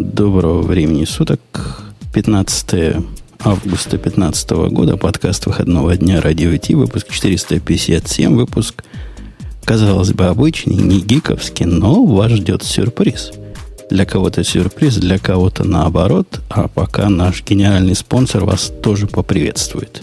Доброго 0.00 0.62
времени 0.62 1.04
суток. 1.04 1.40
15 2.14 3.02
августа 3.40 3.98
2015 3.98 4.50
года. 4.70 4.96
Подкаст 4.96 5.46
выходного 5.46 5.96
дня 5.96 6.20
Радио 6.20 6.56
Ти. 6.56 6.76
Выпуск 6.76 7.08
457. 7.10 8.36
Выпуск, 8.36 8.84
казалось 9.64 10.12
бы, 10.12 10.26
обычный, 10.26 10.76
не 10.76 11.00
гиковский, 11.00 11.66
но 11.66 12.04
вас 12.04 12.30
ждет 12.30 12.62
сюрприз. 12.62 13.32
Для 13.90 14.04
кого-то 14.04 14.44
сюрприз, 14.44 14.98
для 14.98 15.18
кого-то 15.18 15.64
наоборот. 15.64 16.42
А 16.48 16.68
пока 16.68 17.08
наш 17.08 17.42
гениальный 17.42 17.96
спонсор 17.96 18.44
вас 18.44 18.72
тоже 18.80 19.08
поприветствует. 19.08 20.02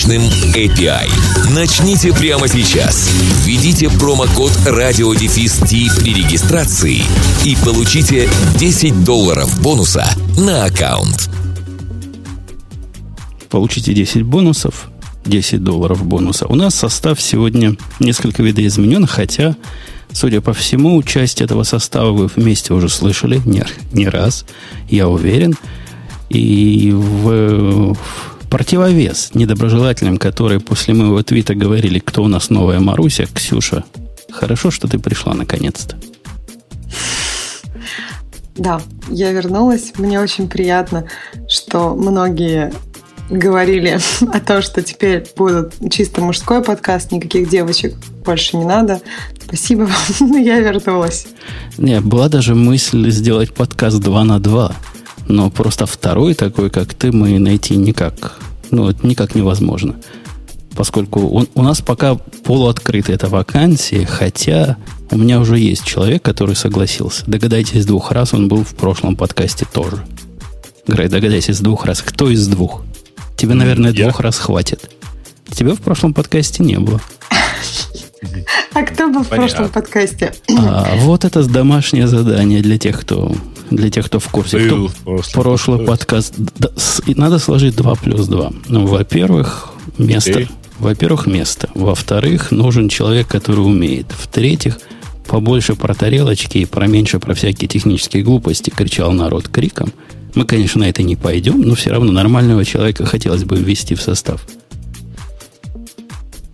мощным 0.01 0.21
API. 0.55 1.09
Начните 1.53 2.11
прямо 2.11 2.47
сейчас. 2.47 3.07
Введите 3.45 3.87
промокод 3.87 4.51
RadioDefist 4.65 6.01
при 6.01 6.13
регистрации 6.13 7.03
и 7.45 7.55
получите 7.63 8.27
10 8.57 9.03
долларов 9.03 9.61
бонуса 9.61 10.05
на 10.39 10.65
аккаунт. 10.65 11.29
Получите 13.49 13.93
10 13.93 14.23
бонусов, 14.23 14.89
10 15.25 15.63
долларов 15.63 16.03
бонуса. 16.03 16.47
У 16.47 16.55
нас 16.55 16.73
состав 16.73 17.21
сегодня 17.21 17.75
несколько 17.99 18.41
видоизменен, 18.41 19.05
хотя, 19.05 19.55
судя 20.13 20.41
по 20.41 20.53
всему, 20.53 21.03
часть 21.03 21.41
этого 21.41 21.61
состава 21.61 22.11
вы 22.11 22.27
вместе 22.27 22.73
уже 22.73 22.89
слышали 22.89 23.39
не, 23.45 23.63
не 23.93 24.07
раз, 24.07 24.45
я 24.89 25.07
уверен. 25.07 25.55
И 26.29 26.91
в, 26.91 27.93
в 27.93 28.30
противовес 28.51 29.31
недоброжелателям, 29.33 30.17
которые 30.17 30.59
после 30.59 30.93
моего 30.93 31.23
твита 31.23 31.55
говорили, 31.55 31.99
кто 31.99 32.21
у 32.21 32.27
нас 32.27 32.49
новая 32.49 32.81
Маруся, 32.81 33.25
Ксюша, 33.33 33.85
хорошо, 34.29 34.71
что 34.71 34.89
ты 34.89 34.99
пришла 34.99 35.33
наконец-то. 35.33 35.95
Да, 38.57 38.81
я 39.09 39.31
вернулась. 39.31 39.93
Мне 39.97 40.19
очень 40.19 40.49
приятно, 40.49 41.05
что 41.47 41.95
многие 41.95 42.73
говорили 43.29 43.97
о 44.33 44.39
том, 44.41 44.61
что 44.61 44.81
теперь 44.81 45.25
будет 45.37 45.73
чисто 45.89 46.19
мужской 46.19 46.61
подкаст, 46.61 47.13
никаких 47.13 47.47
девочек 47.49 47.95
больше 48.25 48.57
не 48.57 48.65
надо. 48.65 49.01
Спасибо 49.45 49.83
вам, 49.83 49.93
но 50.29 50.37
я 50.37 50.59
вернулась. 50.59 51.27
Не, 51.77 52.01
была 52.01 52.27
даже 52.27 52.53
мысль 52.53 53.09
сделать 53.11 53.53
подкаст 53.53 53.99
2 53.99 54.23
на 54.25 54.39
2. 54.39 54.75
Но 55.27 55.49
просто 55.49 55.85
второй 55.85 56.33
такой, 56.33 56.69
как 56.69 56.93
ты, 56.93 57.11
мы 57.11 57.39
найти 57.39 57.75
никак, 57.75 58.39
ну, 58.69 58.89
это 58.89 59.05
никак 59.05 59.35
невозможно. 59.35 59.95
Поскольку 60.75 61.27
он, 61.29 61.47
у 61.53 61.63
нас 61.63 61.81
пока 61.81 62.15
полуоткрыта 62.15 63.11
эта 63.11 63.27
вакансия, 63.27 64.05
хотя 64.05 64.77
у 65.09 65.17
меня 65.17 65.39
уже 65.39 65.59
есть 65.59 65.83
человек, 65.83 66.21
который 66.21 66.55
согласился. 66.55 67.23
Догадайтесь, 67.27 67.85
двух 67.85 68.11
раз 68.11 68.33
он 68.33 68.47
был 68.47 68.63
в 68.63 68.73
прошлом 68.75 69.15
подкасте 69.15 69.65
тоже. 69.71 70.05
Грей, 70.87 71.09
догадайся, 71.09 71.53
с 71.53 71.59
двух 71.59 71.85
раз. 71.85 72.01
Кто 72.01 72.29
из 72.29 72.47
двух? 72.47 72.83
Тебе, 73.35 73.53
наверное, 73.53 73.91
Я? 73.91 74.05
двух 74.05 74.21
раз 74.21 74.37
хватит. 74.37 74.89
Тебя 75.49 75.75
в 75.75 75.81
прошлом 75.81 76.13
подкасте 76.13 76.63
не 76.63 76.79
было. 76.79 77.01
А 78.73 78.83
кто 78.83 79.09
был 79.09 79.23
в 79.23 79.27
прошлом 79.27 79.69
подкасте? 79.69 80.33
А, 80.57 80.95
вот 80.97 81.25
это 81.25 81.43
домашнее 81.43 82.07
задание 82.07 82.61
для 82.61 82.77
тех, 82.77 82.99
кто 83.01 83.35
для 83.71 83.89
тех, 83.89 84.05
кто 84.05 84.19
в 84.19 84.27
курсе. 84.27 84.59
Кто 84.59 84.89
в 85.05 85.31
прошлый 85.33 85.85
подкаст. 85.85 86.35
Да, 86.37 86.69
с, 86.75 87.01
надо 87.07 87.39
сложить 87.39 87.75
2 87.75 87.95
плюс 87.95 88.27
2. 88.27 88.51
Ну, 88.67 88.85
во-первых, 88.85 89.71
место. 89.97 90.31
Okay. 90.31 90.49
Во-первых, 90.79 91.27
место. 91.27 91.69
Во-вторых, 91.75 92.51
нужен 92.51 92.89
человек, 92.89 93.27
который 93.27 93.59
умеет. 93.59 94.07
В-третьих, 94.17 94.79
побольше 95.27 95.75
про 95.75 95.93
тарелочки 95.93 96.59
и 96.59 96.65
про 96.65 96.87
меньше 96.87 97.19
про 97.19 97.33
всякие 97.33 97.67
технические 97.67 98.23
глупости 98.23 98.69
кричал 98.69 99.11
народ 99.11 99.47
криком. 99.47 99.93
Мы, 100.33 100.45
конечно, 100.45 100.81
на 100.81 100.89
это 100.89 101.03
не 101.03 101.15
пойдем, 101.15 101.61
но 101.61 101.75
все 101.75 101.91
равно 101.91 102.11
нормального 102.11 102.65
человека 102.65 103.05
хотелось 103.05 103.43
бы 103.43 103.57
ввести 103.57 103.95
в 103.95 104.01
состав. 104.01 104.45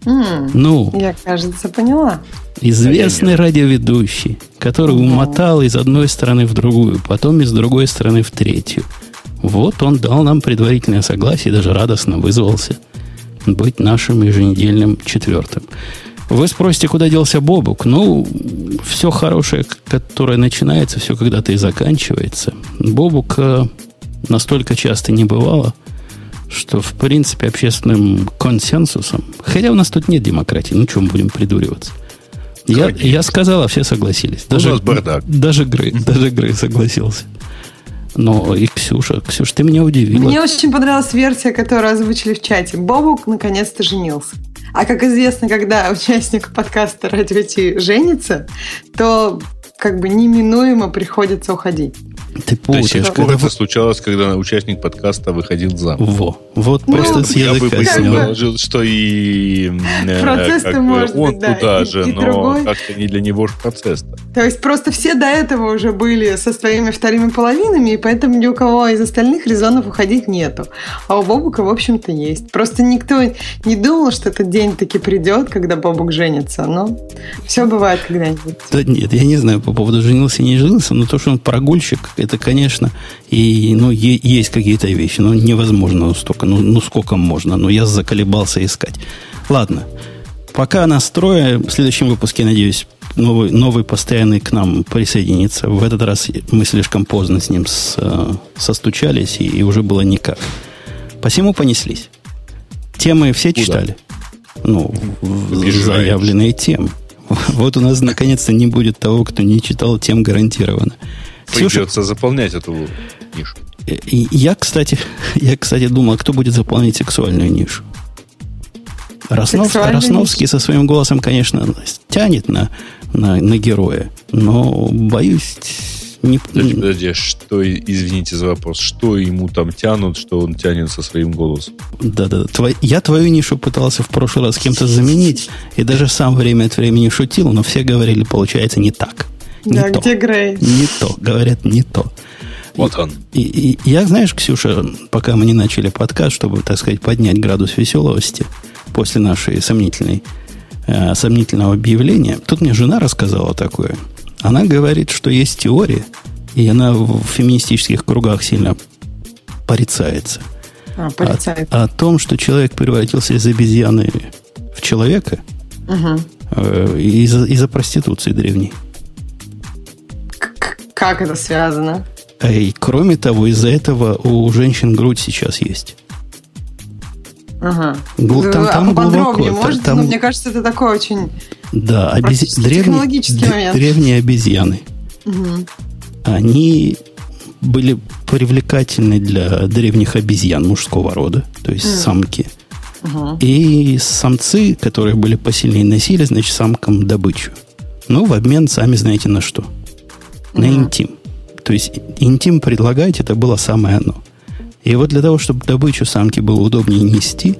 Mm, 0.07 0.51
ну, 0.53 0.89
я, 0.97 1.13
кажется, 1.21 1.67
поняла. 1.67 2.21
Известный 2.61 3.35
радиоведущий, 3.35 4.39
который 4.57 4.95
умотал 4.95 5.61
из 5.61 5.75
одной 5.75 6.07
стороны 6.07 6.45
в 6.45 6.53
другую, 6.53 7.01
потом 7.05 7.41
из 7.41 7.51
другой 7.51 7.87
стороны 7.87 8.23
в 8.23 8.31
третью. 8.31 8.85
Вот 9.41 9.83
он 9.83 9.97
дал 9.97 10.23
нам 10.23 10.39
предварительное 10.39 11.01
согласие 11.01 11.53
даже 11.53 11.73
радостно 11.73 12.17
вызвался 12.17 12.77
быть 13.45 13.79
нашим 13.79 14.23
еженедельным 14.23 14.97
четвертым. 15.03 15.63
Вы 16.29 16.47
спросите, 16.47 16.87
куда 16.87 17.09
делся 17.09 17.41
Бобук? 17.41 17.83
Ну, 17.83 18.25
все 18.85 19.11
хорошее, 19.11 19.65
которое 19.85 20.37
начинается, 20.37 21.01
все 21.01 21.17
когда-то 21.17 21.51
и 21.51 21.57
заканчивается. 21.57 22.53
Бобук 22.79 23.39
настолько 24.29 24.75
часто 24.75 25.11
не 25.11 25.25
бывало– 25.25 25.73
что, 26.49 26.81
в 26.81 26.93
принципе, 26.93 27.47
общественным 27.47 28.29
консенсусом, 28.37 29.23
хотя 29.43 29.71
у 29.71 29.75
нас 29.75 29.89
тут 29.89 30.07
нет 30.07 30.23
демократии, 30.23 30.73
ну, 30.73 30.85
чем 30.85 31.07
будем 31.07 31.29
придуриваться. 31.29 31.91
Я, 32.67 32.89
я 32.89 33.21
сказал, 33.23 33.63
а 33.63 33.67
все 33.67 33.83
согласились. 33.83 34.45
Даже, 34.49 34.69
у 34.69 34.71
нас 34.73 34.81
бардак. 34.81 35.23
Даже 35.25 35.63
Грей, 35.63 35.91
даже 35.91 36.29
Грей 36.29 36.53
согласился. 36.53 37.23
Но 38.15 38.55
и 38.55 38.67
Ксюша, 38.67 39.21
Ксюша, 39.21 39.55
ты 39.55 39.63
меня 39.63 39.83
удивила. 39.83 40.23
Мне 40.25 40.41
очень 40.41 40.71
понравилась 40.71 41.13
версия, 41.13 41.51
которую 41.51 41.93
озвучили 41.93 42.33
в 42.33 42.41
чате. 42.41 42.77
Бобук 42.77 43.27
наконец-то 43.27 43.83
женился. 43.83 44.35
А 44.73 44.85
как 44.85 45.03
известно, 45.03 45.47
когда 45.47 45.89
участник 45.89 46.53
подкаста 46.53 47.09
«Радио 47.09 47.41
Ти» 47.43 47.79
женится, 47.79 48.47
то 48.95 49.39
как 49.77 49.99
бы 49.99 50.09
неминуемо 50.09 50.89
приходится 50.89 51.53
уходить. 51.53 51.93
Ты 52.45 52.55
путаешь. 52.55 52.91
То 52.91 52.97
есть, 52.97 53.13
когда 53.13 53.35
это 53.35 53.49
случалось, 53.49 54.01
когда 54.01 54.35
участник 54.35 54.81
подкаста 54.81 55.31
выходил 55.33 55.75
за. 55.77 55.95
Во. 55.97 56.37
Вот 56.55 56.87
ну, 56.87 56.97
просто 56.97 57.23
с 57.23 57.35
языка 57.35 57.53
Я 57.53 57.59
бы 57.59 57.69
положил, 57.69 58.57
что 58.57 58.81
и 58.83 59.71
э, 60.07 60.21
процесс 60.21 60.63
как 60.63 60.77
может 60.77 61.15
он 61.15 61.31
быть, 61.31 61.39
да, 61.39 61.53
туда 61.53 61.81
и, 61.81 61.85
же, 61.85 62.09
и 62.09 62.13
но 62.13 62.21
другой. 62.21 62.63
как-то 62.63 62.93
не 62.95 63.07
для 63.07 63.21
него 63.21 63.47
же 63.47 63.53
процесс 63.61 64.03
-то. 64.03 64.17
То 64.33 64.43
есть 64.43 64.61
просто 64.61 64.91
все 64.91 65.13
до 65.13 65.27
этого 65.27 65.73
уже 65.73 65.91
были 65.91 66.35
со 66.35 66.53
своими 66.53 66.91
вторыми 66.91 67.29
половинами, 67.29 67.91
и 67.91 67.97
поэтому 67.97 68.37
ни 68.37 68.47
у 68.47 68.55
кого 68.55 68.87
из 68.87 69.01
остальных 69.01 69.45
резонов 69.45 69.87
уходить 69.87 70.27
нету. 70.27 70.65
А 71.07 71.19
у 71.19 71.23
Бобука, 71.23 71.63
в 71.63 71.69
общем-то, 71.69 72.11
есть. 72.11 72.51
Просто 72.51 72.83
никто 72.83 73.21
не 73.65 73.75
думал, 73.75 74.11
что 74.11 74.29
этот 74.29 74.49
день 74.49 74.75
таки 74.75 74.97
придет, 74.97 75.49
когда 75.49 75.75
Бобук 75.75 76.11
женится. 76.11 76.65
Но 76.65 76.97
все 77.45 77.65
бывает 77.65 77.99
когда-нибудь. 78.07 78.55
Да 78.71 78.83
нет, 78.83 79.13
я 79.13 79.23
не 79.23 79.37
знаю 79.37 79.61
по 79.67 79.73
поводу 79.73 80.01
женился, 80.01 80.43
не 80.43 80.57
женился, 80.57 80.93
но 80.93 81.05
то, 81.05 81.19
что 81.19 81.31
он 81.31 81.39
прогульщик, 81.39 81.99
это, 82.15 82.37
конечно, 82.37 82.89
и, 83.29 83.75
ну, 83.75 83.91
е- 83.91 84.17
есть 84.23 84.47
какие-то 84.49 84.87
вещи, 84.87 85.19
но 85.19 85.33
невозможно 85.33 86.13
столько, 86.13 86.45
ну, 86.45 86.59
ну, 86.59 86.79
сколько 86.79 87.17
можно, 87.17 87.57
но 87.57 87.67
я 87.69 87.85
заколебался 87.85 88.63
искать. 88.63 88.95
Ладно, 89.49 89.83
пока 90.53 90.87
настроя, 90.87 91.57
в 91.57 91.69
следующем 91.69 92.07
выпуске, 92.07 92.45
надеюсь, 92.45 92.87
новый, 93.17 93.51
новый 93.51 93.83
постоянный 93.83 94.39
к 94.39 94.53
нам 94.53 94.85
присоединится. 94.85 95.67
В 95.67 95.83
этот 95.83 96.01
раз 96.01 96.29
мы 96.51 96.63
слишком 96.63 97.03
поздно 97.03 97.41
с 97.41 97.49
ним 97.49 97.65
с, 97.65 97.95
э, 97.97 98.35
состучались, 98.55 99.35
и, 99.41 99.47
и 99.47 99.63
уже 99.63 99.83
было 99.83 99.99
никак. 99.99 100.37
Посему 101.21 101.53
понеслись. 101.53 102.07
Темы 102.97 103.33
все 103.33 103.51
Куда? 103.51 103.65
читали? 103.65 103.97
Ну, 104.63 104.93
заявленные 105.51 106.53
темы. 106.53 106.89
Вот 107.29 107.77
у 107.77 107.81
нас 107.81 108.01
наконец-то 108.01 108.53
не 108.53 108.67
будет 108.67 108.99
того, 108.99 109.23
кто 109.23 109.43
не 109.43 109.61
читал 109.61 109.99
тем 109.99 110.23
гарантированно. 110.23 110.95
Придется 111.53 111.85
Ксюша, 111.85 112.03
заполнять 112.03 112.53
эту 112.53 112.87
нишу. 113.35 113.55
Я, 113.85 114.55
кстати, 114.55 114.97
я, 115.35 115.57
кстати, 115.57 115.87
думал, 115.87 116.17
кто 116.17 116.33
будет 116.33 116.53
заполнять 116.53 116.97
сексуальную 116.97 117.51
нишу. 117.51 117.83
Роснов, 119.29 119.75
Росновский 119.75 120.43
нишу. 120.43 120.51
со 120.51 120.59
своим 120.59 120.87
голосом, 120.87 121.19
конечно, 121.19 121.67
тянет 122.09 122.47
на, 122.47 122.69
на, 123.13 123.37
на 123.37 123.57
героя, 123.57 124.09
но 124.31 124.87
боюсь, 124.91 125.57
не... 126.21 126.39
Подожди, 126.39 126.73
подожди, 126.73 127.13
что, 127.13 127.61
извините 127.63 128.35
за 128.35 128.47
вопрос, 128.47 128.79
что 128.79 129.17
ему 129.17 129.49
там 129.49 129.71
тянут, 129.71 130.17
что 130.17 130.39
он 130.39 130.55
тянет 130.55 130.89
со 130.89 131.01
своим 131.01 131.31
голосом? 131.31 131.75
Да-да, 131.99 132.45
твой, 132.45 132.75
я 132.81 133.01
твою 133.01 133.29
нишу 133.29 133.57
пытался 133.57 134.03
в 134.03 134.09
прошлый 134.09 134.45
раз 134.45 134.57
кем-то 134.57 134.87
заменить, 134.87 135.49
и 135.75 135.83
даже 135.83 136.07
сам 136.07 136.35
время 136.35 136.65
от 136.65 136.77
времени 136.77 137.09
шутил, 137.09 137.51
но 137.51 137.63
все 137.63 137.83
говорили, 137.83 138.23
получается 138.23 138.79
не 138.79 138.91
так. 138.91 139.27
Не 139.65 139.73
Да, 139.73 139.89
то. 139.89 139.99
где 139.99 140.15
Грей? 140.15 140.57
Не 140.59 140.87
то. 140.99 141.15
Говорят, 141.17 141.65
не 141.65 141.83
то. 141.83 142.11
Вот 142.75 142.95
он. 142.97 143.11
И, 143.33 143.41
и 143.41 143.89
я, 143.89 144.05
знаешь, 144.05 144.33
Ксюша, 144.33 144.85
пока 145.09 145.35
мы 145.35 145.45
не 145.45 145.53
начали 145.53 145.89
подкаст, 145.89 146.35
чтобы, 146.35 146.61
так 146.61 146.77
сказать, 146.77 147.01
поднять 147.01 147.39
градус 147.39 147.75
веселости 147.75 148.45
после 148.93 149.19
нашей 149.19 149.61
сомнительной, 149.61 150.23
э, 150.85 151.15
сомнительного 151.15 151.73
объявления, 151.73 152.37
тут 152.45 152.61
мне 152.61 152.73
жена 152.73 152.99
рассказала 152.99 153.53
такое. 153.53 153.95
Она 154.41 154.63
говорит, 154.65 155.09
что 155.09 155.29
есть 155.29 155.59
теория, 155.59 156.05
и 156.55 156.67
она 156.67 156.93
в 156.93 157.21
феминистических 157.23 158.05
кругах 158.05 158.43
сильно 158.43 158.75
порицается. 159.65 160.41
А, 160.95 161.09
порицает. 161.11 161.73
О, 161.73 161.83
о 161.83 161.87
том, 161.87 162.17
что 162.19 162.37
человек 162.37 162.73
превратился 162.73 163.33
из 163.33 163.45
обезьяны 163.45 164.11
в 164.75 164.81
человека 164.81 165.39
Мгм. 165.87 166.19
э, 166.51 166.99
из-за, 166.99 167.45
из-за 167.45 167.67
проституции 167.67 168.31
древней. 168.31 168.73
Как 170.93 171.21
это 171.21 171.35
связано? 171.35 172.05
А 172.39 172.51
И 172.51 172.71
кроме 172.71 173.17
того, 173.17 173.47
из-за 173.47 173.69
этого 173.69 174.15
у 174.15 174.51
женщин 174.51 174.93
грудь 174.93 175.19
сейчас 175.19 175.61
есть. 175.61 175.95
Ага. 177.61 177.97
Гл- 178.17 178.51
там- 178.51 178.63
а 178.63 178.67
там 178.71 178.89
поподробнее 178.95 179.49
глубоко, 179.51 179.63
можете? 179.65 179.83
там- 179.83 179.97
Ну, 179.97 180.03
мне 180.03 180.19
кажется, 180.19 180.49
это 180.49 180.61
такой 180.63 180.95
очень... 180.95 181.29
Да. 181.71 182.17
Практически 182.19 182.61
древние, 182.61 182.99
момент. 182.99 183.75
древние 183.75 184.17
обезьяны. 184.19 184.81
Мгм. 185.25 185.67
Они 186.23 186.97
были 187.61 187.97
привлекательны 188.29 189.19
для 189.19 189.67
древних 189.67 190.15
обезьян 190.15 190.65
мужского 190.67 191.13
рода, 191.13 191.45
то 191.63 191.71
есть 191.71 192.01
самки. 192.01 192.47
Мгм. 193.03 193.37
И 193.39 193.97
самцы, 193.99 194.75
которые 194.75 195.15
были 195.15 195.35
посильнее, 195.35 195.85
носили, 195.85 196.23
значит, 196.23 196.53
самкам 196.53 197.07
добычу. 197.07 197.51
Ну, 198.07 198.25
в 198.25 198.33
обмен, 198.33 198.67
сами 198.67 198.95
знаете 198.95 199.29
на 199.29 199.41
что. 199.41 199.63
На 200.53 200.65
интим. 200.65 201.11
То 201.63 201.73
есть 201.73 201.91
интим 202.19 202.59
предлагать, 202.59 203.19
это 203.19 203.35
было 203.35 203.57
самое 203.57 203.97
оно. 203.97 204.23
И 204.83 204.95
вот 204.95 205.09
для 205.09 205.21
того, 205.21 205.37
чтобы 205.37 205.65
добычу 205.65 206.05
самки 206.05 206.39
было 206.39 206.61
удобнее 206.61 207.01
нести, 207.01 207.57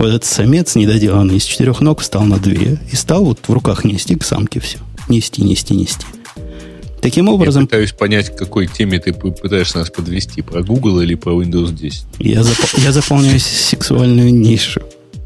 вот 0.00 0.08
этот 0.08 0.24
самец 0.24 0.74
недоделанный 0.74 1.36
из 1.36 1.44
четырех 1.44 1.80
ног 1.80 2.00
встал 2.00 2.24
на 2.24 2.38
две 2.38 2.78
и 2.90 2.96
стал 2.96 3.24
вот 3.24 3.38
в 3.46 3.52
руках 3.52 3.84
нести 3.84 4.16
к 4.16 4.24
самке 4.24 4.58
все. 4.60 4.78
Нести, 5.08 5.42
нести, 5.42 5.74
нести. 5.74 6.04
Таким 7.02 7.26
Я 7.26 7.32
образом, 7.32 7.66
пытаюсь 7.66 7.92
понять, 7.92 8.30
к 8.34 8.36
какой 8.36 8.66
теме 8.66 8.98
ты 8.98 9.12
пытаешься 9.12 9.78
нас 9.78 9.90
подвести. 9.90 10.42
Про 10.42 10.62
Google 10.62 11.00
или 11.00 11.14
про 11.14 11.32
Windows 11.32 11.72
10. 11.72 12.04
я, 12.18 12.40
зап- 12.40 12.80
я 12.82 12.92
заполняю 12.92 13.38
сексуальную 13.40 14.34
нишу. 14.34 14.82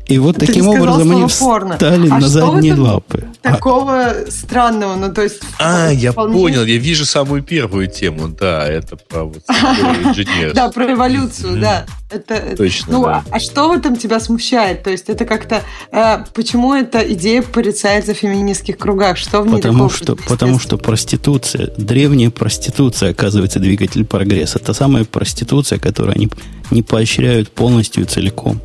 И 0.07 0.19
вот 0.19 0.37
Ты 0.37 0.47
таким 0.47 0.69
образом 0.69 1.11
они 1.13 1.27
порно. 1.39 1.75
встали 1.75 2.09
А 2.11 2.19
на 2.19 2.29
задние 2.29 2.75
лапы. 2.75 3.25
А- 3.43 3.53
Такого 3.53 4.15
странного, 4.29 4.97
ну, 4.97 5.13
то 5.13 5.23
есть... 5.23 5.41
А, 5.59 5.91
я 5.91 6.13
вполне- 6.13 6.35
понял, 6.35 6.65
я 6.65 6.77
вижу 6.77 7.07
самую 7.07 7.43
первую 7.43 7.87
тему. 7.89 8.29
Да, 8.29 8.67
это 8.69 8.97
про 8.97 9.25
вот. 9.25 9.43
Да, 10.55 10.71
про 10.71 10.93
эволюцию, 10.93 11.59
да. 11.61 11.87
Это, 12.11 12.55
Точно, 12.57 12.93
Ну, 12.93 13.05
да. 13.05 13.25
а, 13.31 13.37
а 13.37 13.41
что 13.41 13.69
в 13.69 13.73
этом 13.73 13.97
тебя 13.97 14.21
смущает? 14.21 14.83
То 14.83 14.91
есть 14.91 15.09
это 15.09 15.25
как-то... 15.25 15.63
э, 15.91 16.19
почему 16.35 16.75
эта 16.75 16.99
идея 17.15 17.43
порицается 17.43 18.15
в 18.15 18.19
феминистских 18.19 18.77
кругах? 18.79 19.17
Что 19.17 19.41
в 19.43 19.47
ней 19.47 19.57
Потому 19.57 19.89
такого 19.89 19.91
что, 19.91 20.17
потому 20.29 20.59
что 20.61 20.77
проституция, 20.77 21.71
древняя 21.77 22.31
проституция, 22.31 23.11
оказывается, 23.11 23.59
двигатель 23.59 24.05
прогресса. 24.05 24.59
Та 24.59 24.75
самая 24.75 25.05
проституция, 25.05 25.79
которую 25.79 26.15
они 26.15 26.29
не 26.71 26.83
поощряют 26.83 27.51
полностью 27.51 28.05
и 28.05 28.07
целиком. 28.07 28.61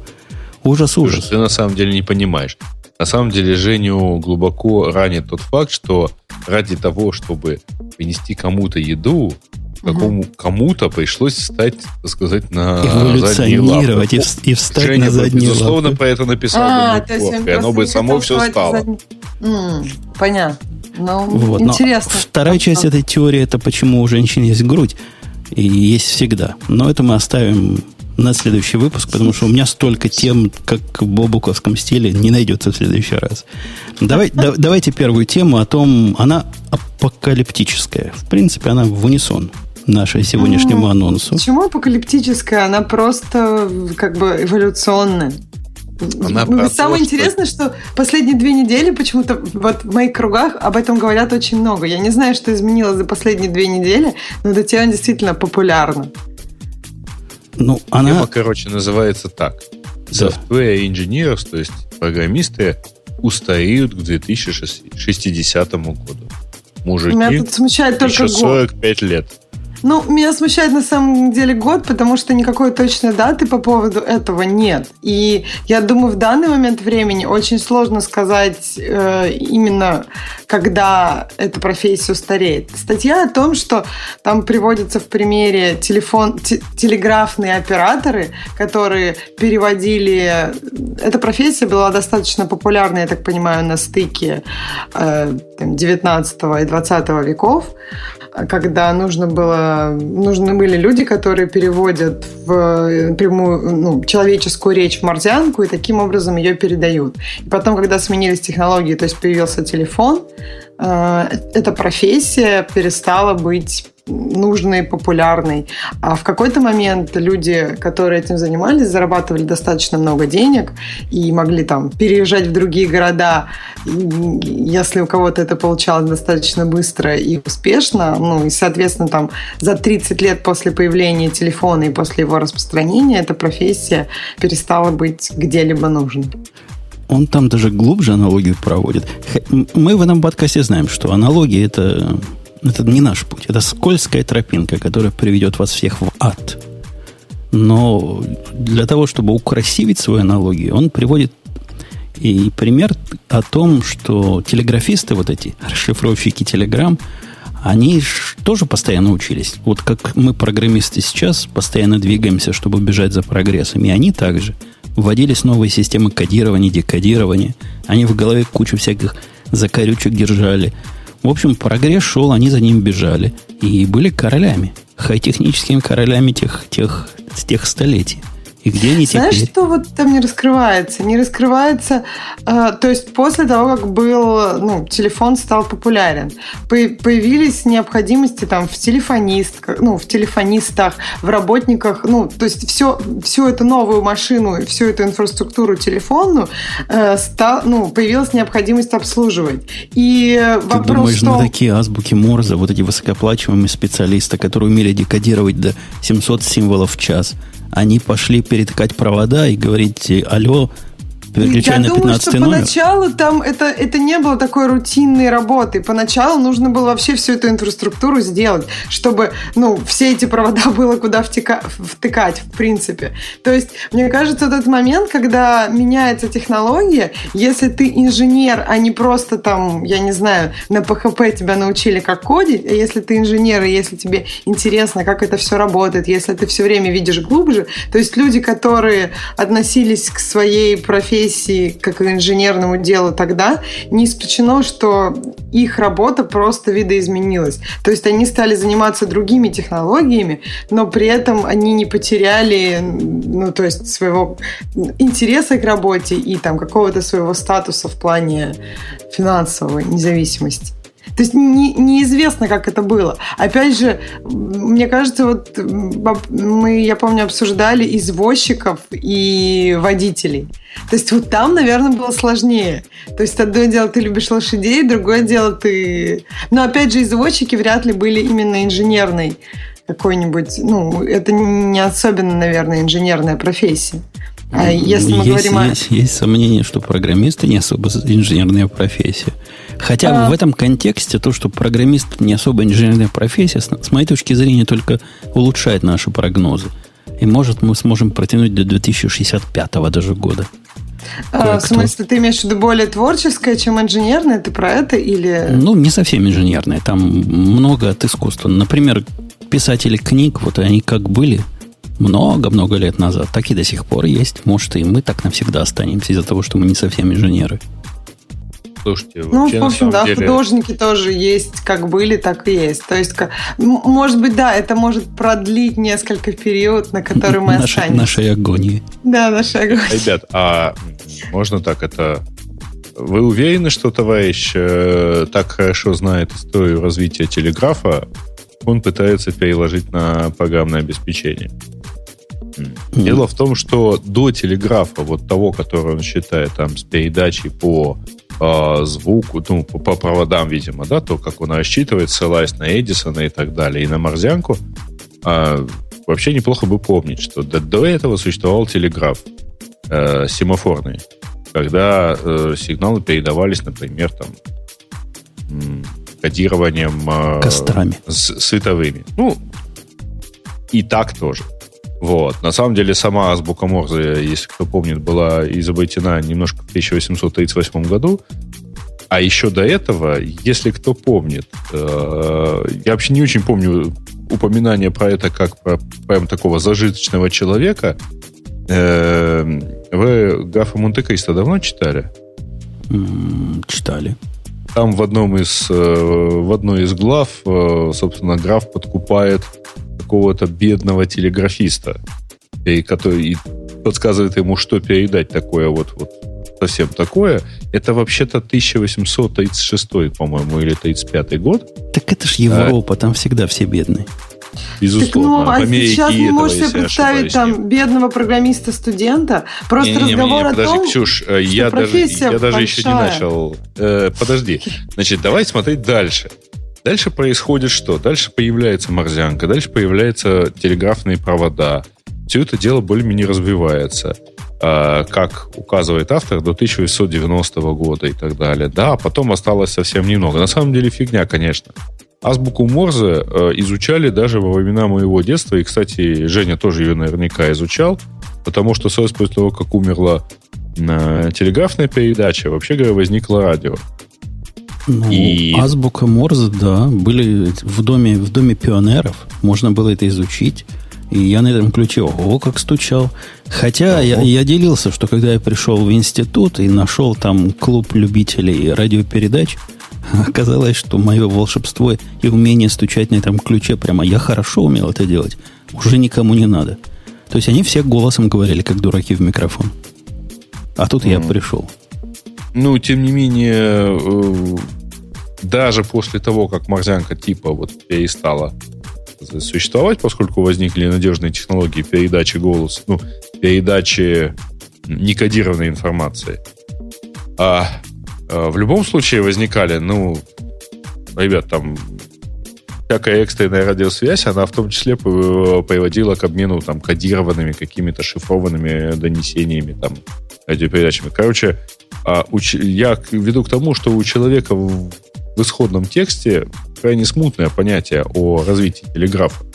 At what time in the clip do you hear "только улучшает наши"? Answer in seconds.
294.65-296.09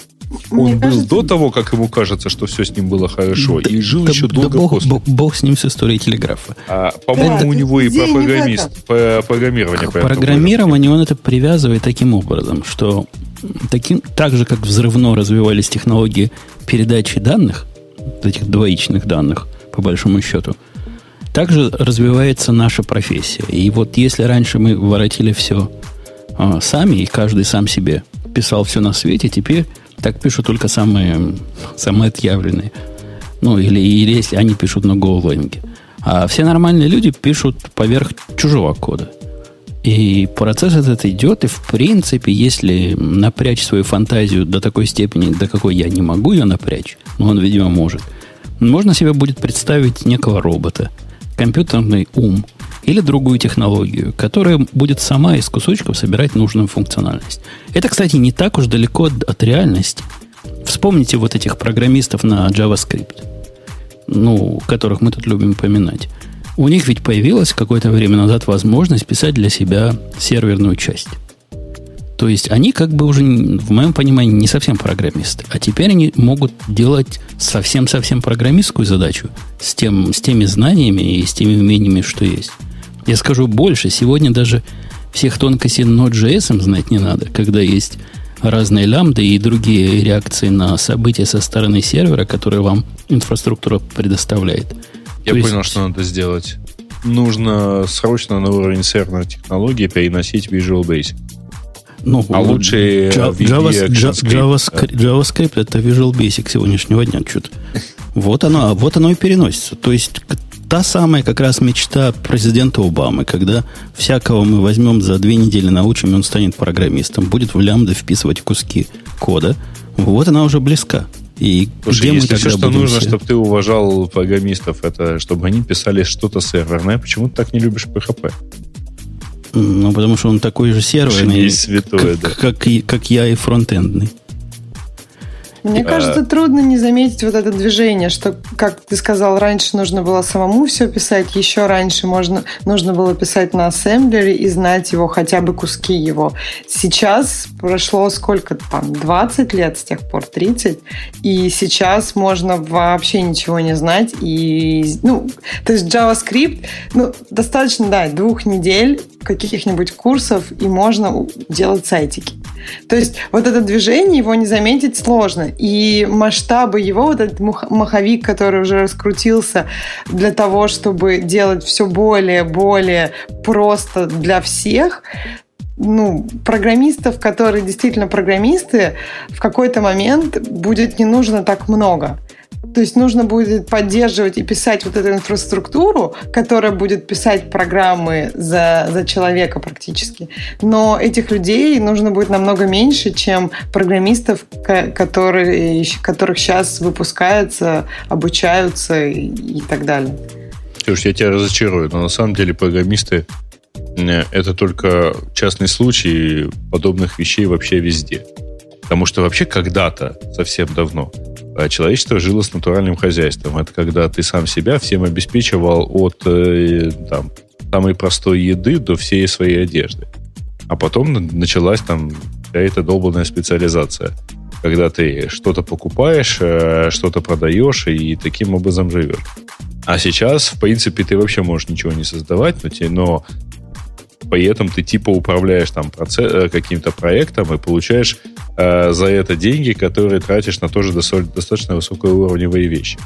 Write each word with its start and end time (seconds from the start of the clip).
Он 0.51 0.59
Мне 0.59 0.75
был 0.75 0.81
кажется... 0.81 1.09
до 1.09 1.23
того, 1.23 1.51
как 1.51 1.73
ему 1.73 1.89
кажется, 1.89 2.29
что 2.29 2.47
все 2.47 2.65
с 2.65 2.71
ним 2.71 2.89
было 2.89 3.09
хорошо, 3.09 3.61
да, 3.61 3.69
и 3.69 3.81
жил 3.81 4.05
да, 4.05 4.13
еще 4.13 4.27
да 4.29 4.35
долго 4.35 4.59
бог, 4.59 4.71
после. 4.71 4.91
Бог, 4.91 5.03
бог 5.05 5.35
с 5.35 5.43
ним 5.43 5.57
с 5.57 5.65
историей 5.65 5.99
телеграфа. 5.99 6.57
А, 6.67 6.93
по-моему, 7.07 7.39
да, 7.41 7.47
у 7.47 7.53
него 7.53 7.81
и 7.81 7.89
про 7.89 8.07
программист, 8.07 8.85
по 8.85 9.23
программирование. 9.27 9.89
К 9.89 9.93
программированию 9.93 10.93
он 10.93 11.01
это 11.01 11.15
привязывает 11.15 11.83
таким 11.83 12.15
образом, 12.15 12.65
что 12.65 13.07
таким, 13.71 14.01
так 14.01 14.33
же, 14.33 14.45
как 14.45 14.61
взрывно 14.61 15.15
развивались 15.15 15.69
технологии 15.69 16.31
передачи 16.67 17.21
данных, 17.21 17.67
этих 18.23 18.49
двоичных 18.49 19.07
данных, 19.07 19.47
по 19.73 19.83
большому 19.83 20.21
счету, 20.21 20.57
также 21.33 21.69
развивается 21.71 22.53
наша 22.53 22.83
профессия. 22.83 23.45
И 23.49 23.69
вот 23.71 23.97
если 23.97 24.23
раньше 24.23 24.59
мы 24.59 24.77
воротили 24.77 25.33
все 25.33 25.71
а, 26.39 26.61
сами, 26.61 26.97
и 26.97 27.07
каждый 27.07 27.45
сам 27.45 27.67
себе 27.67 28.05
писал 28.35 28.65
все 28.65 28.81
на 28.81 28.93
свете, 28.93 29.29
теперь 29.29 29.67
так 30.01 30.21
пишут 30.21 30.47
только 30.47 30.69
самые, 30.69 31.35
самые 31.77 32.09
отъявленные. 32.09 32.73
Ну, 33.41 33.59
или, 33.59 33.81
или 33.81 34.13
если 34.13 34.37
они 34.37 34.55
пишут 34.55 34.85
на 34.85 34.93
GoLang. 34.93 35.59
А 36.03 36.27
все 36.27 36.45
нормальные 36.45 36.89
люди 36.89 37.11
пишут 37.11 37.57
поверх 37.75 38.13
чужого 38.37 38.75
кода. 38.75 39.11
И 39.85 40.27
процесс 40.35 40.75
этот 40.75 41.05
идет, 41.05 41.45
и 41.45 41.47
в 41.47 41.61
принципе, 41.71 42.33
если 42.33 42.95
напрячь 42.95 43.63
свою 43.63 43.85
фантазию 43.85 44.47
до 44.47 44.61
такой 44.61 44.87
степени, 44.87 45.33
до 45.33 45.47
какой 45.47 45.77
я 45.77 45.91
не 45.91 46.01
могу 46.01 46.33
ее 46.33 46.47
напрячь, 46.47 46.97
но 47.19 47.29
он, 47.29 47.39
видимо, 47.39 47.69
может, 47.69 48.01
можно 48.61 48.95
себе 48.95 49.13
будет 49.13 49.39
представить 49.39 50.07
некого 50.07 50.41
робота, 50.41 50.91
компьютерный 51.37 52.09
ум, 52.15 52.47
или 52.85 53.01
другую 53.01 53.39
технологию, 53.39 54.15
которая 54.17 54.67
будет 54.73 55.01
сама 55.01 55.37
из 55.37 55.51
кусочков 55.51 55.99
собирать 55.99 56.35
нужную 56.35 56.67
функциональность. 56.67 57.43
Это, 57.75 57.89
кстати, 57.89 58.17
не 58.17 58.33
так 58.33 58.57
уж 58.57 58.67
далеко 58.67 59.11
от 59.27 59.43
реальности. 59.43 60.03
Вспомните 60.65 61.19
вот 61.19 61.35
этих 61.35 61.59
программистов 61.59 62.25
на 62.25 62.49
JavaScript, 62.49 63.23
ну, 64.07 64.63
которых 64.67 65.03
мы 65.03 65.11
тут 65.11 65.27
любим 65.27 65.55
поминать. 65.55 66.09
У 66.57 66.69
них 66.69 66.87
ведь 66.87 67.03
появилась 67.03 67.53
какое-то 67.53 67.91
время 67.91 68.17
назад 68.17 68.47
возможность 68.47 69.07
писать 69.07 69.35
для 69.35 69.49
себя 69.49 69.97
серверную 70.19 70.77
часть. 70.77 71.09
То 72.17 72.29
есть 72.29 72.51
они 72.51 72.71
как 72.71 72.91
бы 72.91 73.07
уже, 73.07 73.25
в 73.25 73.71
моем 73.71 73.93
понимании, 73.93 74.33
не 74.33 74.47
совсем 74.47 74.77
программисты. 74.77 75.45
А 75.51 75.59
теперь 75.59 75.91
они 75.91 76.13
могут 76.15 76.53
делать 76.69 77.21
совсем-совсем 77.39 78.23
программистскую 78.23 78.87
задачу 78.87 79.29
с, 79.61 79.75
тем, 79.75 80.13
с 80.13 80.21
теми 80.21 80.45
знаниями 80.45 81.03
и 81.03 81.27
с 81.27 81.33
теми 81.33 81.57
умениями, 81.57 82.03
что 82.03 82.25
есть. 82.25 82.53
Я 83.07 83.17
скажу 83.17 83.49
больше, 83.49 83.91
сегодня 83.91 84.31
даже 84.31 84.63
всех 85.13 85.39
тонкостей 85.39 85.85
Node.js 85.85 86.61
знать 86.61 86.91
не 86.91 86.99
надо, 86.99 87.27
когда 87.27 87.61
есть 87.61 87.99
разные 88.41 88.87
лямбды 88.87 89.27
и 89.27 89.39
другие 89.39 90.03
реакции 90.03 90.49
на 90.49 90.77
события 90.77 91.27
со 91.27 91.41
стороны 91.41 91.83
сервера, 91.83 92.25
которые 92.25 92.63
вам 92.63 92.85
инфраструктура 93.09 93.81
предоставляет. 93.81 94.75
Я 95.25 95.33
То 95.33 95.41
понял, 95.41 95.59
есть... 95.59 95.71
что 95.71 95.89
надо 95.89 96.03
сделать. 96.03 96.57
Нужно 97.05 97.87
срочно 97.87 98.41
на 98.41 98.51
уровень 98.51 98.83
серверной 98.83 99.27
технологии 99.27 99.87
переносить 99.87 100.49
Visual 100.49 100.83
Basic. 100.83 101.17
Ну, 102.03 102.25
а 102.29 102.41
лучше 102.41 103.09
JavaScript, 103.09 104.13
JavaScript, 104.23 104.95
JavaScript 104.95 105.53
это 105.61 105.79
Visual 105.79 106.13
Basic 106.13 106.51
сегодняшнего 106.51 107.05
дня 107.05 107.21
что-то. 107.27 107.51
Вот 108.15 108.45
оно, 108.45 108.75
вот 108.75 108.97
оно 108.97 109.11
и 109.11 109.15
переносится. 109.15 109.75
То 109.75 109.91
есть 109.93 110.21
та 110.69 110.83
самая 110.83 111.23
как 111.23 111.41
раз 111.41 111.61
мечта 111.61 112.13
президента 112.13 112.83
Обамы, 112.83 113.25
когда 113.25 113.65
всякого 113.97 114.45
мы 114.45 114.61
возьмем 114.61 115.01
за 115.01 115.19
две 115.19 115.37
недели 115.37 115.69
научим, 115.69 116.11
и 116.11 116.15
он 116.15 116.23
станет 116.23 116.55
программистом, 116.57 117.27
будет 117.27 117.55
в 117.55 117.61
лямбда 117.61 117.95
вписывать 117.95 118.43
куски 118.43 118.87
кода. 119.19 119.57
Вот 119.97 120.29
она 120.29 120.45
уже 120.45 120.61
близка. 120.61 121.07
И 121.39 121.69
Слушай, 121.83 121.99
где 121.99 122.15
если 122.15 122.33
мы 122.33 122.39
все, 122.39 122.51
что 122.51 122.71
нужно, 122.71 123.01
все... 123.01 123.09
чтобы 123.09 123.25
ты 123.25 123.35
уважал 123.35 124.09
программистов, 124.09 124.85
это 124.85 125.19
чтобы 125.19 125.47
они 125.47 125.63
писали 125.63 126.05
что-то 126.05 126.41
серверное, 126.41 126.99
почему 126.99 127.29
ты 127.29 127.35
так 127.35 127.53
не 127.53 127.59
любишь 127.59 127.87
PHP? 127.87 128.33
Ну, 129.55 129.93
потому 129.93 130.17
что 130.17 130.29
он 130.29 130.41
такой 130.41 130.73
же 130.73 130.81
серверный, 130.81 131.51
как, 131.91 132.21
да. 132.21 132.31
как, 132.31 132.67
как 132.87 133.11
я 133.11 133.29
и 133.29 133.35
фронтендный. 133.35 134.11
Мне 135.65 135.81
а... 135.81 135.85
кажется, 135.85 136.25
трудно 136.27 136.61
не 136.61 136.77
заметить 136.77 137.25
вот 137.25 137.35
это 137.35 137.51
движение, 137.51 138.11
что, 138.11 138.37
как 138.57 138.83
ты 138.83 138.97
сказал, 138.97 139.39
раньше 139.39 139.79
нужно 139.79 140.03
было 140.03 140.21
самому 140.21 140.67
все 140.67 140.89
писать, 140.89 141.35
еще 141.35 141.67
раньше 141.67 142.07
можно, 142.07 142.45
нужно 142.67 142.93
было 142.93 143.15
писать 143.15 143.55
на 143.55 143.69
ассемблере 143.69 144.37
и 144.37 144.47
знать 144.51 144.93
его, 144.93 145.09
хотя 145.09 145.41
бы 145.41 145.55
куски 145.55 145.95
его. 145.95 146.35
Сейчас 146.69 147.47
прошло 147.59 148.11
сколько 148.11 148.57
там, 148.71 148.93
20 148.93 149.55
лет 149.55 149.79
с 149.79 149.85
тех 149.85 150.01
пор, 150.01 150.27
30, 150.27 150.81
и 151.23 151.49
сейчас 151.49 152.15
можно 152.15 152.59
вообще 152.59 153.23
ничего 153.23 153.59
не 153.59 153.75
знать. 153.75 154.13
И, 154.21 154.99
ну, 155.03 155.31
то 155.65 155.73
есть 155.73 155.87
JavaScript, 155.87 156.67
ну, 156.93 157.15
достаточно, 157.31 157.89
да, 157.89 158.09
двух 158.09 158.45
недель 158.45 159.01
каких-нибудь 159.23 159.93
курсов, 159.93 160.53
и 160.61 160.69
можно 160.69 161.27
делать 161.49 161.87
сайтики. 161.87 162.35
То 162.89 162.97
есть 162.97 163.17
вот 163.33 163.47
это 163.47 163.61
движение, 163.61 164.19
его 164.19 164.35
не 164.35 164.47
заметить 164.47 164.97
сложно. 164.97 165.51
И 165.59 166.07
масштабы 166.07 166.81
его, 166.81 167.07
вот 167.07 167.21
этот 167.21 167.41
маховик, 167.41 168.25
который 168.25 168.61
уже 168.61 168.81
раскрутился 168.81 169.67
для 170.07 170.33
того, 170.33 170.69
чтобы 170.69 171.19
делать 171.19 171.65
все 171.65 171.87
более-более 171.87 173.13
просто 173.43 174.07
для 174.07 174.41
всех, 174.41 175.03
ну, 175.77 176.27
программистов, 176.45 177.19
которые 177.19 177.65
действительно 177.65 178.07
программисты, 178.07 178.95
в 179.29 179.41
какой-то 179.41 179.81
момент 179.81 180.39
будет 180.49 180.99
не 180.99 181.05
нужно 181.05 181.43
так 181.43 181.69
много. 181.69 182.19
То 182.73 182.81
есть 182.81 182.97
нужно 182.97 183.25
будет 183.25 183.69
поддерживать 183.69 184.39
и 184.39 184.43
писать 184.43 184.85
вот 184.85 184.97
эту 184.97 185.11
инфраструктуру, 185.11 186.15
которая 186.33 186.73
будет 186.73 187.07
писать 187.07 187.51
программы 187.51 188.31
за, 188.35 188.89
за 188.91 189.05
человека 189.05 189.61
практически. 189.61 190.29
Но 190.63 190.99
этих 191.01 191.31
людей 191.31 191.79
нужно 191.81 192.11
будет 192.11 192.31
намного 192.31 192.67
меньше, 192.67 193.13
чем 193.13 193.51
программистов, 193.73 194.47
которые, 194.95 195.85
которых 196.03 196.39
сейчас 196.39 196.81
выпускаются, 196.81 197.87
обучаются 198.09 199.05
и, 199.05 199.27
и 199.27 199.61
так 199.61 199.85
далее. 199.85 200.17
Слушай, 200.85 201.09
я 201.09 201.15
тебя 201.15 201.31
разочарую, 201.31 201.91
но 201.93 202.03
на 202.03 202.09
самом 202.09 202.35
деле 202.35 202.55
программисты 202.55 203.27
это 203.97 204.55
только 204.55 205.15
частный 205.35 205.69
случай 205.69 206.51
подобных 206.71 207.19
вещей 207.19 207.47
вообще 207.47 207.81
везде. 207.81 208.25
Потому 208.83 209.07
что 209.07 209.23
вообще 209.23 209.47
когда-то, 209.47 210.17
совсем 210.35 210.69
давно, 210.75 211.11
а 211.57 211.69
человечество 211.69 212.19
жило 212.19 212.43
с 212.43 212.53
натуральным 212.53 212.97
хозяйством. 212.97 213.59
Это 213.59 213.73
когда 213.73 214.09
ты 214.09 214.23
сам 214.23 214.47
себя 214.47 214.79
всем 214.79 215.05
обеспечивал 215.05 215.89
от 215.91 216.23
э, 216.27 216.91
там, 217.09 217.31
самой 217.71 217.95
простой 217.95 218.41
еды 218.41 218.79
до 218.79 218.97
всей 218.97 219.27
своей 219.29 219.63
одежды. 219.63 220.07
А 220.69 220.77
потом 220.77 221.13
началась 221.13 221.81
там 221.81 222.11
вся 222.11 222.61
эта 222.61 222.83
долбанная 222.83 223.25
специализация. 223.25 224.13
Когда 224.63 224.89
ты 224.89 225.29
что-то 225.29 225.63
покупаешь, 225.63 226.39
э, 226.41 226.91
что-то 226.91 227.21
продаешь 227.21 227.87
и 227.87 228.17
таким 228.17 228.55
образом 228.55 228.91
живешь. 228.91 229.25
А 229.87 229.99
сейчас, 229.99 230.49
в 230.49 230.61
принципе, 230.61 231.05
ты 231.05 231.17
вообще 231.17 231.43
можешь 231.43 231.69
ничего 231.69 231.93
не 231.93 232.05
создавать, 232.05 232.63
но, 232.63 232.71
те, 232.71 232.89
но 232.89 233.25
при 234.35 234.47
этом 234.47 234.69
ты 234.69 234.83
типа 234.83 235.11
управляешь 235.11 235.71
там 235.71 235.91
процесс, 235.91 236.33
э, 236.33 236.49
каким-то 236.49 236.91
проектом 236.91 237.55
и 237.55 237.57
получаешь 237.57 238.19
э, 238.57 238.91
за 238.91 239.07
это 239.07 239.37
деньги, 239.37 239.75
которые 239.75 240.21
тратишь 240.21 240.61
на 240.61 240.69
тоже 240.69 240.93
достаточно 240.93 241.77
высокоуровневые 241.77 242.67
вещи. 242.67 242.99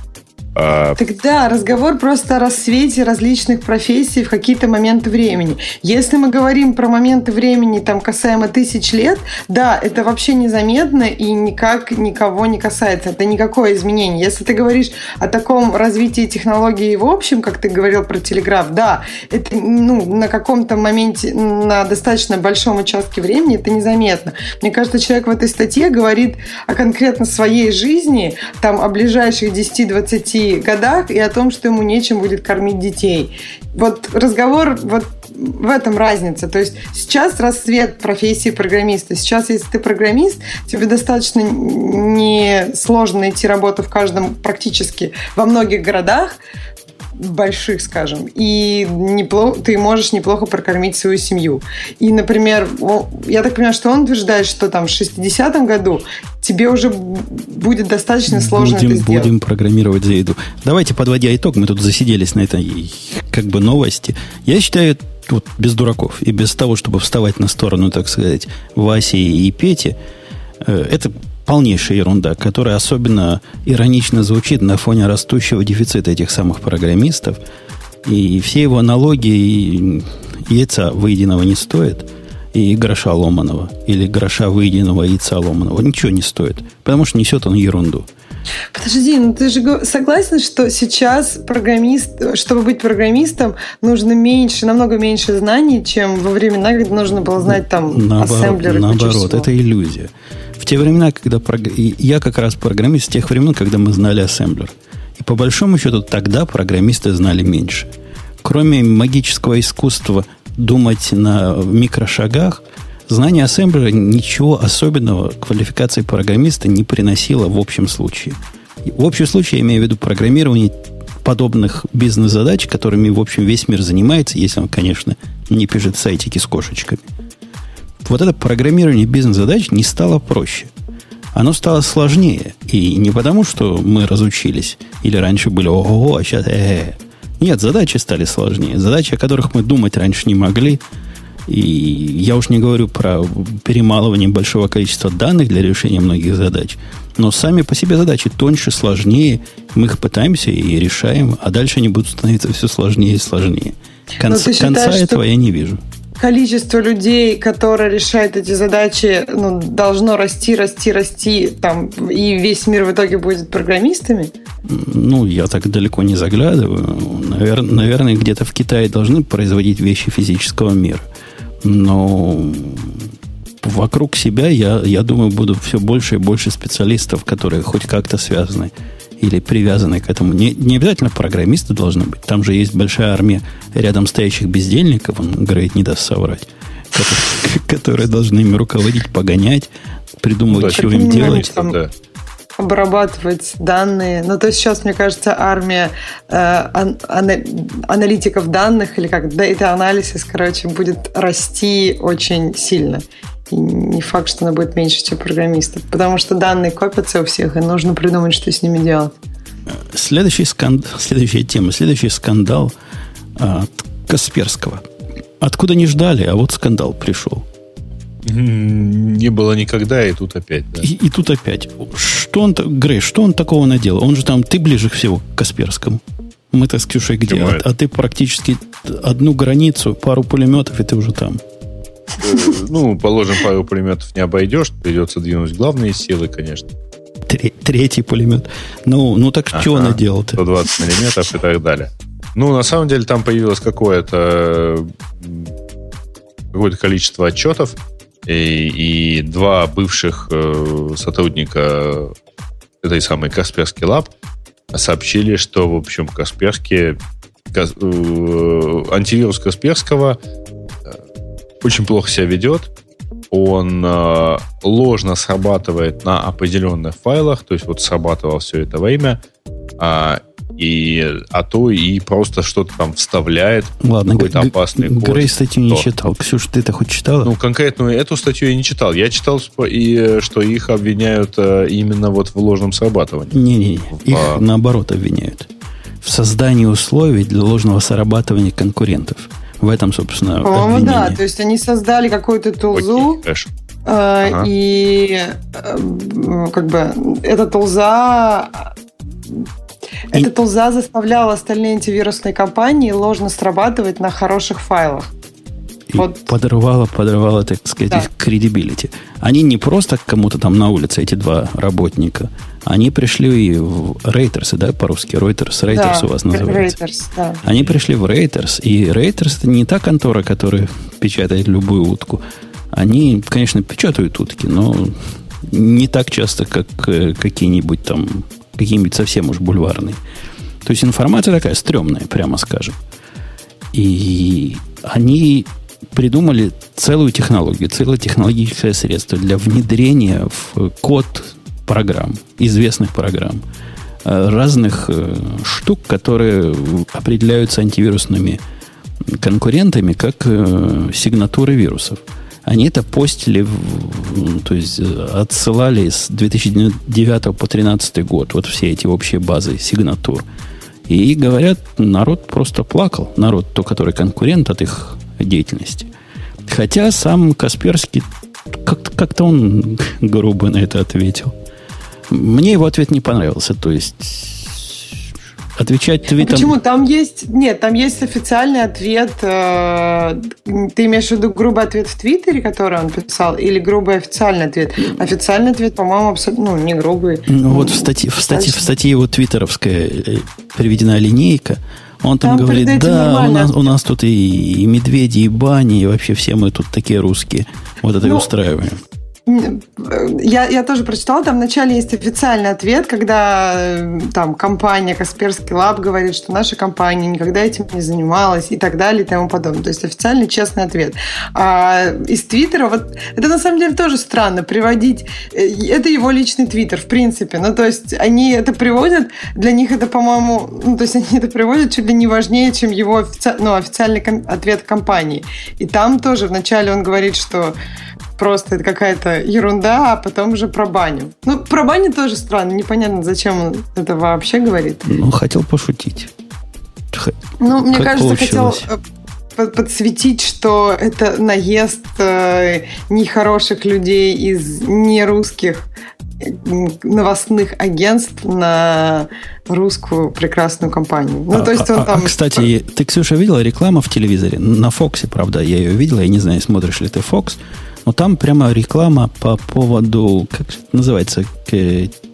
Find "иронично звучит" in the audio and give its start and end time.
73.65-74.61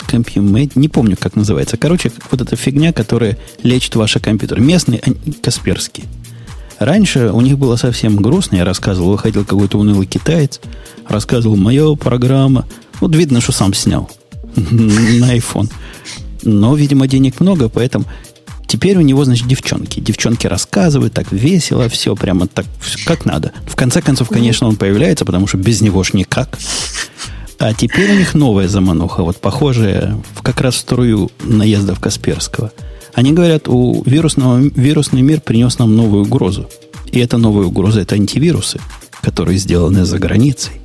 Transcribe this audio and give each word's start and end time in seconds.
компьюмейт, 0.06 0.76
не 0.76 0.88
помню, 0.88 1.16
как 1.18 1.34
называется. 1.36 1.76
Короче, 1.76 2.12
вот 2.30 2.40
эта 2.40 2.56
фигня, 2.56 2.92
которая 2.92 3.38
лечит 3.62 3.96
ваши 3.96 4.20
компьютеры. 4.20 4.60
Местный, 4.62 5.02
Касперский. 5.42 6.04
Раньше 6.78 7.30
у 7.30 7.40
них 7.40 7.58
было 7.58 7.76
совсем 7.76 8.16
грустно. 8.16 8.56
Я 8.56 8.64
рассказывал, 8.64 9.12
выходил 9.12 9.44
какой-то 9.44 9.78
унылый 9.78 10.06
китаец, 10.06 10.60
рассказывал, 11.08 11.56
моя 11.56 11.94
программа. 11.94 12.66
Вот 13.00 13.14
видно, 13.14 13.40
что 13.40 13.52
сам 13.52 13.74
снял 13.74 14.10
на 14.56 15.36
iPhone. 15.36 15.70
Но, 16.42 16.74
видимо, 16.74 17.06
денег 17.08 17.40
много, 17.40 17.68
поэтому 17.68 18.04
Теперь 18.66 18.96
у 18.96 19.02
него, 19.02 19.24
значит, 19.24 19.46
девчонки. 19.46 20.00
Девчонки 20.00 20.46
рассказывают 20.46 21.12
так 21.12 21.30
весело, 21.32 21.88
все 21.88 22.14
прямо 22.16 22.46
так, 22.46 22.66
как 23.04 23.24
надо. 23.24 23.52
В 23.66 23.76
конце 23.76 24.02
концов, 24.02 24.28
конечно, 24.28 24.68
он 24.68 24.76
появляется, 24.76 25.24
потому 25.24 25.46
что 25.46 25.58
без 25.58 25.80
него 25.80 26.02
ж 26.02 26.14
никак. 26.14 26.58
А 27.58 27.72
теперь 27.72 28.12
у 28.12 28.16
них 28.16 28.34
новая 28.34 28.68
замануха, 28.68 29.22
вот 29.22 29.40
похожая 29.40 30.18
в 30.34 30.42
как 30.42 30.60
раз 30.60 30.76
струю 30.76 31.30
наездов 31.42 32.00
Касперского. 32.00 32.72
Они 33.14 33.32
говорят, 33.32 33.68
у 33.68 34.02
вирусного, 34.04 34.58
вирусный 34.58 35.22
мир 35.22 35.40
принес 35.40 35.78
нам 35.78 35.94
новую 35.94 36.24
угрозу. 36.24 36.68
И 37.12 37.20
эта 37.20 37.38
новая 37.38 37.66
угроза– 37.66 38.00
это 38.02 38.16
антивирусы, 38.16 38.80
которые 39.22 39.58
сделаны 39.58 40.04
за 40.04 40.18
границей. 40.18 40.83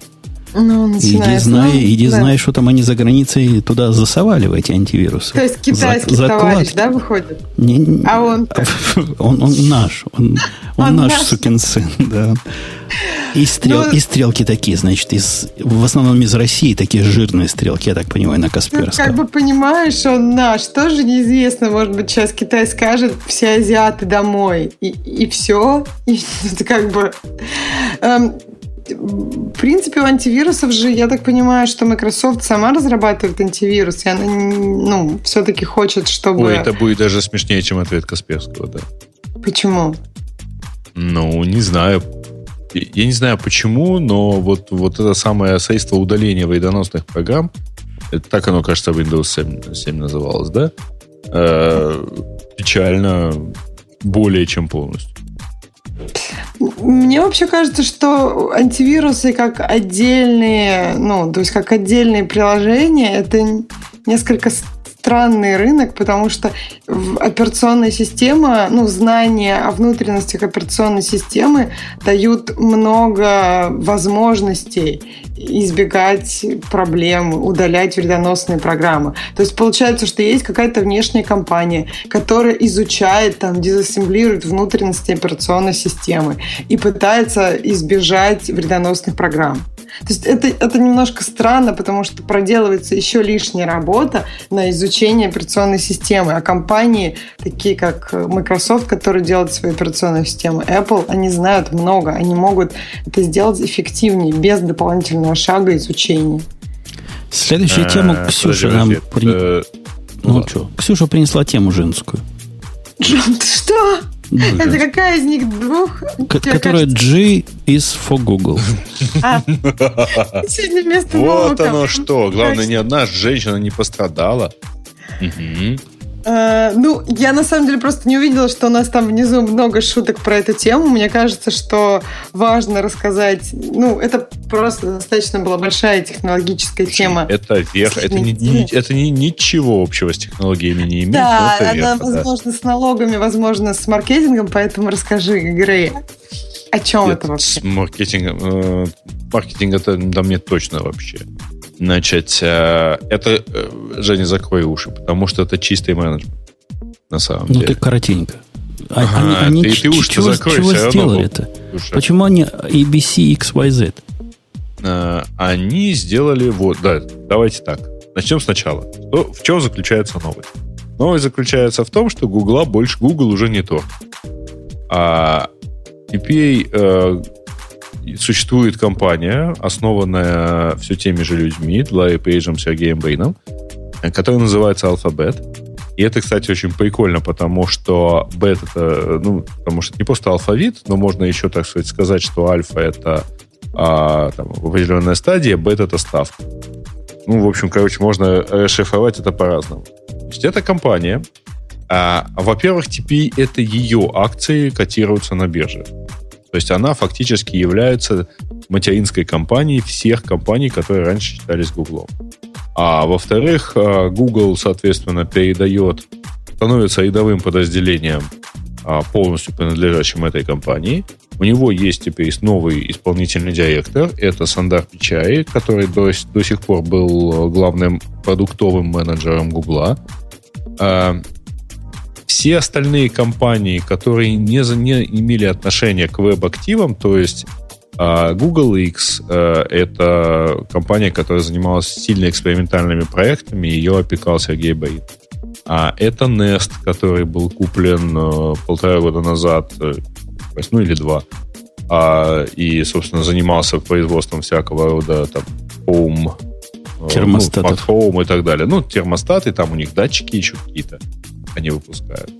Ну, 0.53 0.97
иди 0.97 1.37
знай, 1.37 1.71
ну, 1.73 1.79
иди 1.79 2.09
да. 2.09 2.17
знай, 2.17 2.37
что 2.37 2.51
там 2.51 2.67
они 2.67 2.81
за 2.81 2.95
границей 2.95 3.61
туда 3.61 3.91
засовали 3.91 4.47
в 4.47 4.53
эти 4.53 4.71
антивирусы. 4.71 5.33
То 5.33 5.43
есть 5.43 5.59
китайский 5.61 6.15
за, 6.15 6.27
товарищ, 6.27 6.73
да, 6.73 6.89
выходит? 6.89 7.41
Не, 7.57 8.03
а 8.05 8.21
он 8.21 8.47
он, 9.19 9.41
он 9.41 9.69
наш, 9.69 10.05
он, 10.11 10.37
он, 10.77 10.87
он 10.87 10.95
наш, 10.95 11.11
наш 11.11 11.21
сукин 11.21 11.59
сын, 11.59 11.89
да. 11.99 12.33
И, 13.35 13.45
стрел, 13.45 13.83
ну, 13.85 13.91
и 13.91 13.99
стрелки 13.99 14.43
такие, 14.43 14.75
значит, 14.75 15.13
из, 15.13 15.49
в 15.59 15.83
основном 15.83 16.19
из 16.21 16.33
России 16.33 16.73
такие 16.73 17.03
жирные 17.03 17.47
стрелки, 17.47 17.89
я 17.89 17.95
так 17.95 18.07
понимаю, 18.07 18.39
на 18.39 18.49
Касперском. 18.49 18.91
Ну, 18.97 19.05
как 19.05 19.15
бы 19.15 19.27
понимаешь, 19.27 20.05
он 20.05 20.31
наш, 20.31 20.65
тоже 20.67 21.03
неизвестно, 21.03 21.69
может 21.69 21.95
быть, 21.95 22.09
сейчас 22.09 22.33
Китай 22.33 22.65
скажет, 22.65 23.13
все 23.27 23.55
азиаты 23.55 24.05
домой, 24.05 24.71
и, 24.81 24.89
и 24.89 25.29
все, 25.29 25.85
и 26.07 26.19
как 26.67 26.91
бы... 26.91 27.11
Эм, 28.01 28.33
в 28.95 29.51
принципе, 29.51 30.01
у 30.01 30.03
антивирусов 30.03 30.71
же, 30.71 30.89
я 30.89 31.07
так 31.07 31.23
понимаю, 31.23 31.67
что 31.67 31.85
Microsoft 31.85 32.43
сама 32.43 32.73
разрабатывает 32.73 33.39
антивирус, 33.41 34.05
и 34.05 34.09
она 34.09 34.25
ну, 34.25 35.19
все-таки 35.23 35.65
хочет, 35.65 36.07
чтобы... 36.07 36.45
Ой, 36.47 36.57
это 36.57 36.73
будет 36.73 36.97
даже 36.97 37.21
смешнее, 37.21 37.61
чем 37.61 37.79
ответ 37.79 38.05
Касперского, 38.05 38.67
да. 38.67 38.79
Почему? 39.43 39.95
Ну, 40.95 41.43
не 41.43 41.61
знаю. 41.61 42.01
Я 42.73 43.05
не 43.05 43.11
знаю 43.11 43.37
почему, 43.37 43.99
но 43.99 44.31
вот, 44.31 44.67
вот 44.71 44.99
это 44.99 45.13
самое 45.13 45.59
средство 45.59 45.95
удаления 45.95 46.45
вредоносных 46.45 47.05
программ, 47.05 47.51
это 48.11 48.29
так 48.29 48.47
оно, 48.47 48.61
кажется, 48.61 48.91
Windows 48.91 49.25
7, 49.25 49.73
7 49.73 49.95
называлось, 49.95 50.49
да? 50.49 50.71
Э, 51.31 52.05
печально 52.57 53.33
более 54.03 54.45
чем 54.45 54.67
полностью. 54.67 55.15
Мне 56.59 57.21
вообще 57.21 57.47
кажется, 57.47 57.83
что 57.83 58.51
антивирусы 58.51 59.31
как 59.33 59.59
отдельные, 59.59 60.95
ну, 60.97 61.31
то 61.31 61.39
есть 61.39 61.51
как 61.51 61.71
отдельные 61.71 62.25
приложения, 62.25 63.15
это 63.15 63.63
несколько 64.05 64.49
странный 65.09 65.57
рынок, 65.57 65.95
потому 65.95 66.29
что 66.29 66.51
операционная 67.19 67.89
система, 67.89 68.67
ну, 68.69 68.85
знания 68.85 69.57
о 69.57 69.71
внутренностях 69.71 70.43
операционной 70.43 71.01
системы 71.01 71.71
дают 72.05 72.55
много 72.59 73.69
возможностей 73.71 75.01
избегать 75.35 76.45
проблем, 76.69 77.33
удалять 77.33 77.97
вредоносные 77.97 78.59
программы. 78.59 79.15
То 79.35 79.41
есть 79.41 79.55
получается, 79.55 80.05
что 80.05 80.21
есть 80.21 80.43
какая-то 80.43 80.81
внешняя 80.81 81.23
компания, 81.23 81.87
которая 82.07 82.53
изучает, 82.53 83.39
там, 83.39 83.59
дезассемблирует 83.61 84.45
внутренности 84.45 85.11
операционной 85.11 85.73
системы 85.73 86.35
и 86.67 86.77
пытается 86.77 87.55
избежать 87.55 88.47
вредоносных 88.47 89.15
программ. 89.15 89.59
То 89.99 90.07
есть 90.09 90.25
это, 90.25 90.47
это 90.47 90.79
немножко 90.79 91.23
странно, 91.23 91.73
потому 91.73 92.03
что 92.03 92.23
проделывается 92.23 92.95
еще 92.95 93.21
лишняя 93.21 93.65
работа 93.67 94.25
на 94.49 94.69
изучение 94.69 95.29
операционной 95.29 95.79
системы. 95.79 96.33
А 96.33 96.41
компании, 96.41 97.17
такие 97.37 97.75
как 97.75 98.13
Microsoft, 98.13 98.87
которые 98.87 99.23
делают 99.23 99.53
свои 99.53 99.71
операционные 99.71 100.25
системы, 100.25 100.63
Apple, 100.63 101.05
они 101.07 101.29
знают 101.29 101.71
много. 101.71 102.11
Они 102.11 102.33
могут 102.33 102.73
это 103.05 103.21
сделать 103.23 103.59
эффективнее, 103.61 104.33
без 104.33 104.59
дополнительного 104.61 105.35
шага 105.35 105.75
изучения. 105.75 106.41
Следующую 107.31 107.89
тему 107.89 108.13
э, 108.13 108.27
Ксюша 108.27 108.69
нам... 108.69 108.91
Э, 108.91 109.61
ну 110.23 110.47
что, 110.47 110.69
Ксюша 110.77 111.07
принесла 111.07 111.45
тему 111.45 111.71
женскую. 111.71 112.21
Что? 112.99 113.99
Ну, 114.31 114.45
Это 114.57 114.77
какая 114.77 115.17
из 115.17 115.23
них 115.23 115.49
двух? 115.49 116.03
Которая 116.29 116.85
G 116.85 117.43
is 117.65 117.97
for 117.97 118.19
Google. 118.19 118.59
А. 119.23 119.41
Сегодня 120.47 120.83
вместо 120.83 121.17
Вот 121.17 121.59
оно 121.59 121.87
что. 121.87 122.29
Главное, 122.31 122.65
ни 122.65 122.75
одна 122.75 123.05
женщина 123.05 123.55
не 123.55 123.71
пострадала. 123.71 124.53
Э, 126.25 126.71
ну, 126.75 127.01
я 127.07 127.33
на 127.33 127.43
самом 127.43 127.67
деле 127.67 127.77
просто 127.77 128.07
не 128.09 128.17
увидела, 128.17 128.49
что 128.49 128.67
у 128.67 128.69
нас 128.69 128.89
там 128.89 129.07
внизу 129.07 129.41
много 129.41 129.81
шуток 129.81 130.19
про 130.19 130.37
эту 130.37 130.53
тему. 130.53 130.87
Мне 130.87 131.09
кажется, 131.09 131.51
что 131.51 132.01
важно 132.33 132.81
рассказать. 132.81 133.49
Ну, 133.53 133.99
это 133.99 134.27
просто 134.49 134.95
достаточно 134.95 135.39
была 135.39 135.57
большая 135.57 136.01
технологическая 136.01 136.85
тема. 136.85 137.25
Это 137.29 137.63
верх. 137.73 137.97
Это, 137.97 138.15
не, 138.15 138.33
не, 138.33 138.65
это 138.71 138.93
не, 138.93 139.09
ничего 139.09 139.81
общего 139.81 140.13
с 140.13 140.17
технологиями 140.17 140.83
не 140.83 141.03
имеет. 141.03 141.11
Да, 141.11 141.57
она, 141.59 141.73
верх, 141.73 141.99
возможно, 141.99 142.51
да. 142.51 142.57
с 142.57 142.63
налогами, 142.63 143.17
возможно, 143.17 143.73
с 143.73 143.87
маркетингом, 143.87 144.47
поэтому 144.47 144.89
расскажи, 144.89 145.39
Грей, 145.39 145.91
о 146.71 146.79
чем 146.79 147.07
Нет, 147.07 147.19
это 147.19 147.27
вообще? 147.27 147.59
С 147.59 147.63
маркетингом, 147.63 148.39
э, 148.41 148.85
маркетинг 149.31 149.75
это 149.75 149.97
да 149.97 150.21
мне 150.23 150.37
точно 150.37 150.83
вообще. 150.83 151.19
Значит, 151.79 152.39
э, 152.41 152.97
это, 153.09 153.41
э, 153.47 153.69
Женя, 153.99 154.25
закрой 154.25 154.63
уши, 154.63 154.91
потому 154.91 155.27
что 155.27 155.43
это 155.43 155.57
чистый 155.57 155.95
менеджмент, 155.95 156.35
на 157.09 157.19
самом 157.19 157.47
ну, 157.47 157.53
деле. 157.53 157.67
Ну, 157.69 157.73
ты 157.73 157.79
коротенько. 157.79 158.35
А, 158.89 159.03
ага, 159.03 159.45
они, 159.45 159.61
они 159.61 159.63
ты, 159.63 159.81
ты 159.83 159.89
уж 159.89 160.09
чего, 160.09 160.33
закрой, 160.33 160.55
чего 160.57 160.73
сделали 160.73 161.25
это? 161.25 161.49
Почему 161.91 162.25
они 162.25 162.43
ABC 162.43 163.33
XYZ? 163.37 163.93
А, 164.83 165.23
они 165.37 165.93
сделали 165.93 166.49
вот, 166.49 166.77
да, 166.83 166.99
давайте 166.99 167.61
так. 167.61 167.79
Начнем 168.13 168.41
сначала. 168.41 168.83
Что, 168.91 169.31
в 169.31 169.41
чем 169.41 169.61
заключается 169.61 170.19
новость? 170.21 170.49
Новость 170.97 171.23
заключается 171.23 171.85
в 171.85 171.89
том, 171.89 172.09
что 172.09 172.27
Google 172.27 172.65
больше 172.65 172.97
Google 172.99 173.29
уже 173.29 173.47
не 173.47 173.61
то. 173.61 173.81
А 174.89 175.49
теперь 176.11 176.67
э, 176.73 177.21
существует 178.17 178.77
компания, 178.77 179.55
основанная 179.59 180.75
все 180.77 180.95
теми 180.95 181.23
же 181.23 181.37
людьми, 181.37 181.85
Ларри 181.89 182.17
Пейджем, 182.17 182.57
Сергеем 182.57 182.99
Бейном, 182.99 183.35
которая 184.13 184.41
называется 184.41 184.87
Alphabet. 184.87 185.67
И 185.97 186.01
это, 186.03 186.21
кстати, 186.21 186.49
очень 186.49 186.71
прикольно, 186.71 187.19
потому 187.19 187.67
что 187.67 188.29
бет 188.33 188.63
это, 188.63 189.19
ну, 189.21 189.41
потому 189.41 189.81
что 189.81 189.93
это 189.93 190.01
не 190.01 190.05
просто 190.05 190.29
алфавит, 190.29 190.83
но 190.87 190.95
можно 190.95 191.25
еще, 191.25 191.49
так 191.49 191.65
сказать, 191.65 191.87
сказать, 191.87 192.21
что 192.21 192.49
альфа 192.49 192.79
это 192.79 193.25
а, 193.73 194.31
там, 194.31 194.49
определенная 194.49 195.15
стадия, 195.15 195.57
бет 195.57 195.81
это 195.81 195.97
ставка. 195.97 196.41
Ну, 197.27 197.43
в 197.43 197.47
общем, 197.49 197.69
короче, 197.69 198.01
можно 198.01 198.43
расшифровать 198.43 199.19
это 199.19 199.33
по-разному. 199.33 199.83
То 200.07 200.27
есть 200.27 200.45
это 200.45 200.61
компания, 200.61 201.21
а, 201.89 202.27
во-первых, 202.35 202.87
теперь 202.87 203.31
это 203.35 203.61
ее 203.61 204.09
акции 204.13 204.69
котируются 204.69 205.35
на 205.35 205.47
бирже. 205.47 205.83
То 206.51 206.55
есть 206.55 206.71
она 206.71 206.93
фактически 206.93 207.55
является 207.55 208.27
материнской 208.69 209.23
компанией 209.23 209.81
всех 209.81 210.23
компаний, 210.23 210.69
которые 210.69 211.05
раньше 211.05 211.33
считались 211.33 211.71
Google. 211.71 212.07
А 212.75 213.05
во-вторых, 213.05 213.73
э, 213.75 214.09
Google, 214.09 214.55
соответственно, 214.57 215.25
передает, 215.25 216.07
становится 216.55 217.01
рядовым 217.01 217.39
подразделением, 217.39 218.21
а, 218.83 219.01
полностью 219.01 219.53
принадлежащим 219.53 220.25
этой 220.25 220.43
компании. 220.43 221.05
У 221.37 221.43
него 221.43 221.71
есть 221.71 222.03
теперь 222.03 222.33
новый 222.41 222.89
исполнительный 222.89 223.51
директор, 223.51 224.09
это 224.17 224.45
Сандар 224.45 224.83
Пичай, 224.83 225.43
который 225.43 225.87
до, 225.87 226.11
до 226.33 226.43
сих 226.43 226.61
пор 226.61 226.81
был 226.81 227.49
главным 227.49 228.01
продуктовым 228.23 228.87
менеджером 228.87 229.49
Гугла. 229.49 229.97
Все 232.29 232.57
остальные 232.57 233.09
компании, 233.09 233.79
которые 233.79 234.35
не, 234.35 234.59
не 234.75 235.03
имели 235.03 235.45
отношения 235.45 236.07
к 236.07 236.19
веб-активам, 236.19 236.93
то 236.93 237.17
есть 237.17 237.47
а, 237.97 238.33
Google 238.35 238.75
X 238.75 239.23
э, 239.27 239.65
это 239.71 240.63
компания, 240.71 241.09
которая 241.09 241.41
занималась 241.41 241.87
сильно 241.87 242.29
экспериментальными 242.29 243.01
проектами, 243.01 243.67
ее 243.67 243.97
опекал 243.97 244.37
Сергей 244.37 244.73
Борин. 244.73 245.01
А 245.65 245.95
это 245.97 246.25
Nest, 246.25 246.71
который 246.85 247.25
был 247.25 247.49
куплен 247.49 248.15
э, 248.15 248.53
полтора 248.67 249.01
года 249.01 249.21
назад, 249.21 249.73
ну 249.79 250.79
или 250.79 250.93
два, 250.93 251.23
а, 251.89 252.45
и, 252.45 252.83
собственно, 252.83 253.23
занимался 253.23 253.79
производством 253.79 254.41
всякого 254.41 254.87
рода 254.91 255.25
там 255.25 255.43
home 255.87 256.31
термостатов. 257.09 257.87
Ну, 257.87 258.11
home 258.11 258.21
и 258.21 258.25
так 258.25 258.43
далее. 258.43 258.67
Ну, 258.67 258.83
термостаты, 258.83 259.51
там 259.51 259.71
у 259.71 259.75
них 259.75 259.95
датчики 259.95 260.35
еще 260.35 260.57
какие-то 260.57 260.99
они 261.55 261.69
выпускают. 261.69 262.31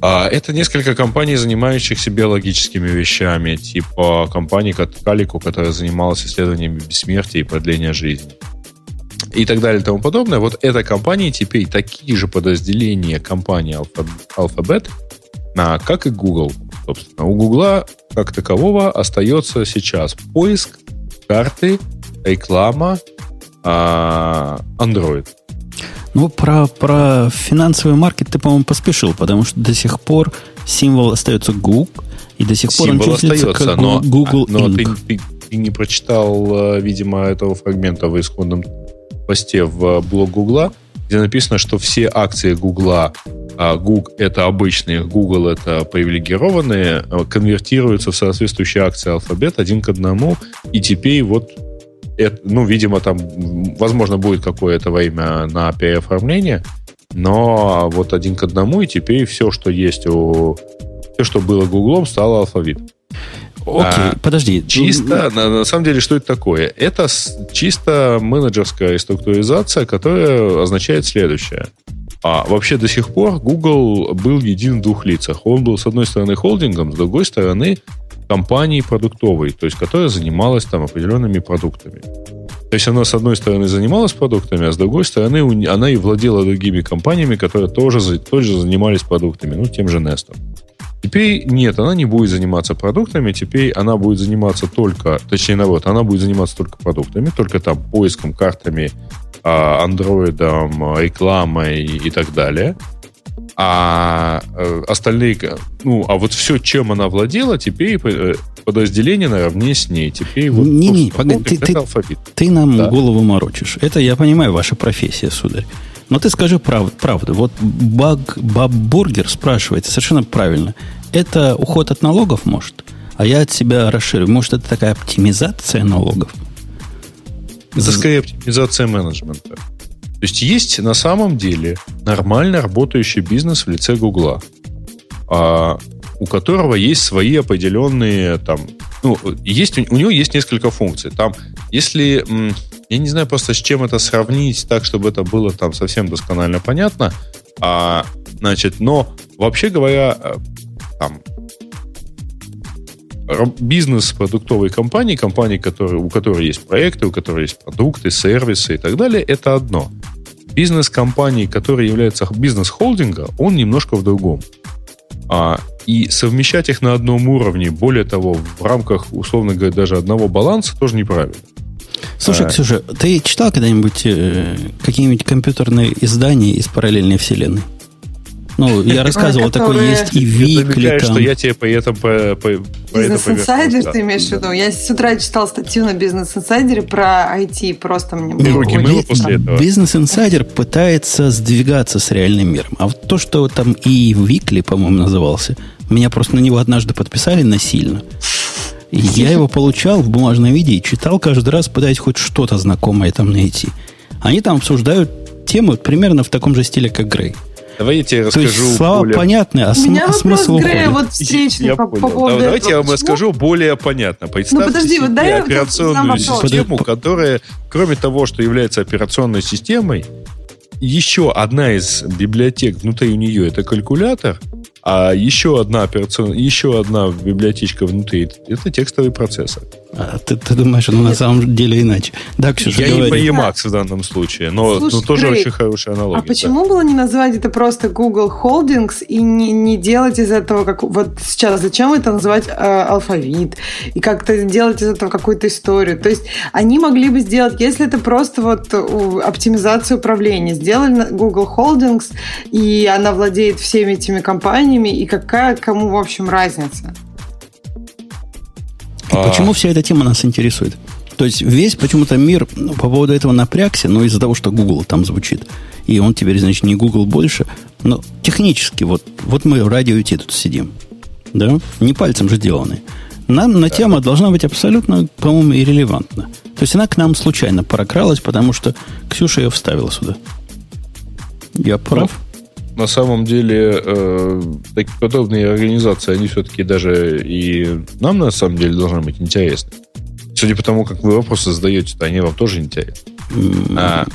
А 0.00 0.28
это 0.28 0.52
несколько 0.52 0.94
компаний, 0.94 1.36
занимающихся 1.36 2.10
биологическими 2.10 2.88
вещами, 2.88 3.56
типа 3.56 4.28
компании 4.32 4.74
Calico, 4.74 5.42
которая 5.42 5.72
занималась 5.72 6.24
исследованиями 6.24 6.78
бессмертия 6.78 7.40
и 7.40 7.44
продления 7.44 7.92
жизни. 7.92 8.32
И 9.34 9.44
так 9.44 9.60
далее 9.60 9.80
и 9.80 9.84
тому 9.84 9.98
подобное. 9.98 10.38
Вот 10.38 10.58
эта 10.62 10.84
компания 10.84 11.32
теперь 11.32 11.66
такие 11.66 12.16
же 12.16 12.28
подразделения 12.28 13.18
компании 13.18 13.76
Alphabet, 14.36 14.88
как 15.84 16.06
и 16.06 16.10
Google. 16.10 16.52
Собственно, 16.86 17.26
у 17.26 17.34
Google 17.34 17.84
как 18.14 18.32
такового 18.32 18.92
остается 18.92 19.64
сейчас 19.64 20.14
поиск, 20.32 20.78
карты, 21.26 21.78
реклама, 22.24 22.98
а, 23.64 24.60
Android. 24.78 25.26
Ну, 26.14 26.28
про, 26.28 26.66
про 26.66 27.28
финансовый 27.30 27.94
маркет 27.94 28.28
ты, 28.30 28.38
по-моему, 28.38 28.64
поспешил, 28.64 29.14
потому 29.14 29.44
что 29.44 29.60
до 29.60 29.74
сих 29.74 30.00
пор 30.00 30.32
символ 30.66 31.12
остается 31.12 31.52
Google, 31.52 31.88
и 32.38 32.44
до 32.44 32.54
сих 32.54 32.70
символ 32.70 33.04
пор 33.04 33.10
он 33.10 33.16
числится 33.16 33.50
остается, 33.50 33.74
как 33.74 33.80
но, 33.80 34.00
Google 34.00 34.46
Но 34.48 34.68
Inc. 34.68 34.96
Ты, 35.06 35.16
ты, 35.16 35.22
ты 35.50 35.56
не 35.56 35.70
прочитал, 35.70 36.76
э, 36.76 36.80
видимо, 36.80 37.24
этого 37.24 37.54
фрагмента 37.54 38.08
в 38.08 38.18
исходном 38.18 38.62
посте 39.26 39.64
в 39.64 40.00
блог 40.00 40.30
Гугла, 40.30 40.72
где 41.08 41.18
написано, 41.18 41.58
что 41.58 41.78
все 41.78 42.10
акции 42.12 42.54
Гугла, 42.54 43.12
а 43.56 43.76
Google 43.76 44.12
это 44.18 44.44
обычные, 44.44 45.04
Google 45.04 45.48
это 45.48 45.84
привилегированные, 45.84 47.04
э, 47.10 47.24
конвертируются 47.28 48.12
в 48.12 48.16
соответствующие 48.16 48.84
акции 48.84 49.10
алфабет 49.10 49.58
один 49.58 49.82
к 49.82 49.88
одному, 49.88 50.36
и 50.72 50.80
теперь 50.80 51.22
вот 51.22 51.50
это, 52.18 52.40
ну, 52.44 52.64
видимо, 52.64 53.00
там, 53.00 53.18
возможно, 53.76 54.18
будет 54.18 54.42
какое-то 54.42 54.90
время 54.90 55.46
на 55.46 55.72
переоформление, 55.72 56.62
но 57.14 57.88
вот 57.90 58.12
один 58.12 58.34
к 58.34 58.42
одному, 58.42 58.82
и 58.82 58.86
теперь 58.86 59.24
все, 59.24 59.50
что 59.50 59.70
есть 59.70 60.06
у... 60.06 60.56
Все, 61.14 61.24
что 61.24 61.40
было 61.40 61.64
Гуглом, 61.64 62.06
стало 62.06 62.40
алфавит. 62.40 62.78
Окей, 63.66 64.12
а, 64.12 64.14
подожди. 64.22 64.64
Чисто, 64.66 65.30
на, 65.34 65.48
на 65.48 65.64
самом 65.64 65.84
деле, 65.84 66.00
что 66.00 66.16
это 66.16 66.26
такое? 66.26 66.72
Это 66.76 67.06
чисто 67.52 68.18
менеджерская 68.20 68.96
структуризация, 68.98 69.84
которая 69.84 70.62
означает 70.62 71.06
следующее. 71.06 71.66
А 72.22 72.44
вообще 72.48 72.76
до 72.76 72.88
сих 72.88 73.08
пор 73.08 73.38
Google 73.38 74.14
был 74.14 74.40
един 74.40 74.78
в 74.78 74.82
двух 74.82 75.06
лицах. 75.06 75.44
Он 75.44 75.62
был, 75.62 75.78
с 75.78 75.86
одной 75.86 76.06
стороны, 76.06 76.34
холдингом, 76.34 76.92
с 76.92 76.96
другой 76.96 77.24
стороны, 77.24 77.78
компании 78.28 78.82
продуктовой, 78.82 79.50
то 79.50 79.66
есть 79.66 79.78
которая 79.78 80.08
занималась 80.08 80.64
там 80.64 80.84
определенными 80.84 81.38
продуктами. 81.38 82.00
То 82.00 82.74
есть 82.74 82.86
она, 82.86 83.04
с 83.04 83.14
одной 83.14 83.34
стороны, 83.36 83.66
занималась 83.66 84.12
продуктами, 84.12 84.66
а 84.66 84.72
с 84.72 84.76
другой 84.76 85.04
стороны, 85.04 85.66
она 85.66 85.90
и 85.90 85.96
владела 85.96 86.44
другими 86.44 86.82
компаниями, 86.82 87.36
которые 87.36 87.70
тоже, 87.70 88.18
тоже 88.18 88.60
занимались 88.60 89.02
продуктами, 89.02 89.54
ну, 89.54 89.64
тем 89.64 89.88
же 89.88 89.98
Nest. 89.98 90.36
Теперь 91.02 91.46
нет, 91.46 91.78
она 91.78 91.94
не 91.94 92.04
будет 92.04 92.28
заниматься 92.28 92.74
продуктами, 92.74 93.32
теперь 93.32 93.72
она 93.72 93.96
будет 93.96 94.18
заниматься 94.18 94.66
только, 94.66 95.18
точнее, 95.30 95.56
наоборот, 95.56 95.86
она 95.86 96.02
будет 96.02 96.20
заниматься 96.20 96.56
только 96.56 96.76
продуктами, 96.76 97.30
только 97.34 97.60
там 97.60 97.78
поиском, 97.78 98.34
картами, 98.34 98.90
а, 99.44 99.84
андроидом, 99.84 100.98
рекламой 100.98 101.84
и 101.84 102.10
так 102.10 102.34
далее 102.34 102.76
а 103.60 104.40
э, 104.56 104.82
остальные, 104.86 105.36
ну, 105.82 106.04
а 106.08 106.14
вот 106.14 106.32
все, 106.32 106.58
чем 106.58 106.92
она 106.92 107.08
владела, 107.08 107.58
теперь 107.58 107.98
э, 108.04 108.34
подразделение 108.64 109.28
наравне 109.28 109.74
с 109.74 109.88
ней. 109.88 110.12
Теперь 110.12 110.48
вот 110.50 110.64
не, 110.64 110.90
не, 110.90 111.10
погоди, 111.10 111.56
ты, 111.56 111.66
ты, 111.66 111.72
алфавит. 111.72 112.20
ты 112.36 112.52
нам 112.52 112.76
да. 112.76 112.88
голову 112.88 113.20
морочишь. 113.24 113.76
Это 113.80 113.98
я 113.98 114.14
понимаю, 114.14 114.52
ваша 114.52 114.76
профессия, 114.76 115.32
сударь. 115.32 115.66
Но 116.08 116.20
ты 116.20 116.30
скажи 116.30 116.60
прав, 116.60 116.92
правду. 116.92 117.34
Вот 117.34 117.50
Баг, 117.60 118.38
Баб 118.38 118.70
Бургер 118.70 119.28
спрашивает 119.28 119.86
совершенно 119.86 120.22
правильно. 120.22 120.76
Это 121.12 121.56
уход 121.56 121.90
от 121.90 122.00
налогов, 122.00 122.46
может? 122.46 122.84
А 123.16 123.26
я 123.26 123.40
от 123.40 123.50
себя 123.50 123.90
расширю. 123.90 124.28
Может, 124.28 124.52
это 124.52 124.68
такая 124.68 124.92
оптимизация 124.92 125.82
налогов? 125.82 126.32
Это 127.72 127.90
скорее 127.90 128.20
оптимизация 128.20 128.86
менеджмента. 128.86 129.56
То 130.20 130.24
есть 130.24 130.42
есть 130.42 130.78
на 130.80 130.94
самом 130.94 131.38
деле 131.38 131.76
нормально 132.02 132.60
работающий 132.60 133.20
бизнес 133.20 133.66
в 133.66 133.70
лице 133.70 133.94
Гугла, 133.94 134.42
а, 135.28 135.78
у 136.18 136.26
которого 136.26 136.74
есть 136.74 137.02
свои 137.02 137.36
определенные 137.36 138.38
там, 138.38 138.60
ну, 139.04 139.16
есть, 139.44 139.78
у 139.78 139.96
него 139.96 140.10
есть 140.10 140.34
несколько 140.34 140.72
функций. 140.72 141.12
Там, 141.12 141.34
если, 141.70 142.24
я 142.88 142.98
не 142.98 143.08
знаю 143.08 143.28
просто 143.28 143.54
с 143.54 143.58
чем 143.58 143.84
это 143.84 144.00
сравнить 144.00 144.66
так, 144.68 144.84
чтобы 144.84 145.10
это 145.10 145.22
было 145.22 145.52
там 145.52 145.72
совсем 145.72 146.08
досконально 146.08 146.58
понятно, 146.58 147.12
а, 147.60 148.04
значит, 148.38 148.80
но 148.80 149.14
вообще 149.36 149.68
говоря, 149.68 150.16
э, 150.20 150.34
там, 150.98 151.22
бизнес 153.60 154.12
продуктовой 154.12 154.70
компании, 154.70 155.16
компании, 155.16 155.58
которые, 155.58 156.02
у 156.02 156.08
которой 156.08 156.46
есть 156.46 156.66
проекты, 156.66 157.06
у 157.06 157.12
которой 157.12 157.42
есть 157.42 157.62
продукты, 157.62 158.10
сервисы 158.10 158.74
и 158.74 158.78
так 158.78 158.96
далее, 158.96 159.22
это 159.22 159.54
одно. 159.54 159.90
Бизнес 160.54 160.90
компании, 160.90 161.46
который 161.46 161.88
является 161.88 162.28
бизнес-холдинга, 162.30 163.28
он 163.38 163.56
немножко 163.56 163.96
в 163.96 164.02
другом. 164.02 164.40
А, 165.28 165.60
и 165.86 166.08
совмещать 166.08 166.68
их 166.68 166.82
на 166.82 166.94
одном 166.94 167.28
уровне, 167.28 167.70
более 167.70 168.04
того, 168.04 168.34
в 168.34 168.64
рамках, 168.64 169.12
условно 169.12 169.54
говоря, 169.54 169.72
даже 169.72 169.96
одного 169.96 170.28
баланса, 170.28 170.76
тоже 170.78 170.96
неправильно. 170.96 171.34
Слушай, 172.18 172.46
а, 172.46 172.48
Ксюша, 172.48 172.80
ты 172.80 173.20
читал 173.20 173.52
когда-нибудь 173.52 174.02
э, 174.04 174.56
какие-нибудь 174.82 175.24
компьютерные 175.24 175.92
издания 176.04 176.52
из 176.52 176.68
параллельной 176.68 177.18
вселенной? 177.18 177.62
Ну, 178.58 178.82
я 178.82 179.04
рассказывал, 179.04 179.50
такой 179.50 179.88
есть 179.88 180.14
и 180.14 180.24
Викли. 180.24 180.98
что 180.98 181.18
я 181.20 181.36
тебе 181.36 181.54
по 181.54 181.64
этому... 181.64 181.96
По, 181.96 182.34
по, 182.34 182.48
Бизнес 182.98 183.28
Инсайдер 183.28 183.84
ты 183.92 184.00
имеешь 184.00 184.26
в 184.26 184.32
виду? 184.32 184.50
Я 184.50 184.72
с 184.72 184.90
утра 184.90 185.14
читал 185.16 185.46
статью 185.46 185.84
на 185.84 185.94
Бизнес 185.94 186.36
Инсайдере 186.36 186.82
про 186.82 187.38
IT, 187.38 187.74
просто 187.74 188.16
мне 188.16 188.34
было 188.34 188.64
Руки 188.64 189.04
после 189.06 189.36
этого. 189.36 189.58
Бизнес 189.58 189.94
Инсайдер 189.94 190.42
пытается 190.42 191.30
сдвигаться 191.30 192.00
с 192.00 192.10
реальным 192.10 192.52
миром. 192.52 192.74
А 192.78 192.88
вот 192.88 193.06
то, 193.06 193.16
что 193.16 193.46
там 193.46 193.72
и 193.72 194.12
Викли, 194.12 194.60
по-моему, 194.62 194.98
назывался, 194.98 195.56
меня 195.88 196.10
просто 196.10 196.34
на 196.34 196.40
него 196.40 196.58
однажды 196.58 196.94
подписали 196.94 197.44
насильно. 197.44 198.02
И 198.90 198.98
я 198.98 199.30
его 199.30 199.46
получал 199.46 200.02
в 200.02 200.08
бумажном 200.08 200.52
виде 200.52 200.72
и 200.72 200.82
читал 200.82 201.20
каждый 201.20 201.50
раз, 201.50 201.68
пытаясь 201.68 201.98
хоть 201.98 202.16
что-то 202.16 202.58
знакомое 202.58 203.12
там 203.12 203.30
найти. 203.30 203.68
Они 204.20 204.40
там 204.40 204.56
обсуждают 204.56 205.46
тему 205.46 205.76
примерно 205.76 206.24
в 206.24 206.28
таком 206.28 206.56
же 206.56 206.64
стиле, 206.64 206.90
как 206.90 207.06
Грей. 207.06 207.36
Давай 207.78 207.98
я 207.98 208.02
тебе 208.02 208.26
расскажу. 208.26 208.48
То 208.48 208.52
есть 208.52 208.76
слова 208.76 208.98
более... 208.98 209.14
понятны, 209.14 209.60
а, 209.60 209.74
см- 209.74 210.04
а 210.08 210.12
смысл 210.12 210.58
Грея 210.58 210.90
вот 210.90 211.12
встречный 211.12 211.76
по, 211.76 211.86
по 211.86 212.08
поводу 212.08 212.40
Давайте 212.40 212.70
я 212.70 212.78
вам 212.78 212.90
расскажу 212.90 213.32
более 213.32 213.76
понятно. 213.76 214.26
Представьте 214.26 214.66
ну, 214.66 214.72
подожди, 214.72 214.96
себе 214.96 215.06
вот 215.06 215.14
дай 215.14 215.40
операционную 215.40 216.18
систему, 216.18 216.76
которая, 216.78 217.40
кроме 217.68 217.94
того, 217.94 218.26
что 218.26 218.42
является 218.42 218.80
операционной 218.80 219.42
системой, 219.42 220.04
еще 220.80 221.30
одна 221.30 221.72
из 221.72 222.02
библиотек 222.02 222.78
внутри 222.78 223.16
нее 223.16 223.46
это 223.46 223.62
калькулятор, 223.62 224.40
а 224.82 225.12
еще 225.12 225.60
одна 225.60 225.82
операционная, 225.82 226.36
еще 226.36 226.80
одна 226.80 227.08
библиотечка 227.08 227.86
внутри 227.86 228.28
это 228.48 228.70
текстовый 228.70 229.12
процессор. 229.12 229.62
А 229.98 230.18
ты, 230.18 230.36
ты 230.36 230.54
думаешь, 230.54 230.88
оно 230.88 231.02
на 231.02 231.14
самом 231.14 231.56
деле 231.56 231.82
иначе? 231.82 232.12
Да, 232.38 232.52
Ксюша, 232.52 232.82
Я 232.82 232.88
говори. 232.94 233.22
не 233.22 233.32
по 233.32 233.40
Emacs 233.40 233.66
в 233.66 233.70
данном 233.72 234.04
случае, 234.04 234.52
но, 234.52 234.78
Слушай, 234.78 234.94
но 234.94 235.00
тоже 235.02 235.26
Грей, 235.26 235.40
очень 235.40 235.50
хорошая 235.50 235.96
аналогия. 235.96 236.20
А 236.20 236.22
почему 236.22 236.62
да. 236.62 236.68
было 236.68 236.82
не 236.82 236.94
назвать 236.94 237.34
это 237.34 237.50
просто 237.50 237.88
Google 237.88 238.32
Holdings 238.42 239.04
и 239.04 239.20
не, 239.20 239.50
не 239.50 239.76
делать 239.76 240.20
из 240.20 240.30
этого, 240.30 240.64
как 240.64 240.84
вот 240.84 241.18
сейчас, 241.20 241.60
зачем 241.60 241.92
это 241.94 242.12
называть 242.12 242.46
э, 242.46 242.52
алфавит 242.52 243.56
и 243.92 243.98
как-то 243.98 244.40
делать 244.44 244.80
из 244.82 244.86
этого 244.86 245.10
какую-то 245.10 245.48
историю? 245.48 245.98
То 245.98 246.08
есть 246.08 246.22
они 246.52 246.78
могли 246.78 247.08
бы 247.08 247.18
сделать, 247.18 247.60
если 247.60 247.84
это 247.84 247.98
просто 247.98 248.40
вот 248.40 248.72
оптимизация 248.72 249.96
управления, 249.96 250.54
сделали 250.54 251.08
Google 251.10 251.52
Holdings, 251.56 252.12
и 252.52 252.86
она 252.86 253.12
владеет 253.12 253.58
всеми 253.58 253.94
этими 253.94 254.20
компаниями, 254.20 254.90
и 254.90 255.06
какая 255.06 255.56
кому, 255.56 255.88
в 255.88 255.96
общем, 255.96 256.28
разница? 256.28 256.94
А... 259.10 259.28
почему 259.28 259.52
вся 259.52 259.68
эта 259.68 259.82
тема 259.82 260.04
нас 260.04 260.24
интересует? 260.24 260.76
То 261.16 261.24
есть 261.24 261.42
весь 261.42 261.74
почему-то 261.74 262.16
мир 262.16 262.46
ну, 262.54 262.74
по 262.74 262.88
поводу 262.88 263.12
этого 263.12 263.32
напрягся, 263.32 263.88
но 263.88 264.04
из-за 264.04 264.20
того, 264.20 264.34
что 264.34 264.52
Google 264.52 264.84
там 264.84 265.04
звучит. 265.04 265.46
И 265.86 265.98
он 265.98 266.14
теперь, 266.14 266.38
значит, 266.38 266.62
не 266.62 266.76
Google 266.76 267.06
больше. 267.06 267.44
Но 267.82 268.00
технически, 268.22 268.84
вот, 268.84 269.02
вот 269.24 269.44
мы 269.44 269.64
в 269.64 269.68
радио 269.68 269.96
IT 269.96 270.18
тут 270.18 270.32
сидим. 270.32 270.72
Да? 271.32 271.58
Не 271.80 271.92
пальцем 271.92 272.28
же 272.28 272.36
сделаны. 272.36 272.82
Нам 273.26 273.60
на 273.60 273.68
тема 273.68 274.00
должна 274.00 274.30
быть 274.30 274.44
абсолютно, 274.44 275.08
по-моему, 275.16 275.54
иррелевантна. 275.54 276.28
То 276.56 276.62
есть 276.62 276.74
она 276.74 276.86
к 276.86 276.96
нам 276.96 277.14
случайно 277.14 277.64
прокралась, 277.64 278.20
потому 278.20 278.52
что 278.52 278.74
Ксюша 279.10 279.40
ее 279.42 279.50
вставила 279.50 279.90
сюда. 279.90 280.16
Я 281.54 281.78
прав? 281.78 282.10
На 282.78 282.86
самом 282.86 283.24
деле 283.24 283.82
э, 283.84 284.42
такие 284.74 284.96
подобные 285.00 285.50
организации, 285.50 286.14
они 286.14 286.28
все-таки 286.28 286.62
даже 286.62 287.20
и 287.22 287.80
нам 288.00 288.18
на 288.18 288.30
самом 288.30 288.56
деле 288.56 288.74
должны 288.74 289.00
быть 289.00 289.20
интересны. 289.20 289.70
Судя 290.34 290.54
по 290.54 290.62
тому, 290.62 290.84
как 290.84 291.02
вы 291.02 291.16
вопросы 291.16 291.52
задаете, 291.52 291.98
то 291.98 292.06
они 292.06 292.20
вам 292.20 292.34
тоже 292.34 292.60
интересны. 292.60 293.12
А, 293.76 294.06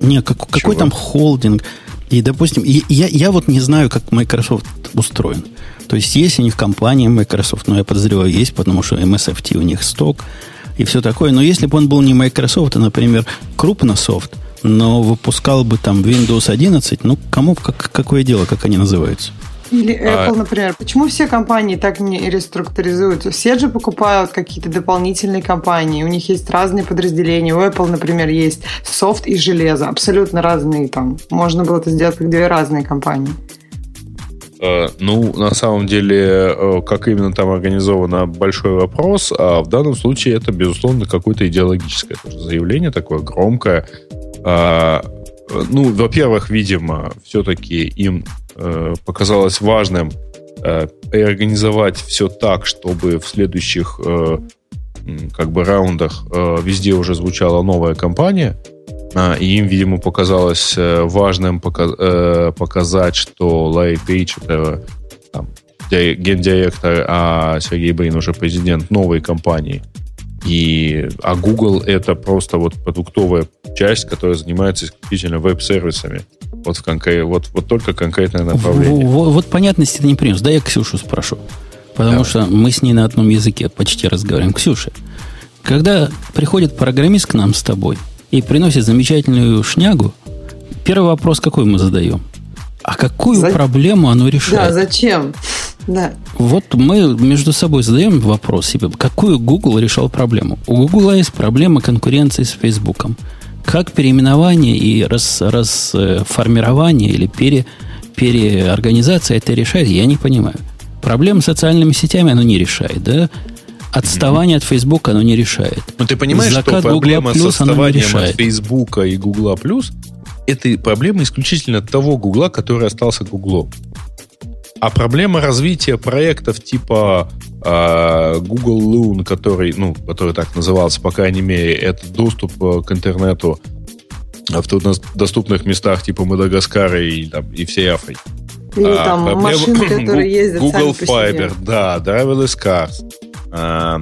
не, 0.00 0.20
как, 0.22 0.50
какой 0.50 0.74
там 0.74 0.90
холдинг? 0.90 1.62
И, 2.10 2.20
допустим, 2.22 2.64
я, 2.64 3.06
я 3.06 3.30
вот 3.30 3.46
не 3.46 3.60
знаю, 3.60 3.88
как 3.88 4.10
Microsoft 4.10 4.66
устроен. 4.94 5.44
То 5.86 5.96
есть 5.96 6.16
есть 6.16 6.38
у 6.40 6.42
них 6.42 6.56
компания 6.56 7.08
Microsoft, 7.08 7.68
но 7.68 7.76
я 7.76 7.84
подозреваю, 7.84 8.30
есть, 8.30 8.54
потому 8.54 8.82
что 8.82 8.96
MSFT 8.96 9.56
у 9.56 9.62
них 9.62 9.84
сток 9.84 10.24
и 10.76 10.84
все 10.84 11.00
такое. 11.00 11.30
Но 11.30 11.40
если 11.40 11.66
бы 11.66 11.78
он 11.78 11.88
был 11.88 12.00
не 12.02 12.14
Microsoft, 12.14 12.76
а, 12.76 12.80
например, 12.80 13.24
Крупнософт, 13.56 14.34
но 14.62 15.02
выпускал 15.02 15.64
бы 15.64 15.78
там 15.78 16.02
Windows 16.02 16.50
11, 16.50 17.04
ну, 17.04 17.18
кому 17.30 17.54
как, 17.54 17.90
какое 17.92 18.22
дело, 18.22 18.44
как 18.44 18.64
они 18.64 18.76
называются? 18.76 19.32
Или 19.70 19.94
Apple, 19.94 20.32
а... 20.32 20.34
например. 20.34 20.74
Почему 20.78 21.08
все 21.08 21.26
компании 21.26 21.76
так 21.76 22.00
не 22.00 22.30
реструктуризуются? 22.30 23.30
Все 23.30 23.58
же 23.58 23.68
покупают 23.68 24.30
какие-то 24.30 24.70
дополнительные 24.70 25.42
компании. 25.42 26.04
У 26.04 26.08
них 26.08 26.28
есть 26.28 26.48
разные 26.50 26.84
подразделения. 26.84 27.54
У 27.54 27.60
Apple, 27.60 27.90
например, 27.90 28.28
есть 28.28 28.62
софт 28.82 29.26
и 29.26 29.36
железо. 29.36 29.88
Абсолютно 29.88 30.42
разные 30.42 30.88
там. 30.88 31.18
Можно 31.30 31.64
было 31.64 31.78
это 31.78 31.90
сделать 31.90 32.16
как 32.16 32.30
две 32.30 32.46
разные 32.46 32.82
компании. 32.82 33.32
А, 34.60 34.88
ну, 34.98 35.32
на 35.36 35.54
самом 35.54 35.86
деле, 35.86 36.54
э, 36.56 36.82
как 36.84 37.08
именно 37.08 37.32
там 37.32 37.50
организовано, 37.50 38.26
большой 38.26 38.72
вопрос. 38.72 39.32
А 39.36 39.62
в 39.62 39.68
данном 39.68 39.94
случае 39.94 40.36
это, 40.36 40.50
безусловно, 40.50 41.06
какое-то 41.06 41.46
идеологическое 41.46 42.18
заявление, 42.24 42.90
такое 42.90 43.20
громкое, 43.20 43.86
а, 44.44 45.04
ну, 45.70 45.92
во-первых, 45.92 46.50
видимо, 46.50 47.12
все-таки 47.24 47.84
им 47.84 48.24
э, 48.56 48.94
показалось 49.04 49.60
важным 49.60 50.10
э, 50.62 50.88
организовать 51.12 51.96
все 51.96 52.28
так, 52.28 52.66
чтобы 52.66 53.18
в 53.18 53.26
следующих 53.26 54.00
э, 54.04 54.38
как 55.32 55.50
бы 55.50 55.64
раундах 55.64 56.24
э, 56.32 56.58
везде 56.62 56.92
уже 56.92 57.14
звучала 57.14 57.62
новая 57.62 57.94
компания. 57.94 58.56
А, 59.14 59.34
и 59.34 59.46
им, 59.46 59.66
видимо, 59.66 59.98
показалось 59.98 60.74
важным 60.76 61.60
пока- 61.60 62.52
показать, 62.52 63.16
что 63.16 63.70
Ларри 63.70 63.98
Пейдж 64.06 64.36
это 64.42 64.84
там, 65.32 65.48
гендиректор, 65.90 67.06
а 67.08 67.58
Сергей 67.60 67.92
Брин 67.92 68.16
уже 68.16 68.34
президент 68.34 68.90
новой 68.90 69.22
компании. 69.22 69.82
И, 70.44 71.08
а 71.22 71.34
Google 71.34 71.80
это 71.80 72.14
просто 72.14 72.58
вот 72.58 72.74
продуктовая 72.74 73.46
часть, 73.76 74.08
которая 74.08 74.36
занимается 74.36 74.86
исключительно 74.86 75.38
веб-сервисами. 75.38 76.22
Вот, 76.64 76.76
в 76.76 76.82
конкрет, 76.82 77.24
вот, 77.24 77.48
вот 77.52 77.66
только 77.66 77.92
конкретное 77.92 78.44
направление. 78.44 79.06
Вот, 79.06 79.32
вот 79.32 79.46
понятности 79.46 79.98
ты 79.98 80.06
не 80.06 80.14
принес. 80.14 80.40
Да 80.40 80.50
я 80.50 80.60
Ксюшу 80.60 80.98
спрошу. 80.98 81.38
Потому 81.94 82.24
Давай. 82.24 82.24
что 82.24 82.46
мы 82.46 82.70
с 82.70 82.82
ней 82.82 82.92
на 82.92 83.04
одном 83.04 83.28
языке 83.28 83.68
почти 83.68 84.06
разговариваем. 84.06 84.54
Ксюша, 84.54 84.92
когда 85.62 86.08
приходит 86.32 86.76
программист 86.76 87.26
к 87.26 87.34
нам 87.34 87.54
с 87.54 87.62
тобой 87.62 87.98
и 88.30 88.40
приносит 88.40 88.84
замечательную 88.84 89.62
шнягу, 89.62 90.14
первый 90.84 91.06
вопрос 91.08 91.40
какой 91.40 91.64
мы 91.64 91.78
задаем? 91.78 92.22
А 92.82 92.94
какую 92.94 93.40
За... 93.40 93.50
проблему 93.50 94.08
оно 94.08 94.28
решает? 94.28 94.68
Да, 94.68 94.72
зачем? 94.72 95.34
Да. 95.88 96.12
Вот 96.36 96.74
мы 96.74 97.16
между 97.18 97.52
собой 97.52 97.82
задаем 97.82 98.20
вопрос 98.20 98.66
себе, 98.66 98.90
какую 98.90 99.38
Google 99.38 99.78
решал 99.78 100.08
проблему. 100.08 100.58
У 100.66 100.86
Google 100.86 101.14
есть 101.14 101.32
проблема 101.32 101.80
конкуренции 101.80 102.44
с 102.44 102.50
Facebook. 102.50 103.06
Как 103.64 103.92
переименование 103.92 104.76
и 104.76 105.02
рас, 105.02 105.40
расформирование 105.40 107.10
или 107.10 107.26
пере, 107.26 107.66
переорганизация 108.14 109.38
это 109.38 109.52
решает, 109.54 109.88
я 109.88 110.06
не 110.06 110.16
понимаю. 110.16 110.56
Проблем 111.02 111.40
с 111.40 111.46
социальными 111.46 111.92
сетями 111.92 112.32
оно 112.32 112.42
не 112.42 112.58
решает, 112.58 113.02
да? 113.02 113.30
Отставание 113.92 114.56
mm-hmm. 114.56 114.60
от 114.60 114.64
Facebook 114.64 115.08
оно 115.08 115.22
не 115.22 115.36
решает. 115.36 115.82
Но 115.98 116.06
ты 116.06 116.16
понимаешь, 116.16 116.52
Закат 116.52 116.80
что 116.80 116.90
проблема 116.90 117.32
Google 117.32 117.50
с 117.50 117.60
отставанием 117.60 118.16
от 118.16 118.36
Facebook 118.36 118.98
и 118.98 119.16
Google 119.16 119.54
Plus 119.54 119.86
это 120.48 120.78
проблема 120.78 121.22
исключительно 121.22 121.82
того 121.82 122.16
Гугла, 122.16 122.48
который 122.48 122.86
остался 122.86 123.24
Гуглом. 123.24 123.70
А 124.80 124.90
проблема 124.90 125.40
развития 125.40 125.96
проектов 125.96 126.62
типа 126.62 127.30
э, 127.64 128.38
Google 128.40 128.80
Loon, 128.80 129.24
который, 129.24 129.72
ну, 129.76 129.94
который 129.94 130.34
так 130.34 130.54
назывался, 130.54 131.00
по 131.00 131.10
крайней 131.10 131.42
мере, 131.42 131.74
это 131.74 132.06
доступ 132.08 132.52
э, 132.62 132.82
к 132.82 132.92
интернету 132.92 133.58
в 134.48 134.62
труднодоступных 134.62 135.66
местах 135.66 136.02
типа 136.02 136.24
Мадагаскара 136.24 137.02
и, 137.02 137.26
там, 137.26 137.52
и 137.52 137.64
всей 137.64 137.88
Африки. 137.88 138.20
Или 138.76 138.90
а, 138.90 139.04
там 139.04 139.24
проблема... 139.24 139.50
машины, 139.50 139.88
которые 139.88 140.32
ездят 140.32 140.60
Google 140.60 140.92
Fiber, 140.92 141.52
да, 141.60 141.98
Driverless 141.98 142.56
Cars. 142.58 143.04
А, 143.50 144.00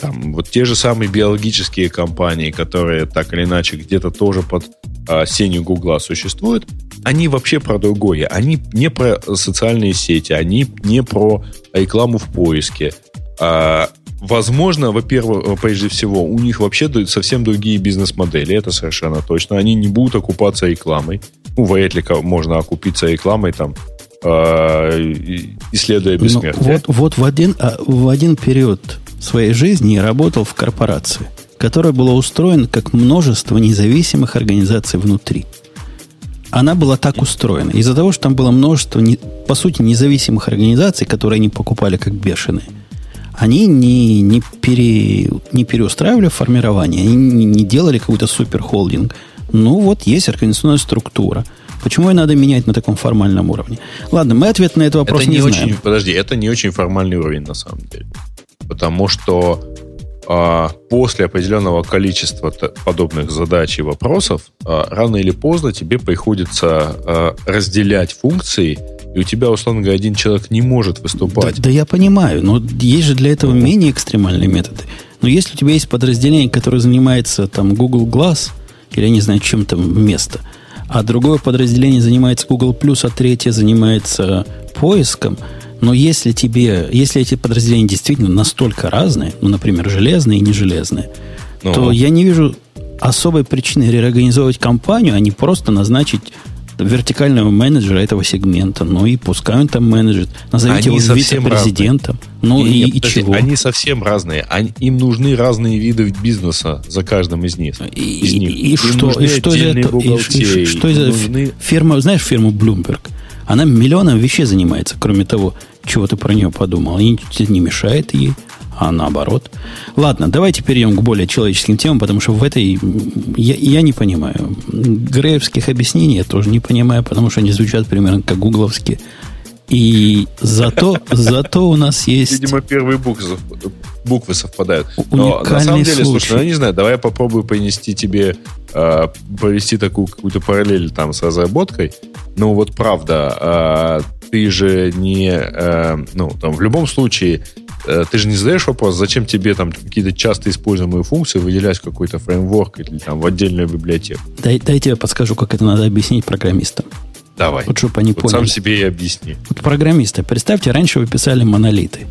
там 0.00 0.32
вот 0.32 0.50
те 0.50 0.64
же 0.64 0.74
самые 0.74 1.08
биологические 1.08 1.88
компании, 1.88 2.50
которые 2.50 3.06
так 3.06 3.32
или 3.32 3.44
иначе 3.44 3.76
где-то 3.76 4.10
тоже 4.10 4.42
под 4.42 4.64
а, 5.08 5.26
сенью 5.26 5.62
Гугла 5.62 5.98
существуют, 5.98 6.68
они 7.04 7.28
вообще 7.28 7.60
про 7.60 7.78
другое. 7.78 8.26
Они 8.26 8.60
не 8.72 8.90
про 8.90 9.20
социальные 9.34 9.94
сети, 9.94 10.32
они 10.32 10.66
не 10.84 11.02
про 11.02 11.44
рекламу 11.72 12.18
в 12.18 12.24
поиске. 12.24 12.92
А, 13.40 13.88
возможно, 14.20 14.92
во-первых, 14.92 15.60
прежде 15.60 15.88
всего, 15.88 16.22
у 16.24 16.38
них 16.38 16.60
вообще 16.60 17.06
совсем 17.06 17.44
другие 17.44 17.78
бизнес-модели, 17.78 18.54
это 18.54 18.70
совершенно 18.70 19.22
точно. 19.22 19.56
Они 19.56 19.74
не 19.74 19.88
будут 19.88 20.16
окупаться 20.16 20.66
рекламой. 20.66 21.20
Ну, 21.56 21.64
вряд 21.64 21.94
ли 21.94 22.04
можно 22.22 22.58
окупиться 22.58 23.06
рекламой 23.06 23.52
там 23.52 23.74
исследуя 25.72 26.18
ну, 26.18 26.24
бессмертие. 26.24 26.64
Ну, 26.66 26.72
вот, 26.72 26.84
вот 26.88 27.18
в, 27.18 27.24
один, 27.24 27.54
а, 27.60 27.76
в 27.78 28.08
один 28.08 28.34
период 28.34 28.98
своей 29.20 29.52
жизни 29.52 29.94
я 29.94 30.02
работал 30.02 30.44
в 30.44 30.54
корпорации, 30.54 31.28
которая 31.58 31.92
была 31.92 32.12
устроена 32.12 32.66
как 32.66 32.92
множество 32.92 33.58
независимых 33.58 34.36
организаций 34.36 34.98
внутри. 34.98 35.46
Она 36.50 36.74
была 36.74 36.96
так 36.96 37.20
устроена. 37.20 37.70
Из-за 37.72 37.94
того, 37.94 38.12
что 38.12 38.22
там 38.22 38.34
было 38.34 38.50
множество, 38.50 39.00
не, 39.00 39.18
по 39.46 39.54
сути, 39.54 39.82
независимых 39.82 40.48
организаций, 40.48 41.06
которые 41.06 41.38
они 41.38 41.50
покупали 41.50 41.98
как 41.98 42.14
бешеные, 42.14 42.66
они 43.34 43.66
не, 43.66 44.22
не, 44.22 44.42
пере, 44.60 45.30
не 45.52 45.64
переустраивали 45.64 46.28
формирование, 46.28 47.02
они 47.02 47.14
не, 47.14 47.44
не 47.44 47.64
делали 47.64 47.98
какой-то 47.98 48.26
суперхолдинг. 48.26 49.14
Ну, 49.52 49.80
вот 49.80 50.02
есть 50.02 50.28
организационная 50.28 50.78
структура– 50.78 51.44
Почему 51.82 52.08
ее 52.08 52.14
надо 52.14 52.34
менять 52.34 52.66
на 52.66 52.74
таком 52.74 52.96
формальном 52.96 53.50
уровне? 53.50 53.78
Ладно, 54.10 54.34
мы 54.34 54.48
ответ 54.48 54.76
на 54.76 54.82
этот 54.82 54.96
вопрос 54.96 55.22
это 55.22 55.30
не, 55.30 55.36
не 55.36 55.42
очень, 55.42 55.62
знаем. 55.62 55.78
Подожди, 55.82 56.12
это 56.12 56.36
не 56.36 56.48
очень 56.48 56.70
формальный 56.70 57.16
уровень 57.16 57.42
на 57.42 57.54
самом 57.54 57.80
деле. 57.86 58.06
Потому 58.68 59.08
что 59.08 59.62
после 60.90 61.24
определенного 61.24 61.82
количества 61.82 62.52
подобных 62.84 63.30
задач 63.30 63.78
и 63.78 63.82
вопросов, 63.82 64.42
а, 64.64 64.86
рано 64.90 65.16
или 65.16 65.30
поздно 65.30 65.72
тебе 65.72 65.98
приходится 65.98 66.68
а, 66.70 67.36
разделять 67.46 68.12
функции, 68.12 68.78
и 69.14 69.18
у 69.20 69.22
тебя, 69.22 69.50
условно 69.50 69.80
говоря, 69.80 69.96
один 69.96 70.14
человек 70.14 70.50
не 70.50 70.60
может 70.60 70.98
выступать. 70.98 71.56
Да, 71.56 71.62
да 71.62 71.70
я 71.70 71.86
понимаю, 71.86 72.44
но 72.44 72.58
есть 72.58 73.06
же 73.06 73.14
для 73.14 73.32
этого 73.32 73.52
менее 73.52 73.90
экстремальные 73.90 74.48
методы. 74.48 74.82
Но 75.22 75.28
если 75.28 75.54
у 75.54 75.56
тебя 75.56 75.72
есть 75.72 75.88
подразделение, 75.88 76.50
которое 76.50 76.78
занимается 76.78 77.48
там 77.48 77.74
Google 77.74 78.06
Glass, 78.06 78.50
или 78.92 79.04
я 79.04 79.10
не 79.10 79.22
знаю, 79.22 79.40
чем 79.40 79.64
там 79.64 80.04
место– 80.04 80.40
а 80.88 81.02
другое 81.02 81.38
подразделение 81.38 82.00
занимается 82.00 82.46
Google+, 82.48 82.74
а 83.02 83.08
третье 83.10 83.52
занимается 83.52 84.46
поиском. 84.74 85.36
Но 85.80 85.92
если 85.92 86.32
тебе, 86.32 86.88
если 86.92 87.22
эти 87.22 87.36
подразделения 87.36 87.86
действительно 87.86 88.28
настолько 88.28 88.90
разные, 88.90 89.32
ну, 89.40 89.48
например, 89.48 89.88
железные 89.88 90.38
и 90.38 90.42
не 90.42 90.52
железные, 90.52 91.10
ну. 91.62 91.72
то 91.72 91.92
я 91.92 92.08
не 92.08 92.24
вижу 92.24 92.56
особой 93.00 93.44
причины 93.44 93.84
реорганизовывать 93.84 94.58
компанию, 94.58 95.14
а 95.14 95.20
не 95.20 95.30
просто 95.30 95.70
назначить 95.70 96.32
вертикального 96.78 97.50
менеджера 97.50 97.98
этого 97.98 98.24
сегмента. 98.24 98.84
Ну 98.84 99.06
и 99.06 99.16
пускай 99.16 99.56
он 99.56 99.68
там 99.68 99.88
менеджер. 99.88 100.28
Назовите 100.52 100.90
они 100.90 100.98
его 100.98 101.14
вице-президентом. 101.14 102.18
Ну 102.42 102.64
и, 102.64 102.70
и, 102.70 102.98
и 102.98 103.00
чего? 103.00 103.32
Они 103.34 103.56
совсем 103.56 104.02
разные. 104.02 104.42
Они, 104.48 104.72
им 104.78 104.96
нужны 104.96 105.34
разные 105.34 105.78
виды 105.78 106.14
бизнеса 106.22 106.82
за 106.86 107.02
каждым 107.02 107.44
из 107.44 107.56
них. 107.56 107.76
И, 107.94 108.20
из 108.20 108.32
них. 108.34 108.50
и, 108.50 108.72
и 108.72 108.76
что, 108.76 109.10
и 109.12 109.26
что 109.26 109.54
этого? 109.54 110.00
И, 110.00 110.08
и, 110.38 110.66
что 110.66 110.88
из 110.88 110.98
нужны... 110.98 111.52
фирма, 111.58 112.00
знаешь 112.00 112.22
фирму 112.22 112.50
Bloomberg? 112.50 113.00
Она 113.48 113.64
миллионом 113.64 114.18
вещей 114.18 114.44
занимается, 114.44 114.94
кроме 115.00 115.24
того, 115.24 115.54
чего 115.84 116.06
ты 116.06 116.16
про 116.16 116.34
нее 116.34 116.50
подумал. 116.50 116.98
И 116.98 117.16
не 117.48 117.60
мешает 117.60 118.14
ей 118.14 118.34
а 118.78 118.92
наоборот. 118.92 119.50
Ладно, 119.96 120.28
давайте 120.28 120.62
перейдем 120.62 120.96
к 120.96 121.02
более 121.02 121.26
человеческим 121.26 121.76
темам, 121.76 121.98
потому 121.98 122.20
что 122.20 122.32
в 122.32 122.44
этой 122.44 122.78
я, 123.36 123.54
я 123.56 123.82
не 123.82 123.92
понимаю. 123.92 124.56
Греевских 124.68 125.68
объяснений 125.68 126.16
я 126.16 126.24
тоже 126.24 126.48
не 126.48 126.60
понимаю, 126.60 127.02
потому 127.02 127.28
что 127.28 127.40
они 127.40 127.50
звучат 127.50 127.88
примерно 127.88 128.22
как 128.22 128.38
гугловские. 128.38 129.00
И 129.68 130.26
зато, 130.40 130.96
зато 131.10 131.68
у 131.68 131.76
нас 131.76 132.08
есть... 132.08 132.32
Видимо, 132.32 132.60
первые 132.60 132.98
буквы, 132.98 133.36
буквы 134.04 134.34
совпадают. 134.34 134.86
Но 135.10 135.42
на 135.42 135.60
самом 135.60 135.82
деле, 135.82 136.04
случай. 136.04 136.26
слушай, 136.26 136.32
ну, 136.32 136.38
я 136.38 136.44
не 136.44 136.54
знаю, 136.54 136.72
давай 136.72 136.92
я 136.92 136.98
попробую 136.98 137.44
принести 137.44 137.94
тебе, 137.94 138.36
э, 138.72 139.08
провести 139.38 139.76
такую 139.76 140.06
какую-то 140.06 140.40
параллель 140.40 140.90
там 140.90 141.12
с 141.12 141.22
разработкой. 141.22 141.92
Ну 142.36 142.54
вот 142.54 142.74
правда, 142.74 144.00
э, 144.00 144.28
ты 144.30 144.50
же 144.50 144.92
не... 144.96 145.30
Э, 145.30 145.98
ну, 146.14 146.30
там, 146.40 146.52
в 146.52 146.62
любом 146.62 146.86
случае, 146.86 147.42
Э, 147.88 148.04
ты 148.10 148.18
же 148.18 148.28
не 148.28 148.34
задаешь 148.34 148.66
вопрос, 148.66 148.96
зачем 148.96 149.24
тебе 149.24 149.54
там 149.54 149.72
какие-то 149.72 150.12
часто 150.12 150.50
используемые 150.50 151.02
функции 151.02 151.38
выделять 151.38 151.78
в 151.78 151.82
какой-то 151.82 152.18
фреймворк 152.18 152.80
или 152.80 152.98
там 152.98 153.20
в 153.20 153.26
отдельную 153.26 153.66
библиотеку. 153.66 154.20
Дай, 154.42 154.58
дайте 154.58 154.90
я 154.90 154.96
подскажу, 154.96 155.34
как 155.34 155.54
это 155.54 155.64
надо 155.64 155.86
объяснить 155.86 156.24
программистам. 156.24 156.84
Давай. 157.38 157.64
Вот 157.66 157.78
чтобы 157.78 158.00
они 158.00 158.12
вот 158.12 158.22
поняли. 158.22 158.36
сам 158.36 158.46
себе 158.46 158.80
и 158.80 158.82
объясни. 158.82 159.36
Вот 159.48 159.60
программисты, 159.60 160.22
представьте, 160.22 160.72
раньше 160.72 160.98
вы 160.98 161.06
писали 161.06 161.44
монолиты. 161.44 162.06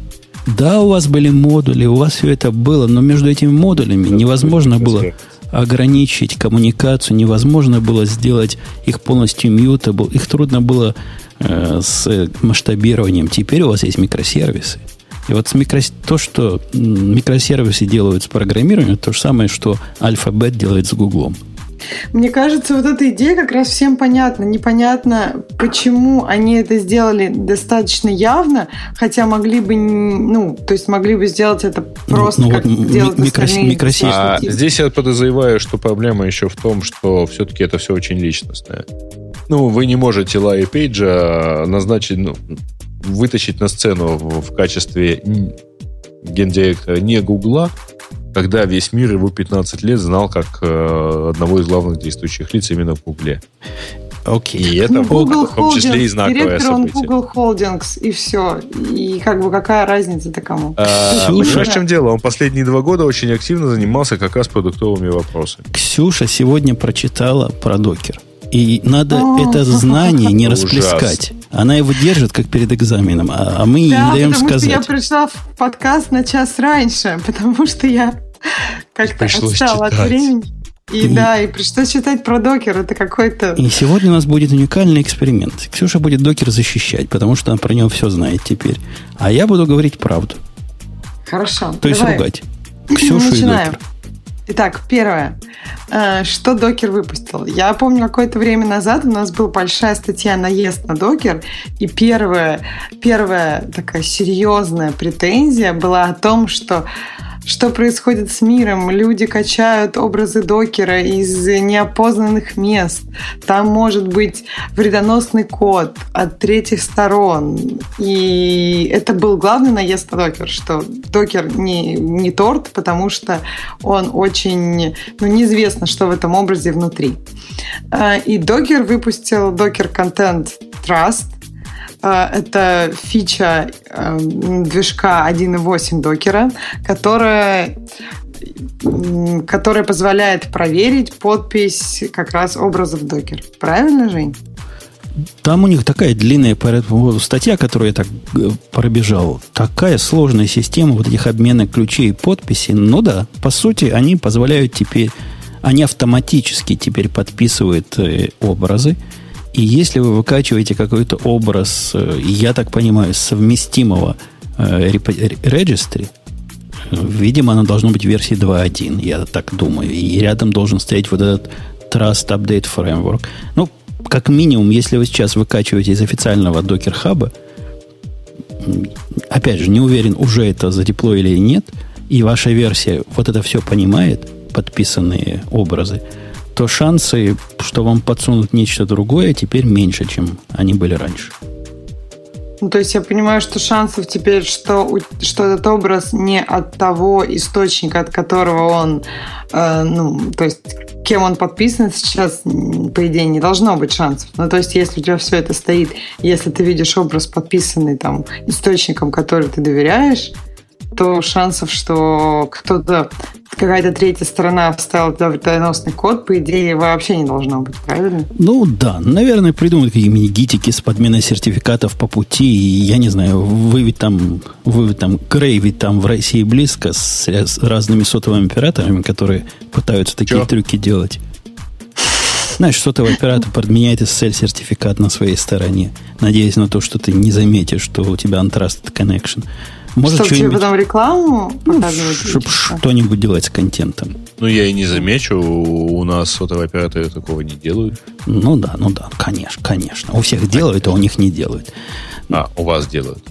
Да, 0.57 0.79
у 0.81 0.87
вас 0.89 1.07
были 1.07 1.29
модули, 1.29 1.85
у 1.85 1.95
вас 1.95 2.15
все 2.15 2.31
это 2.31 2.51
было, 2.51 2.87
но 2.87 3.01
между 3.01 3.29
этими 3.29 3.51
модулями 3.51 4.07
невозможно 4.07 4.79
было 4.79 5.03
ограничить 5.51 6.35
коммуникацию, 6.35 7.17
невозможно 7.17 7.81
было 7.81 8.05
сделать 8.05 8.57
их 8.85 9.01
полностью 9.01 9.51
mutable, 9.51 10.11
их 10.13 10.25
трудно 10.27 10.61
было 10.61 10.95
э, 11.39 11.81
с 11.83 12.29
масштабированием. 12.41 13.27
Теперь 13.27 13.61
у 13.63 13.69
вас 13.69 13.83
есть 13.83 13.97
микросервисы. 13.97 14.79
И 15.27 15.33
вот 15.33 15.47
с 15.49 15.53
микро... 15.53 15.81
то, 16.05 16.17
что 16.17 16.61
микросервисы 16.73 17.85
делают 17.85 18.23
с 18.23 18.27
программированием, 18.27 18.97
то 18.97 19.11
же 19.11 19.19
самое, 19.19 19.49
что 19.49 19.77
Alphabet 19.99 20.51
делает 20.51 20.87
с 20.87 20.93
Гуглом. 20.93 21.35
Мне 22.13 22.29
кажется, 22.29 22.75
вот 22.75 22.85
эта 22.85 23.09
идея 23.09 23.35
как 23.35 23.51
раз 23.51 23.69
всем 23.69 23.97
понятна. 23.97 24.43
Непонятно, 24.43 25.43
почему 25.57 26.25
они 26.25 26.55
это 26.55 26.77
сделали 26.79 27.31
достаточно 27.33 28.09
явно, 28.09 28.67
хотя 28.95 29.25
могли 29.25 29.59
бы, 29.59 29.75
ну, 29.75 30.55
то 30.55 30.73
есть 30.73 30.87
могли 30.87 31.15
бы 31.15 31.27
сделать 31.27 31.63
это 31.63 31.85
ну, 32.07 32.15
просто 32.15 32.41
ну, 32.41 32.49
как 32.49 32.65
вот 32.65 32.87
делают 32.87 33.19
микро, 33.19 33.47
микросеть. 33.61 34.09
А 34.11 34.39
здесь 34.41 34.79
я 34.79 34.89
подозреваю, 34.89 35.59
что 35.59 35.77
проблема 35.77 36.25
еще 36.25 36.49
в 36.49 36.55
том, 36.55 36.81
что 36.81 37.25
все-таки 37.25 37.63
это 37.63 37.77
все 37.77 37.93
очень 37.93 38.17
личностное. 38.17 38.85
Ну, 39.49 39.69
вы 39.69 39.85
не 39.85 39.95
можете 39.95 40.39
Ларри 40.39 40.65
Пейджа 40.65 41.65
назначить, 41.67 42.17
ну, 42.17 42.35
вытащить 43.03 43.59
на 43.59 43.67
сцену 43.67 44.17
в, 44.17 44.41
в 44.41 44.55
качестве 44.55 45.21
гендиректора 46.23 46.97
не 46.97 47.21
Гугла, 47.21 47.71
когда 48.37 48.65
весь 48.65 48.93
мир 48.93 49.13
его 49.13 49.29
15 49.29 49.81
лет 49.81 49.99
знал 49.99 50.29
как 50.29 50.59
э, 50.61 51.29
одного 51.31 51.59
из 51.59 51.65
главных 51.65 51.97
действующих 51.97 52.53
лиц 52.53 52.69
именно 52.69 52.93
в 52.93 53.03
Гугле. 53.03 53.41
Окей. 54.25 54.61
И 54.61 54.77
это 54.77 54.93
ну, 54.93 55.05
Google 55.05 55.47
в 55.47 55.55
том 55.55 55.73
числе 55.73 56.03
и 56.03 56.07
знаковое 56.07 56.43
Директор 56.43 56.73
он 56.73 56.85
Google 56.85 57.27
Holdings, 57.33 57.99
и 57.99 58.11
все. 58.11 58.59
И 58.93 59.19
как 59.25 59.41
бы 59.41 59.49
какая 59.49 59.87
разница-то 59.87 60.41
кому? 60.41 60.75
А, 60.77 61.27
понимаешь, 61.27 61.67
в 61.67 61.73
чем 61.73 61.87
дело? 61.87 62.09
Он 62.09 62.19
последние 62.19 62.63
два 62.63 62.81
года 62.81 63.05
очень 63.05 63.31
активно 63.31 63.69
занимался 63.69 64.17
как 64.17 64.35
раз 64.35 64.47
продуктовыми 64.47 65.07
вопросами. 65.07 65.65
Ксюша 65.73 66.27
сегодня 66.27 66.75
прочитала 66.75 67.49
про 67.49 67.79
докер. 67.79 68.21
И 68.51 68.81
надо 68.83 69.19
это 69.39 69.65
знание 69.65 70.31
не 70.31 70.47
расплескать. 70.47 71.33
Она 71.49 71.75
его 71.75 71.91
держит, 71.93 72.31
как 72.33 72.47
перед 72.47 72.71
экзаменом, 72.71 73.31
а, 73.31 73.55
а 73.59 73.65
мы 73.65 73.89
да, 73.89 74.05
не 74.05 74.11
даем 74.11 74.31
потому 74.33 74.49
сказать. 74.49 74.69
Что 74.69 74.79
я 74.79 74.85
пришла 74.85 75.27
в 75.27 75.33
подкаст 75.57 76.11
на 76.11 76.23
час 76.23 76.59
раньше, 76.59 77.19
потому 77.25 77.65
что 77.65 77.87
я 77.87 78.13
как-то 78.93 79.25
отстала 79.25 79.87
от 79.87 79.93
времени. 79.93 80.43
И, 80.91 81.01
и 81.01 81.07
да, 81.09 81.41
и 81.41 81.47
пришлось 81.47 81.91
читать 81.91 82.23
про 82.23 82.39
докер. 82.39 82.77
Это 82.77 82.95
какой-то... 82.95 83.53
И 83.53 83.69
сегодня 83.69 84.09
у 84.09 84.13
нас 84.13 84.25
будет 84.25 84.53
уникальный 84.53 85.01
эксперимент. 85.01 85.67
Ксюша 85.69 85.99
будет 85.99 86.21
докер 86.21 86.49
защищать, 86.49 87.09
потому 87.09 87.35
что 87.35 87.51
она 87.51 87.57
про 87.57 87.73
него 87.73 87.89
все 87.89 88.09
знает 88.09 88.41
теперь. 88.43 88.77
А 89.17 89.29
я 89.29 89.47
буду 89.47 89.65
говорить 89.65 89.97
правду. 89.97 90.35
Хорошо. 91.25 91.73
То 91.73 91.89
давай. 91.89 91.89
есть 91.89 92.01
ругать. 92.01 92.41
Ксюшу 92.95 93.29
Начинаем. 93.31 93.67
и 93.67 93.71
докер. 93.71 93.79
Итак, 94.49 94.81
первое. 94.87 95.37
Э, 95.91 96.23
что 96.23 96.53
докер 96.53 96.91
выпустил? 96.91 97.45
Я 97.45 97.73
помню, 97.73 98.03
какое-то 98.03 98.39
время 98.39 98.65
назад 98.65 99.03
у 99.03 99.11
нас 99.11 99.29
была 99.29 99.49
большая 99.49 99.93
статья 99.93 100.37
«Наезд 100.37 100.85
на 100.87 100.95
докер», 100.95 101.43
и 101.79 101.87
первая, 101.87 102.61
первая 103.01 103.61
такая 103.75 104.03
серьезная 104.03 104.93
претензия 104.93 105.73
была 105.73 106.05
о 106.05 106.13
том, 106.13 106.47
что 106.47 106.85
что 107.47 107.69
происходит 107.69 108.29
с 108.29 108.41
миром. 108.41 108.91
Люди 108.91 109.25
качают 109.25 109.97
образы 109.97 110.43
докера 110.43 111.01
из 111.01 111.47
неопознанных 111.47 112.57
мест. 112.57 113.03
Там 113.45 113.67
может 113.67 114.09
быть 114.09 114.43
вредоносный 114.73 115.45
код 115.45 115.97
от 116.13 116.39
третьих 116.39 116.81
сторон. 116.81 117.79
И 117.97 118.91
это 118.93 119.13
был 119.13 119.37
главный 119.37 119.71
наезд 119.71 120.11
на 120.11 120.17
докер, 120.17 120.49
что 120.49 120.83
докер 120.85 121.57
не, 121.57 121.93
не 121.93 122.31
торт, 122.31 122.69
потому 122.73 123.09
что 123.09 123.39
он 123.81 124.11
очень... 124.13 124.95
Ну, 125.21 125.27
неизвестно, 125.27 125.87
что 125.87 126.07
в 126.07 126.11
этом 126.11 126.35
образе 126.35 126.73
внутри. 126.73 127.15
А, 127.91 128.17
и 128.17 128.37
докер 128.37 128.83
выпустил 128.83 129.51
докер 129.51 129.87
контент 129.87 130.59
Trust, 130.85 131.36
это 132.01 132.91
фича 132.95 133.71
эм, 133.89 134.63
движка 134.63 135.27
1.8 135.29 136.01
докера, 136.01 136.51
которая 136.85 137.75
которая 139.47 139.83
позволяет 139.83 140.51
проверить 140.51 141.13
подпись 141.13 142.03
как 142.13 142.31
раз 142.31 142.55
образов 142.55 143.05
докер. 143.05 143.43
Правильно, 143.59 144.09
Жень? 144.09 144.35
Там 145.41 145.63
у 145.63 145.67
них 145.67 145.83
такая 145.83 146.13
длинная 146.13 146.55
статья, 147.19 147.57
которую 147.57 147.87
я 147.87 147.93
так 147.93 148.07
э, 148.35 148.49
пробежал. 148.71 149.41
Такая 149.53 149.97
сложная 149.97 150.45
система 150.45 150.93
вот 150.93 151.07
этих 151.07 151.25
обменных 151.25 151.71
ключей 151.71 152.09
и 152.09 152.11
подписей. 152.11 152.75
Ну 152.75 153.01
да, 153.01 153.25
по 153.41 153.49
сути, 153.49 153.85
они 153.85 154.15
позволяют 154.15 154.73
теперь, 154.73 155.09
они 155.63 155.81
автоматически 155.81 156.75
теперь 156.75 157.09
подписывают 157.09 157.97
э, 157.97 158.29
образы. 158.41 158.95
И 159.57 159.63
если 159.63 159.97
вы 159.99 160.15
выкачиваете 160.15 160.75
какой-то 160.75 161.15
образ, 161.23 161.91
э, 161.95 162.19
я 162.23 162.53
так 162.53 162.69
понимаю, 162.69 163.15
совместимого 163.15 164.15
э, 164.59 164.91
регистри, 164.91 166.07
видимо, 166.91 167.53
оно 167.53 167.63
должно 167.63 167.89
быть 167.89 168.05
версии 168.05 168.37
2.1, 168.37 169.03
я 169.03 169.25
так 169.25 169.55
думаю. 169.57 169.89
И 169.89 170.19
рядом 170.19 170.53
должен 170.53 170.79
стоять 170.79 171.09
вот 171.09 171.21
этот 171.21 171.49
Trust 171.91 172.27
Update 172.27 172.67
Framework. 172.75 173.21
Ну, 173.55 173.67
как 174.07 174.29
минимум, 174.29 174.69
если 174.69 174.97
вы 174.97 175.07
сейчас 175.07 175.35
выкачиваете 175.35 175.93
из 175.93 176.01
официального 176.01 176.61
Docker 176.61 176.95
Hub, 177.03 177.31
опять 179.27 179.59
же, 179.59 179.71
не 179.71 179.79
уверен, 179.79 180.15
уже 180.19 180.45
это 180.45 180.69
задеплоили 180.69 181.29
или 181.29 181.39
нет, 181.39 181.65
и 182.09 182.21
ваша 182.21 182.51
версия 182.51 183.01
вот 183.15 183.27
это 183.27 183.41
все 183.41 183.59
понимает, 183.59 184.29
подписанные 184.53 185.41
образы, 185.49 186.03
то 186.57 186.67
шансы, 186.67 187.37
что 187.59 187.83
вам 187.83 188.01
подсунут 188.01 188.51
нечто 188.51 188.87
другое, 188.87 189.35
теперь 189.35 189.65
меньше, 189.65 190.05
чем 190.05 190.39
они 190.49 190.73
были 190.73 190.95
раньше. 190.95 191.31
Ну, 192.59 192.69
то 192.71 192.79
есть 192.79 192.95
я 192.95 193.01
понимаю, 193.01 193.41
что 193.41 193.59
шансов 193.59 194.07
теперь, 194.07 194.43
что, 194.43 194.97
что 195.21 195.43
этот 195.43 195.67
образ 195.67 196.13
не 196.13 196.41
от 196.41 196.75
того 196.75 197.23
источника, 197.27 197.99
от 197.99 198.09
которого 198.09 198.69
он, 198.69 199.03
э, 199.51 199.83
ну, 199.83 200.31
то 200.31 200.45
есть 200.45 200.61
кем 201.05 201.21
он 201.21 201.35
подписан 201.35 201.91
сейчас, 201.93 202.41
по 202.43 203.05
идее, 203.05 203.25
не 203.25 203.39
должно 203.39 203.77
быть 203.77 203.93
шансов. 203.93 204.29
Ну, 204.35 204.49
то 204.49 204.57
есть 204.57 204.73
если 204.73 204.99
у 204.99 205.03
тебя 205.03 205.17
все 205.17 205.37
это 205.37 205.53
стоит, 205.53 205.91
если 206.23 206.49
ты 206.49 206.63
видишь 206.63 206.97
образ, 206.97 207.27
подписанный 207.27 207.97
там 207.97 208.25
источником, 208.47 209.11
который 209.11 209.47
ты 209.47 209.61
доверяешь, 209.61 210.31
то 210.97 211.21
шансов, 211.21 211.71
что 211.71 212.49
кто-то, 212.51 213.09
какая-то 213.51 213.91
третья 213.91 214.25
сторона 214.25 214.73
вставила 214.73 215.13
туда 215.13 215.29
вредоносный 215.29 215.93
код, 215.93 216.25
по 216.25 216.37
идее, 216.37 216.75
вообще 216.75 217.17
не 217.17 217.25
должно 217.25 217.61
быть, 217.61 217.75
правильно? 217.77 218.25
Ну 218.37 218.65
да, 218.65 218.99
наверное, 218.99 219.53
придумают 219.53 219.93
какие-нибудь 219.93 220.31
гитики 220.31 220.71
с 220.71 220.81
подменой 220.81 221.21
сертификатов 221.21 221.95
по 221.95 222.07
пути, 222.07 222.45
и 222.45 222.81
я 222.83 222.97
не 222.97 223.09
знаю, 223.09 223.41
вы 223.41 223.83
ведь 223.83 223.97
там, 223.97 224.41
вы 224.65 224.87
ведь 224.87 224.99
там, 224.99 225.19
Грей 225.29 225.59
ведь 225.59 225.77
там 225.77 226.01
в 226.01 226.05
России 226.05 226.43
близко 226.43 226.93
с, 226.93 227.27
с 227.27 227.59
разными 227.59 228.03
сотовыми 228.03 228.47
операторами, 228.47 229.03
которые 229.03 229.45
пытаются 229.71 230.17
такие 230.17 230.41
Чё? 230.41 230.45
трюки 230.45 230.77
делать. 230.77 231.19
Знаешь, 232.57 232.81
сотовый 232.81 233.13
оператор 233.13 233.51
подменяет 233.51 234.01
SSL-сертификат 234.01 234.97
на 234.97 235.11
своей 235.11 235.37
стороне, 235.37 235.91
надеясь 236.19 236.55
на 236.55 236.67
то, 236.67 236.81
что 236.81 236.97
ты 236.97 237.11
не 237.11 237.31
заметишь, 237.31 237.83
что 237.83 238.01
у 238.01 238.17
тебя 238.17 238.39
untrusted 238.39 238.91
connection. 238.93 239.45
Может, 239.97 240.17
Чтобы 240.17 240.35
тебе 240.35 240.51
потом 240.51 240.75
рекламу 240.75 241.51
ну, 241.65 241.73
показывать? 241.73 242.17
Чтобы 242.17 242.45
что-нибудь 242.47 243.19
делать 243.19 243.45
с 243.45 243.49
контентом. 243.49 244.15
Ну, 244.39 244.45
я 244.45 244.65
и 244.65 244.73
не 244.73 244.85
замечу, 244.85 245.35
у 245.39 246.03
нас 246.03 246.29
сотовые 246.29 246.65
операторы 246.65 247.09
такого 247.09 247.41
не 247.41 247.55
делают. 247.55 247.99
Ну 248.27 248.55
да, 248.57 248.75
ну 248.77 248.91
да, 248.91 249.09
конечно, 249.17 249.63
конечно. 249.63 250.13
У 250.13 250.21
всех 250.21 250.47
делают, 250.47 250.85
а 250.87 250.91
у 250.91 250.97
них 250.97 251.17
не 251.17 251.31
делают. 251.31 251.73
А, 252.29 252.47
у 252.55 252.63
вас 252.63 252.85
делают. 252.85 253.23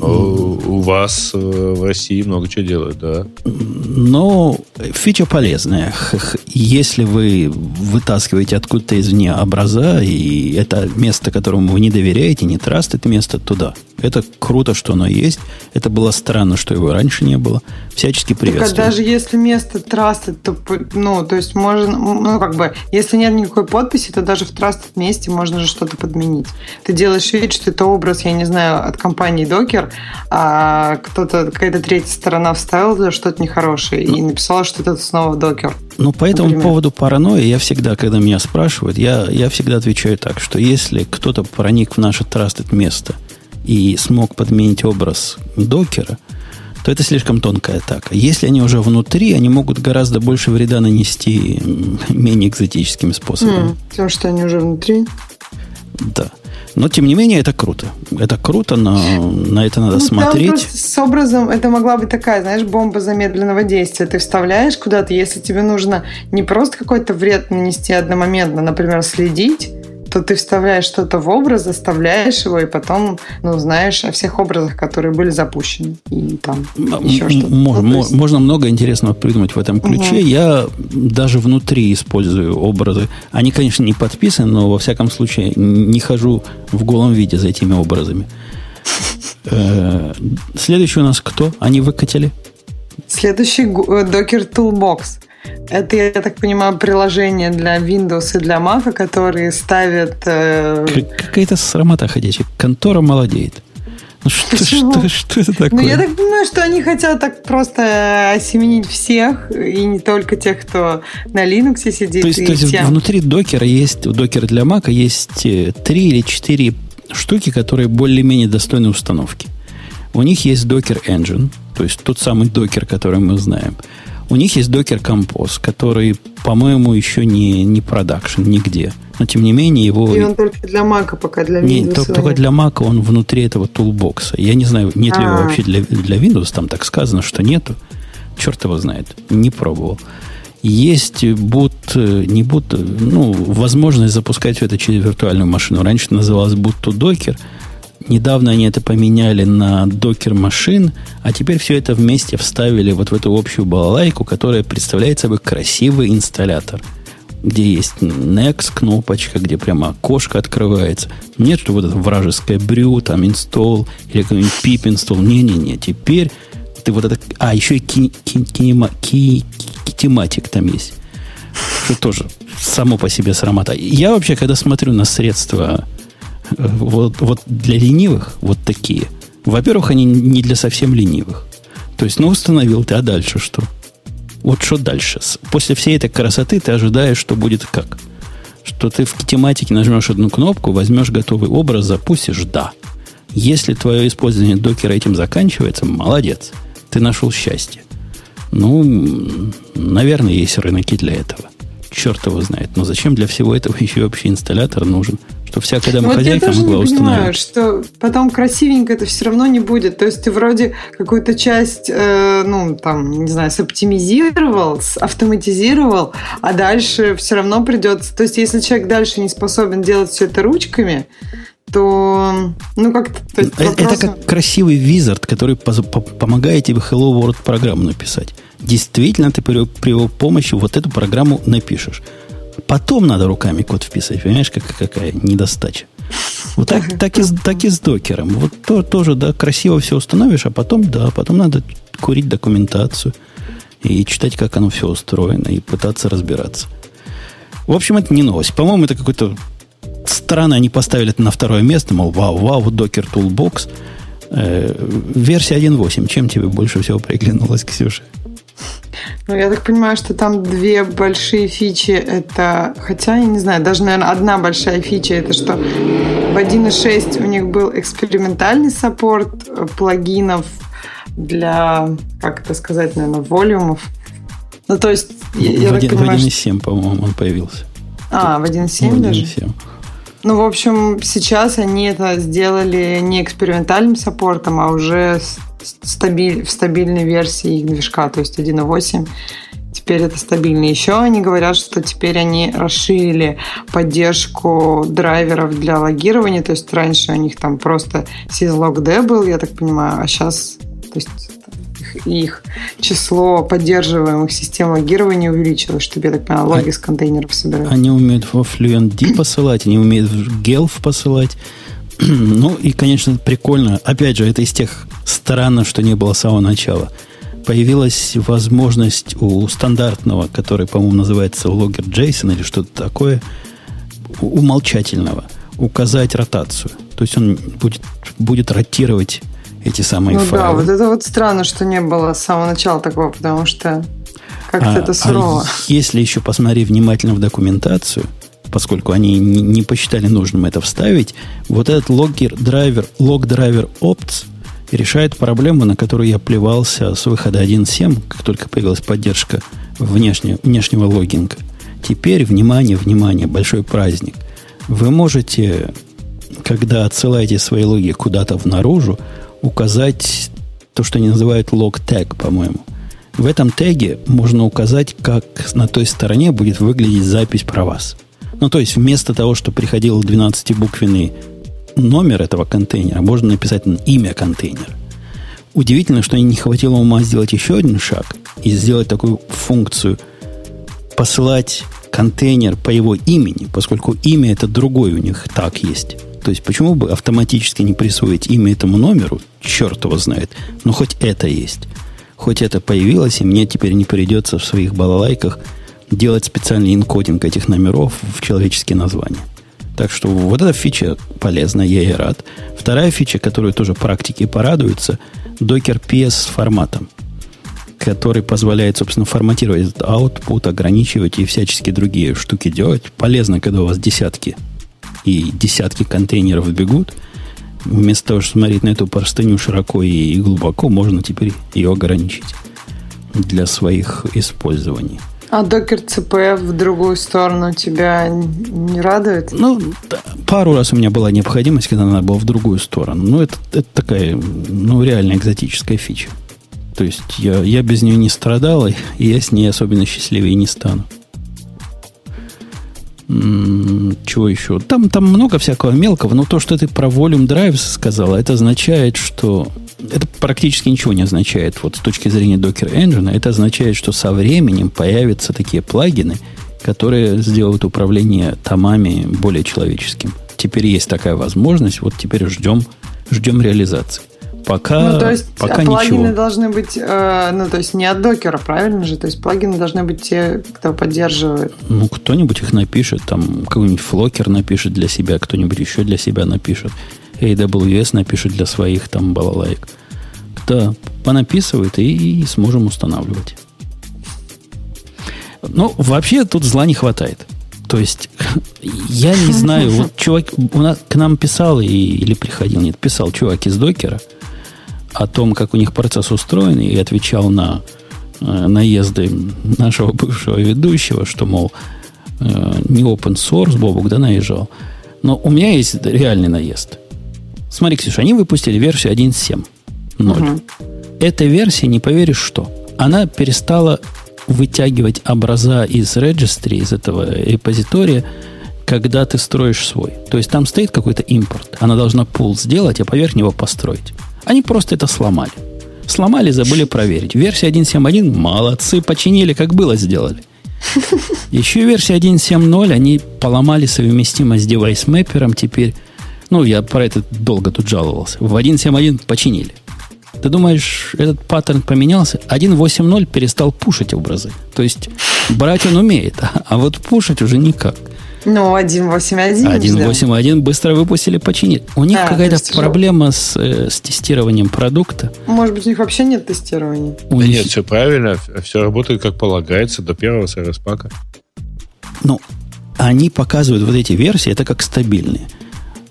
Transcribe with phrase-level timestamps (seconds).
[0.00, 3.26] У вас э, в России много чего делают, да?
[3.44, 4.56] Но
[4.92, 5.92] фича полезная.
[6.46, 12.94] Если вы вытаскиваете откуда-то извне образа, и это место, которому вы не доверяете, не траст,
[12.94, 13.74] это место туда.
[14.00, 15.40] Это круто, что оно есть.
[15.74, 17.62] Это было странно, что его раньше не было.
[17.94, 18.76] Всячески приветствую.
[18.76, 20.56] Так, а даже если место трасты, то,
[20.94, 24.96] ну, то есть можно, ну, как бы, если нет никакой подписи, то даже в трастед
[24.96, 26.46] месте можно же что-то подменить.
[26.84, 29.90] Ты делаешь вид, что это образ, я не знаю, от компании Docker,
[30.30, 35.72] а кто-то, какая-то третья сторона вставила что-то нехорошее ну, и написала, что это снова Docker.
[35.98, 36.62] Ну, по этому например.
[36.62, 41.44] поводу паранойи я всегда, когда меня спрашивают, я, я всегда отвечаю так, что если кто-то
[41.44, 43.14] проник в наше трастед место–
[43.64, 46.18] и смог подменить образ докера,
[46.84, 48.08] то это слишком тонкая атака.
[48.12, 51.60] Если они уже внутри, они могут гораздо больше вреда нанести
[52.08, 53.70] менее экзотическими способами.
[53.70, 55.06] Mm, потому что они уже внутри.
[55.98, 56.30] Да.
[56.74, 57.86] Но, тем не менее, это круто.
[58.18, 58.96] Это круто, но
[59.30, 60.60] на это надо ну, смотреть.
[60.60, 64.06] с образом это могла быть такая, знаешь, бомба замедленного действия.
[64.06, 69.70] Ты вставляешь куда-то, если тебе нужно не просто какой-то вред нанести одномоментно, например, следить,
[70.12, 74.76] то ты вставляешь что-то в образ, заставляешь его, и потом, ну, знаешь о всех образах,
[74.76, 75.96] которые были запущены.
[76.10, 76.66] И там
[77.00, 77.54] еще что-то.
[77.54, 80.16] Можно, ну, можно много интересного придумать в этом ключе.
[80.16, 80.26] Угу.
[80.26, 83.08] Я даже внутри использую образы.
[83.30, 86.42] Они, конечно, не подписаны, но во всяком случае не хожу
[86.72, 88.26] в голом виде за этими образами.
[89.46, 90.12] Э,
[90.54, 91.52] следующий у нас кто?
[91.58, 92.30] Они выкатили?
[93.06, 95.21] Следующий э, Docker Toolbox.
[95.68, 100.16] Это, я так понимаю, приложение для Windows и для Mac, которые ставят...
[100.26, 100.86] Э...
[101.16, 102.46] Какая-то срамота ходячая.
[102.56, 103.62] Контора молодеет.
[104.24, 105.70] Ну что, что, что это такое?
[105.70, 110.60] Ну, я так понимаю, что они хотят так просто осеменить всех, и не только тех,
[110.60, 112.22] кто на Linux сидит.
[112.22, 112.86] То есть, то есть тем.
[112.86, 116.74] внутри докера есть, у докера для Mac есть э, три или четыре
[117.10, 119.48] штуки, которые более-менее достойны установки.
[120.14, 123.76] У них есть Docker Engine, то есть тот самый докер, который мы знаем.
[124.32, 128.94] У них есть Docker Compose, который, по-моему, еще не, не продакшн нигде.
[129.18, 130.16] Но, тем не менее, его...
[130.16, 131.66] И он только для Mac, пока для Windows.
[131.66, 134.34] Нет, только, только для Mac он внутри этого тулбокса.
[134.38, 135.42] Я не знаю, нет ли его а.
[135.42, 136.50] вообще для, для Windows.
[136.50, 137.74] Там так сказано, что нету.
[138.38, 139.14] Черт его знает.
[139.28, 139.98] Не пробовал.
[140.62, 145.82] Есть boot, не boot, ну, возможность запускать все это через виртуальную машину.
[145.82, 147.36] Раньше называлось boot to Docker.
[148.08, 150.92] Недавно они это поменяли на докер машин,
[151.22, 156.08] а теперь все это вместе вставили вот в эту общую балалайку, которая представляет собой красивый
[156.10, 156.82] инсталлятор,
[157.42, 161.10] где есть Next кнопочка, где прямо окошко открывается.
[161.38, 165.22] Нет, что вот это вражеское брю, там install или какой-нибудь pip install.
[165.22, 166.30] Не-не-не, теперь
[166.84, 167.18] ты вот это...
[167.38, 169.44] А, еще и ки, ки, ки,
[169.84, 170.94] кинематик там есть.
[171.84, 172.26] Что тоже
[172.58, 173.72] само по себе срамота.
[173.72, 175.86] Я вообще, когда смотрю на средства
[176.58, 179.08] вот, вот для ленивых, вот такие,
[179.44, 181.46] во-первых, они не для совсем ленивых.
[181.96, 183.62] То есть, ну, установил ты, а дальше что?
[184.42, 185.20] Вот что дальше?
[185.50, 187.98] После всей этой красоты ты ожидаешь, что будет как?
[188.64, 192.72] Что ты в тематике нажмешь одну кнопку, возьмешь готовый образ, запустишь «да».
[193.34, 196.52] Если твое использование докера этим заканчивается, молодец.
[196.90, 197.82] Ты нашел счастье.
[198.50, 201.44] Ну, наверное, есть рынки для этого.
[201.90, 202.70] Черт его знает.
[202.76, 205.18] Но зачем для всего этого еще вообще инсталлятор нужен?
[205.52, 206.96] Что всякая домохозяйка вот могла не.
[206.96, 209.98] Понимаю, что потом красивенько это все равно не будет.
[209.98, 217.16] То есть ты вроде какую-то часть, э, ну, там, не знаю, соптимизировал, автоматизировал, а дальше
[217.16, 218.16] все равно придется...
[218.16, 221.06] То есть если человек дальше не способен делать все это ручками,
[221.70, 223.20] то, ну, как-то...
[223.34, 223.86] То есть, вопросом...
[223.86, 228.34] Это как красивый визард, который помогает тебе Hello World программу написать.
[228.58, 232.02] Действительно, ты при, при его помощи вот эту программу напишешь.
[232.72, 234.22] Потом надо руками код вписывать.
[234.22, 235.84] Понимаешь, как, какая недостача.
[236.56, 238.30] Вот так, так, и, так и с докером.
[238.30, 241.62] Вот то, тоже, да, красиво все установишь, а потом, да, потом надо
[242.00, 243.12] курить документацию
[243.82, 246.66] и читать, как оно все устроено, и пытаться разбираться.
[247.66, 248.54] В общем, это не новость.
[248.54, 249.36] По-моему, это какой-то
[250.06, 253.68] странно они поставили это на второе место, мол, вау, вау, докер Toolbox.
[254.30, 254.74] Э,
[255.14, 256.08] версия 1.8.
[256.08, 258.02] Чем тебе больше всего приглянулась, Ксюша?
[259.28, 261.92] Ну, я так понимаю, что там две большие фичи.
[261.92, 267.26] Это, хотя, я не знаю, даже, наверное, одна большая фича, это что в 1.6 у
[267.26, 270.46] них был экспериментальный саппорт плагинов
[271.16, 271.90] для,
[272.20, 273.82] как это сказать, наверное, волюмов.
[274.68, 276.64] Ну, то есть, я, в, я 1, так понимаю, в 1.7, что...
[276.64, 277.64] по-моему, он появился.
[278.10, 279.24] А, в 1.7 даже?
[279.24, 279.50] 1.7.
[280.24, 285.20] Ну, в общем, сейчас они это сделали не экспериментальным саппортом, а уже
[285.62, 289.08] стабиль, в стабильной версии их движка, то есть 1.8.
[289.72, 290.64] Теперь это стабильно.
[290.64, 293.38] Еще они говорят, что теперь они расширили
[293.72, 296.42] поддержку драйверов для логирования.
[296.42, 300.98] То есть раньше у них там просто syslog-d был, я так понимаю, а сейчас то
[300.98, 301.31] есть
[302.04, 302.42] их
[302.80, 307.70] число поддерживаемых систем логирования увеличилось, чтобы, я так понимаю, логи а, с контейнеров собирать.
[307.70, 311.36] Они умеют во FluentD посылать, они умеют в Gelf посылать.
[311.98, 313.78] Ну и, конечно, прикольно.
[313.84, 316.90] Опять же, это из тех странно, что не было с самого начала.
[317.46, 323.22] Появилась возможность у стандартного, который, по-моему, называется логер JSON или что-то такое,
[324.20, 325.24] умолчательного,
[325.58, 326.72] указать ротацию.
[326.96, 327.82] То есть он будет,
[328.18, 329.22] будет ротировать
[329.64, 330.42] эти самые ну файлы.
[330.42, 333.84] да, вот это вот странно, что не было с самого начала такого, потому что
[334.50, 335.42] как-то а, это сурово.
[335.42, 338.06] А если еще посмотреть внимательно в документацию,
[338.50, 341.14] поскольку они не, не посчитали нужным это вставить,
[341.48, 344.26] вот этот логер драйвер, лог драйвер opts
[344.70, 349.40] решает проблему, на которую я плевался с выхода 1.7, как только появилась поддержка
[349.78, 351.36] внешне, внешнего логинга.
[351.82, 354.14] Теперь, внимание, внимание, большой праздник.
[354.68, 355.72] Вы можете,
[356.44, 358.98] когда отсылаете свои логи куда-то в наружу,
[359.42, 360.30] указать
[360.74, 362.64] то, что они называют лог тег, по-моему.
[363.16, 365.24] В этом теге можно указать, как
[365.54, 367.96] на той стороне будет выглядеть запись про вас.
[368.40, 371.12] Ну, то есть, вместо того, что приходил 12-буквенный
[371.76, 374.70] номер этого контейнера, можно написать имя контейнера.
[375.54, 379.98] Удивительно, что не хватило ума сделать еще один шаг и сделать такую функцию
[380.96, 385.98] посылать контейнер по его имени, поскольку имя это другой у них так есть.
[386.22, 390.30] То есть почему бы автоматически не присвоить имя этому номеру, черт его знает,
[390.64, 391.68] но хоть это есть.
[392.16, 395.40] Хоть это появилось, и мне теперь не придется в своих балалайках
[395.90, 399.18] делать специальный энкодинг этих номеров в человеческие названия.
[399.76, 402.24] Так что вот эта фича полезна, я и рад.
[402.56, 404.98] Вторая фича, которую тоже практики порадуются,
[405.40, 406.88] Docker PS с форматом,
[407.78, 412.84] который позволяет, собственно, форматировать этот output, ограничивать и всяческие другие штуки делать.
[412.96, 414.36] Полезно, когда у вас десятки
[415.04, 416.92] и десятки контейнеров бегут.
[417.64, 422.34] Вместо того, чтобы смотреть на эту простыню широко и глубоко, можно теперь ее ограничить
[423.14, 424.98] для своих использований.
[425.30, 429.32] А докер ЦП в другую сторону тебя не радует?
[429.32, 429.60] Ну,
[430.26, 433.02] пару раз у меня была необходимость, когда надо было в другую сторону.
[433.02, 436.10] Ну, это, это такая, ну, реально экзотическая фича.
[436.76, 440.46] То есть я, я без нее не страдал, и я с ней особенно счастливее не
[440.46, 440.84] стану.
[444.06, 444.58] Чего еще?
[444.60, 448.96] Там, там много всякого мелкого, но то, что ты про Volume Drives сказала, это означает,
[448.96, 449.48] что...
[449.78, 453.10] Это практически ничего не означает вот с точки зрения Docker Engine.
[453.10, 456.18] Это означает, что со временем появятся такие плагины,
[456.62, 460.14] которые сделают управление томами более человеческим.
[460.36, 462.62] Теперь есть такая возможность, вот теперь ждем,
[463.10, 464.02] ждем реализации.
[464.46, 466.14] Пока, ну, то есть пока плагины ничего.
[466.14, 468.96] должны быть, э, ну, то есть не от докера, правильно же?
[468.96, 471.54] То есть плагины должны быть те, кто поддерживает.
[471.68, 476.72] Ну, кто-нибудь их напишет, там, какой-нибудь флокер напишет для себя, кто-нибудь еще для себя напишет.
[477.20, 479.68] AWS напишет для своих там балалайк.
[480.46, 480.74] Да,
[481.04, 483.36] понаписывает и, и сможем устанавливать.
[485.46, 487.26] Ну, вообще тут зла не хватает.
[487.68, 488.10] То есть,
[488.62, 493.12] я не знаю, вот чувак у нас, к нам писал и, или приходил, нет, писал
[493.12, 494.00] чувак из докера
[494.94, 497.62] о том, как у них процесс устроен, и отвечал на
[498.20, 499.10] э, наезды
[499.58, 501.52] нашего бывшего ведущего, что, мол,
[502.20, 504.48] э, не open source, Бобук, да, наезжал.
[505.02, 506.78] Но у меня есть реальный наезд.
[507.50, 509.44] Смотри, Ксюша, они выпустили версию 1.7.0.
[509.98, 510.42] Мгм.
[511.00, 513.80] Эта версия, не поверишь, что она перестала
[514.26, 518.04] вытягивать образа из registry, из этого репозитория,
[518.64, 519.92] когда ты строишь свой.
[520.10, 521.56] То есть там стоит какой-то импорт.
[521.60, 523.92] Она должна пул сделать, а поверх него построить.
[524.24, 525.32] Они просто это сломали.
[525.86, 527.14] Сломали, забыли проверить.
[527.14, 530.22] Версия 1.7.1 молодцы, починили, как было, сделали.
[531.30, 535.74] Еще версия 1.7.0 они поломали совместимость с девайс-мэпером теперь.
[536.30, 538.18] Ну, я про это долго тут жаловался.
[538.20, 539.52] В 1.7.1 починили.
[540.22, 542.20] Ты думаешь, этот паттерн поменялся?
[542.28, 544.30] 1.8.0 перестал пушить образы.
[544.54, 544.88] То есть
[545.30, 547.76] брать он умеет, а, а вот пушить уже никак.
[548.24, 549.58] Ну, 1.8.1.
[549.58, 551.62] 1.8.1 быстро выпустили, починили.
[551.76, 555.12] У них А, то какая-то проблема с, э, с тестированием продукта.
[555.26, 555.32] да.
[555.32, 556.96] Может быть, у них вообще нет тестирования.
[557.10, 560.88] У Да них- нет, все правильно, все работает как полагается до первого сервис пака.
[562.04, 562.20] Ну,
[562.78, 565.28] они показывают вот эти версии, это как стабильные.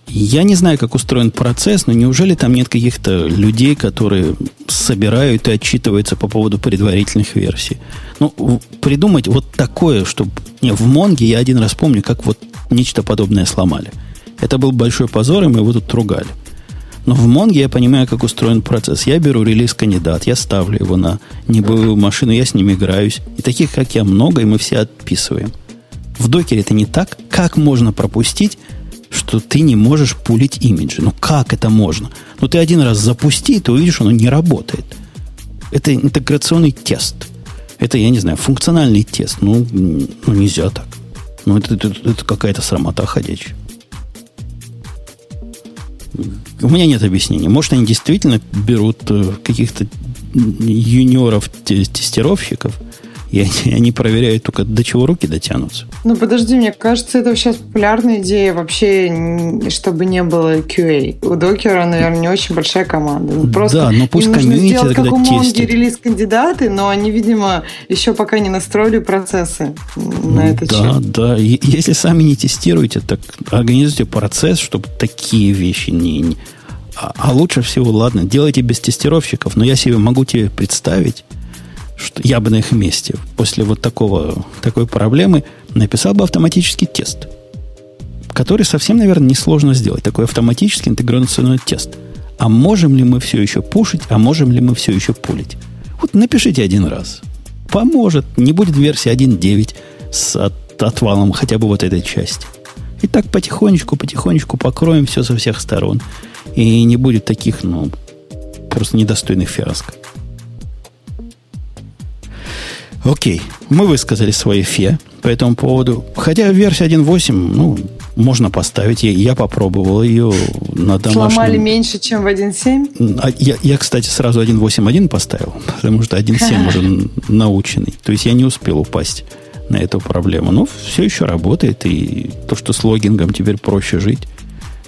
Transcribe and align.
Я 0.08 0.44
не 0.44 0.56
знаю, 0.56 0.78
как 0.78 0.94
устроен 0.94 1.32
процесс, 1.32 1.88
но 1.88 1.94
неужели 1.94 2.36
там 2.36 2.54
нет 2.54 2.68
каких-то 2.68 3.28
людей, 3.28 3.76
которые 3.76 4.36
собирают 4.68 5.48
и 5.48 5.52
отчитываются 5.52 6.18
по 6.18 6.28
поводу 6.28 6.58
предварительных 6.60 7.34
версий? 7.36 7.78
Ну, 8.20 8.60
придумать 8.82 9.28
вот 9.30 9.50
такое, 9.52 10.04
чтобы... 10.04 10.32
Не, 10.62 10.72
в 10.72 10.82
Монге 10.82 11.26
я 11.26 11.40
один 11.40 11.58
раз 11.58 11.74
помню, 11.74 12.02
как 12.02 12.26
вот 12.26 12.38
нечто 12.70 13.04
подобное 13.04 13.46
сломали. 13.46 13.92
Это 14.40 14.58
был 14.58 14.72
большой 14.72 15.08
позор, 15.08 15.44
и 15.44 15.48
мы 15.48 15.60
его 15.60 15.74
тут 15.74 15.94
ругали. 15.94 16.28
Но 17.06 17.16
в 17.16 17.26
Монге 17.26 17.62
я 17.62 17.70
понимаю, 17.70 18.08
как 18.08 18.24
устроен 18.24 18.62
процесс. 18.62 19.08
Я 19.08 19.18
беру 19.20 19.44
релиз-кандидат, 19.44 20.28
я 20.28 20.36
ставлю 20.36 20.78
его 20.80 20.98
на 20.98 21.20
небывую 21.48 21.96
машину, 21.96 22.32
я 22.32 22.46
с 22.46 22.54
ним 22.54 22.72
играюсь. 22.72 23.20
И 23.38 23.42
таких, 23.42 23.72
как 23.72 23.96
я, 23.96 24.04
много, 24.04 24.42
и 24.42 24.46
мы 24.46 24.58
все 24.60 24.80
отписываем. 24.80 25.52
В 26.20 26.28
докере 26.28 26.62
это 26.62 26.76
не 26.76 26.86
так. 26.86 27.18
Как 27.30 27.58
можно 27.58 27.92
пропустить, 27.92 28.60
что 29.10 29.40
ты 29.40 29.62
не 29.62 29.76
можешь 29.76 30.16
пулить 30.16 30.64
имиджи? 30.64 31.02
Ну, 31.02 31.12
как 31.20 31.54
это 31.54 31.70
можно? 31.70 32.12
Ну, 32.40 32.48
ты 32.48 32.60
один 32.60 32.82
раз 32.82 33.00
запусти, 33.00 33.58
и 33.58 33.60
ты 33.60 33.72
увидишь, 33.72 34.02
оно 34.02 34.12
не 34.12 34.30
работает. 34.30 34.86
Это 35.72 35.94
интеграционный 35.96 36.72
тест. 36.72 37.28
Это, 37.82 37.98
я 37.98 38.10
не 38.12 38.20
знаю, 38.20 38.38
функциональный 38.38 39.04
тест. 39.04 39.40
Ну, 39.42 39.68
ну 39.74 40.34
нельзя 40.34 40.70
так. 40.70 40.86
Ну, 41.46 41.58
это, 41.58 41.74
это- 41.74 41.88
это 42.10 42.24
какая-то 42.24 42.62
срамота 42.62 43.06
ходячая. 43.06 43.56
У 46.62 46.70
меня 46.70 46.86
нет 46.86 47.02
объяснения. 47.04 47.50
Может, 47.50 47.74
они 47.74 47.86
действительно 47.86 48.40
берут 48.54 49.00
э, 49.10 49.34
каких-то 49.44 49.88
юниоров 50.34 51.50
те- 51.66 51.84
тестировщиков, 51.86 52.80
и 53.32 53.40
они, 53.40 53.52
они 53.76 53.92
проверяют 53.92 54.44
только 54.44 54.64
до 54.64 54.84
чего 54.84 55.06
руки 55.06 55.26
дотянутся. 55.28 55.86
Ну, 56.04 56.16
подожди, 56.16 56.56
мне 56.56 56.72
кажется, 56.72 57.20
это 57.20 57.36
сейчас 57.36 57.56
популярная 57.58 58.20
идея 58.22 58.54
вообще, 58.54 59.60
чтобы 59.70 60.06
не 60.06 60.24
было 60.24 60.60
QA. 60.60 61.18
У 61.26 61.36
докера, 61.36 61.86
наверное, 61.86 62.20
не 62.20 62.30
очень 62.30 62.54
большая 62.56 62.86
команда. 62.86 63.34
Ну, 63.34 63.48
просто 63.48 63.78
Да, 63.78 63.92
но 63.92 64.08
пусть 64.08 64.28
им 64.28 64.34
нужно 64.34 64.58
сделать, 64.58 64.96
как 64.96 65.06
у 65.12 65.18
Монги, 65.18 65.46
тестит. 65.46 65.70
релиз-кандидаты, 65.70 66.70
но 66.70 66.90
они, 66.90 67.12
видимо, 67.12 67.64
еще 67.90 68.14
пока 68.14 68.40
не 68.40 68.50
настроили 68.50 69.00
процессы 69.00 69.74
на 69.96 70.50
этот 70.50 70.70
да, 70.70 70.94
счет. 70.94 71.12
да. 71.12 71.38
И- 71.38 71.60
Если 71.64 71.94
сами 71.94 72.24
не 72.24 72.36
тестируете, 72.36 73.00
так 73.00 73.20
организуйте 73.50 74.06
процесс, 74.06 74.60
чтобы 74.60 74.88
такие 75.00 75.52
вещи 75.54 75.90
не... 75.92 76.20
не- 76.20 76.38
А, 76.96 77.14
а 77.18 77.32
лучше 77.32 77.62
всего, 77.62 77.90
ладно, 77.92 78.24
делайте 78.26 78.62
без 78.62 78.80
тестировщиков, 78.80 79.56
но 79.56 79.64
я 79.64 79.76
себе 79.76 79.98
могу 79.98 80.26
тебе 80.26 80.50
представить, 80.50 81.24
что 82.02 82.22
я 82.24 82.40
бы 82.40 82.50
на 82.50 82.58
их 82.58 82.72
месте 82.72 83.16
после 83.38 83.64
вот 83.64 83.82
такого, 83.82 84.46
такой 84.62 84.88
проблемы 84.88 85.44
написал 85.76 86.14
бы 86.14 86.24
автоматический 86.24 86.86
тест, 86.86 87.28
который 88.34 88.66
совсем, 88.66 88.98
наверное, 88.98 89.30
несложно 89.30 89.74
сделать. 89.74 90.04
Такой 90.04 90.26
автоматический 90.26 90.90
интеграционный 90.90 91.60
тест. 91.60 91.92
А 92.38 92.50
можем 92.50 92.96
ли 92.96 93.04
мы 93.04 93.20
все 93.20 93.42
еще 93.42 93.62
пушить, 93.62 94.02
а 94.10 94.18
можем 94.18 94.52
ли 94.52 94.62
мы 94.62 94.74
все 94.74 94.92
еще 94.92 95.14
пулить? 95.14 95.58
Вот 96.02 96.14
напишите 96.14 96.64
один 96.64 96.86
раз. 96.86 97.22
Поможет. 97.70 98.26
Не 98.38 98.52
будет 98.52 98.76
версии 98.76 99.12
1.9 99.12 99.76
с 100.12 100.36
от- 100.36 100.82
отвалом 100.82 101.32
хотя 101.32 101.58
бы 101.58 101.68
вот 101.68 101.84
этой 101.84 102.02
части. 102.02 102.48
И 103.02 103.08
так 103.08 103.26
потихонечку, 103.28 103.96
потихонечку 103.96 104.58
покроем 104.58 105.06
все 105.06 105.24
со 105.24 105.36
всех 105.36 105.62
сторон. 105.62 106.02
И 106.56 106.84
не 106.84 106.98
будет 106.98 107.26
таких, 107.26 107.64
ну, 107.64 107.90
просто 108.70 108.98
недостойных 108.98 109.50
фиаско. 109.50 109.94
Окей, 113.04 113.42
мы 113.70 113.88
высказали 113.88 114.32
свои 114.32 114.62
фе 114.62 115.00
по 115.22 115.28
этому 115.28 115.56
поводу. 115.56 116.06
Хотя 116.16 116.52
версия 116.52 116.86
1.8, 116.86 117.34
ну, 117.34 117.78
можно 118.16 118.52
поставить. 118.52 119.04
Я, 119.04 119.12
я 119.12 119.36
попробовал 119.36 120.04
ее 120.04 120.32
на 120.74 121.00
домашнем. 121.00 121.32
Сломали 121.32 121.58
меньше, 121.58 122.00
чем 122.00 122.24
в 122.24 122.28
1.7? 122.28 123.20
А 123.22 123.30
Я, 123.38 123.56
я, 123.64 123.78
кстати, 123.78 124.08
сразу 124.08 124.42
1.8.1 124.42 125.08
поставил, 125.08 125.54
потому 125.66 126.04
что 126.04 126.18
1.7 126.18 126.68
уже 126.68 127.10
наученный. 127.28 127.94
То 128.04 128.12
есть 128.12 128.26
я 128.26 128.34
не 128.34 128.46
успел 128.46 128.80
упасть 128.80 129.26
на 129.70 129.78
эту 129.78 130.00
проблему. 130.00 130.52
Но 130.52 130.68
все 130.86 131.04
еще 131.04 131.26
работает, 131.26 131.86
и 131.86 132.32
то, 132.48 132.56
что 132.56 132.74
с 132.74 132.84
логингом 132.84 133.34
теперь 133.34 133.58
проще 133.58 134.00
жить, 134.00 134.28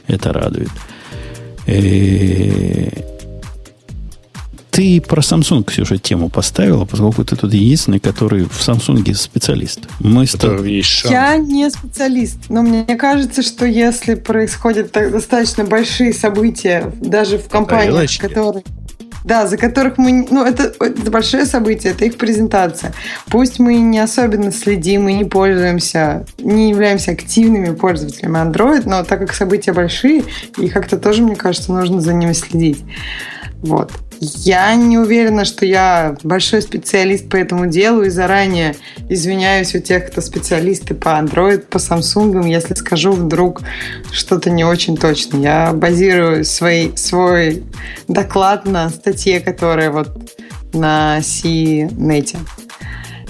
это 0.07 0.34
радует. 0.34 0.70
Э, 1.66 2.89
Ты 4.74 4.99
про 5.01 5.21
Samsung, 5.21 5.63
Ксюша, 5.63 5.99
тему 5.99 6.30
поставила, 6.30 6.86
поскольку 6.86 7.24
ты 7.24 7.36
тут 7.36 7.53
единственный, 7.53 7.99
который 7.99 8.45
в 8.45 8.59
Samsung 8.59 9.13
специалист. 9.13 9.82
Мы 9.99 10.26
с 10.26 10.32
тобой-. 10.32 10.84
Я 11.11 11.38
не 11.38 11.69
специалист, 11.69 12.38
но 12.49 12.63
мне 12.63 12.84
кажется, 12.95 13.43
что 13.43 13.67
если 13.67 14.15
происходят 14.15 14.91
так 14.91 15.11
достаточно 15.11 15.63
большие 15.63 16.11
события, 16.11 16.91
даже 16.99 17.38
в 17.38 17.49
компаниях, 17.49 18.17
которые... 18.17 18.63
Да, 19.24 19.45
за 19.45 19.57
которых 19.57 19.99
мы... 19.99 20.28
Ну, 20.32 20.43
это, 20.43 20.74
это 20.84 21.11
большое 21.11 21.45
событие, 21.45 21.93
это 21.93 22.05
их 22.05 22.17
презентация. 22.17 22.93
Пусть 23.28 23.59
мы 23.59 23.76
не 23.76 23.99
особенно 23.99 24.51
следим 24.51 25.07
и 25.07 25.13
не 25.13 25.24
пользуемся, 25.24 26.26
не 26.39 26.71
являемся 26.71 27.11
активными 27.11 27.76
пользователями 27.76 28.38
Android, 28.38 28.89
но 28.89 29.03
так 29.03 29.19
как 29.19 29.36
события 29.36 29.71
большие, 29.71 30.24
и 30.57 30.67
как-то 30.67 30.97
тоже, 30.97 31.21
мне 31.21 31.36
кажется, 31.36 31.71
нужно 31.71 32.01
за 32.01 32.11
ними 32.11 32.34
следить. 32.34 32.84
Вот. 33.61 33.91
Я 34.24 34.74
не 34.76 34.97
уверена, 34.97 35.43
что 35.43 35.65
я 35.65 36.15
большой 36.24 36.61
специалист 36.61 37.28
по 37.28 37.36
этому 37.36 37.67
делу 37.67 38.03
и 38.03 38.09
заранее 38.09 38.76
извиняюсь 39.09 39.76
у 39.76 39.80
тех, 39.80 40.09
кто 40.09 40.21
специалисты 40.21 40.95
по 40.95 41.09
Android, 41.09 41.59
по 41.59 41.78
Samsung, 41.78 42.47
если 42.47 42.74
скажу 42.74 43.11
вдруг 43.11 43.61
что-то 44.11 44.49
не 44.49 44.63
очень 44.63 44.95
точно. 44.95 45.38
Я 45.38 45.74
базирую 45.74 46.45
свой, 46.45 46.93
свой 46.95 47.63
доклад 48.07 48.65
на 48.65 48.89
статье, 48.89 49.41
которая 49.41 49.91
вот 49.91 50.09
на 50.74 51.19
CNET. 51.19 52.38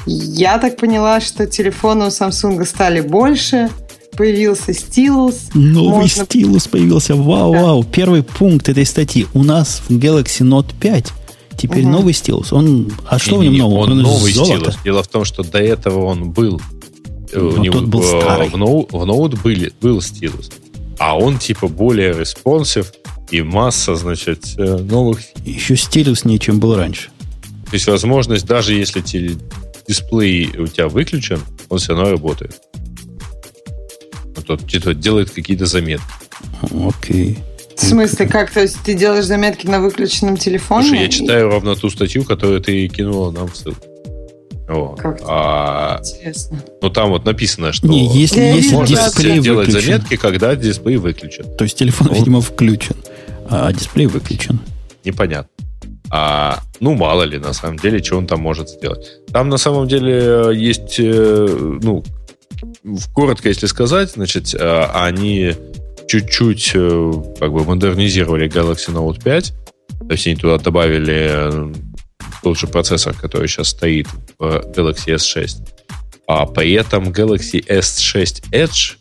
Я 0.05 0.59
так 0.59 0.77
поняла, 0.77 1.21
что 1.21 1.47
телефоны 1.47 2.05
у 2.05 2.09
Samsung 2.09 2.63
стали 2.65 3.01
больше, 3.01 3.69
появился 4.15 4.73
стилус. 4.73 5.49
Новый 5.53 6.01
Можно... 6.01 6.25
стилус 6.25 6.67
появился. 6.67 7.15
Вау, 7.15 7.53
да. 7.53 7.63
вау. 7.63 7.83
Первый 7.83 8.23
пункт 8.23 8.69
этой 8.69 8.85
статьи. 8.85 9.27
У 9.33 9.43
нас 9.43 9.81
в 9.87 9.91
Galaxy 9.91 10.41
Note 10.41 10.73
5 10.79 11.13
теперь 11.57 11.83
угу. 11.83 11.91
новый 11.91 12.13
стилус. 12.13 12.53
Он, 12.53 12.91
а 13.07 13.19
что 13.19 13.37
в 13.37 13.43
нем 13.43 13.55
нового? 13.55 13.79
Он, 13.79 13.91
он 13.91 14.01
новый 14.01 14.31
стилус. 14.31 14.77
Дело 14.83 15.03
в 15.03 15.07
том, 15.07 15.25
что 15.25 15.43
до 15.43 15.59
этого 15.59 16.05
он 16.05 16.31
был. 16.31 16.61
Э, 17.31 17.39
Но 17.39 17.49
у 17.49 17.57
него, 17.57 17.79
тот 17.79 17.87
был 17.87 18.01
в, 18.01 18.05
старый. 18.05 18.49
В, 18.49 18.57
ноут, 18.57 18.91
в 18.91 19.05
ноут 19.05 19.41
были, 19.41 19.71
был 19.81 20.01
стилус. 20.01 20.51
А 20.99 21.17
он 21.17 21.37
типа 21.37 21.67
более 21.67 22.13
responsive 22.13 22.93
и 23.31 23.41
масса, 23.41 23.95
значит, 23.95 24.53
э, 24.57 24.77
новых... 24.77 25.19
Еще 25.45 25.75
стилуснее, 25.75 26.39
чем 26.39 26.59
был 26.59 26.75
раньше. 26.75 27.09
То 27.65 27.73
есть 27.73 27.87
возможность, 27.87 28.45
даже 28.45 28.75
если 28.75 29.01
дисплей 29.87 30.49
у 30.57 30.67
тебя 30.67 30.87
выключен, 30.87 31.39
он 31.69 31.79
все 31.79 31.93
равно 31.95 32.11
работает. 32.11 32.61
Тот 34.41 34.67
типа, 34.69 34.93
делает 34.93 35.31
какие-то 35.31 35.65
заметки. 35.65 36.05
Окей. 36.61 37.39
В 37.75 37.83
смысле, 37.83 38.27
как? 38.27 38.51
То 38.51 38.61
есть 38.61 38.77
ты 38.83 38.93
делаешь 38.93 39.25
заметки 39.25 39.65
на 39.65 39.79
выключенном 39.79 40.37
телефоне? 40.37 40.87
Слушай, 40.87 41.01
я 41.01 41.09
читаю 41.09 41.49
ровно 41.49 41.75
ту 41.75 41.89
статью, 41.89 42.23
которую 42.23 42.61
ты 42.61 42.87
кинула 42.87 43.31
нам 43.31 43.47
в 43.47 43.55
ссылку. 43.55 43.81
Как 44.97 45.21
а, 45.27 45.99
интересно. 45.99 46.63
Ну, 46.81 46.89
там 46.89 47.09
вот 47.09 47.25
написано, 47.25 47.73
что 47.73 47.87
Не, 47.87 48.07
если, 48.07 48.39
если 48.39 48.75
можно 48.75 48.95
дисплей 48.95 49.39
делать 49.39 49.67
выключен. 49.67 49.85
заметки, 49.85 50.15
когда 50.15 50.55
дисплей 50.55 50.97
выключен. 50.97 51.45
То 51.57 51.65
есть 51.65 51.77
телефон, 51.77 52.07
ну, 52.09 52.15
видимо, 52.15 52.41
включен, 52.41 52.95
а 53.49 53.71
дисплей 53.73 54.07
выключен. 54.07 54.59
Непонятно. 55.03 55.49
А, 56.09 56.59
ну, 56.79 56.93
мало 56.95 57.23
ли, 57.23 57.39
на 57.39 57.53
самом 57.53 57.77
деле, 57.77 58.01
что 58.01 58.17
он 58.17 58.25
там 58.25 58.39
может 58.39 58.69
сделать. 58.69 59.05
Там, 59.31 59.49
на 59.49 59.57
самом 59.57 59.87
деле, 59.87 60.51
есть, 60.53 60.95
э, 60.99 61.77
ну, 61.81 62.03
коротко, 63.13 63.49
если 63.49 63.65
сказать, 63.67 64.11
значит, 64.11 64.53
э, 64.53 64.85
они 64.93 65.53
чуть-чуть 66.07 66.71
э, 66.75 67.11
как 67.39 67.51
бы 67.51 67.63
модернизировали 67.63 68.49
Galaxy 68.49 68.93
Note 68.93 69.21
5. 69.23 69.53
То 69.99 70.11
есть 70.11 70.27
они 70.27 70.35
туда 70.35 70.57
добавили 70.57 71.73
тот 72.41 72.57
же 72.57 72.67
процессор, 72.67 73.13
который 73.13 73.47
сейчас 73.47 73.69
стоит 73.69 74.07
в 74.37 74.43
Galaxy 74.75 75.15
S6. 75.15 75.67
А 76.27 76.45
при 76.45 76.73
этом 76.73 77.09
Galaxy 77.09 77.65
S6 77.65 78.43
Edge 78.51 78.97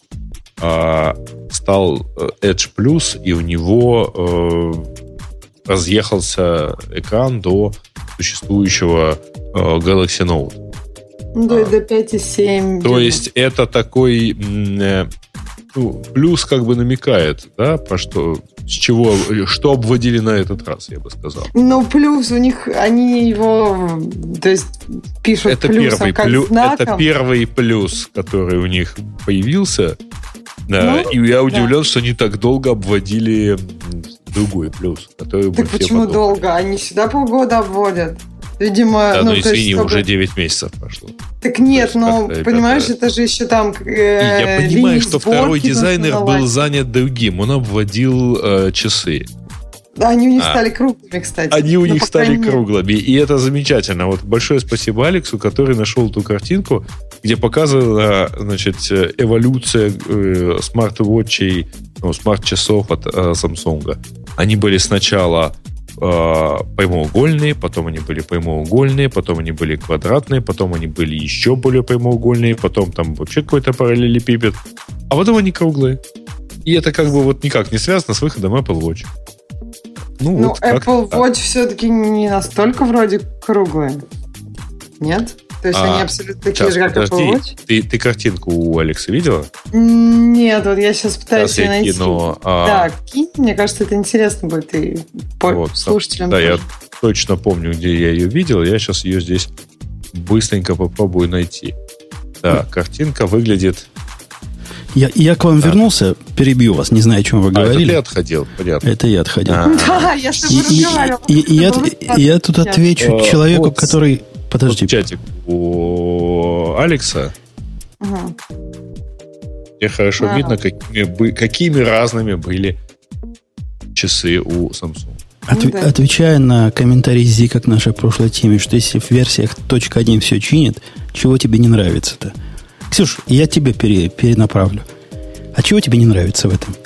а, 0.61 1.17
стал 1.51 2.07
Edge 2.41 2.69
Plus, 2.77 3.21
и 3.23 3.33
у 3.33 3.41
него 3.41 4.85
разъехался 5.65 6.77
экран 6.93 7.41
до 7.41 7.73
существующего 8.17 9.19
э, 9.35 9.59
Galaxy 9.79 10.27
Note. 10.27 10.72
Ну, 11.35 11.49
то 11.49 11.59
есть 11.59 11.71
до 11.71 11.79
5,7. 11.79 12.83
То 12.83 12.99
есть 12.99 13.31
это 13.35 13.67
такой 13.67 14.37
э, 14.39 15.07
ну, 15.75 16.03
плюс 16.13 16.45
как 16.45 16.65
бы 16.65 16.77
намекает, 16.77 17.49
да, 17.57 17.79
по 17.79 17.97
что, 17.97 18.39
с 18.67 18.71
чего, 18.71 19.15
что 19.47 19.73
обводили 19.73 20.19
на 20.19 20.31
этот 20.31 20.67
раз, 20.69 20.89
я 20.91 20.99
бы 20.99 21.11
сказал. 21.11 21.47
Ну, 21.55 21.85
плюс 21.85 22.31
у 22.31 22.37
них, 22.37 22.69
они 22.69 23.29
его, 23.29 24.01
то 24.41 24.51
есть 24.51 24.67
пишут 25.23 25.53
это 25.53 25.69
плюсом 25.69 25.99
первый 25.99 26.13
как 26.13 26.27
плюс, 26.27 26.49
знаком. 26.49 26.87
Это 26.87 26.97
первый 26.99 27.47
плюс, 27.47 28.09
который 28.15 28.59
у 28.59 28.67
них 28.67 28.97
появился. 29.25 29.97
Да, 30.69 31.03
ну, 31.05 31.11
и 31.11 31.29
я 31.29 31.43
удивлен, 31.43 31.79
да. 31.79 31.85
что 31.85 31.99
они 31.99 32.13
так 32.13 32.39
долго 32.39 32.71
обводили 32.71 33.59
другой 34.27 34.71
плюс. 34.71 35.11
Который 35.19 35.53
так 35.53 35.69
почему 35.69 36.07
подумали. 36.07 36.13
долго? 36.13 36.55
Они 36.55 36.79
сюда 36.79 37.09
полгода 37.09 37.59
обводят. 37.59 38.19
Видимо, 38.63 39.11
да, 39.13 39.23
ну, 39.23 39.33
ну 39.33 39.41
извини, 39.41 39.59
есть, 39.59 39.71
чтобы... 39.71 39.87
уже 39.87 40.03
9 40.05 40.37
месяцев 40.37 40.71
прошло. 40.79 41.11
Так 41.41 41.59
нет, 41.59 41.91
ну, 41.95 42.29
понимаешь, 42.45 42.85
это... 42.85 43.07
это 43.07 43.11
же 43.11 43.23
еще 43.23 43.47
там 43.47 43.75
э, 43.85 44.61
Я 44.61 44.69
понимаю, 44.69 45.01
что 45.01 45.19
второй 45.19 45.59
дизайнер 45.59 46.21
был 46.21 46.47
занят 46.47 46.93
другим. 46.93 47.41
Он 47.41 47.51
обводил 47.51 48.39
э, 48.41 48.71
часы. 48.73 49.27
Да, 49.97 50.11
они 50.11 50.29
у 50.29 50.31
них 50.31 50.45
а. 50.47 50.51
стали 50.51 50.71
круглыми, 50.71 51.21
кстати. 51.21 51.53
Они 51.53 51.77
у 51.77 51.87
ну, 51.87 51.95
них 51.95 52.05
стали 52.05 52.37
круглыми. 52.37 52.93
И 52.93 53.15
это 53.15 53.37
замечательно. 53.37 54.07
Вот 54.07 54.23
большое 54.23 54.61
спасибо 54.61 55.09
Алексу, 55.09 55.39
который 55.39 55.75
нашел 55.75 56.09
ту 56.09 56.23
картинку, 56.23 56.87
где 57.25 57.37
показана, 57.37 58.31
значит, 58.39 58.77
эволюция 59.19 59.93
э, 60.09 60.59
смарт-вотчей, 60.63 61.67
ну, 62.01 62.13
смарт-часов 62.13 62.93
от 62.93 63.07
э, 63.07 63.11
Samsung. 63.33 63.99
Они 64.37 64.55
были 64.55 64.79
сначала 64.79 65.53
прямоугольные, 65.97 67.55
потом 67.55 67.87
они 67.87 67.99
были 67.99 68.21
прямоугольные, 68.21 69.09
потом 69.09 69.39
они 69.39 69.53
были 69.53 69.77
квадратные, 69.77 70.41
потом 70.41 70.75
они 70.75 70.87
были 70.87 71.15
еще 71.15 71.57
более 71.57 71.83
прямоугольные, 71.83 72.57
потом 72.57 72.93
там 72.93 73.15
вообще 73.15 73.43
какой-то 73.43 73.73
параллелепипед, 73.73 74.55
а 75.11 75.17
потом 75.17 75.37
они 75.37 75.53
круглые. 75.53 76.01
И 76.65 76.73
это 76.73 76.93
как 76.93 77.07
бы 77.07 77.23
вот 77.23 77.45
никак 77.45 77.73
не 77.73 77.79
связано 77.79 78.15
с 78.15 78.23
выходом 78.23 78.55
Apple 78.55 78.81
Watch. 78.81 79.05
Ну, 80.21 80.39
ну 80.39 80.49
вот 80.49 80.61
Apple 80.61 81.11
Watch 81.11 81.35
все-таки 81.35 81.89
не 81.91 82.31
настолько 82.31 82.85
вроде 82.85 83.21
круглые. 83.45 84.01
Нет? 85.01 85.42
То 85.63 85.69
есть 85.69 85.81
а, 85.81 85.95
они 85.95 86.03
абсолютно 86.03 86.43
такие 86.43 86.57
сейчас, 86.57 86.75
же, 86.75 86.81
как 86.81 86.95
подожди, 86.95 87.15
Apple 87.15 87.35
Watch? 87.35 87.59
Ты, 87.67 87.83
ты 87.83 87.99
картинку 87.99 88.51
у 88.53 88.79
Алекса 88.81 89.13
видела? 89.13 89.47
Нет, 89.73 90.67
вот 90.67 90.77
я 90.77 90.93
сейчас 90.93 91.17
пытаюсь 91.17 91.53
сейчас 91.53 91.59
ее 91.59 91.69
найти. 91.69 91.93
Кину, 91.93 92.39
а... 92.43 92.67
Да, 92.67 92.91
кинь, 93.07 93.29
мне 93.37 93.55
кажется, 93.55 93.85
это 93.85 93.95
интересно 93.95 94.49
будет 94.49 94.75
и 94.75 94.99
по 95.39 95.53
вот, 95.53 95.79
слушателям 95.79 96.31
Да, 96.31 96.39
тоже. 96.39 96.49
я 96.49 96.59
точно 97.01 97.37
помню, 97.37 97.73
где 97.73 97.95
я 97.95 98.11
ее 98.11 98.27
видел. 98.27 98.65
Я 98.65 98.77
сейчас 98.81 99.05
ее 99.05 99.21
здесь 99.21 99.49
быстренько 100.13 100.75
попробую 100.75 101.29
найти. 101.29 101.75
Да, 102.43 102.67
картинка 102.69 103.29
выглядит 103.29 103.87
я, 104.95 105.11
я 105.15 105.37
к 105.37 105.45
вам 105.45 105.61
да. 105.61 105.69
вернулся, 105.69 106.15
перебью 106.37 106.75
вас, 106.75 106.91
не 106.91 107.01
знаю, 107.01 107.21
о 107.21 107.23
чем 107.23 107.41
вы 107.41 107.51
говорили. 107.51 107.93
А, 107.93 108.01
это 108.01 108.03
ты 108.03 108.11
отходил, 108.11 108.47
понятно. 108.59 108.89
Это 108.89 109.07
я 109.07 109.21
отходил. 109.23 109.55
А. 109.55 109.77
Да, 109.87 110.13
я 110.13 110.33
с 110.33 110.41
тобой 110.41 110.63
разговаривал. 110.63 111.21
Я, 111.29 111.73
я 112.17 112.39
тут 112.39 112.59
отвечу 112.59 113.21
человеку, 113.31 113.73
который... 113.73 114.23
Подожди. 114.53 114.85
Вот 114.85 114.91
чатик 114.91 115.19
у 115.47 116.75
Алекса. 116.79 117.33
Угу. 118.01 118.37
Где 119.79 119.89
хорошо 119.89 120.29
а. 120.31 120.37
видно, 120.37 120.59
какими, 120.59 121.31
какими 121.31 121.81
разными 121.81 122.35
были 122.35 122.79
часы 123.95 124.41
у 124.41 124.69
Samsung. 124.69 125.19
От, 125.47 125.65
ну, 125.65 125.71
да. 125.71 125.81
Отвечая 125.81 126.39
на 126.39 126.71
комментарий 126.71 127.25
Зи, 127.25 127.49
как 127.49 127.67
нашей 127.67 127.93
прошлой 127.93 128.29
теме, 128.29 128.59
что 128.59 128.77
если 128.77 128.99
в 128.99 129.11
версиях 129.11 129.57
.1 129.69 130.21
все 130.21 130.39
чинит, 130.39 130.81
чего 131.13 131.37
тебе 131.39 131.59
не 131.59 131.69
нравится-то? 131.69 132.33
Ксюш, 132.91 133.19
я 133.27 133.47
тебе 133.47 133.73
пере, 133.73 134.09
перенаправлю. 134.09 134.83
А 135.57 135.63
чего 135.63 135.81
тебе 135.81 135.99
не 135.99 136.07
нравится 136.07 136.49
в 136.49 136.55
этом? 136.55 136.77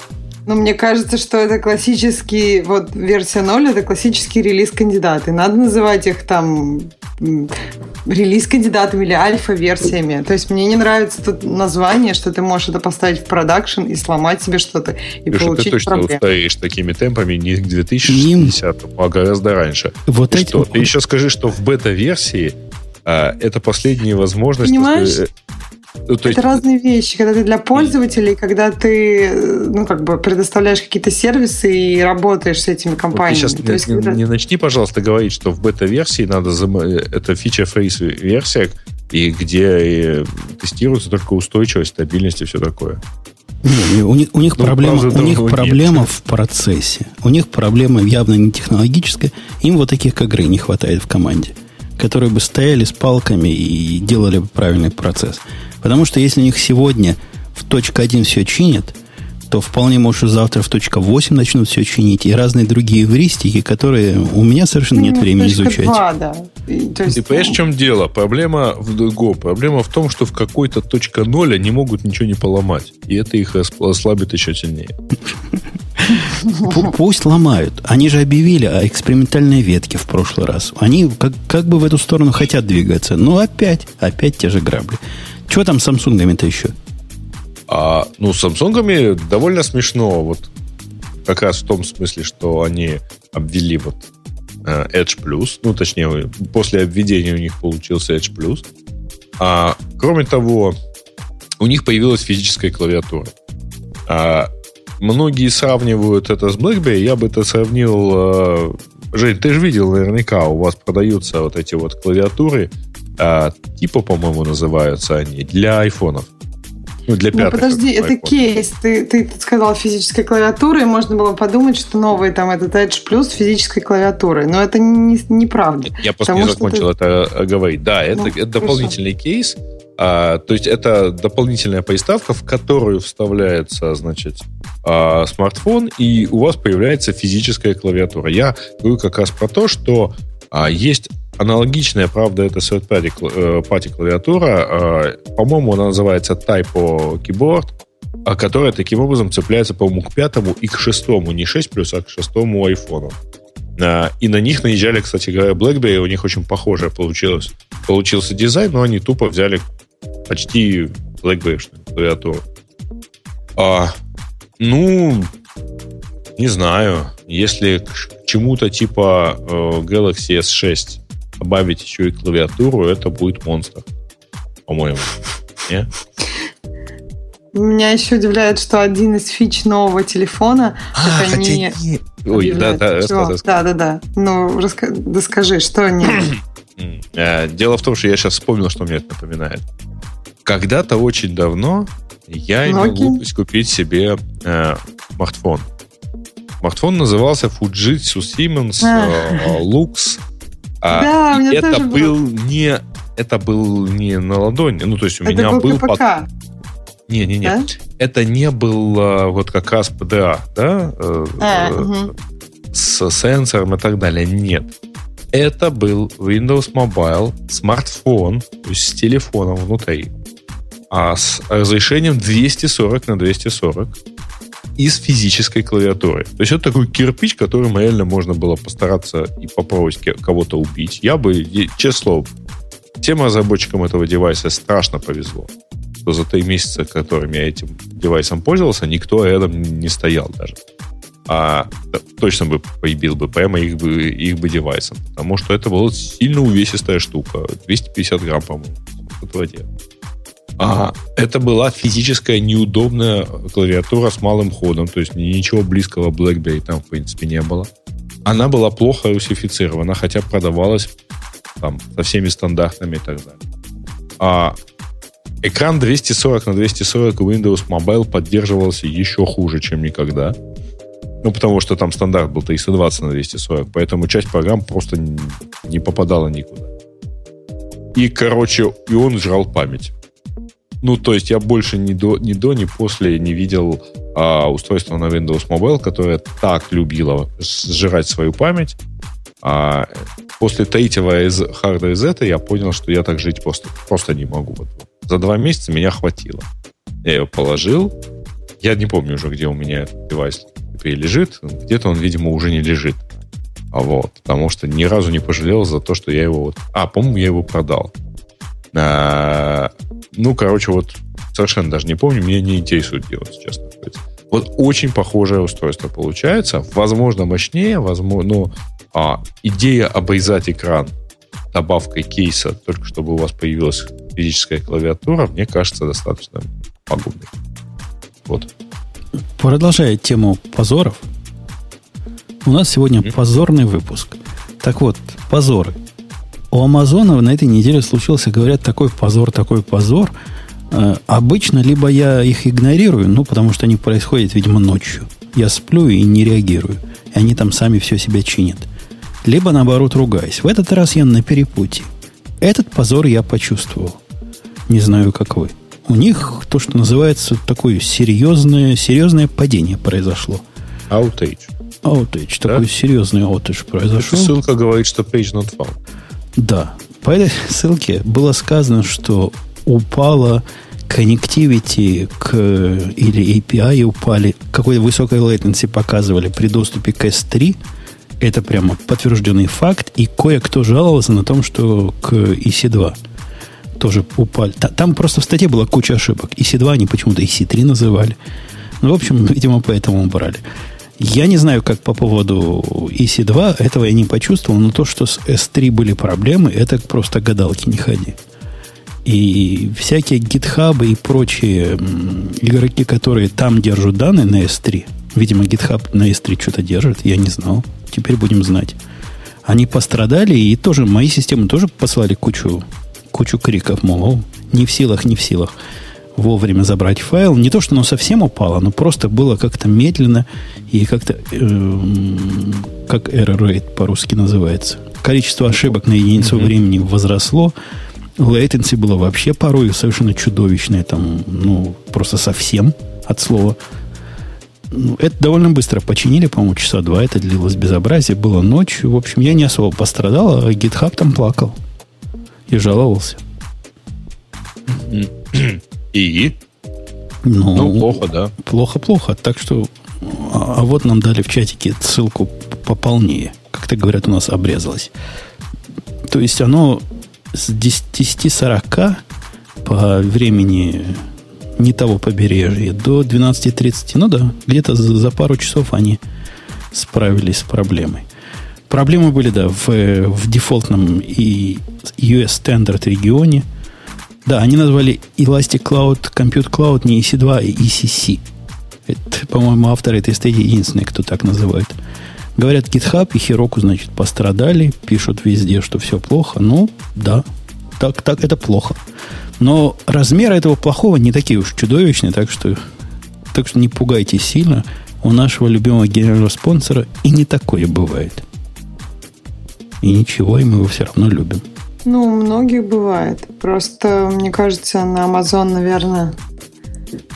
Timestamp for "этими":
32.69-32.95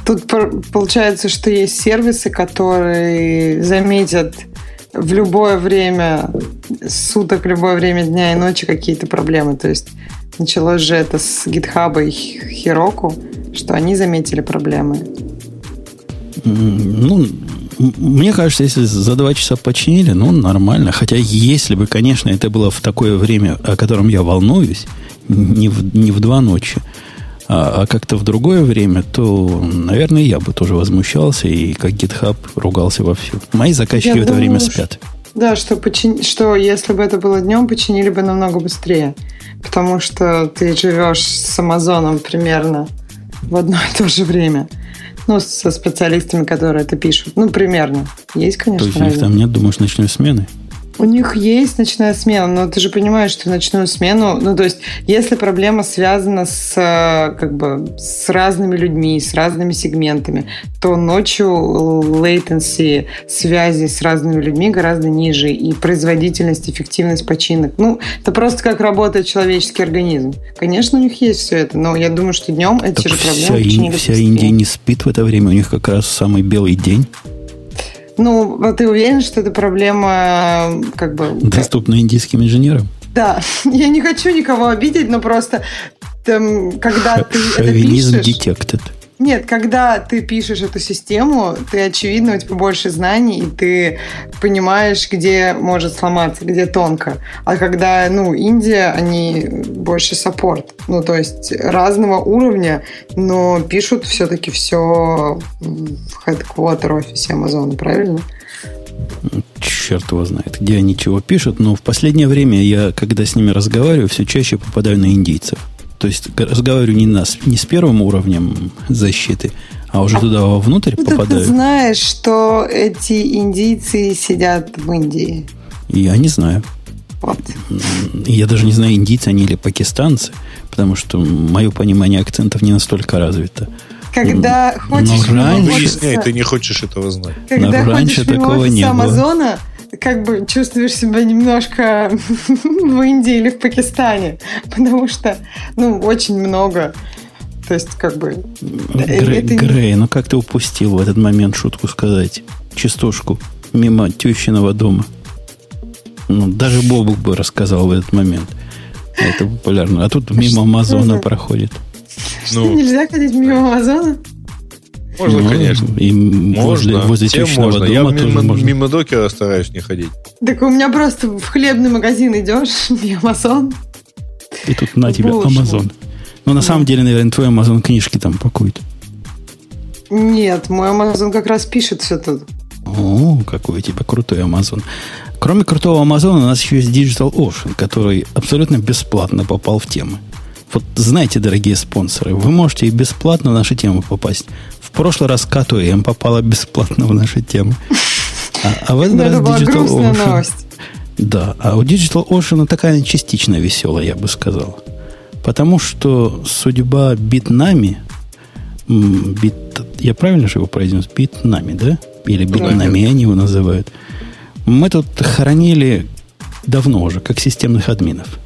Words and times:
Тут 0.04 0.26
получается, 0.72 1.28
что 1.28 1.50
есть 1.50 1.80
сервисы, 1.80 2.30
которые 2.30 3.62
заметят 3.62 4.34
в 4.92 5.12
любое 5.12 5.56
время 5.56 6.30
суток, 6.88 7.46
любое 7.46 7.76
время 7.76 8.04
дня 8.04 8.32
и 8.32 8.36
ночи 8.36 8.66
какие-то 8.66 9.06
проблемы. 9.06 9.56
То 9.56 9.68
есть 9.68 9.88
началось 10.38 10.80
же 10.80 10.96
это 10.96 11.18
с 11.18 11.46
GitHub 11.46 12.02
и 12.04 12.66
Heroku, 12.66 13.54
что 13.54 13.74
они 13.74 13.94
заметили 13.94 14.40
проблемы. 14.40 14.98
Ну, 16.44 17.26
мне 17.80 18.32
кажется, 18.34 18.62
если 18.62 18.84
за 18.84 19.16
два 19.16 19.32
часа 19.32 19.56
починили, 19.56 20.12
ну, 20.12 20.32
нормально. 20.32 20.92
Хотя, 20.92 21.16
если 21.16 21.74
бы, 21.74 21.86
конечно, 21.86 22.28
это 22.28 22.50
было 22.50 22.70
в 22.70 22.80
такое 22.82 23.16
время, 23.16 23.56
о 23.64 23.74
котором 23.74 24.08
я 24.08 24.22
волнуюсь, 24.22 24.86
не 25.28 25.68
в, 25.70 25.94
не 25.96 26.10
в 26.10 26.20
два 26.20 26.42
ночи, 26.42 26.76
а, 27.48 27.82
а 27.82 27.86
как-то 27.86 28.16
в 28.16 28.22
другое 28.22 28.62
время, 28.62 29.02
то, 29.02 29.48
наверное, 29.72 30.22
я 30.22 30.40
бы 30.40 30.52
тоже 30.52 30.74
возмущался 30.74 31.48
и 31.48 31.72
как 31.72 31.92
GitHub 31.92 32.36
ругался 32.54 33.02
вовсю. 33.02 33.40
Мои 33.52 33.72
заказчики 33.72 34.08
я 34.08 34.14
в 34.14 34.18
это 34.18 34.26
думаю, 34.26 34.40
время 34.40 34.60
спят. 34.60 34.98
Да, 35.34 35.56
что, 35.56 35.76
почин... 35.76 36.22
что 36.22 36.56
если 36.56 36.92
бы 36.92 37.02
это 37.02 37.16
было 37.16 37.40
днем, 37.40 37.66
починили 37.66 38.10
бы 38.10 38.20
намного 38.20 38.60
быстрее. 38.60 39.14
Потому 39.62 40.00
что 40.00 40.48
ты 40.48 40.76
живешь 40.76 41.26
с 41.26 41.58
Амазоном 41.58 42.18
примерно 42.18 42.88
в 43.42 43.56
одно 43.56 43.76
и 43.76 43.96
то 43.96 44.06
же 44.06 44.24
время. 44.24 44.68
Ну, 45.26 45.40
со 45.40 45.70
специалистами, 45.70 46.44
которые 46.44 46.84
это 46.84 46.96
пишут. 46.96 47.34
Ну, 47.36 47.48
примерно. 47.48 48.06
Есть, 48.34 48.56
конечно. 48.56 48.86
То 48.86 48.86
есть 48.86 49.00
у 49.00 49.04
них 49.04 49.18
там 49.18 49.36
нет, 49.36 49.52
думаешь, 49.52 49.78
ночной 49.78 50.08
смены? 50.08 50.46
У 51.00 51.04
них 51.04 51.34
есть 51.34 51.78
ночная 51.78 52.12
смена, 52.12 52.46
но 52.46 52.68
ты 52.68 52.78
же 52.78 52.90
понимаешь, 52.90 53.30
что 53.30 53.44
в 53.44 53.46
ночную 53.46 53.86
смену, 53.86 54.38
ну 54.38 54.54
то 54.54 54.64
есть, 54.64 54.80
если 55.06 55.34
проблема 55.34 55.82
связана 55.82 56.44
с 56.44 56.74
э, 56.76 57.34
как 57.40 57.54
бы 57.54 57.94
с 57.96 58.28
разными 58.28 58.76
людьми, 58.76 59.18
с 59.18 59.32
разными 59.32 59.72
сегментами, 59.72 60.44
то 60.78 60.96
ночью 60.96 61.46
latency 61.46 63.06
связи 63.26 63.86
с 63.86 64.02
разными 64.02 64.42
людьми 64.42 64.68
гораздо 64.68 65.08
ниже 65.08 65.50
и 65.50 65.72
производительность, 65.72 66.68
эффективность 66.68 67.24
починок. 67.24 67.72
Ну, 67.78 67.98
это 68.20 68.30
просто 68.30 68.62
как 68.62 68.80
работает 68.80 69.24
человеческий 69.24 69.82
организм. 69.82 70.34
Конечно, 70.58 70.98
у 70.98 71.02
них 71.02 71.18
есть 71.22 71.40
все 71.40 71.56
это, 71.56 71.78
но 71.78 71.96
я 71.96 72.10
думаю, 72.10 72.34
что 72.34 72.52
днем 72.52 72.78
эти 72.84 72.96
так 72.96 73.08
же 73.08 73.16
проблемы 73.16 73.90
вся, 73.92 74.12
вся 74.12 74.22
Индия 74.22 74.50
не 74.50 74.66
спит 74.66 75.06
в 75.06 75.08
это 75.08 75.24
время, 75.24 75.48
у 75.48 75.52
них 75.52 75.70
как 75.70 75.88
раз 75.88 76.04
самый 76.06 76.42
белый 76.42 76.74
день. 76.74 77.06
Ну, 78.20 78.62
а 78.62 78.72
ты 78.74 78.88
уверен, 78.88 79.22
что 79.22 79.40
это 79.40 79.50
проблема 79.50 80.82
как 80.96 81.14
бы... 81.14 81.30
Доступна 81.40 81.98
индийским 81.98 82.42
инженерам? 82.42 82.86
Да, 83.14 83.40
я 83.64 83.88
не 83.88 84.00
хочу 84.00 84.30
никого 84.30 84.68
обидеть, 84.68 85.08
но 85.08 85.20
просто 85.20 85.62
там, 86.24 86.78
когда 86.78 87.16
ты 87.22 87.38
это 87.56 87.72
пишешь... 87.72 88.26
detected. 88.26 88.80
Нет, 89.20 89.44
когда 89.44 89.98
ты 89.98 90.22
пишешь 90.22 90.62
эту 90.62 90.78
систему, 90.78 91.54
ты, 91.70 91.82
очевидно, 91.82 92.36
у 92.36 92.38
тебя 92.38 92.54
больше 92.54 92.88
знаний, 92.88 93.40
и 93.40 93.50
ты 93.50 93.98
понимаешь, 94.40 95.06
где 95.10 95.52
может 95.52 95.92
сломаться, 95.92 96.46
где 96.46 96.64
тонко. 96.64 97.18
А 97.44 97.58
когда, 97.58 98.08
ну, 98.10 98.32
Индия, 98.32 98.90
они 98.92 99.46
больше 99.50 100.14
саппорт. 100.14 100.72
Ну, 100.88 101.02
то 101.02 101.14
есть 101.14 101.52
разного 101.52 102.16
уровня, 102.16 102.82
но 103.14 103.60
пишут 103.60 104.06
все-таки 104.06 104.50
все 104.50 105.38
в 105.60 106.26
headquarter 106.26 106.90
офисе 106.96 107.34
Амазона, 107.34 107.74
правильно? 107.74 108.20
черт 109.60 110.10
его 110.12 110.24
знает, 110.24 110.58
где 110.60 110.76
они 110.76 110.96
чего 110.96 111.20
пишут, 111.20 111.58
но 111.58 111.74
в 111.74 111.82
последнее 111.82 112.26
время 112.26 112.62
я, 112.62 112.92
когда 112.92 113.26
с 113.26 113.36
ними 113.36 113.50
разговариваю, 113.50 114.08
все 114.08 114.24
чаще 114.24 114.56
попадаю 114.56 114.98
на 114.98 115.12
индийцев. 115.12 115.58
То 116.00 116.06
есть 116.06 116.30
разговариваю 116.34 116.96
не, 116.96 117.06
на, 117.06 117.24
не 117.44 117.58
с 117.58 117.66
первым 117.66 118.00
уровнем 118.00 118.72
защиты, 118.88 119.52
а 119.90 120.02
уже 120.02 120.18
туда 120.18 120.46
вовнутрь 120.46 120.94
ну, 120.96 121.04
попадаю. 121.04 121.42
Ты 121.42 121.46
знаешь, 121.46 121.98
что 121.98 122.64
эти 122.64 123.34
индийцы 123.34 124.14
сидят 124.14 124.70
в 124.78 124.90
Индии? 124.90 125.46
Я 125.88 126.16
не 126.16 126.28
знаю. 126.28 126.62
Вот. 127.20 127.38
Я 128.26 128.46
даже 128.46 128.64
не 128.64 128.72
знаю, 128.72 128.94
индийцы 128.94 129.28
они 129.28 129.44
или 129.44 129.56
пакистанцы, 129.56 130.32
потому 130.70 130.96
что 130.96 131.18
мое 131.18 131.70
понимание 131.70 132.22
акцентов 132.22 132.62
не 132.62 132.72
настолько 132.72 133.18
развито. 133.18 133.68
Когда 134.14 134.74
хочешь... 134.78 135.28
Но 135.28 135.34
раньше... 135.34 135.72
Выясняй, 135.72 136.16
ты 136.22 136.32
не 136.32 136.42
хочешь 136.42 136.82
этого 136.82 137.10
знать. 137.10 137.36
Когда 137.46 137.84
Но 137.84 137.92
раньше 137.92 138.24
такого 138.24 138.64
не 138.64 138.82
было. 138.82 138.90
Амазона, 138.92 139.58
как 139.98 140.24
бы 140.24 140.44
чувствуешь 140.46 140.94
себя 140.94 141.24
немножко 141.24 142.10
в 142.48 143.02
Индии 143.02 143.38
или 143.38 143.50
в 143.50 143.58
Пакистане, 143.58 144.38
потому 144.64 145.08
что, 145.08 145.36
ну, 145.76 145.98
очень 146.00 146.38
много 146.38 146.94
То 147.66 147.74
есть, 147.74 147.90
как 147.96 148.16
бы... 148.16 148.42
Грей, 148.60 149.38
это... 149.38 149.54
Грей, 149.54 149.94
ну 149.94 150.08
как 150.08 150.28
ты 150.28 150.36
упустил 150.36 150.96
в 150.96 151.00
этот 151.00 151.16
момент 151.16 151.56
шутку 151.56 151.88
сказать? 151.88 152.42
Частушку 152.74 153.38
мимо 153.72 154.10
тещиного 154.10 154.72
дома. 154.72 155.04
Ну, 156.28 156.48
даже 156.48 156.82
Бобук 156.82 157.18
бы 157.18 157.36
рассказал 157.36 157.86
в 157.88 157.92
этот 157.92 158.12
момент. 158.12 158.48
Это 159.16 159.44
популярно. 159.44 160.04
А 160.04 160.08
тут 160.08 160.30
мимо 160.30 160.62
Амазона 160.62 161.18
проходит. 161.18 161.72
Что, 162.46 162.60
ну, 162.60 162.74
нельзя 162.74 163.06
ходить 163.06 163.34
мимо 163.34 163.58
Амазона? 163.58 164.16
Можно, 165.20 165.40
ну, 165.40 165.48
конечно. 165.50 165.86
И 165.98 166.12
можно. 166.12 166.62
возле, 166.62 166.96
возле 166.98 167.28
Всем 167.28 167.48
можно. 167.56 167.80
дома 167.80 167.92
Я 167.92 168.02
мимо, 168.02 168.42
можно. 168.42 168.64
мимо 168.64 168.88
докера 168.88 169.28
стараюсь 169.28 169.70
не 169.70 169.80
ходить. 169.80 170.08
Так 170.44 170.62
у 170.62 170.70
меня 170.70 170.88
просто 170.88 171.28
в 171.28 171.44
хлебный 171.44 171.90
магазин 171.90 172.34
идешь, 172.34 172.90
и 173.02 173.14
Амазон. 173.14 173.72
И 174.66 174.74
тут 174.74 174.96
на 174.96 175.12
тебе 175.12 175.30
Амазон. 175.30 175.92
Но 176.46 176.54
на 176.54 176.62
самом 176.62 176.84
деле, 176.84 177.02
наверное, 177.02 177.30
твой 177.30 177.48
Амазон 177.48 177.82
книжки 177.82 178.18
там 178.18 178.34
пакует. 178.34 178.80
Нет, 180.08 180.70
мой 180.70 180.90
Амазон 180.90 181.30
как 181.30 181.46
раз 181.46 181.66
пишет 181.66 182.02
все 182.02 182.18
тут. 182.18 182.42
О, 182.86 183.38
какой 183.46 183.78
у 183.78 183.80
тебя 183.80 184.04
крутой 184.04 184.42
Амазон. 184.42 184.82
Кроме 185.38 185.64
крутого 185.64 186.02
Амазона, 186.02 186.38
у 186.38 186.48
нас 186.48 186.62
еще 186.62 186.76
есть 186.76 186.90
Digital 186.90 187.32
Ocean, 187.32 187.74
который 187.76 188.26
абсолютно 188.34 188.78
бесплатно 188.78 189.44
попал 189.44 189.78
в 189.78 189.86
темы. 189.86 190.18
Вот 190.72 190.84
знаете, 190.94 191.40
дорогие 191.40 191.76
спонсоры, 191.76 192.34
вы 192.34 192.50
можете 192.50 192.86
и 192.86 192.90
бесплатно 192.90 193.50
в 193.50 193.54
наши 193.54 193.74
темы 193.74 194.02
попасть. 194.02 194.46
В 194.92 194.96
прошлый 194.96 195.28
раз 195.28 195.46
КТМ 195.46 196.02
попала 196.02 196.42
бесплатно 196.42 197.06
в 197.06 197.14
наши 197.14 197.40
темы. 197.42 197.74
А, 198.62 198.74
а 198.88 198.96
в 198.96 199.00
этот 199.00 199.20
раз 199.20 199.34
Digital 199.34 199.86
Ocean. 199.86 200.46
Да, 201.18 201.56
а 201.58 201.76
у 201.76 201.82
Digital 201.82 202.26
Ocean 202.28 202.66
такая 202.66 203.02
частично 203.02 203.56
веселая, 203.56 204.04
я 204.04 204.14
бы 204.14 204.28
сказал. 204.28 204.82
Потому 205.42 205.78
что 205.78 206.42
судьба 206.46 207.14
Битнами, 207.14 207.98
бит, 208.88 209.54
я 209.98 210.14
правильно 210.14 210.48
же 210.48 210.58
его 210.58 210.66
произнес? 210.66 211.08
Битнами, 211.14 211.72
да? 211.72 211.98
Или 212.26 212.44
Битнами 212.44 213.04
они 213.04 213.22
его 213.22 213.34
называют. 213.34 213.90
Мы 214.66 214.90
тут 214.90 215.06
хоронили 215.18 216.06
давно 216.66 217.02
уже, 217.02 217.20
как 217.20 217.40
системных 217.40 217.88
админов. 217.88 218.38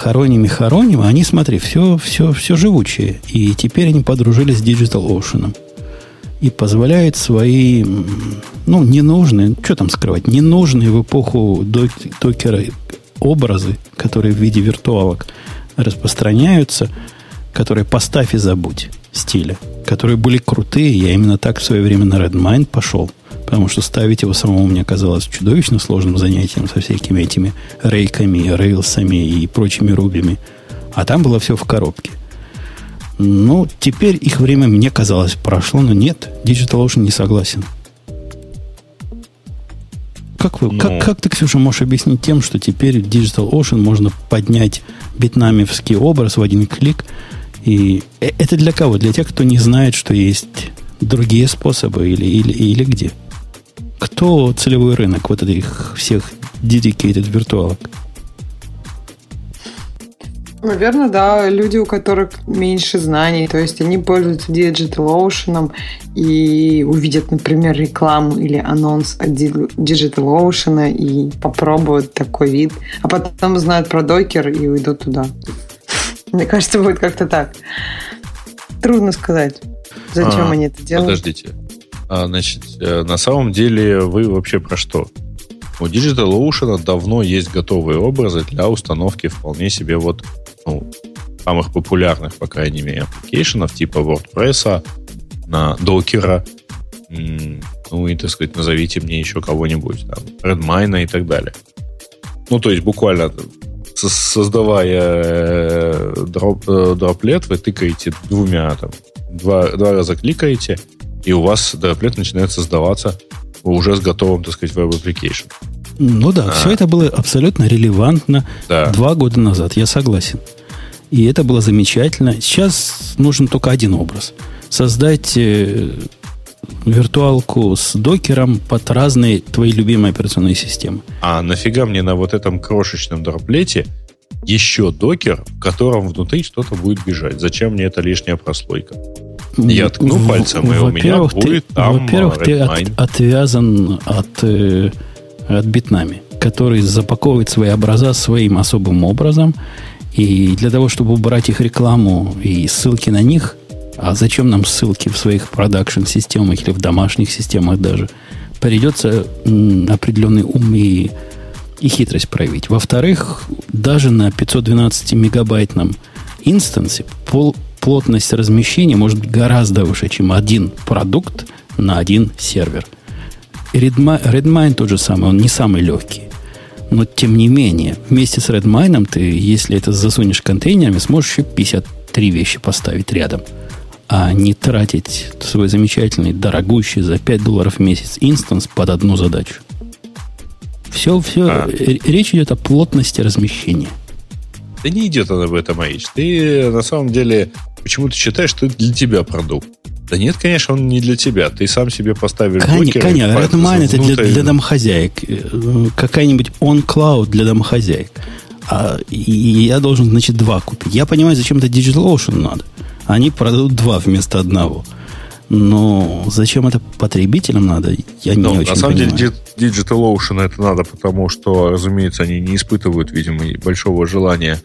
Хороним 0.00 0.46
и 0.46 0.48
хороним, 0.48 1.02
а 1.02 1.08
они, 1.08 1.24
смотри, 1.24 1.58
все, 1.58 1.98
все, 1.98 2.32
все 2.32 2.56
живучие. 2.56 3.20
И 3.28 3.54
теперь 3.54 3.88
они 3.88 4.02
подружились 4.02 4.60
с 4.60 4.62
Digital 4.62 5.06
Ocean. 5.06 5.54
И 6.40 6.48
позволяют 6.48 7.16
свои, 7.16 7.84
ну, 8.64 8.82
ненужные, 8.82 9.54
что 9.62 9.76
там 9.76 9.90
скрывать, 9.90 10.26
ненужные 10.26 10.90
в 10.90 11.02
эпоху 11.02 11.66
докера 11.66 12.62
образы, 13.20 13.76
которые 13.94 14.32
в 14.32 14.38
виде 14.38 14.62
виртуалок 14.62 15.26
распространяются, 15.76 16.88
которые 17.52 17.84
поставь 17.84 18.34
и 18.34 18.38
забудь 18.38 18.88
стиля, 19.12 19.58
которые 19.84 20.16
были 20.16 20.38
крутые. 20.38 20.98
Я 20.98 21.12
именно 21.12 21.36
так 21.36 21.58
в 21.58 21.62
свое 21.62 21.82
время 21.82 22.06
на 22.06 22.14
Redmine 22.14 22.64
пошел– 22.64 23.10
потому 23.50 23.66
что 23.66 23.82
ставить 23.82 24.22
его 24.22 24.32
самому 24.32 24.64
мне 24.68 24.84
казалось 24.84 25.24
чудовищно 25.24 25.80
сложным 25.80 26.16
занятием 26.16 26.68
со 26.68 26.80
всякими 26.80 27.22
этими 27.22 27.52
рейками, 27.82 28.48
рейлсами 28.54 29.16
и 29.16 29.48
прочими 29.48 29.90
рубями. 29.90 30.38
А 30.94 31.04
там 31.04 31.24
было 31.24 31.40
все 31.40 31.56
в 31.56 31.64
коробке. 31.64 32.12
Ну, 33.18 33.66
теперь 33.80 34.16
их 34.20 34.38
время 34.38 34.68
мне 34.68 34.88
казалось 34.92 35.34
прошло, 35.34 35.80
но 35.80 35.92
нет, 35.92 36.30
DigitalOcean 36.44 37.00
не 37.00 37.10
согласен. 37.10 37.64
Как, 40.38 40.62
вы, 40.62 40.70
ну, 40.70 40.78
как, 40.78 41.04
как 41.04 41.20
ты, 41.20 41.28
Ксюша, 41.28 41.58
можешь 41.58 41.82
объяснить 41.82 42.22
тем, 42.22 42.42
что 42.42 42.60
теперь 42.60 43.02
в 43.02 43.08
DigitalOcean 43.08 43.78
можно 43.78 44.10
поднять 44.30 44.82
битнамевский 45.18 45.96
образ 45.96 46.36
в 46.36 46.42
один 46.42 46.68
клик? 46.68 47.04
И 47.64 48.04
э, 48.20 48.30
это 48.38 48.56
для 48.56 48.70
кого? 48.70 48.96
Для 48.96 49.12
тех, 49.12 49.28
кто 49.28 49.42
не 49.42 49.58
знает, 49.58 49.96
что 49.96 50.14
есть 50.14 50.70
другие 51.00 51.48
способы 51.48 52.08
или, 52.08 52.24
или, 52.24 52.52
или 52.52 52.84
где? 52.84 53.10
Кто 54.00 54.52
целевой 54.54 54.94
рынок 54.94 55.28
вот 55.28 55.42
этих 55.42 55.94
всех 55.96 56.32
dedicated 56.62 57.30
виртуалок? 57.30 57.78
Наверное, 60.62 61.08
да, 61.08 61.48
люди, 61.48 61.78
у 61.78 61.86
которых 61.86 62.46
меньше 62.46 62.98
знаний, 62.98 63.48
то 63.48 63.56
есть 63.58 63.80
они 63.80 63.96
пользуются 63.96 64.52
DigitalOcean 64.52 65.72
и 66.14 66.84
увидят, 66.86 67.30
например, 67.30 67.74
рекламу 67.76 68.38
или 68.38 68.56
анонс 68.58 69.16
от 69.18 69.28
DigitalOcean 69.28 70.92
и 70.92 71.30
попробуют 71.38 72.12
такой 72.12 72.50
вид, 72.50 72.72
а 73.00 73.08
потом 73.08 73.54
узнают 73.54 73.88
про 73.88 74.02
докер 74.02 74.48
и 74.48 74.66
уйдут 74.66 75.00
туда. 75.00 75.26
Мне 76.32 76.44
кажется, 76.44 76.78
будет 76.78 76.98
как-то 76.98 77.26
так. 77.26 77.52
Трудно 78.82 79.12
сказать, 79.12 79.62
зачем 80.12 80.48
а, 80.48 80.50
они 80.52 80.66
это 80.66 80.82
делают. 80.82 81.08
Подождите. 81.08 81.59
А, 82.10 82.26
значит, 82.26 82.64
э, 82.80 83.04
на 83.04 83.16
самом 83.16 83.52
деле 83.52 84.00
вы 84.00 84.28
вообще 84.28 84.58
про 84.58 84.76
что? 84.76 85.06
У 85.78 85.86
DigitalOcean 85.86 86.82
давно 86.82 87.22
есть 87.22 87.52
готовые 87.52 88.00
образы 88.00 88.44
для 88.50 88.68
установки 88.68 89.28
вполне 89.28 89.70
себе 89.70 89.96
вот 89.96 90.24
ну, 90.66 90.90
самых 91.44 91.72
популярных, 91.72 92.34
по 92.34 92.48
крайней 92.48 92.82
мере, 92.82 93.02
application 93.02 93.61
ов 93.61 93.72
типа 93.72 93.98
WordPress, 93.98 94.84
на 95.46 95.76
Docker 95.76 96.27
а, 96.27 96.44
ну 97.08 98.08
и, 98.08 98.16
так 98.16 98.30
сказать, 98.30 98.56
назовите 98.56 99.00
мне 99.00 99.20
еще 99.20 99.40
кого-нибудь, 99.40 100.04
там, 100.08 100.24
Redmine 100.42 101.04
и 101.04 101.06
так 101.06 101.26
далее. 101.28 101.54
Ну, 102.50 102.58
то 102.58 102.72
есть 102.72 102.82
буквально 102.82 103.32
создавая 103.94 105.00
э, 105.00 106.14
drop, 106.26 106.68
э, 106.68 106.94
droplet, 106.96 107.46
вы 107.46 107.56
тыкаете 107.56 108.12
двумя, 108.28 108.74
там, 108.74 108.90
два, 109.30 109.68
два 109.76 109.92
раза 109.92 110.16
кликаете, 110.16 110.76
и 111.24 111.32
у 111.32 111.42
вас 111.42 111.74
droplet 111.74 112.16
начинает 112.16 112.50
создаваться 112.52 113.18
уже 113.62 113.96
с 113.96 114.00
готовым, 114.00 114.42
так 114.42 114.54
сказать, 114.54 114.74
web 114.74 114.89
application. 114.89 115.48
Ну 115.98 116.32
да, 116.32 116.46
а. 116.46 116.50
все 116.52 116.70
это 116.70 116.86
было 116.86 117.08
абсолютно 117.08 117.64
релевантно 117.64 118.46
да. 118.68 118.86
два 118.86 119.14
года 119.14 119.38
назад, 119.38 119.74
я 119.74 119.86
согласен. 119.86 120.40
И 121.10 121.24
это 121.24 121.44
было 121.44 121.60
замечательно. 121.60 122.40
Сейчас 122.40 123.14
нужен 123.18 123.48
только 123.48 123.70
один 123.70 123.94
образ. 123.94 124.32
Создать 124.68 125.36
э, 125.36 125.90
виртуалку 126.86 127.74
с 127.76 127.94
докером 127.94 128.60
под 128.60 128.88
разные 128.90 129.40
твои 129.40 129.72
любимые 129.72 130.10
операционные 130.10 130.54
системы. 130.54 131.00
А 131.20 131.42
нафига 131.42 131.84
мне 131.84 132.02
на 132.02 132.14
вот 132.14 132.32
этом 132.32 132.60
крошечном 132.60 133.22
дроплете 133.22 133.86
еще 134.44 134.90
докер, 134.90 135.44
в 135.46 135.60
котором 135.60 136.08
внутри 136.08 136.42
что-то 136.42 136.74
будет 136.74 137.04
бежать? 137.04 137.40
Зачем 137.40 137.72
мне 137.72 137.84
эта 137.84 138.00
лишняя 138.00 138.36
прослойка? 138.36 138.94
Я 139.56 139.88
ткну 139.88 140.18
пальцем, 140.28 140.72
и 140.72 140.78
у 140.78 140.90
меня 140.90 141.18
будет 141.18 141.66
ты, 141.66 141.74
там 141.74 141.98
Во-первых, 141.98 142.38
ты 142.38 142.58
от, 142.58 142.90
отвязан 142.96 144.00
от, 144.04 144.42
э, 144.42 144.90
от 145.48 145.64
битнами, 145.64 146.22
который 146.40 146.80
запаковывает 146.80 147.48
свои 147.48 147.70
образа 147.70 148.12
своим 148.12 148.58
особым 148.58 149.04
образом. 149.04 149.54
И 150.14 150.56
для 150.56 150.70
того, 150.70 150.88
чтобы 150.88 151.14
убрать 151.14 151.48
их 151.48 151.60
рекламу 151.60 152.34
и 152.42 152.66
ссылки 152.66 153.10
на 153.10 153.22
них, 153.22 153.56
а 153.96 154.14
зачем 154.14 154.48
нам 154.48 154.64
ссылки 154.64 155.08
в 155.08 155.16
своих 155.16 155.48
продакшн-системах 155.48 156.62
или 156.62 156.70
в 156.70 156.78
домашних 156.78 157.30
системах 157.30 157.78
даже, 157.78 158.08
придется 158.60 159.26
определенный 159.88 160.42
ум 160.42 160.74
и, 160.74 161.10
и 161.80 161.88
хитрость 161.88 162.28
проявить. 162.28 162.68
Во-вторых, 162.68 163.42
даже 163.72 164.10
на 164.10 164.30
512 164.30 165.12
мегабайтном 165.14 165.96
инстансе 166.44 167.04
пол, 167.26 167.54
плотность 167.80 168.32
размещения 168.32 168.96
может 168.96 169.18
быть 169.18 169.30
гораздо 169.30 169.84
выше, 169.84 170.08
чем 170.08 170.32
один 170.32 170.70
продукт 170.86 171.46
на 171.76 171.98
один 171.98 172.30
сервер. 172.38 172.86
Redmine, 173.72 174.22
Redmine 174.22 174.74
тот 174.74 174.88
же 174.88 174.98
самый, 174.98 175.30
он 175.30 175.38
не 175.38 175.48
самый 175.48 175.82
легкий. 175.82 176.22
Но 176.90 177.04
тем 177.04 177.36
не 177.36 177.48
менее, 177.48 177.96
вместе 178.08 178.40
с 178.40 178.50
Redmine 178.50 179.06
ты, 179.10 179.20
если 179.20 179.76
это 179.76 179.92
засунешь 179.92 180.42
контейнерами, 180.42 180.98
сможешь 180.98 181.30
еще 181.30 181.42
53 181.44 182.30
вещи 182.30 182.58
поставить 182.58 183.12
рядом. 183.12 183.42
А 184.08 184.32
не 184.32 184.54
тратить 184.54 185.28
свой 185.40 185.68
замечательный, 185.68 186.32
дорогущий 186.32 187.00
за 187.00 187.18
5 187.18 187.44
долларов 187.44 187.76
в 187.76 187.78
месяц 187.78 188.18
инстанс 188.20 188.66
под 188.66 188.90
одну 188.90 189.16
задачу. 189.16 189.54
Все, 190.90 191.20
все, 191.20 191.48
а. 191.48 191.68
речь 191.68 192.34
идет 192.34 192.50
о 192.50 192.56
плотности 192.56 193.20
размещения. 193.20 193.88
Да 194.82 194.88
не 194.88 195.06
идет 195.06 195.30
она 195.30 195.44
об 195.44 195.54
этом 195.54 195.80
речь. 195.82 196.06
Ты 196.14 196.70
на 196.70 196.82
самом 196.82 197.10
деле 197.10 197.52
почему 197.82 198.08
ты 198.08 198.14
считаешь, 198.14 198.50
что 198.50 198.66
это 198.66 198.76
для 198.76 198.92
тебя 198.92 199.22
продукт. 199.22 199.68
Да 200.08 200.18
нет, 200.18 200.36
конечно, 200.36 200.74
он 200.74 200.88
не 200.88 201.00
для 201.00 201.16
тебя. 201.16 201.50
Ты 201.50 201.66
сам 201.68 201.88
себе 201.88 202.14
поставишь 202.14 202.62
Конечно, 202.64 203.00
конечно. 203.00 203.32
Redmine 203.32 203.84
это 203.84 203.98
для, 203.98 204.16
для 204.16 204.42
домохозяек. 204.42 205.12
Э, 205.28 205.86
какая-нибудь 205.94 206.50
on-cloud 206.60 207.26
для 207.26 207.44
домохозяек. 207.44 208.10
А, 208.68 208.98
и 209.08 209.16
я 209.16 209.78
должен, 209.78 210.06
значит, 210.06 210.36
два 210.36 210.60
купить. 210.60 210.94
Я 210.94 211.06
понимаю, 211.06 211.36
зачем 211.36 211.58
это 211.58 211.68
DigitalOcean 211.68 212.36
надо. 212.36 212.64
Они 213.06 213.30
продадут 213.30 213.74
два 213.74 214.00
вместо 214.00 214.40
одного. 214.40 214.84
Но 215.48 216.24
зачем 216.28 216.66
это 216.66 216.80
потребителям 216.98 217.66
надо, 217.66 217.96
я 218.22 218.34
не 218.36 218.42
ну, 218.42 218.52
очень 218.52 218.70
На 218.70 218.76
самом 218.76 218.96
понимаю. 218.96 219.16
деле 219.16 219.32
DigitalOcean 219.56 220.40
это 220.42 220.60
надо, 220.60 220.84
потому 220.84 221.28
что, 221.28 221.70
разумеется, 221.70 222.22
они 222.22 222.40
не 222.40 222.56
испытывают, 222.56 223.10
видимо, 223.10 223.44
большого 223.62 224.06
желания 224.06 224.60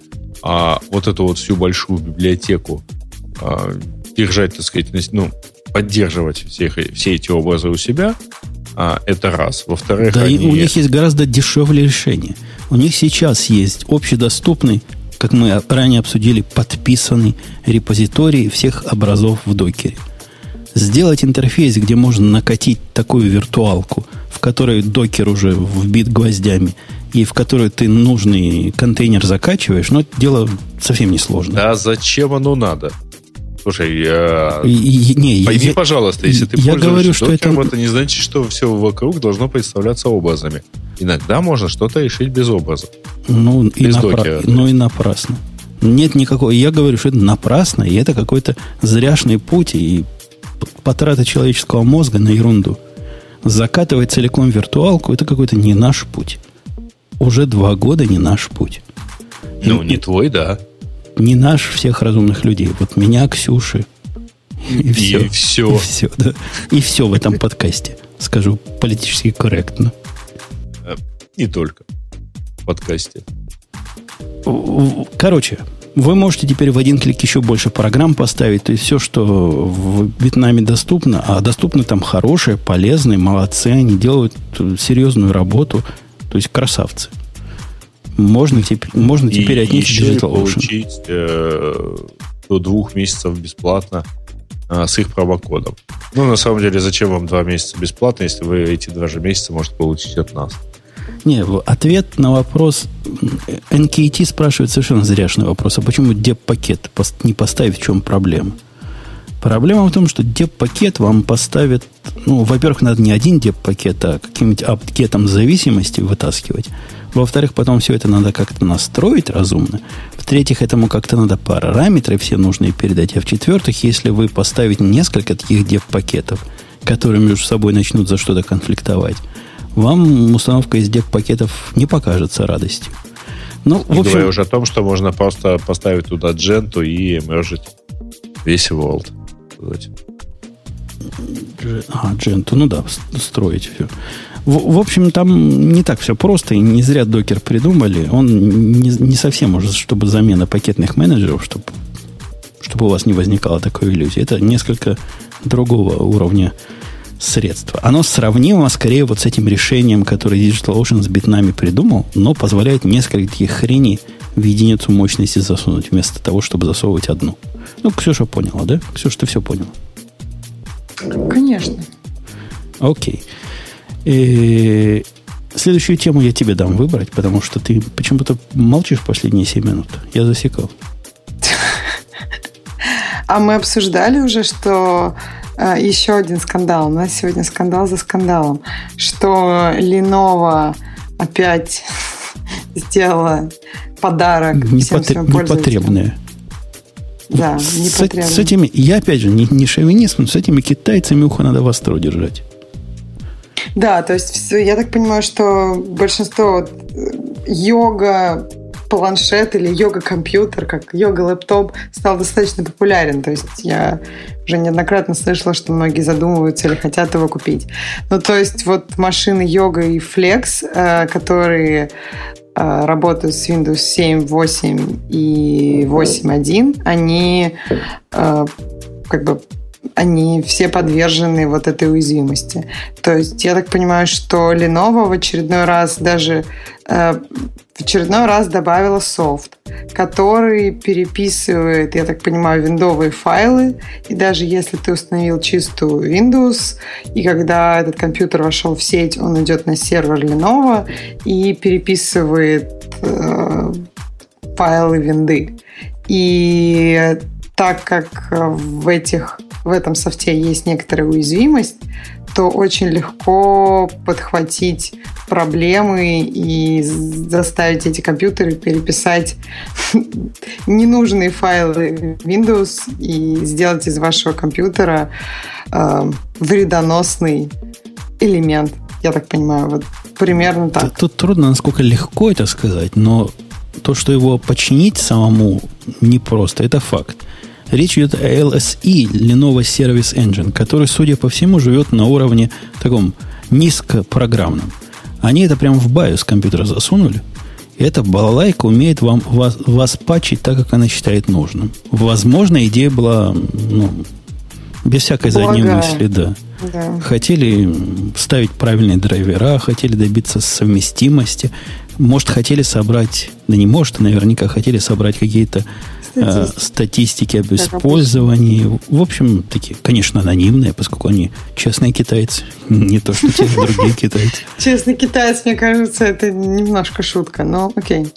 а 0.48 0.80
вот 0.92 1.08
эту 1.08 1.26
вот 1.26 1.40
всю 1.40 1.56
большую 1.56 1.98
библиотеку 1.98 2.84
держать, 4.16 4.56
так 4.56 4.66
сказать, 4.66 4.88
ну, 5.12 5.32
поддерживать 5.74 6.46
всех, 6.48 6.78
все 6.94 7.16
эти 7.16 7.32
образы 7.32 7.70
у 7.70 7.76
себя, 7.76 8.16
а, 8.76 9.02
это 9.06 9.32
раз. 9.32 9.66
Во-вторых, 9.68 10.14
да, 10.14 10.24
они... 10.24 10.38
у 10.48 10.56
них 10.56 10.76
есть 10.76 10.90
гораздо 10.90 11.26
дешевле 11.26 11.84
решение. 11.84 12.36
У 12.70 12.76
них 12.76 12.96
сейчас 12.96 13.46
есть 13.50 13.86
общедоступный, 13.88 14.82
как 15.18 15.34
мы 15.34 15.62
ранее 15.70 16.00
обсудили, 16.00 16.42
подписанный 16.42 17.36
репозиторий 17.66 18.50
всех 18.50 18.86
образов 18.92 19.40
в 19.46 19.54
докере. 19.54 19.96
Сделать 20.74 21.24
интерфейс, 21.24 21.78
где 21.78 21.96
можно 21.96 22.26
накатить 22.26 22.80
такую 22.94 23.30
виртуалку, 23.30 24.06
в 24.30 24.40
которой 24.40 24.82
докер 24.82 25.30
уже 25.30 25.52
вбит 25.54 26.12
гвоздями, 26.12 26.76
и 27.14 27.24
в 27.24 27.32
которую 27.32 27.72
ты 27.72 27.88
нужный 27.88 28.74
контейнер 28.76 29.26
закачиваешь, 29.26 29.90
но 29.90 30.02
это 30.02 30.20
дело 30.20 30.50
совсем 30.82 31.12
не 31.12 31.18
сложно. 31.18 31.56
Да 31.56 31.76
зачем 31.76 32.34
оно 32.34 32.56
надо? 32.56 32.92
Слушай, 33.66 34.00
я... 34.00 34.62
И, 34.64 35.16
не, 35.16 35.44
пойми, 35.44 35.66
я, 35.66 35.74
пожалуйста, 35.74 36.28
если 36.28 36.46
ты 36.46 36.62
я 36.62 36.76
говорю, 36.76 37.14
что 37.14 37.26
докером, 37.26 37.62
это... 37.62 37.70
это 37.70 37.78
не 37.78 37.88
значит, 37.88 38.22
что 38.22 38.48
все 38.48 38.72
вокруг 38.72 39.20
должно 39.20 39.50
представляться 39.50 40.08
образами. 40.08 40.62
Иногда 41.00 41.42
можно 41.42 41.68
что-то 41.68 42.00
решить 42.00 42.30
без 42.30 42.48
образа. 42.48 42.86
Ну, 43.28 43.66
и, 43.66 43.88
напра... 43.88 44.42
ну 44.44 44.68
и 44.68 44.72
напрасно. 44.72 45.36
Нет 45.82 46.14
никакого... 46.14 46.52
Я 46.52 46.70
говорю, 46.70 46.96
что 46.98 47.10
это 47.10 47.18
напрасно, 47.18 47.82
и 47.82 47.96
это 47.96 48.14
какой-то 48.14 48.56
зряшный 48.84 49.40
путь 49.40 49.74
и 49.74 50.06
потрата 50.84 51.26
человеческого 51.26 51.82
мозга 51.82 52.20
на 52.20 52.30
ерунду. 52.30 52.78
Закатывать 53.44 54.12
целиком 54.12 54.52
виртуалку– 54.52 55.12
это 55.14 55.26
какой-то 55.26 55.56
не 55.56 55.74
наш 55.74 56.06
путь. 56.06 56.38
Уже 57.18 57.48
два 57.48 57.76
года 57.76 58.06
не 58.06 58.20
наш 58.20 58.48
путь. 58.48 58.84
Ну, 59.64 59.82
не 59.82 59.98
твой, 59.98 60.30
да 60.30 60.60
не 61.18 61.36
наш 61.36 61.70
всех 61.70 62.02
разумных 62.02 62.46
людей. 62.46 62.70
Вот 62.80 62.98
меня, 62.98 63.28
Ксюши. 63.28 63.86
И, 64.70 64.80
и 64.80 64.94
все. 64.94 65.30
все. 65.30 65.76
И 65.76 65.78
все, 65.78 66.12
да. 66.18 66.34
И 66.72 66.82
все 66.82 67.08
в 67.08 67.14
этом 67.14 67.38
подкасте. 67.38 67.98
Скажу 68.18 68.58
политически 68.82 69.32
корректно. 69.32 69.92
Не 71.38 71.48
только 71.48 71.84
в 72.58 72.66
подкасте. 72.66 73.24
Короче, 75.18 75.60
вы 75.96 76.16
можете 76.16 76.48
теперь 76.48 76.72
в 76.72 76.78
один 76.78 76.98
клик 76.98 77.22
еще 77.22 77.42
больше 77.42 77.70
программ 77.70 78.16
поставить. 78.16 78.64
То 78.64 78.72
есть 78.72 78.84
все, 78.84 79.00
что 79.00 79.26
в 79.26 80.12
Вьетнаме 80.20 80.62
доступно, 80.62 81.24
а 81.26 81.42
доступны 81.42 81.84
там 81.84 82.02
хорошие, 82.02 82.58
полезные, 82.58 83.18
молодцы, 83.18 83.68
они 83.68 83.98
делают 83.98 84.34
серьезную 84.80 85.34
работу. 85.34 85.84
То 86.30 86.38
есть 86.38 86.50
красавцы. 86.50 87.10
Можно, 88.18 88.64
теперь, 88.64 88.90
можно 88.94 89.32
теперь 89.32 89.60
и 89.60 89.64
отнести 89.64 89.94
еще 89.94 90.14
Digital 90.14 90.34
получить 90.34 91.02
э, 91.08 91.98
до 92.50 92.60
двух 92.60 92.96
месяцев 92.96 93.38
бесплатно 93.38 94.06
э, 94.70 94.88
с 94.88 94.98
их 94.98 95.14
промокодом. 95.14 95.76
Ну, 96.14 96.26
на 96.26 96.36
самом 96.36 96.62
деле, 96.62 96.80
зачем 96.80 97.10
вам 97.10 97.26
два 97.26 97.44
месяца 97.44 97.78
бесплатно, 97.78 98.24
если 98.24 98.46
вы 98.46 98.64
эти 98.64 98.90
два 98.90 99.08
же 99.08 99.20
месяца 99.20 99.52
можете 99.52 99.76
получить 99.76 100.18
от 100.18 100.34
нас? 100.34 100.54
Не, 101.26 101.44
ответ 101.66 102.18
на 102.18 102.32
вопрос 102.32 102.86
NKT 103.70 104.26
спрашивает 104.26 104.72
совершенно 104.72 105.04
зряшный 105.04 105.46
вопрос. 105.46 105.78
А 105.78 105.82
почему 105.82 106.14
деп-пакет 106.14 106.90
не 107.24 107.34
поставить, 107.34 107.78
в 107.78 107.82
чем 107.82 108.02
проблема? 108.02 108.52
Проблема 109.46 109.86
в 109.86 109.92
том, 109.92 110.08
что 110.08 110.24
деп-пакет 110.24 110.98
вам 110.98 111.22
поставит... 111.22 111.88
Ну, 112.26 112.44
во-первых, 112.46 112.82
надо 112.82 113.00
не 113.00 113.12
один 113.12 113.40
деп-пакет, 113.40 114.04
а 114.04 114.18
каким-нибудь 114.18 114.64
апкетом 114.64 115.28
зависимости 115.28 116.02
вытаскивать. 116.02 116.70
Во-вторых, 117.14 117.54
потом 117.54 117.80
все 117.80 117.94
это 117.94 118.08
надо 118.08 118.32
как-то 118.34 118.66
настроить 118.66 119.30
разумно. 119.30 119.82
В-третьих, 120.18 120.64
этому 120.64 120.88
как-то 120.88 121.16
надо 121.16 121.38
параметры 121.38 122.18
все 122.18 122.38
нужные 122.38 122.72
передать. 122.72 123.16
А 123.16 123.22
в-четвертых, 123.22 123.84
если 123.84 124.10
вы 124.10 124.30
поставите 124.30 124.84
несколько 124.84 125.36
таких 125.36 125.68
деп-пакетов, 125.68 126.44
которые 126.84 127.22
между 127.22 127.46
собой 127.46 127.72
начнут 127.72 128.10
за 128.10 128.18
что-то 128.18 128.42
конфликтовать, 128.42 129.18
вам 129.76 130.34
установка 130.34 130.80
из 130.80 130.90
деп-пакетов 130.90 131.72
не 131.76 131.86
покажется 131.86 132.48
радостью. 132.48 132.92
Ну, 133.64 133.86
не 133.90 133.98
в 133.98 134.00
общем... 134.00 134.12
говоря 134.12 134.28
уже 134.28 134.42
о 134.42 134.46
том, 134.46 134.66
что 134.66 134.84
можно 134.84 135.12
просто 135.12 135.60
поставить 135.68 136.08
туда 136.08 136.32
дженту 136.32 136.82
и 136.82 137.20
мержить 137.28 137.62
весь 138.44 138.72
world. 138.72 139.12
А, 141.90 142.14
дженту, 142.16 142.56
ну 142.56 142.68
да, 142.68 142.84
строить 143.18 143.70
все. 143.74 143.88
В, 144.46 144.74
в 144.74 144.78
общем, 144.78 145.12
там 145.12 145.72
не 145.72 145.84
так 145.84 146.00
все 146.00 146.16
просто, 146.16 146.56
и 146.56 146.60
не 146.60 146.84
зря 146.84 147.06
докер 147.06 147.40
придумали. 147.40 148.08
Он 148.12 148.28
не, 148.72 148.90
не 148.90 149.16
совсем 149.16 149.52
может, 149.52 149.74
чтобы 149.74 150.08
замена 150.08 150.46
пакетных 150.46 150.98
менеджеров, 150.98 151.44
чтобы, 151.44 151.64
чтобы 152.62 152.86
у 152.86 152.90
вас 152.90 153.06
не 153.06 153.14
возникало 153.14 153.60
такой 153.60 153.90
иллюзии. 153.90 154.22
Это 154.22 154.40
несколько 154.40 154.98
другого 155.44 156.04
уровня 156.04 156.54
средства. 157.20 157.80
Оно 157.82 158.04
сравнимо 158.04 158.68
скорее 158.70 159.06
вот 159.06 159.20
с 159.20 159.26
этим 159.26 159.48
решением, 159.48 160.04
которое 160.04 160.40
DigitalOcean 160.40 161.02
с 161.02 161.08
битнами 161.08 161.52
придумал, 161.52 162.06
но 162.14 162.34
позволяет 162.34 162.84
несколько 162.84 163.32
таких 163.32 163.52
хреней 163.52 164.00
в 164.36 164.44
единицу 164.44 164.92
мощности 164.92 165.40
засунуть, 165.40 165.92
вместо 165.92 166.22
того, 166.22 166.42
чтобы 166.42 166.66
засовывать 166.66 167.08
одну. 167.08 167.38
Ну, 167.86 167.92
Ксюша 167.92 168.26
поняла, 168.26 168.64
да? 168.64 168.80
Ксюша, 168.96 169.20
ты 169.20 169.26
все 169.28 169.42
поняла? 169.42 169.68
Конечно. 171.30 171.76
Окей. 172.80 173.24
И 174.06 175.06
следующую 175.54 175.96
тему 175.96 176.20
я 176.22 176.32
тебе 176.32 176.56
дам 176.56 176.78
выбрать, 176.78 177.12
потому 177.12 177.44
что 177.44 177.60
ты 177.60 177.80
почему-то 177.96 178.38
молчишь 178.56 179.02
последние 179.02 179.46
7 179.46 179.64
минут. 179.64 179.88
Я 180.16 180.26
засекал. 180.26 180.72
А 183.28 183.40
мы 183.40 183.54
обсуждали 183.54 184.20
уже, 184.20 184.42
что 184.42 185.16
э, 185.56 185.76
еще 185.80 186.14
один 186.14 186.40
скандал. 186.40 186.88
У 186.88 186.92
нас 186.92 187.14
сегодня 187.14 187.44
скандал 187.44 187.88
за 187.88 187.98
скандалом. 187.98 188.62
Что 188.98 189.74
Lenovo 189.78 190.76
опять 191.20 191.84
сделала 192.76 193.48
подарок 194.02 194.66
всем 194.66 195.04
своим 195.04 195.28
Непотребное. 195.28 196.18
Да, 197.30 197.54
непотребное. 197.54 198.30
С, 198.30 198.36
с 198.36 198.40
этими, 198.40 198.70
я 198.74 198.98
опять 198.98 199.20
же 199.20 199.30
не, 199.30 199.48
не 199.50 199.66
шовинист, 199.66 200.20
но 200.20 200.28
с 200.28 200.36
этими 200.36 200.62
китайцами 200.62 201.24
ухо 201.24 201.44
надо 201.44 201.62
востро 201.62 201.98
держать. 201.98 202.44
Да, 203.76 204.02
то 204.04 204.14
есть 204.14 204.32
все, 204.32 204.64
я 204.64 204.76
так 204.76 204.92
понимаю, 204.92 205.22
что 205.22 205.76
большинство 205.76 206.62
вот, 206.62 206.72
йога 207.48 208.48
планшет 208.90 209.56
или 209.56 209.68
йога-компьютер, 209.68 210.66
как 210.66 210.94
йога-лэптоп, 210.94 211.74
стал 211.92 212.18
достаточно 212.18 212.64
популярен. 212.64 213.22
То 213.22 213.32
есть 213.32 213.46
я 213.64 214.00
уже 214.46 214.58
неоднократно 214.58 215.14
слышала, 215.14 215.54
что 215.54 215.74
многие 215.74 216.02
задумываются 216.02 216.68
или 216.68 216.76
хотят 216.76 217.14
его 217.14 217.28
купить. 217.28 217.68
Ну, 218.10 218.22
то 218.22 218.38
есть 218.38 218.66
вот 218.66 218.98
машины 218.98 219.42
йога 219.42 219.82
и 219.82 219.98
Flex, 219.98 220.64
э, 220.64 221.08
которые 221.08 221.90
э, 221.90 222.45
работают 222.56 223.36
с 223.36 223.50
Windows 223.50 223.78
7, 223.78 224.28
8 224.28 225.00
и 225.10 225.86
8.1, 225.88 226.82
они 226.86 227.56
э, 228.12 228.46
как 229.08 229.24
бы 229.24 229.42
они 229.94 230.42
все 230.42 230.70
подвержены 230.70 231.48
вот 231.48 231.68
этой 231.68 231.92
уязвимости. 231.92 232.68
То 233.02 233.18
есть 233.18 233.44
я 233.44 233.54
так 233.54 233.68
понимаю, 233.68 234.08
что 234.08 234.54
Lenovo 234.54 235.08
в 235.08 235.12
очередной 235.12 235.66
раз 235.66 235.98
даже 235.98 236.44
э, 236.88 237.14
в 237.14 237.82
очередной 237.82 238.26
раз 238.26 238.48
добавила 238.48 239.00
софт, 239.00 239.58
который 239.94 240.72
переписывает, 240.72 241.94
я 241.96 242.06
так 242.06 242.22
понимаю, 242.22 242.64
виндовые 242.64 243.12
файлы. 243.12 243.76
И 244.08 244.16
даже 244.16 244.46
если 244.46 244.78
ты 244.78 244.94
установил 244.94 245.40
чистую 245.42 246.10
Windows, 246.10 246.78
и 247.14 247.22
когда 247.22 247.82
этот 247.82 247.98
компьютер 247.98 248.44
вошел 248.44 248.76
в 248.76 248.82
сеть, 248.82 249.18
он 249.18 249.44
идет 249.44 249.66
на 249.66 249.76
сервер 249.76 250.24
Lenovo 250.24 250.90
и 251.26 251.54
переписывает 251.54 252.72
э, 253.02 253.74
файлы 254.56 255.00
винды. 255.00 255.58
И 256.08 257.18
так 257.56 257.84
как 257.84 258.28
в 258.32 258.88
этих 258.88 259.40
в 259.64 259.72
этом 259.72 259.96
софте 259.96 260.40
есть 260.40 260.68
некоторая 260.68 261.08
уязвимость, 261.08 261.78
то 262.36 262.50
очень 262.50 262.88
легко 262.88 263.90
подхватить 264.06 264.94
проблемы 265.28 266.20
и 266.22 266.84
заставить 266.84 267.88
эти 267.88 268.02
компьютеры 268.02 268.52
переписать 268.52 269.38
ненужные 270.68 271.32
файлы 271.32 272.18
Windows 272.24 272.82
и 273.00 273.44
сделать 273.46 273.88
из 273.88 273.98
вашего 273.98 274.34
компьютера 274.34 275.10
э, 275.72 276.12
вредоносный 276.40 277.50
элемент. 278.20 278.74
Я 279.02 279.12
так 279.12 279.28
понимаю, 279.28 279.70
вот 279.70 279.86
примерно 280.20 280.70
так. 280.70 280.84
Тут, 280.84 280.98
тут 281.00 281.16
трудно, 281.16 281.50
насколько 281.50 281.82
легко 281.82 282.30
это 282.30 282.46
сказать, 282.46 282.96
но 282.96 283.32
то, 283.82 283.96
что 283.96 284.12
его 284.12 284.38
починить 284.38 284.98
самому 284.98 285.62
непросто, 286.02 286.64
это 286.64 286.80
факт. 286.80 287.18
Речь 287.72 287.98
идет 287.98 288.14
о 288.14 288.18
LSE, 288.18 289.12
Lenovo 289.12 289.60
Service 289.60 290.16
Engine, 290.16 290.52
который, 290.52 290.88
судя 290.88 291.18
по 291.18 291.30
всему, 291.30 291.60
живет 291.60 291.92
на 291.92 292.06
уровне 292.06 292.52
таком 292.82 293.14
низкопрограммном. 293.50 294.72
Они 295.22 295.42
это 295.42 295.58
прямо 295.58 295.78
в 295.78 295.92
BIOS 295.92 296.24
компьютера 296.26 296.66
засунули, 296.66 297.22
эта 297.78 298.04
балалайка 298.04 298.68
умеет 298.68 299.02
вам, 299.02 299.22
вас, 299.26 299.58
вас 299.66 299.98
пачить 299.98 300.42
так, 300.42 300.58
как 300.58 300.74
она 300.74 300.88
считает 300.88 301.28
нужным. 301.28 301.72
Возможно, 301.92 302.66
идея 302.68 302.90
была 302.90 303.34
ну, 303.34 303.92
без 304.86 305.04
всякой 305.04 305.32
задней 305.32 305.64
Благая. 305.64 305.78
мысли, 305.78 306.08
да. 306.08 306.36
Да. 306.72 307.00
Хотели 307.02 307.74
ставить 308.16 308.52
правильные 308.52 308.98
драйвера, 308.98 309.60
хотели 309.60 309.96
добиться 309.96 310.40
совместимости. 310.40 311.52
Может, 311.98 312.30
хотели 312.30 312.62
собрать, 312.62 313.30
да 313.48 313.58
не 313.58 313.68
может, 313.68 314.00
а 314.00 314.04
наверняка 314.04 314.48
хотели 314.48 314.78
собрать 314.78 315.18
какие-то 315.18 315.66
э, 316.16 316.48
статистики 316.58 317.38
об 317.38 317.54
использовании. 317.54 318.80
В 318.90 319.02
общем, 319.02 319.44
такие, 319.44 319.76
конечно, 319.82 320.22
анонимные, 320.22 320.74
поскольку 320.74 321.08
они 321.10 321.32
честные 321.56 321.92
китайцы, 321.92 322.44
не 322.70 323.00
то, 323.00 323.14
что 323.14 323.32
те 323.32 323.46
другие 323.48 323.94
китайцы. 323.98 324.44
Честный 324.58 324.94
китаец, 324.94 325.44
мне 325.46 325.56
кажется, 325.56 326.06
это 326.06 326.32
немножко 326.32 327.04
шутка, 327.04 327.44
но 327.44 327.72
окей. 327.76 328.08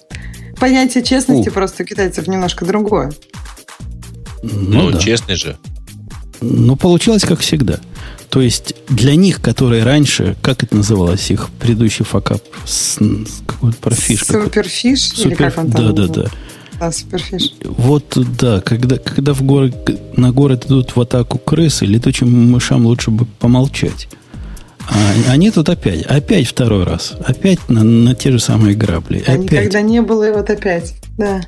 Понятие 0.58 1.04
честности 1.04 1.50
просто 1.50 1.82
у 1.82 1.86
китайцев 1.86 2.26
немножко 2.26 2.64
другое. 2.64 3.12
Ну, 4.42 4.82
Ну, 4.82 4.90
да. 4.92 4.98
честный 4.98 5.36
же. 5.36 5.56
Ну, 6.40 6.76
получилось 6.76 7.22
как 7.22 7.40
всегда. 7.40 7.78
То 8.28 8.40
есть 8.42 8.74
для 8.88 9.14
них, 9.16 9.40
которые 9.40 9.84
раньше, 9.84 10.36
как 10.42 10.62
это 10.62 10.76
называлось, 10.76 11.30
их 11.30 11.48
предыдущий 11.58 12.04
факап 12.04 12.42
с, 12.66 12.96
с 12.98 13.42
какой-то 13.46 13.78
про 13.78 13.94
fish 13.94 14.20
какой-то. 14.24 14.44
Superfish, 14.46 15.12
или 15.14 15.22
Super- 15.22 15.36
как 15.36 15.58
он 15.58 15.70
там? 15.72 15.94
да, 15.94 16.06
да, 16.06 16.12
да. 16.24 16.30
Да, 16.80 16.92
Superfish. 16.92 17.52
Вот, 17.64 18.16
да, 18.38 18.60
когда, 18.60 18.98
когда 18.98 19.34
в 19.34 19.42
город, 19.42 19.74
на 20.16 20.32
город 20.32 20.66
идут 20.66 20.94
в 20.96 21.00
атаку 21.00 21.38
крысы, 21.38 21.86
летучим 21.86 22.50
мышам 22.50 22.86
лучше 22.86 23.10
бы 23.10 23.24
помолчать. 23.24 24.09
А 24.90 25.30
они 25.32 25.50
тут 25.50 25.68
опять, 25.68 26.02
опять 26.02 26.46
второй 26.46 26.84
раз, 26.84 27.14
опять 27.24 27.68
на, 27.68 27.84
на 27.84 28.14
те 28.14 28.30
же 28.32 28.38
самые 28.38 28.74
грабли, 28.74 29.22
А 29.26 29.32
опять. 29.32 29.42
никогда 29.50 29.82
не 29.82 30.00
было, 30.00 30.28
и 30.28 30.32
вот 30.32 30.48
опять. 30.48 30.94
Да. 31.18 31.42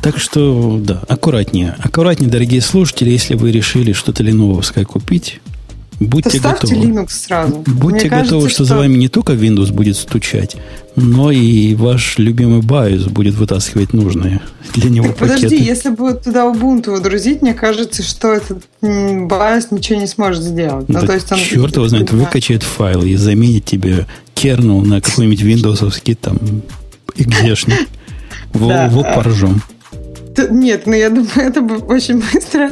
Так 0.00 0.18
что, 0.18 0.78
да, 0.80 1.02
аккуратнее. 1.08 1.74
Аккуратнее, 1.78 2.30
дорогие 2.30 2.60
слушатели, 2.60 3.10
если 3.10 3.34
вы 3.34 3.52
решили 3.52 3.92
что-то 3.92 4.22
леновское 4.22 4.84
купить, 4.84 5.40
будьте 6.06 6.38
ставьте 6.38 6.74
готовы. 6.74 6.86
Linux 6.86 7.08
сразу. 7.10 7.64
Будьте 7.66 8.00
Мне 8.02 8.10
кажется, 8.10 8.34
готовы, 8.34 8.48
что, 8.50 8.64
за 8.64 8.76
вами 8.76 8.96
не 8.96 9.08
только 9.08 9.32
Windows 9.34 9.72
будет 9.72 9.96
стучать, 9.96 10.56
но 10.96 11.30
и 11.30 11.74
ваш 11.74 12.18
любимый 12.18 12.60
BIOS 12.60 13.08
будет 13.10 13.34
вытаскивать 13.34 13.92
нужные 13.92 14.40
для 14.74 14.90
него 14.90 15.06
Так 15.08 15.16
подожди, 15.16 15.46
пакеты. 15.48 15.64
если 15.64 15.88
будет 15.90 16.22
туда 16.24 16.44
Ubuntu 16.46 16.90
водрузить, 16.92 17.42
мне 17.42 17.54
кажется, 17.54 18.02
что 18.02 18.32
этот 18.32 18.62
BIOS 18.82 19.68
ничего 19.70 20.00
не 20.00 20.06
сможет 20.06 20.42
сделать. 20.42 20.88
Ну, 20.88 21.00
Да 21.00 21.06
то 21.06 21.14
есть 21.14 21.30
он, 21.32 21.38
черт 21.38 21.76
его 21.76 21.88
знает, 21.88 22.10
выкачает 22.12 22.62
файл 22.62 23.02
и 23.02 23.14
заменит 23.16 23.64
тебе 23.64 24.06
кернел 24.34 24.80
на 24.80 25.00
какой-нибудь 25.00 25.40
виндовсовский 25.40 26.14
там 26.14 26.38
экзешник. 27.16 27.88
Во, 28.52 28.68
Да. 28.68 28.88
во 28.90 29.02
поржем. 29.02 29.62
Нет, 30.50 30.86
ну 30.86 30.92
я 30.94 31.08
думаю, 31.10 31.30
это 31.36 31.60
бы 31.60 31.76
очень 31.76 32.20
быстро 32.32 32.70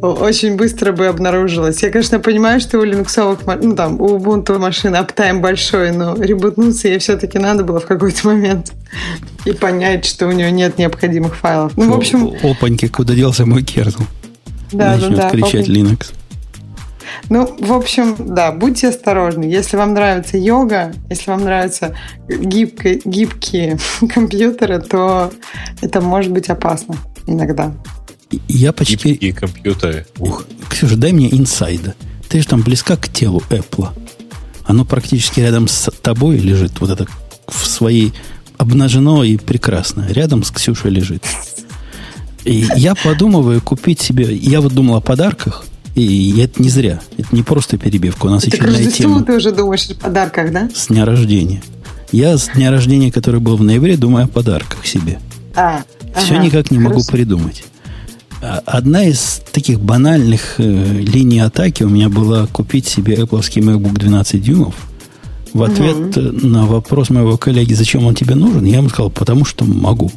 очень 0.00 0.56
быстро 0.56 0.92
бы 0.92 1.06
обнаружилось. 1.06 1.82
Я, 1.82 1.90
конечно, 1.90 2.20
понимаю, 2.20 2.60
что 2.60 2.78
у 2.78 2.84
линуксовых, 2.84 3.40
ну 3.62 3.74
там, 3.74 4.00
у 4.00 4.18
Ubuntu 4.18 4.58
машин 4.58 4.94
аптайм 4.94 5.40
большой, 5.40 5.92
но 5.92 6.14
ребутнуться 6.16 6.88
ей 6.88 6.98
все-таки 6.98 7.38
надо 7.38 7.64
было 7.64 7.80
в 7.80 7.86
какой-то 7.86 8.28
момент 8.28 8.72
и 9.44 9.52
понять, 9.52 10.04
что 10.04 10.26
у 10.26 10.32
нее 10.32 10.50
нет 10.50 10.78
необходимых 10.78 11.36
файлов. 11.36 11.72
Ну, 11.76 11.90
в 11.92 11.96
общем, 11.96 12.32
Опаньки, 12.42 12.88
куда 12.88 13.14
делся 13.14 13.46
мой 13.46 13.62
кернел? 13.62 13.94
да, 14.72 14.96
да, 14.96 14.96
Начнет 14.96 15.16
да. 15.16 15.30
кричать 15.30 15.68
опа. 15.68 15.72
Linux. 15.72 16.12
Ну, 17.28 17.56
в 17.58 17.72
общем, 17.72 18.14
да, 18.18 18.52
будьте 18.52 18.88
осторожны. 18.88 19.44
Если 19.44 19.76
вам 19.76 19.94
нравится 19.94 20.38
йога, 20.38 20.92
если 21.08 21.30
вам 21.30 21.44
нравятся 21.44 21.96
гибко- 22.28 23.00
гибкие 23.04 23.78
компьютеры, 24.14 24.80
то 24.80 25.30
это 25.82 26.00
может 26.00 26.32
быть 26.32 26.48
опасно 26.48 26.96
иногда. 27.26 27.72
Я 28.48 28.72
почти... 28.72 28.96
Гибкие 29.12 29.32
компьютеры. 29.32 30.06
Ух, 30.18 30.44
Ксюша, 30.68 30.96
дай 30.96 31.12
мне 31.12 31.32
инсайда. 31.32 31.94
Ты 32.28 32.40
же 32.40 32.46
там 32.46 32.62
близка 32.62 32.96
к 32.96 33.08
телу 33.08 33.42
Apple. 33.50 33.88
Оно 34.64 34.84
практически 34.84 35.40
рядом 35.40 35.66
с 35.66 35.90
тобой 36.02 36.38
лежит, 36.38 36.80
вот 36.80 36.90
это 36.90 37.06
в 37.48 37.66
своей 37.66 38.12
обнажено 38.56 39.24
и 39.24 39.36
прекрасно. 39.36 40.06
Рядом 40.08 40.44
с 40.44 40.50
Ксюшей 40.50 40.90
лежит. 40.90 41.24
И 42.44 42.66
я 42.76 42.94
подумываю 42.94 43.60
купить 43.60 44.00
себе... 44.00 44.34
Я 44.34 44.60
вот 44.60 44.72
думал 44.72 44.96
о 44.96 45.00
подарках, 45.00 45.64
и 45.94 46.38
это 46.40 46.62
не 46.62 46.68
зря. 46.68 47.00
Это 47.18 47.28
не 47.32 47.42
просто 47.42 47.78
перебивка. 47.78 48.26
У 48.26 48.30
нас 48.30 48.44
очередная 48.44 48.76
Рождеству 48.76 49.02
тема 49.02 49.24
ты 49.24 49.36
уже 49.36 49.52
думаешь 49.52 49.88
о 49.90 49.94
подарках, 49.94 50.52
да? 50.52 50.70
с 50.74 50.86
дня 50.86 51.04
рождения. 51.04 51.62
Я 52.12 52.36
с 52.36 52.48
дня 52.48 52.70
рождения, 52.70 53.12
который 53.12 53.40
был 53.40 53.56
в 53.56 53.62
ноябре, 53.62 53.96
думаю 53.96 54.24
о 54.24 54.28
подарках 54.28 54.86
себе. 54.86 55.20
А, 55.54 55.82
Все 56.16 56.34
ага, 56.34 56.44
никак 56.44 56.70
не 56.70 56.78
могу 56.78 57.00
хорошо. 57.00 57.12
придумать. 57.12 57.64
А, 58.42 58.62
Одна 58.64 59.04
из 59.04 59.42
таких 59.52 59.80
банальных 59.80 60.54
э, 60.58 60.62
линий 60.62 61.40
атаки 61.40 61.82
у 61.82 61.88
меня 61.88 62.08
была 62.08 62.46
купить 62.46 62.86
себе 62.86 63.14
Apple 63.16 63.40
MacBook 63.40 63.98
12 63.98 64.42
дюймов. 64.42 64.74
В 65.52 65.62
ответ 65.62 66.16
э, 66.16 66.20
на 66.20 66.66
вопрос 66.66 67.10
моего 67.10 67.36
коллеги, 67.36 67.74
зачем 67.74 68.06
он 68.06 68.14
тебе 68.14 68.34
нужен, 68.34 68.64
я 68.64 68.78
ему 68.78 68.88
сказал, 68.88 69.10
потому 69.10 69.44
что 69.44 69.64
могу. 69.64 70.10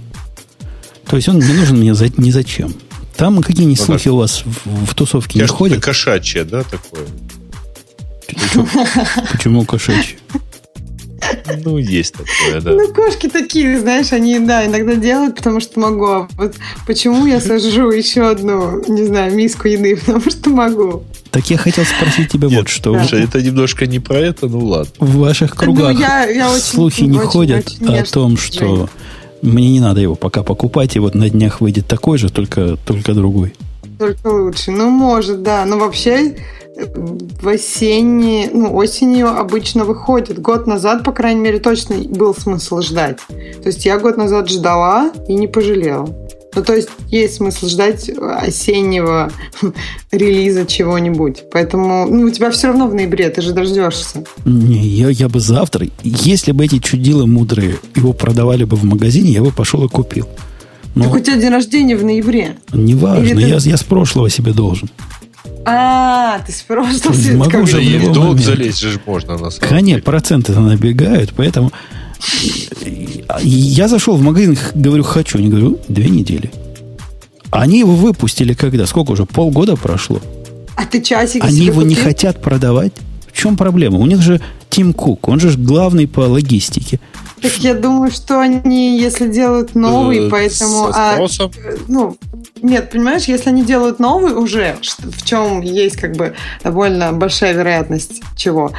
То 1.08 1.18
есть 1.18 1.28
он 1.28 1.40
не 1.40 1.54
нужен 1.54 1.78
мне 1.78 1.94
за, 1.94 2.08
ни 2.18 2.32
зачем. 2.32 2.74
Там 3.18 3.41
какие-нибудь 3.41 3.80
Ну, 3.80 3.86
слухи 3.86 4.10
у 4.10 4.16
вас 4.18 4.44
в, 4.45 4.86
в 4.86 4.95
тусовке 4.95 5.38
не 5.38 5.41
Я 5.41 5.48
что-то 5.48 5.58
ходят? 5.58 5.84
кошачье, 5.84 6.44
да, 6.44 6.64
такое? 6.64 7.06
Почему 9.32 9.66
кошачьи? 9.66 10.18
Ну, 11.64 11.78
есть 11.78 12.14
такое, 12.14 12.62
да. 12.62 12.72
Ну, 12.72 12.94
кошки 12.94 13.28
такие, 13.28 13.80
знаешь, 13.80 14.12
они, 14.12 14.40
да, 14.40 14.66
иногда 14.66 14.95
делают, 14.95 15.36
потому 15.38 15.60
что 15.60 15.80
могу. 15.80 16.06
А 16.06 16.28
вот 16.38 16.56
почему 16.88 17.26
я 17.26 17.40
сожру 17.40 17.91
еще 17.91 18.30
одну, 18.30 18.84
не 18.88 19.04
знаю, 19.06 19.34
миску 19.36 19.68
еды? 19.68 19.95
Потому 20.06 20.30
что 20.30 20.50
могу. 20.50 21.04
Так 21.32 21.50
я 21.50 21.58
хотел 21.58 21.84
спросить 21.86 22.32
тебя 22.32 22.48
Нет, 22.48 22.60
вот 22.60 22.70
что. 22.70 22.98
Слушай, 23.00 23.24
это 23.24 23.41
немножко 23.41 23.88
не 23.88 24.00
про 24.00 24.20
это, 24.20 24.48
ну 24.48 24.66
ладно. 24.66 24.91
В 25.00 25.18
ваших 25.18 25.56
кругах 25.56 25.94
Ну, 25.94 26.00
я- 26.00 26.26
я 26.28 26.52
очень- 26.52 26.62
слухи 26.62 27.04
не 27.04 27.18
очень- 27.18 27.30
ходят 27.30 27.68
очень 27.68 27.88
о 27.88 27.91
нежно, 27.91 28.06
том, 28.14 28.38
что 28.38 28.90
мне 29.41 29.70
не 29.72 29.80
надо 29.80 30.00
его 30.02 30.16
пока 30.16 30.44
покупать, 30.44 30.95
и 30.95 31.00
вот 31.00 31.16
на 31.16 31.30
днях 31.30 31.60
выйдет 31.62 31.88
такой 31.88 32.18
же, 32.18 32.30
только, 32.30 32.78
только 32.86 33.14
другой. 33.14 33.54
Только 34.04 34.28
лучше. 34.28 34.72
Ну, 34.72 34.90
может, 34.90 35.44
да. 35.44 35.64
Но 35.64 35.78
вообще 35.78 36.36
э, 36.76 36.86
в 37.42 37.48
осенние, 37.48 38.50
ну, 38.52 38.76
осенью 38.76 39.30
обычно 39.30 39.86
выходит. 39.86 40.42
Год 40.42 40.68
назад, 40.68 41.06
по 41.06 41.14
крайней 41.14 41.40
мере, 41.40 41.60
точно 41.60 41.96
был 41.96 42.36
смысл 42.36 42.82
ждать. 42.82 43.20
То 43.30 43.68
есть 43.68 43.86
я 43.86 43.98
год 43.98 44.18
назад 44.18 44.50
ждала 44.50 45.14
и 45.30 45.36
не 45.36 45.48
пожалела. 45.48 46.10
Ну, 46.54 46.64
то 46.64 46.74
есть 46.74 46.90
есть 47.08 47.36
смысл 47.36 47.68
ждать 47.68 48.10
осеннего 48.10 49.32
релиза 50.12 50.66
чего-нибудь. 50.66 51.46
Поэтому, 51.54 52.06
ну, 52.06 52.28
у 52.28 52.30
тебя 52.30 52.52
все 52.52 52.68
равно 52.68 52.88
в 52.88 52.94
ноябре, 52.94 53.30
ты 53.30 53.42
же 53.42 53.54
дождешься. 53.54 54.26
Не, 54.44 54.86
я, 54.86 55.08
я 55.08 55.30
бы 55.30 55.40
завтра, 55.40 55.88
если 56.04 56.52
бы 56.52 56.66
эти 56.66 56.80
чудилы 56.80 57.26
мудрые 57.26 57.78
его 57.96 58.12
продавали 58.12 58.66
бы 58.66 58.76
в 58.76 58.84
магазине, 58.84 59.32
я 59.32 59.42
бы 59.42 59.52
пошел 59.52 59.86
и 59.86 59.88
купил. 59.88 60.28
Но 60.95 61.06
Так 61.06 61.15
у 61.15 61.20
тебя 61.20 61.38
день 61.38 61.49
рождения 61.49 61.95
в 61.95 62.03
ноябре. 62.03 62.57
неважно, 62.72 63.36
ты- 63.36 63.41
я, 63.41 63.57
я 63.57 63.78
с 63.78 63.84
прошлого 63.84 64.30
себе 64.30 64.53
должен. 64.53 64.90
А, 65.65 66.40
ты 66.45 66.52
с 66.52 66.61
прошлого 66.61 67.14
Не 67.15 67.32
могу 67.38 67.49
как 67.52 67.68
же 67.68 67.78
бы- 67.78 67.82
в 67.82 67.86
И 67.86 67.98
в 67.98 68.11
долг 68.11 68.40
залезть 68.40 68.80
же 68.80 68.99
можно, 69.06 69.34
на 69.38 69.49
самом 69.49 69.70
Конечно, 69.70 69.88
деле. 69.95 70.02
проценты 70.03 70.52
набегают, 70.60 71.34
поэтому 71.36 71.72
я 73.41 73.88
зашел 73.88 74.15
в 74.18 74.22
магазин, 74.22 74.57
говорю, 74.76 75.03
хочу. 75.03 75.38
Они 75.38 75.48
говорю, 75.49 75.80
две 75.88 76.10
недели. 76.10 76.52
Они 77.52 77.80
его 77.80 77.95
выпустили 77.95 78.53
когда? 78.53 78.86
Сколько 78.86 79.11
уже? 79.11 79.26
Полгода 79.26 79.76
прошло. 79.76 80.20
А 80.76 80.86
ты 80.86 81.02
часики 81.02 81.44
Они 81.44 81.56
себе 81.57 81.65
его 81.68 81.82
не 81.84 81.95
купил? 81.95 82.03
хотят 82.10 82.41
продавать. 82.41 82.94
В 83.32 83.38
чем 83.38 83.57
проблема? 83.57 83.98
У 83.99 84.06
них 84.06 84.22
же 84.22 84.41
Тим 84.70 84.94
Кук, 84.94 85.28
он 85.28 85.40
же 85.40 85.56
главный 85.57 86.07
по 86.07 86.22
логистике. 86.22 86.99
Так 87.44 87.52
я 87.57 87.74
думаю, 87.74 88.10
что 88.10 88.40
они, 88.40 88.98
если 88.98 89.28
делают 89.28 89.76
новый, 89.76 90.28
Э, 90.28 90.30
поэтому... 90.30 90.90
а, 90.94 91.18
ну, 91.88 92.18
нет, 92.61 92.90
понимаешь, 92.90 93.26
если 93.26 93.49
они 93.49 93.64
делают 93.64 93.99
новый 93.99 94.34
уже, 94.34 94.78
в 94.82 95.26
чем 95.26 95.60
есть 95.61 95.98
как 95.98 96.15
бы 96.15 96.34
довольно 96.64 97.11
большая 97.11 97.53
вероятность 97.53 98.22
чего, 98.38 98.72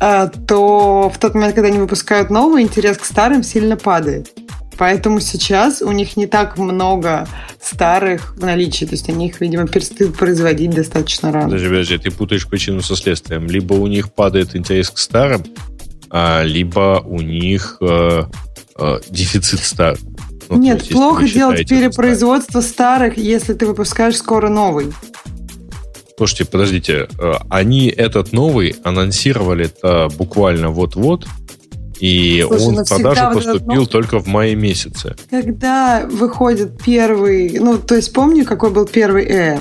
а, 0.00 0.28
то 0.28 1.12
в 1.14 1.18
тот 1.18 1.34
момент, 1.34 1.54
когда 1.54 1.68
они 1.68 1.78
выпускают 1.78 2.30
новый, 2.30 2.62
интерес 2.62 2.96
к 2.96 3.04
старым 3.04 3.42
сильно 3.42 3.76
падает. 3.76 4.32
Поэтому 4.78 5.20
сейчас 5.20 5.80
у 5.82 5.90
них 5.92 6.16
не 6.16 6.26
так 6.26 6.58
много 6.58 7.26
старых 7.62 8.34
в 8.36 8.40
наличии. 8.44 8.84
То 8.84 8.92
есть 8.92 9.08
они 9.08 9.28
их, 9.28 9.40
видимо, 9.40 9.66
перестают 9.66 10.16
производить 10.16 10.70
достаточно 10.70 11.32
рано. 11.32 11.46
Подожди, 11.46 11.68
подожди, 11.68 11.98
ты 11.98 12.10
путаешь 12.10 12.46
причину 12.46 12.82
со 12.82 12.94
следствием. 12.94 13.46
Либо 13.46 13.72
у 13.74 13.86
них 13.86 14.12
падает 14.12 14.54
интерес 14.54 14.90
к 14.90 14.98
старым, 14.98 15.44
либо 16.10 17.02
у 17.04 17.20
них 17.20 17.78
э, 17.80 18.24
э, 18.78 19.00
дефицит 19.08 19.60
старых. 19.60 20.00
Ну, 20.48 20.58
Нет, 20.58 20.80
есть, 20.80 20.92
плохо 20.92 21.26
делать 21.28 21.68
перепроизводство 21.68 22.60
старых, 22.60 23.16
если 23.16 23.54
ты 23.54 23.66
выпускаешь 23.66 24.16
скоро 24.16 24.48
новый. 24.48 24.92
Слушайте, 26.16 26.44
подождите, 26.46 27.08
э, 27.18 27.32
они 27.50 27.88
этот 27.88 28.32
новый 28.32 28.76
анонсировали-то 28.84 30.08
буквально 30.16 30.70
вот-вот, 30.70 31.26
И 31.98 32.44
Слушай, 32.46 32.66
он 32.66 32.74
ну 32.74 32.84
в 32.84 32.88
продажу 32.88 33.24
вот 33.24 33.34
поступил 33.34 33.82
новый- 33.82 33.86
только 33.86 34.18
в 34.18 34.26
мае 34.26 34.54
месяце. 34.54 35.16
Когда 35.30 36.06
выходит 36.06 36.82
первый, 36.82 37.58
ну, 37.58 37.78
то 37.78 37.94
есть 37.94 38.12
помню, 38.12 38.44
какой 38.44 38.70
был 38.70 38.86
первый 38.86 39.26
Air. 39.26 39.60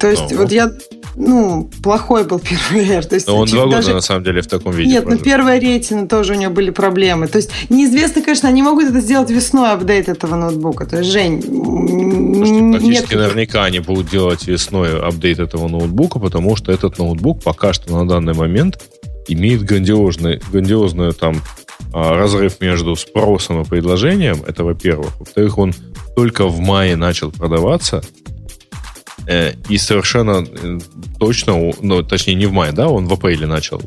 То 0.00 0.08
есть 0.10 0.30
Ну. 0.30 0.38
вот 0.38 0.52
я, 0.52 0.70
ну, 1.16 1.70
плохой 1.82 2.24
был 2.24 2.38
первый 2.70 2.86
Air. 2.86 3.02
То 3.06 3.14
есть 3.16 3.26
Но 3.26 3.36
он 3.38 3.46
два 3.48 3.64
года 3.64 3.76
даже- 3.76 3.94
на 3.94 4.00
самом 4.00 4.24
деле 4.24 4.42
в 4.42 4.46
таком 4.46 4.72
виде. 4.72 4.90
Нет, 4.90 5.04
ну 5.04 5.10
прожил. 5.10 5.24
первая 5.24 5.58
ретина 5.58 6.06
тоже 6.08 6.34
у 6.34 6.36
нее 6.36 6.48
были 6.48 6.70
проблемы. 6.70 7.26
То 7.26 7.38
есть 7.38 7.50
неизвестно, 7.68 8.22
конечно, 8.22 8.48
они 8.48 8.62
могут 8.62 8.86
это 8.90 9.00
сделать 9.00 9.30
весной, 9.30 9.72
апдейт 9.72 10.08
этого 10.08 10.36
ноутбука. 10.36 10.86
То 10.86 10.98
есть, 10.98 11.10
Жень, 11.10 11.42
Слушайте, 11.42 12.60
нет... 12.60 12.80
практически 12.80 13.14
наверняка 13.14 13.64
они 13.64 13.80
будут 13.80 14.10
делать 14.10 14.46
весной 14.46 15.00
апдейт 15.00 15.38
этого 15.40 15.68
ноутбука, 15.68 16.18
потому 16.18 16.56
что 16.56 16.72
этот 16.72 16.98
ноутбук 16.98 17.42
пока 17.42 17.72
что 17.72 17.92
на 17.92 18.06
данный 18.06 18.34
момент 18.34 18.80
имеет 19.26 19.62
грандиозный, 19.62 20.40
грандиозную 20.52 21.12
там 21.12 21.42
а, 21.92 22.14
разрыв 22.14 22.60
между 22.60 22.96
спросом 22.96 23.62
и 23.62 23.64
предложением. 23.64 24.42
Это 24.46 24.64
во-первых. 24.64 25.18
Во-вторых, 25.18 25.58
он 25.58 25.74
только 26.16 26.46
в 26.46 26.58
мае 26.60 26.96
начал 26.96 27.30
продаваться. 27.30 28.02
Э, 29.28 29.52
И 29.68 29.76
совершенно 29.76 30.44
э, 30.50 30.78
точно, 31.18 31.72
ну, 31.82 32.02
точнее, 32.02 32.34
не 32.34 32.46
в 32.46 32.52
мае, 32.52 32.72
да, 32.72 32.88
он 32.88 33.06
в 33.06 33.12
апреле 33.12 33.46
начал 33.46 33.82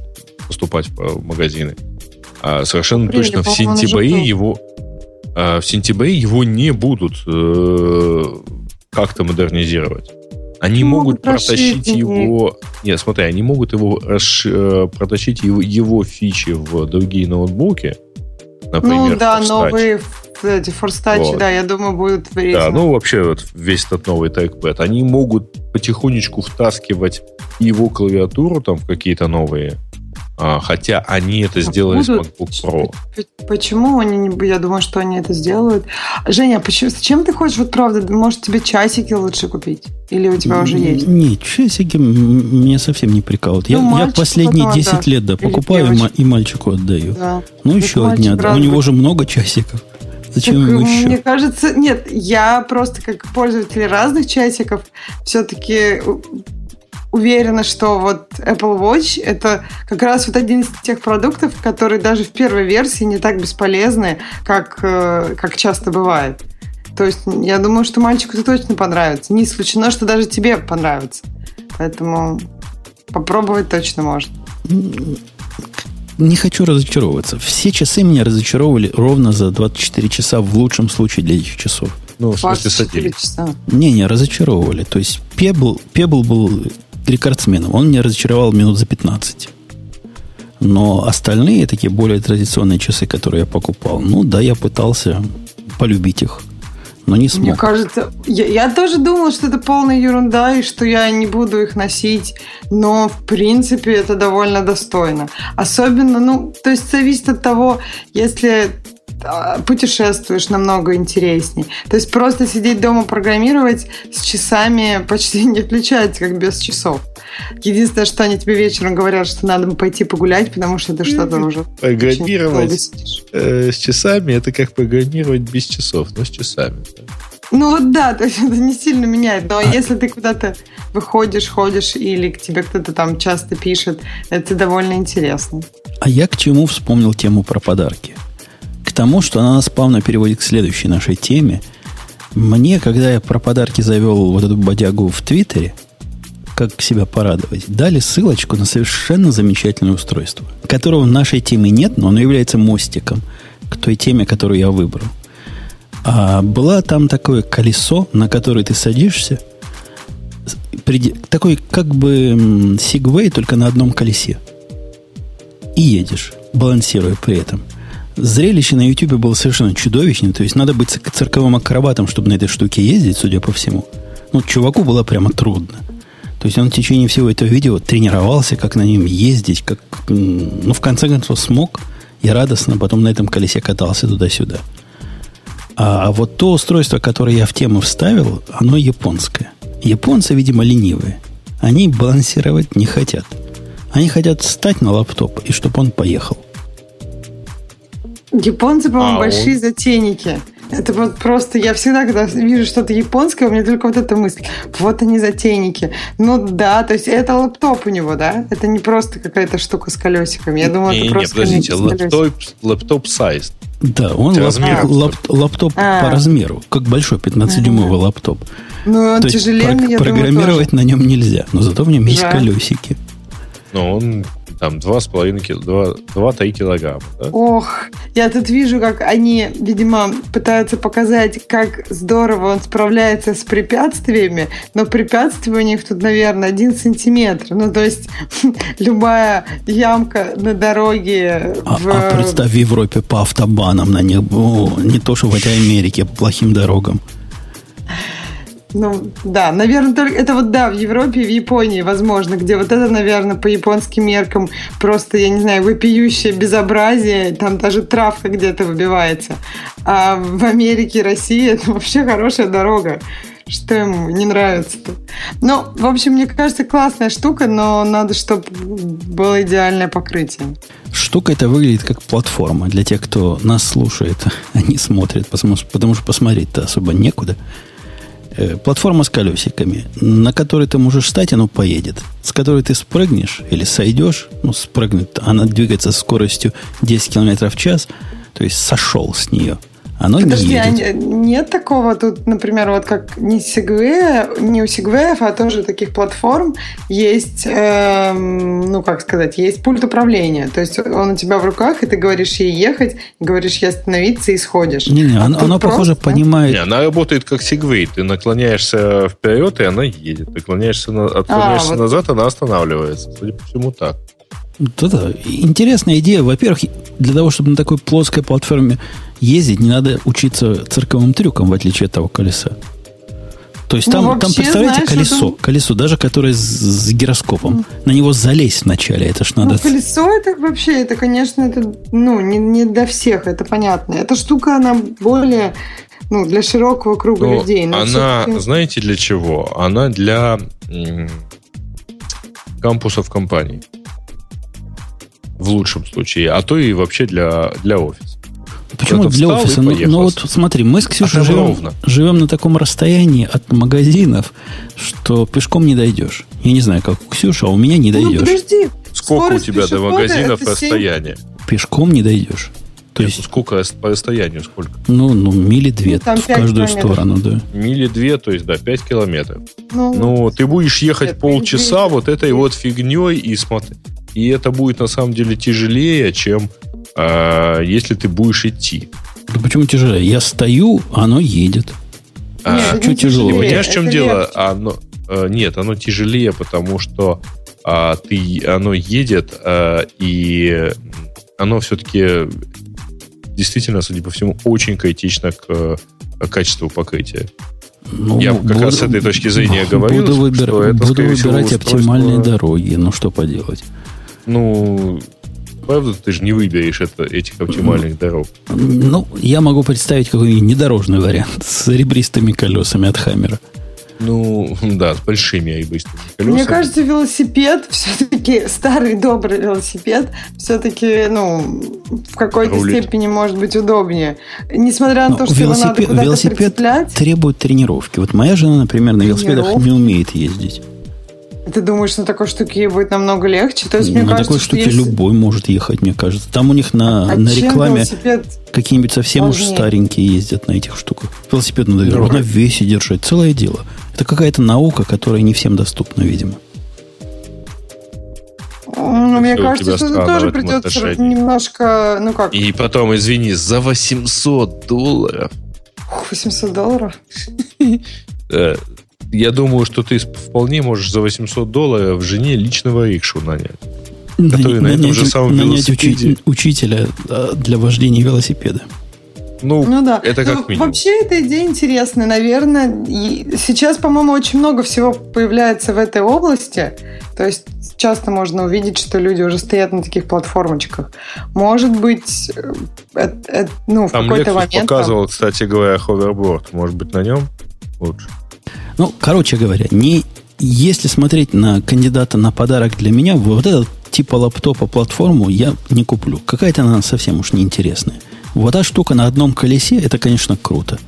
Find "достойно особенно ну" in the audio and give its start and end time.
104.62-106.54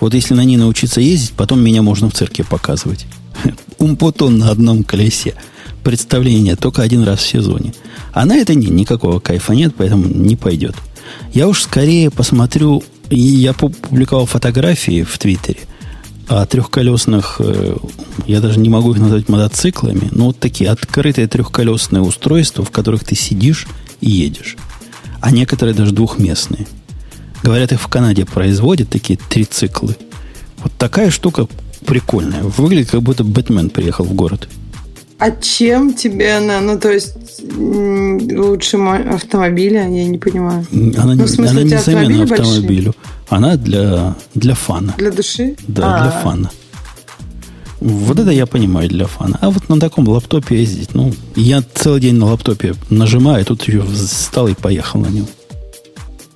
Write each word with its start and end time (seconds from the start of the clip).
Вот 0.00 0.14
если 0.14 0.34
на 0.34 0.44
ней 0.44 0.56
научиться 0.56 1.00
ездить, 1.00 1.32
потом 1.32 1.62
меня 1.62 1.82
можно 1.82 2.10
в 2.10 2.14
цирке 2.14 2.42
показывать. 2.42 3.06
Умпутун 3.78 4.38
на 4.38 4.50
одном 4.50 4.82
колесе. 4.82 5.34
Представление 5.84 6.56
только 6.56 6.82
один 6.82 7.04
раз 7.04 7.20
в 7.20 7.28
сезоне. 7.28 7.74
А 8.12 8.24
на 8.24 8.36
это 8.36 8.54
не, 8.54 8.68
никакого 8.68 9.20
кайфа 9.20 9.52
нет, 9.52 9.74
поэтому 9.76 10.06
не 10.06 10.36
пойдет. 10.36 10.74
Я 11.32 11.46
уж 11.46 11.62
скорее 11.62 12.10
посмотрю, 12.10 12.82
я 13.08 13.52
публиковал 13.52 14.26
фотографии 14.26 15.04
в 15.04 15.16
Твиттере– 15.18 15.60
а 16.28 16.44
трехколесных, 16.46 17.36
э, 17.38 17.76
я 18.26 18.40
даже 18.40 18.58
не 18.58 18.68
могу 18.68 18.92
их 18.92 18.98
назвать 18.98 19.28
мотоциклами, 19.28 20.08
но 20.10 20.26
вот 20.26 20.38
такие 20.38 20.70
открытые 20.70 21.28
трехколесные 21.28 22.02
устройства, 22.02 22.64
в 22.64 22.70
которых 22.70 23.04
ты 23.04 23.14
сидишь 23.14 23.66
и 24.00 24.10
едешь. 24.10 24.56
А 25.20 25.30
некоторые 25.30 25.74
даже 25.74 25.92
двухместные. 25.92 26.66
Говорят, 27.42 27.72
их 27.72 27.80
в 27.80 27.86
Канаде 27.86 28.24
производят, 28.24 28.88
такие 28.88 29.18
трициклы. 29.18 29.96
Вот 30.58 30.72
такая 30.78 31.10
штука 31.10 31.46
прикольная. 31.84 32.42
Выглядит, 32.42 32.90
как 32.90 33.02
будто 33.02 33.22
Бэтмен 33.22 33.70
приехал 33.70 34.04
в 34.04 34.14
город. 34.14 34.48
А 35.18 35.30
чем 35.30 35.94
тебе 35.94 36.36
она, 36.36 36.60
ну 36.60 36.78
то 36.78 36.92
есть 36.92 37.14
лучше 37.56 38.76
автомобиля, 38.76 39.88
я 39.88 40.06
не 40.06 40.18
понимаю. 40.18 40.66
Она, 40.72 41.14
ну, 41.14 41.24
в 41.24 41.28
смысле, 41.28 41.60
она 41.60 41.62
не 41.62 41.78
замена 41.78 42.24
автомобилю. 42.24 42.92
Большие? 42.92 43.15
Она 43.28 43.56
для, 43.56 44.14
для 44.34 44.54
фана. 44.54 44.94
Для 44.98 45.10
души? 45.10 45.56
Да, 45.66 45.96
а 45.96 46.02
для 46.02 46.10
фана. 46.10 46.50
Вот 47.80 48.18
это 48.18 48.30
я 48.30 48.46
понимаю 48.46 48.88
для 48.88 49.06
фана. 49.06 49.38
А 49.40 49.50
вот 49.50 49.68
на 49.68 49.78
таком 49.78 50.08
лаптопе 50.08 50.56
ездить, 50.56 50.94
ну, 50.94 51.12
я 51.34 51.62
целый 51.74 52.00
день 52.00 52.14
на 52.14 52.26
лаптопе 52.26 52.74
нажимаю, 52.88 53.44
тут 53.44 53.62
еще 53.64 53.82
встал 53.82 54.48
и 54.48 54.54
поехал 54.54 55.00
на 55.00 55.08
нем. 55.08 55.26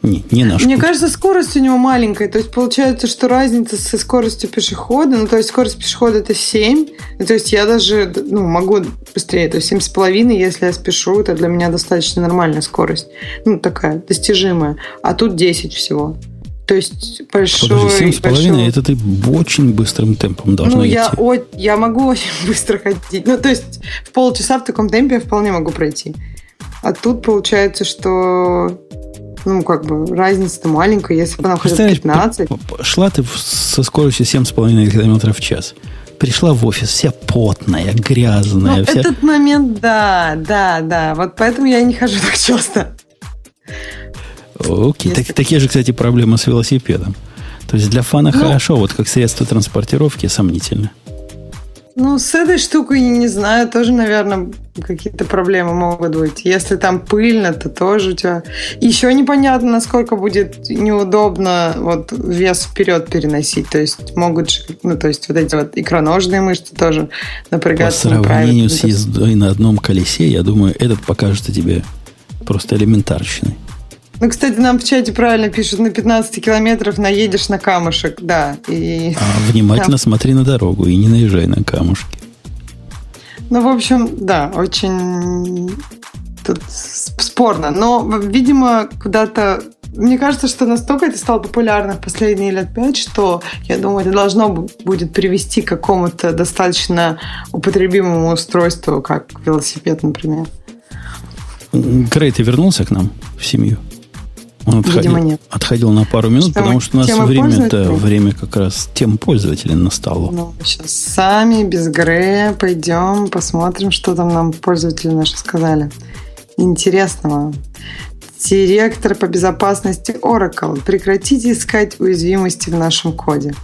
Не, 0.02 0.24
не 0.30 0.44
наш 0.44 0.64
Мне 0.64 0.76
путь. 0.76 0.84
кажется, 0.84 1.08
скорость 1.08 1.56
у 1.56 1.60
него 1.60 1.76
маленькая. 1.76 2.28
То 2.28 2.38
есть 2.38 2.50
получается, 2.50 3.06
что 3.06 3.28
разница 3.28 3.76
со 3.76 3.98
скоростью 3.98 4.48
пешехода, 4.48 5.16
ну 5.16 5.26
то 5.26 5.36
есть 5.36 5.50
скорость 5.50 5.78
пешехода 5.78 6.18
это 6.18 6.34
7. 6.34 6.86
Ну, 7.18 7.26
то 7.26 7.34
есть 7.34 7.52
я 7.52 7.66
даже 7.66 8.10
ну, 8.26 8.46
могу 8.46 8.80
быстрее. 9.14 9.48
То 9.48 9.58
есть 9.58 9.70
7,5, 9.70 10.32
если 10.32 10.66
я 10.66 10.72
спешу, 10.72 11.20
это 11.20 11.34
для 11.34 11.48
меня 11.48 11.68
достаточно 11.68 12.22
нормальная 12.22 12.62
скорость. 12.62 13.08
Ну, 13.44 13.58
такая, 13.58 14.02
достижимая. 14.06 14.76
А 15.02 15.12
тут 15.12 15.36
10 15.36 15.74
всего. 15.74 16.16
То 16.70 16.76
есть 16.76 17.22
большой... 17.32 17.68
Подожди, 17.68 17.98
семь 17.98 18.12
с 18.12 18.20
половиной, 18.20 18.66
большой- 18.66 18.68
это 18.68 18.82
ты 18.84 18.96
очень 19.28 19.72
быстрым 19.74 20.14
темпом 20.14 20.54
должна 20.54 20.76
ну, 20.76 20.84
идти. 20.86 20.92
я, 20.92 21.10
о- 21.16 21.34
я 21.56 21.76
могу 21.76 22.06
очень 22.06 22.30
быстро 22.46 22.78
ходить. 22.78 23.26
Ну, 23.26 23.36
то 23.38 23.48
есть 23.48 23.80
в 24.04 24.12
полчаса 24.12 24.56
в 24.60 24.64
таком 24.64 24.88
темпе 24.88 25.16
я 25.16 25.20
вполне 25.20 25.50
могу 25.50 25.72
пройти. 25.72 26.14
А 26.84 26.92
тут 26.92 27.24
получается, 27.24 27.84
что 27.84 28.78
ну, 29.44 29.64
как 29.64 29.84
бы 29.84 30.14
разница-то 30.14 30.68
маленькая. 30.68 31.16
Если 31.16 31.42
бы 31.42 31.48
она 31.48 31.56
ходила 31.56 31.88
Представляешь, 31.88 32.02
15, 32.02 32.48
п- 32.48 32.54
п- 32.54 32.84
шла 32.84 33.10
ты 33.10 33.24
со 33.34 33.82
скоростью 33.82 34.24
7,5 34.26 34.90
км 34.92 35.32
в 35.32 35.40
час. 35.40 35.74
Пришла 36.20 36.54
в 36.54 36.64
офис 36.64 36.88
вся 36.90 37.10
потная, 37.10 37.92
грязная, 37.94 38.76
Ну, 38.76 38.84
вся... 38.84 39.00
этот 39.00 39.24
момент, 39.24 39.80
да, 39.80 40.36
да, 40.36 40.82
да. 40.82 41.16
Вот 41.16 41.34
поэтому 41.34 41.66
я 41.66 41.80
и 41.80 41.84
не 41.84 41.94
хожу 41.94 42.20
так 42.20 42.38
часто. 42.38 42.96
Окей, 44.68 45.12
так- 45.12 45.32
такие 45.34 45.60
же, 45.60 45.68
кстати, 45.68 45.90
проблемы 45.90 46.38
с 46.38 46.46
велосипедом. 46.46 47.14
То 47.68 47.76
есть 47.76 47.88
для 47.90 48.02
фана 48.02 48.30
Ну- 48.34 48.38
хорошо, 48.40 48.76
вот 48.76 48.92
как 48.92 49.08
средство 49.08 49.46
транспортировки 49.46 50.26
сомнительно. 50.26 50.90
Ну, 51.96 52.18
с 52.18 52.34
этой 52.34 52.56
штукой, 52.56 53.00
не 53.00 53.28
знаю, 53.28 53.68
тоже, 53.68 53.92
наверное, 53.92 54.48
какие-то 54.80 55.24
проблемы 55.24 55.74
могут 55.74 56.16
быть. 56.16 56.44
Если 56.44 56.76
там 56.76 57.00
пыльно, 57.00 57.52
то 57.52 57.68
тоже 57.68 58.10
у 58.10 58.12
тебя... 58.14 58.42
Еще 58.80 59.12
непонятно, 59.12 59.72
насколько 59.72 60.16
будет 60.16 60.70
неудобно 60.70 61.74
вот 61.76 62.12
вес 62.12 62.62
вперед 62.62 63.08
переносить. 63.08 63.68
То 63.68 63.78
есть 63.78 64.16
могут 64.16 64.50
же, 64.50 64.60
ну, 64.82 64.96
то 64.96 65.08
есть 65.08 65.28
вот 65.28 65.36
эти 65.36 65.54
вот 65.54 65.72
икроножные 65.74 66.40
мышцы 66.40 66.74
тоже 66.74 67.10
По 67.50 67.56
напрягаться 67.56 68.08
сравнению 68.08 68.24
неправильно. 68.24 68.68
с 68.70 68.84
ездой 68.84 69.34
на 69.34 69.48
одном 69.50 69.76
колесе, 69.76 70.26
я 70.28 70.42
думаю, 70.42 70.74
этот 70.78 71.00
покажется 71.02 71.52
тебе 71.52 71.82
просто 72.46 72.76
элементарщиной. 72.76 73.56
Ну, 74.20 74.28
кстати, 74.28 74.58
нам 74.58 74.78
в 74.78 74.84
чате 74.84 75.12
правильно 75.12 75.48
пишут, 75.48 75.78
на 75.78 75.90
15 75.90 76.44
километров 76.44 76.98
наедешь 76.98 77.48
на 77.48 77.58
камушек, 77.58 78.18
да. 78.20 78.56
И... 78.68 79.16
А 79.18 79.50
внимательно 79.50 79.96
смотри 79.96 80.34
на 80.34 80.44
дорогу 80.44 80.86
и 80.86 80.94
не 80.94 81.08
наезжай 81.08 81.46
на 81.46 81.64
камушки. 81.64 82.18
Ну, 83.48 83.62
в 83.62 83.68
общем, 83.68 84.10
да, 84.20 84.52
очень 84.54 85.70
тут 86.44 86.60
спорно. 86.68 87.70
Но, 87.70 88.06
видимо, 88.18 88.88
куда-то... 89.02 89.62
Мне 89.96 90.18
кажется, 90.18 90.48
что 90.48 90.66
настолько 90.66 91.06
это 91.06 91.18
стало 91.18 91.40
популярно 91.40 91.94
в 91.94 92.00
последние 92.00 92.52
лет 92.52 92.72
пять, 92.74 92.96
что, 92.96 93.42
я 93.64 93.76
думаю, 93.76 94.02
это 94.02 94.12
должно 94.12 94.48
бу- 94.48 94.70
будет 94.84 95.12
привести 95.12 95.62
к 95.62 95.68
какому-то 95.68 96.32
достаточно 96.32 97.18
употребимому 97.52 98.32
устройству, 98.32 99.02
как 99.02 99.30
велосипед, 99.44 100.02
например. 100.04 100.46
Грей, 101.72 102.30
ты 102.30 102.42
вернулся 102.44 102.84
к 102.84 102.90
нам 102.90 103.10
в 103.36 103.44
семью? 103.44 103.78
Он 104.66 104.80
отходил, 104.80 105.00
Видимо, 105.00 105.20
нет. 105.20 105.40
отходил 105.48 105.90
на 105.90 106.04
пару 106.04 106.28
минут, 106.28 106.50
Что, 106.50 106.60
потому 106.60 106.80
что 106.80 106.96
у 106.98 107.00
нас 107.00 107.10
время, 107.26 107.68
да, 107.68 107.90
время 107.90 108.32
как 108.32 108.56
раз 108.56 108.88
тем 108.92 109.16
пользователей 109.16 109.74
настало. 109.74 110.30
Ну, 110.30 110.54
сейчас 110.64 110.90
сами, 110.90 111.64
без 111.64 111.88
Грея, 111.88 112.52
пойдем, 112.52 113.28
посмотрим, 113.28 113.90
что 113.90 114.14
там 114.14 114.28
нам 114.28 114.52
пользователи 114.52 115.10
наши 115.10 115.36
сказали. 115.36 115.90
Интересного. 116.56 117.54
Директор 118.44 119.14
по 119.14 119.26
безопасности 119.26 120.12
Oracle. 120.22 120.82
Прекратите 120.82 121.52
искать 121.52 121.98
уязвимости 122.00 122.70
в 122.70 122.74
нашем 122.74 123.12
коде. 123.12 123.54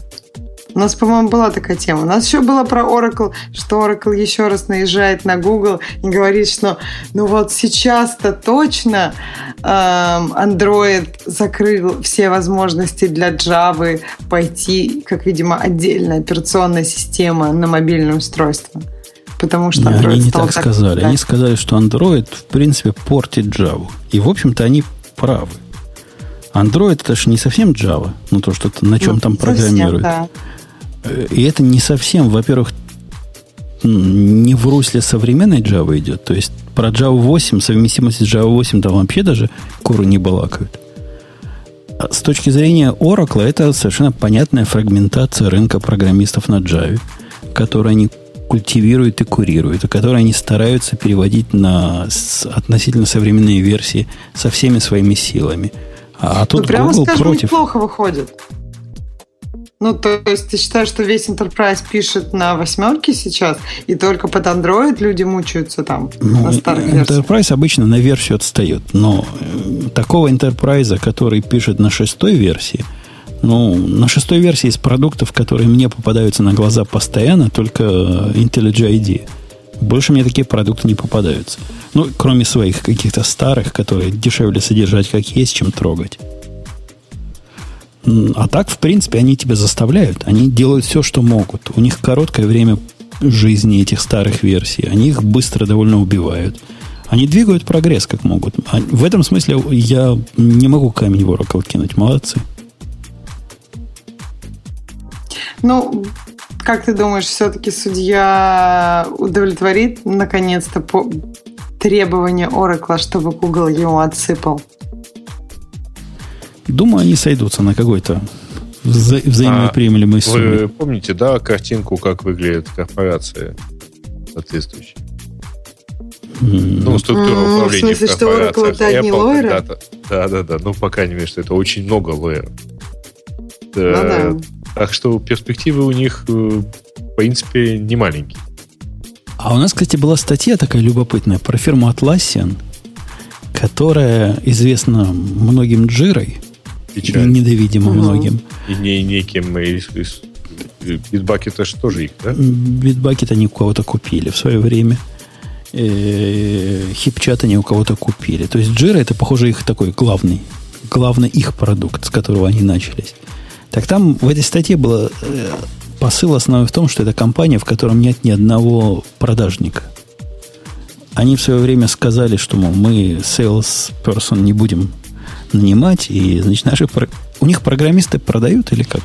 У 0.77 0.78
нас, 0.78 0.94
по-моему, 0.94 1.31
была 1.31 1.51
такая 1.51 1.74
тема. 1.74 2.03
У 2.03 2.05
нас 2.05 2.27
еще 2.27 2.43
было 2.43 2.62
про 2.65 2.82
Oracle, 2.82 3.32
что 3.55 3.81
Oracle 3.81 4.15
еще 4.15 4.48
раз 4.48 4.69
наезжает 4.69 5.24
на 5.24 5.39
Google 5.39 5.81
и 6.03 6.07
говорит, 6.07 6.51
что 6.51 6.77
ну 7.15 7.24
вот 7.24 7.51
сейчас-то 7.51 8.35
точно 8.35 9.15
эм, 9.62 10.35
Android 10.35 11.09
закрыл 11.24 12.03
все 12.03 12.28
возможности 12.28 13.07
для 13.07 13.31
Java 13.31 14.03
пойти, 14.28 15.03
как, 15.07 15.24
видимо, 15.24 15.57
отдельная 15.57 16.20
операционная 16.20 16.85
система 16.85 17.55
на 17.55 17.66
мобильное 17.66 18.15
устройство. 18.15 18.82
Потому 19.40 19.73
что 19.73 19.89
Не, 19.89 19.97
Android 19.97 20.12
они 20.12 20.24
не 20.24 20.28
стал 20.28 20.47
так 20.48 20.57
сказали. 20.57 21.01
да. 21.01 21.07
Они 21.09 21.16
сказали, 21.16 21.55
что 21.55 21.78
Android, 21.78 22.28
в 22.31 22.44
принципе, 22.44 22.93
портит 22.93 23.47
Java. 23.47 23.86
И, 24.11 24.20
в 24.20 24.28
общем-то, 24.28 24.62
они 24.62 24.85
правы. 25.16 25.48
Android 26.53 27.01
это 27.01 27.15
же 27.15 27.31
не 27.31 27.39
совсем 27.39 27.70
Java, 27.70 28.11
ну 28.31 28.40
то, 28.40 28.53
что 28.53 28.70
на 28.82 28.98
чем 28.98 29.15
Ну, 29.15 29.20
там 29.20 29.39
совсем, 29.39 30.03
да. 30.03 30.28
И 31.31 31.43
это 31.43 31.62
не 31.62 31.78
совсем, 31.78 32.28
во-первых, 32.28 32.73
не 33.83 34.55
в 34.55 34.66
русле 34.66 35.01
современной 35.01 35.61
Java 35.61 35.97
идет. 35.99 36.24
То 36.24 36.35
есть 36.35 36.53
про 36.74 36.89
Java 36.89 37.16
8, 37.16 37.61
совместимость 37.61 38.19
с 38.19 38.35
Java 38.35 38.49
8 38.49 38.83
там 38.83 38.95
вообще 38.95 39.23
даже 39.23 39.51
куры 39.83 40.07
не 40.07 40.19
балакают. 40.19 40.78
А 41.99 42.12
с 42.12 42.20
точки 42.20 42.51
зрения 42.51 42.93
Oracle, 42.93 43.43
это 43.43 43.73
совершенно 43.73 44.12
понятная 44.12 44.65
фрагментация 44.65 45.49
рынка 45.49 45.81
программистов 45.81 46.49
на 46.49 46.61
Java, 46.61 47.01
которую 47.55 47.93
они 47.93 48.11
культивируют 48.49 49.20
и 49.20 49.24
курируют, 49.24 49.85
и 49.85 49.89
которые 49.89 50.20
они 50.20 50.33
стараются 50.33 50.97
переводить 50.97 51.53
на 51.53 52.07
относительно 52.55 53.07
современные 53.07 53.61
версии 53.61 54.07
со 54.35 54.51
всеми 54.51 54.78
своими 54.78 55.15
силами. 55.15 55.73
А, 56.19 56.43
а 56.43 56.47
тут 56.47 56.61
ну, 56.61 56.66
прямо 56.66 56.91
Google 56.91 57.05
скажем, 57.05 57.23
против. 57.23 57.43
неплохо 57.45 57.78
выходит. 57.78 58.31
Ну, 59.78 59.93
то 59.93 60.23
есть 60.24 60.48
ты 60.48 60.57
считаешь, 60.57 60.89
что 60.89 61.03
весь 61.03 61.28
Enterprise 61.28 61.85
пишет 61.90 62.32
на 62.32 62.57
восьмерке 62.57 63.12
сейчас, 63.12 63.59
и 63.86 63.94
только 63.94 64.27
под 64.27 64.47
Android 64.47 64.97
люди 65.01 65.23
мучаются 65.23 65.82
там 65.82 66.11
Ну, 66.19 66.44
на 66.44 66.53
старых 66.53 66.86
версиях? 66.86 67.19
Enterprise 67.19 67.53
обычно 67.53 67.85
на 67.85 67.98
версию 67.98 68.36
отстает, 68.36 68.82
но 68.94 69.27
э, 69.39 69.89
такого 69.94 70.28
Enterprise, 70.31 70.98
который 70.98 71.43
пишет 71.43 71.78
на 71.78 71.90
шестой 71.90 72.36
версии, 72.36 72.86
ну, 73.43 73.74
на 73.74 74.09
шестой 74.09 74.39
версии 74.39 74.69
из 74.69 74.78
продуктов, 74.78 75.32
которые 75.32 75.69
мне 75.69 75.90
попадаются 75.90 76.43
на 76.43 76.55
глаза 76.55 76.86
постоянно, 76.86 77.51
только 77.51 77.82
э, 77.85 78.32
IntelliJ 78.35 78.98
IDEA. 78.98 79.28
Больше 79.82 80.12
мне 80.12 80.24
такие 80.24 80.47
продукты 80.47 80.89
не 80.89 80.94
попадаются. 80.94 81.59
Ну, 81.93 82.09
кроме 82.16 82.47
своих 82.47 82.81
каких-то 82.81 83.23
старых, 83.23 83.74
которые 83.74 84.11
дешевле 84.11 84.62
содержать 84.62 85.11
как 85.11 85.27
есть, 85.36 85.55
чем 85.55 85.70
трогать. 85.70 86.19
А 88.37 88.49
так, 88.49 88.69
в 88.69 88.78
принципе, 88.78 89.19
они 89.19 89.37
тебя 89.37 89.57
заставляют. 89.57 90.23
Они 90.27 90.49
делают 90.51 90.85
все, 90.85 91.03
что 91.03 91.23
могут. 91.23 91.70
У 91.74 91.81
них 91.81 92.01
короткое 92.01 92.47
время 92.47 92.78
жизни 93.20 93.83
этих 93.83 94.01
старых 94.01 94.43
версий. 94.43 94.87
Они 94.87 95.09
их 95.09 95.23
быстро 95.23 95.66
довольно 95.66 96.01
убивают. 96.01 96.61
Они 97.09 97.27
двигают 97.27 97.65
прогресс 97.65 98.07
как 98.07 98.24
могут. 98.24 98.55
А 98.70 98.78
В 98.78 99.05
этом 99.05 99.23
смысле 99.23 99.62
я 99.70 100.19
не 100.37 100.69
могу 100.69 100.91
камень 100.91 101.24
в 101.24 101.31
Oracle 101.31 101.66
кинуть. 101.66 101.97
Молодцы. 101.97 102.41
Ну, 105.62 106.05
как 106.59 106.85
ты 106.85 106.95
думаешь, 106.95 107.27
все-таки 107.27 107.70
судья 107.70 109.07
удовлетворит 109.19 110.05
наконец-то 110.05 110.81
по 110.81 111.11
требования 111.81 112.49
Oracle, 112.49 112.99
чтобы 112.99 113.33
Google 113.33 113.69
ему 113.69 113.99
отсыпал? 113.99 114.61
Думаю, 116.69 117.03
они 117.03 117.15
сойдутся 117.15 117.63
на 117.63 117.75
какой-то 117.75 118.21
вза- 118.85 119.23
взаимоприемлемой 119.29 120.17
Вы 120.17 120.21
сумме. 120.23 120.69
помните, 120.69 121.15
да, 121.15 121.39
картинку, 121.39 121.97
как 121.97 122.25
выглядит 122.25 122.69
корпорация 122.75 123.57
соответствующая? 124.33 124.97
М, 126.43 126.81
Ну, 126.81 126.99
структура 126.99 127.35
в 127.35 127.57
управления 127.57 127.95
смысле, 127.95 128.07
в 128.07 128.11
что 128.11 128.27
Oracle 128.27 128.67
это 128.73 128.87
одни 128.89 129.11
Apple 129.11 129.41
когда-то- 129.43 129.79
Да, 130.11 130.29
да, 130.29 130.43
да. 130.43 130.59
Ну, 130.63 130.75
по 130.75 130.91
крайней 130.91 131.15
мере, 131.15 131.27
что 131.27 131.41
это 131.41 131.55
очень 131.55 131.85
много 131.85 132.11
лоеров. 132.11 132.51
Ну 133.75 133.83
Э, 133.83 134.33
да. 134.35 134.39
Так 134.75 134.93
что 134.93 135.19
перспективы 135.19 135.85
у 135.87 135.91
них, 135.93 136.25
э, 136.29 136.33
в 136.33 137.17
принципе, 137.17 137.79
не 137.79 137.97
маленькие. 137.97 138.39
А 139.39 139.55
у 139.55 139.59
нас, 139.59 139.73
кстати, 139.73 139.97
была 139.97 140.17
статья 140.17 140.57
такая 140.57 140.83
любопытная 140.83 141.39
про 141.39 141.57
фирму 141.57 141.89
Atlassian, 141.91 142.55
которая 143.55 144.39
известна 144.45 145.05
многим 145.05 145.87
джирой, 145.87 146.39
и 146.97 147.01
Печально. 147.01 147.31
недовидимо 147.32 147.90
Мгм. 147.90 147.98
многим. 148.01 148.40
И 148.68 148.74
не 148.74 149.02
неким 149.02 149.56
из, 149.59 149.89
из 149.94 150.23
это 150.82 151.64
же 151.64 151.77
тоже 151.77 152.05
их, 152.05 152.10
да? 152.24 152.31
Bitbucket 152.32 153.32
они 153.32 153.47
у 153.47 153.51
кого-то 153.51 153.82
купили 153.82 154.31
в 154.31 154.36
свое 154.36 154.59
время. 154.59 154.97
Э, 155.73 156.90
Хипчат 156.94 157.44
они 157.44 157.59
у 157.59 157.62
кого-то 157.62 157.97
купили. 157.97 158.47
То 158.47 158.59
есть 158.59 158.70
Jira 158.70 158.98
это, 158.98 159.14
похоже, 159.14 159.51
их 159.51 159.62
такой 159.64 159.93
главный, 159.93 160.40
главный 160.90 161.28
их 161.28 161.55
продукт, 161.55 162.06
с 162.06 162.10
которого 162.10 162.48
они 162.48 162.62
начались. 162.62 163.14
Так 163.70 163.86
там 163.86 164.14
в 164.14 164.28
этой 164.28 164.43
статье 164.43 164.77
было 164.77 165.10
э, 165.20 165.51
посыл 165.98 166.35
основной 166.35 166.66
в 166.66 166.73
том, 166.73 166.89
что 166.89 167.02
это 167.02 167.12
компания, 167.12 167.59
в 167.59 167.64
котором 167.64 168.01
нет 168.01 168.24
ни 168.24 168.31
одного 168.31 169.05
продажника. 169.18 169.82
Они 171.14 171.36
в 171.36 171.43
свое 171.43 171.60
время 171.60 171.89
сказали, 171.89 172.36
что, 172.36 172.56
мол, 172.56 172.73
мы 172.73 173.18
sales 173.23 173.93
person 174.05 174.40
не 174.40 174.52
будем 174.52 174.93
нанимать, 175.55 176.10
и, 176.10 176.40
значит, 176.40 176.64
наши... 176.64 176.86
У 177.40 177.47
них 177.47 177.62
программисты 177.62 178.18
продают 178.18 178.73
или 178.73 178.82
как? 178.82 179.02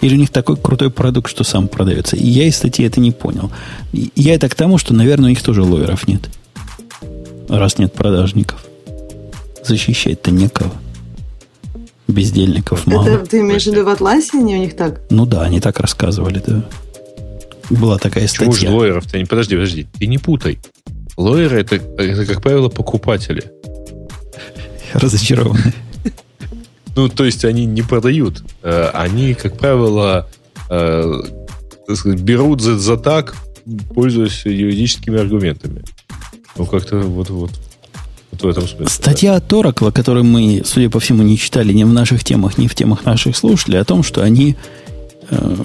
Или 0.00 0.14
у 0.14 0.18
них 0.18 0.30
такой 0.30 0.56
крутой 0.56 0.90
продукт, 0.90 1.30
что 1.30 1.44
сам 1.44 1.68
продается? 1.68 2.16
И 2.16 2.26
я 2.26 2.46
из 2.46 2.56
статьи 2.56 2.86
это 2.86 3.00
не 3.00 3.10
понял. 3.10 3.50
Я 3.92 4.34
это 4.34 4.48
к 4.48 4.54
тому, 4.54 4.78
что, 4.78 4.92
наверное, 4.92 5.26
у 5.26 5.30
них 5.30 5.42
тоже 5.42 5.62
лоеров 5.62 6.06
нет. 6.06 6.28
Раз 7.48 7.78
нет 7.78 7.92
продажников. 7.92 8.64
Защищать-то 9.64 10.30
некого. 10.30 10.72
Бездельников 12.06 12.86
мало. 12.86 13.08
Это 13.08 13.26
ты 13.26 13.40
имеешь 13.40 13.64
в 13.64 13.66
виду 13.68 13.84
в 13.84 13.88
Атласе 13.88 14.36
у 14.36 14.44
них 14.44 14.76
так? 14.76 15.00
Ну 15.08 15.24
да, 15.24 15.42
они 15.42 15.60
так 15.60 15.80
рассказывали, 15.80 16.42
да. 16.46 16.68
Была 17.70 17.96
такая 17.96 18.28
Почему 18.28 18.52
статья. 18.52 18.68
же 18.68 18.76
лоеров-то? 18.76 19.16
Не, 19.16 19.24
подожди, 19.24 19.54
подожди. 19.54 19.86
Ты 19.98 20.06
не 20.06 20.18
путай. 20.18 20.58
Лоеры 21.16 21.60
это, 21.60 21.76
это, 21.76 22.26
как 22.26 22.42
правило, 22.42 22.68
покупатели. 22.68 23.44
Разочарованный. 24.94 25.74
Ну, 26.96 27.08
то 27.08 27.24
есть 27.24 27.44
они 27.44 27.66
не 27.66 27.82
продают. 27.82 28.42
Э, 28.62 28.90
Они, 28.94 29.34
как 29.34 29.58
правило, 29.58 30.28
э, 30.70 31.12
сказать, 31.92 32.20
берут 32.20 32.60
за, 32.60 32.78
за 32.78 32.96
так, 32.96 33.34
пользуясь 33.94 34.44
юридическими 34.46 35.18
аргументами. 35.18 35.82
Ну, 36.56 36.66
как-то 36.66 36.98
вот, 36.98 37.30
вот, 37.30 37.50
вот 38.30 38.42
в 38.42 38.48
этом 38.48 38.68
смысле. 38.68 38.88
Статья 38.88 39.34
от 39.34 39.52
Oracle, 39.52 39.90
которую 39.90 40.24
мы, 40.24 40.62
судя 40.64 40.88
по 40.88 41.00
всему, 41.00 41.24
не 41.24 41.36
читали 41.36 41.72
ни 41.72 41.82
в 41.82 41.92
наших 41.92 42.22
темах, 42.22 42.58
ни 42.58 42.68
в 42.68 42.74
темах 42.74 43.04
наших 43.04 43.36
слушателей, 43.36 43.80
о 43.80 43.84
том, 43.84 44.04
что 44.04 44.22
они 44.22 44.54
э, 45.30 45.56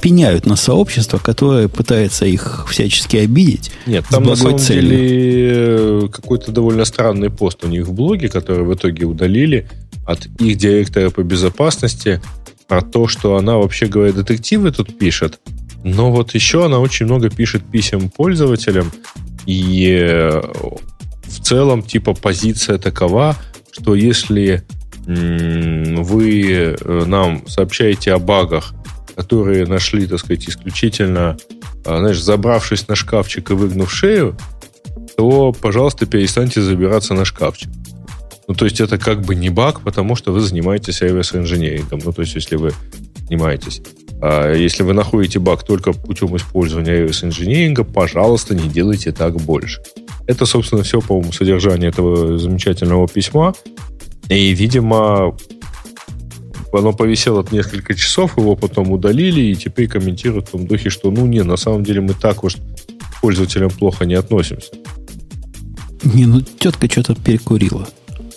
пеняют 0.00 0.46
на 0.46 0.56
сообщество, 0.56 1.18
которое 1.18 1.68
пытается 1.68 2.26
их 2.26 2.66
всячески 2.68 3.16
обидеть. 3.16 3.70
Нет, 3.86 4.04
там 4.10 4.24
на 4.24 4.36
самом 4.36 4.58
целью. 4.58 4.90
деле 4.90 5.50
э, 5.52 6.08
какой-то 6.12 6.52
довольно 6.52 6.84
странный 6.84 7.30
пост 7.30 7.64
у 7.64 7.68
них 7.68 7.86
в 7.86 7.92
блоге, 7.92 8.28
который 8.28 8.64
в 8.64 8.74
итоге 8.74 9.04
удалили 9.04 9.68
от 10.06 10.26
их 10.38 10.56
директора 10.56 11.10
по 11.10 11.22
безопасности 11.22 12.20
про 12.68 12.82
то, 12.82 13.08
что 13.08 13.36
она 13.36 13.56
вообще 13.56 13.86
говоря 13.86 14.12
детективы 14.12 14.70
тут 14.70 14.96
пишет, 14.98 15.40
но 15.82 16.10
вот 16.12 16.34
еще 16.34 16.66
она 16.66 16.78
очень 16.78 17.06
много 17.06 17.30
пишет 17.30 17.62
писем 17.64 18.10
пользователям, 18.10 18.92
и 19.46 19.96
э, 20.00 20.40
в 21.24 21.40
целом 21.42 21.82
типа 21.82 22.14
позиция 22.14 22.78
такова, 22.78 23.36
что 23.72 23.94
если 23.94 24.62
вы 25.06 26.76
э, 26.78 27.04
нам 27.06 27.46
сообщаете 27.48 28.12
о 28.12 28.18
багах, 28.18 28.74
которые 29.20 29.66
нашли, 29.66 30.06
так 30.06 30.18
сказать, 30.18 30.48
исключительно, 30.48 31.36
а, 31.84 31.98
знаешь, 31.98 32.22
забравшись 32.22 32.88
на 32.88 32.94
шкафчик 32.94 33.50
и 33.50 33.54
выгнув 33.54 33.92
шею, 33.92 34.34
то, 35.16 35.52
пожалуйста, 35.52 36.06
перестаньте 36.06 36.62
забираться 36.62 37.12
на 37.12 37.26
шкафчик. 37.26 37.68
Ну, 38.48 38.54
то 38.54 38.64
есть 38.64 38.80
это 38.80 38.96
как 38.96 39.20
бы 39.20 39.34
не 39.34 39.50
баг, 39.50 39.82
потому 39.82 40.16
что 40.16 40.32
вы 40.32 40.40
занимаетесь 40.40 41.02
реверс-инженерингом. 41.02 42.00
Ну, 42.02 42.12
то 42.12 42.22
есть 42.22 42.34
если 42.34 42.56
вы 42.56 42.72
занимаетесь. 43.28 43.82
А 44.22 44.54
если 44.54 44.84
вы 44.84 44.94
находите 44.94 45.38
баг 45.38 45.64
только 45.64 45.92
путем 45.92 46.34
использования 46.36 46.92
реверс-инженеринга, 46.92 47.84
пожалуйста, 47.84 48.54
не 48.54 48.70
делайте 48.70 49.12
так 49.12 49.36
больше. 49.36 49.82
Это, 50.26 50.46
собственно, 50.46 50.82
все, 50.82 51.02
по-моему, 51.02 51.32
содержание 51.32 51.90
этого 51.90 52.38
замечательного 52.38 53.06
письма. 53.06 53.54
И, 54.30 54.54
видимо, 54.54 55.36
оно 56.72 56.92
повисело 56.92 57.44
несколько 57.50 57.94
часов, 57.94 58.36
его 58.38 58.56
потом 58.56 58.92
удалили, 58.92 59.40
и 59.40 59.56
теперь 59.56 59.88
комментируют 59.88 60.48
в 60.48 60.52
том 60.52 60.66
духе, 60.66 60.90
что, 60.90 61.10
ну, 61.10 61.26
не, 61.26 61.42
на 61.42 61.56
самом 61.56 61.84
деле 61.84 62.00
мы 62.00 62.14
так 62.14 62.44
уж 62.44 62.54
к 62.54 63.20
пользователям 63.20 63.70
плохо 63.70 64.04
не 64.04 64.14
относимся. 64.14 64.70
Не, 66.02 66.26
ну 66.26 66.40
тетка 66.40 66.90
что-то 66.90 67.14
перекурила. 67.14 67.88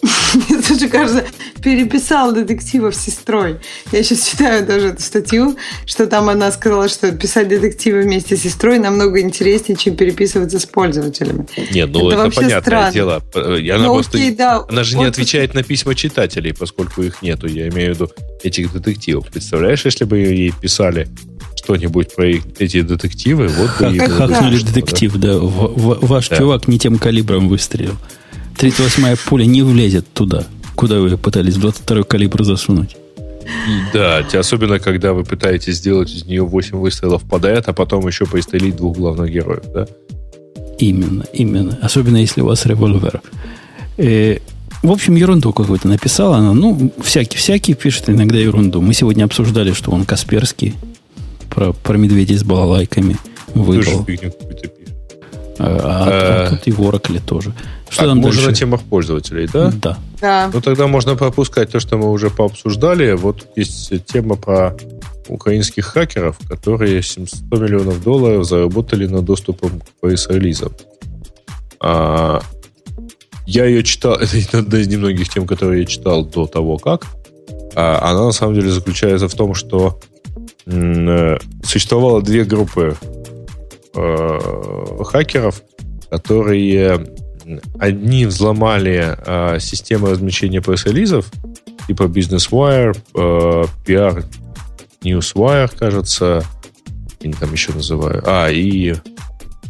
Мне 0.70 0.80
тоже 0.80 0.90
кажется, 0.90 1.26
переписал 1.62 2.34
детективов 2.34 2.96
с 2.96 3.00
сестрой. 3.06 3.58
Я 3.92 4.04
сейчас 4.04 4.28
читаю 4.28 4.66
даже 4.66 4.90
эту 4.90 5.02
статью, 5.02 5.58
что 5.86 6.08
там 6.08 6.30
она 6.30 6.52
сказала, 6.52 6.88
что 6.88 7.12
писать 7.12 7.48
детективы 7.48 8.02
вместе 8.04 8.38
с 8.38 8.42
сестрой 8.42 8.80
намного 8.80 9.20
интереснее, 9.22 9.78
чем 9.78 9.96
переписываться 9.96 10.60
с 10.60 10.66
пользователями. 10.66 11.48
Нет, 11.72 11.90
ну 11.92 12.08
Это 12.08 12.16
это, 12.16 12.24
вообще 12.24 12.42
понятное 12.42 12.62
странно. 12.62 12.92
дело. 12.92 13.24
И 13.58 13.70
Она, 13.70 13.86
Ну, 13.88 13.94
просто, 13.96 14.18
окей, 14.18 14.32
да. 14.32 14.66
она 14.70 14.84
же 14.84 14.98
не 14.98 15.06
Вот 15.06 15.14
отвечает 15.14 15.54
на 15.54 15.64
письма 15.64 15.96
читателей, 15.96 16.54
поскольку 16.54 17.02
их 17.02 17.22
нету. 17.22 17.48
Я 17.48 17.68
имею 17.70 17.94
в 17.94 18.00
виду 18.00 18.12
этих 18.44 18.72
детективов. 18.74 19.28
Представляешь, 19.30 19.86
если 19.86 20.06
бы 20.06 20.20
ей 20.20 20.54
писали 20.60 21.08
что-нибудь 21.56 22.14
про 22.16 22.26
эти 22.28 22.82
детективы, 22.82 23.48
вот 23.48 23.72
бы 23.80 24.00
хакнули 24.10 24.60
детектив, 24.60 25.14
да. 25.16 25.38
Ваш 25.40 26.30
чувак 26.30 26.68
не 26.68 26.78
тем 26.80 26.98
калибром 26.98 27.48
выстрелил. 27.48 27.96
38-я 28.58 29.16
пуля 29.28 29.46
не 29.46 29.62
влезет 29.62 30.06
туда, 30.14 30.46
куда 30.76 31.00
вы 31.00 31.18
пытались 31.18 31.56
22-й 31.56 32.04
калибр 32.04 32.44
засунуть. 32.44 32.96
Да, 33.94 34.20
особенно 34.34 34.80
когда 34.80 35.14
вы 35.14 35.24
пытаетесь 35.24 35.76
сделать 35.78 36.10
из 36.14 36.26
нее 36.26 36.44
8 36.44 36.78
выстрелов 36.78 37.24
подряд, 37.24 37.68
а 37.68 37.74
потом 37.74 38.08
еще 38.08 38.26
пристрелить 38.26 38.78
двух 38.78 38.98
главных 38.98 39.32
героев, 39.32 39.64
да? 39.74 39.86
Именно, 40.80 41.26
именно. 41.34 41.78
Особенно 41.82 42.18
если 42.18 42.42
у 42.42 42.46
вас 42.46 42.66
револьвер. 42.66 43.22
Э, 43.98 44.38
в 44.82 44.92
общем, 44.92 45.16
ерунду 45.16 45.52
какую-то 45.54 45.88
написала 45.88 46.38
она. 46.38 46.54
Ну, 46.54 46.92
всякий-всякий 47.04 47.74
пишет 47.74 48.10
иногда 48.10 48.38
ерунду. 48.38 48.82
Мы 48.82 48.94
сегодня 48.94 49.26
обсуждали, 49.26 49.74
что 49.74 49.92
он 49.92 50.06
Касперский 50.06 50.76
про, 51.50 51.74
про 51.74 51.98
медведей 51.98 52.38
с 52.38 52.44
балалайками 52.44 53.18
выдал. 53.54 54.04
пишет. 54.06 54.36
А, 55.60 56.46
а 56.48 56.48
Э. 56.48 56.50
тут 56.50 56.68
и 56.68 56.72
в 56.72 56.80
Oracle 56.82 57.22
тоже. 57.26 57.54
Что 57.94 58.02
Так, 58.02 58.10
там 58.10 58.22
дальше? 58.22 58.48
на 58.48 58.54
темах 58.54 58.82
пользователей, 58.82 59.48
да? 59.54 59.72
Да. 59.72 59.98
Да. 60.20 60.50
Ну, 60.52 60.62
тогда 60.62 60.88
можно 60.88 61.16
пропускать 61.16 61.72
то, 61.72 61.80
что 61.80 61.96
мы 61.98 62.10
уже 62.10 62.32
пообсуждали. 62.32 63.14
Вот 63.14 63.46
есть 63.56 63.92
тема 64.06 64.36
про 64.36 64.76
украинских 65.28 65.86
хакеров, 65.86 66.38
которые 66.50 67.04
700 67.04 67.44
миллионов 67.52 68.04
долларов 68.04 68.46
заработали 68.46 69.06
на 69.06 69.22
доступом 69.22 69.80
к 69.80 69.86
пресс-релизам. 70.02 70.72
А, 71.80 72.42
я 73.46 73.66
ее 73.66 73.84
читал, 73.84 74.14
это 74.20 74.60
одна 74.60 74.80
из 74.80 74.88
немногих 74.88 75.30
тем, 75.30 75.46
которые 75.46 75.82
я 75.82 75.86
читал 75.86 76.26
до 76.26 76.48
того, 76.48 76.78
как. 76.78 77.06
А, 77.76 78.10
она 78.10 78.26
на 78.26 78.32
самом 78.32 78.56
деле 78.56 78.72
заключается 78.72 79.28
в 79.28 79.36
том, 79.36 79.54
что 79.54 80.00
м, 80.66 81.10
э, 81.10 81.40
существовало 81.64 82.24
две 82.24 82.44
группы 82.44 82.96
э, 83.96 84.40
хакеров, 85.06 85.62
которые 86.10 87.06
одни 87.80 88.26
взломали 88.26 89.18
э, 89.26 89.60
системы 89.60 90.10
размещения 90.12 90.62
пресс-релизов, 90.62 91.30
типа 91.88 92.04
Business 92.04 92.50
Wire, 92.50 92.98
э, 93.16 93.66
PR 93.86 94.26
Newswire, 95.04 95.72
кажется, 95.78 96.44
или 97.20 97.34
там 97.34 97.52
еще 97.52 97.74
называю, 97.74 98.24
а, 98.26 98.50
и, 98.50 98.96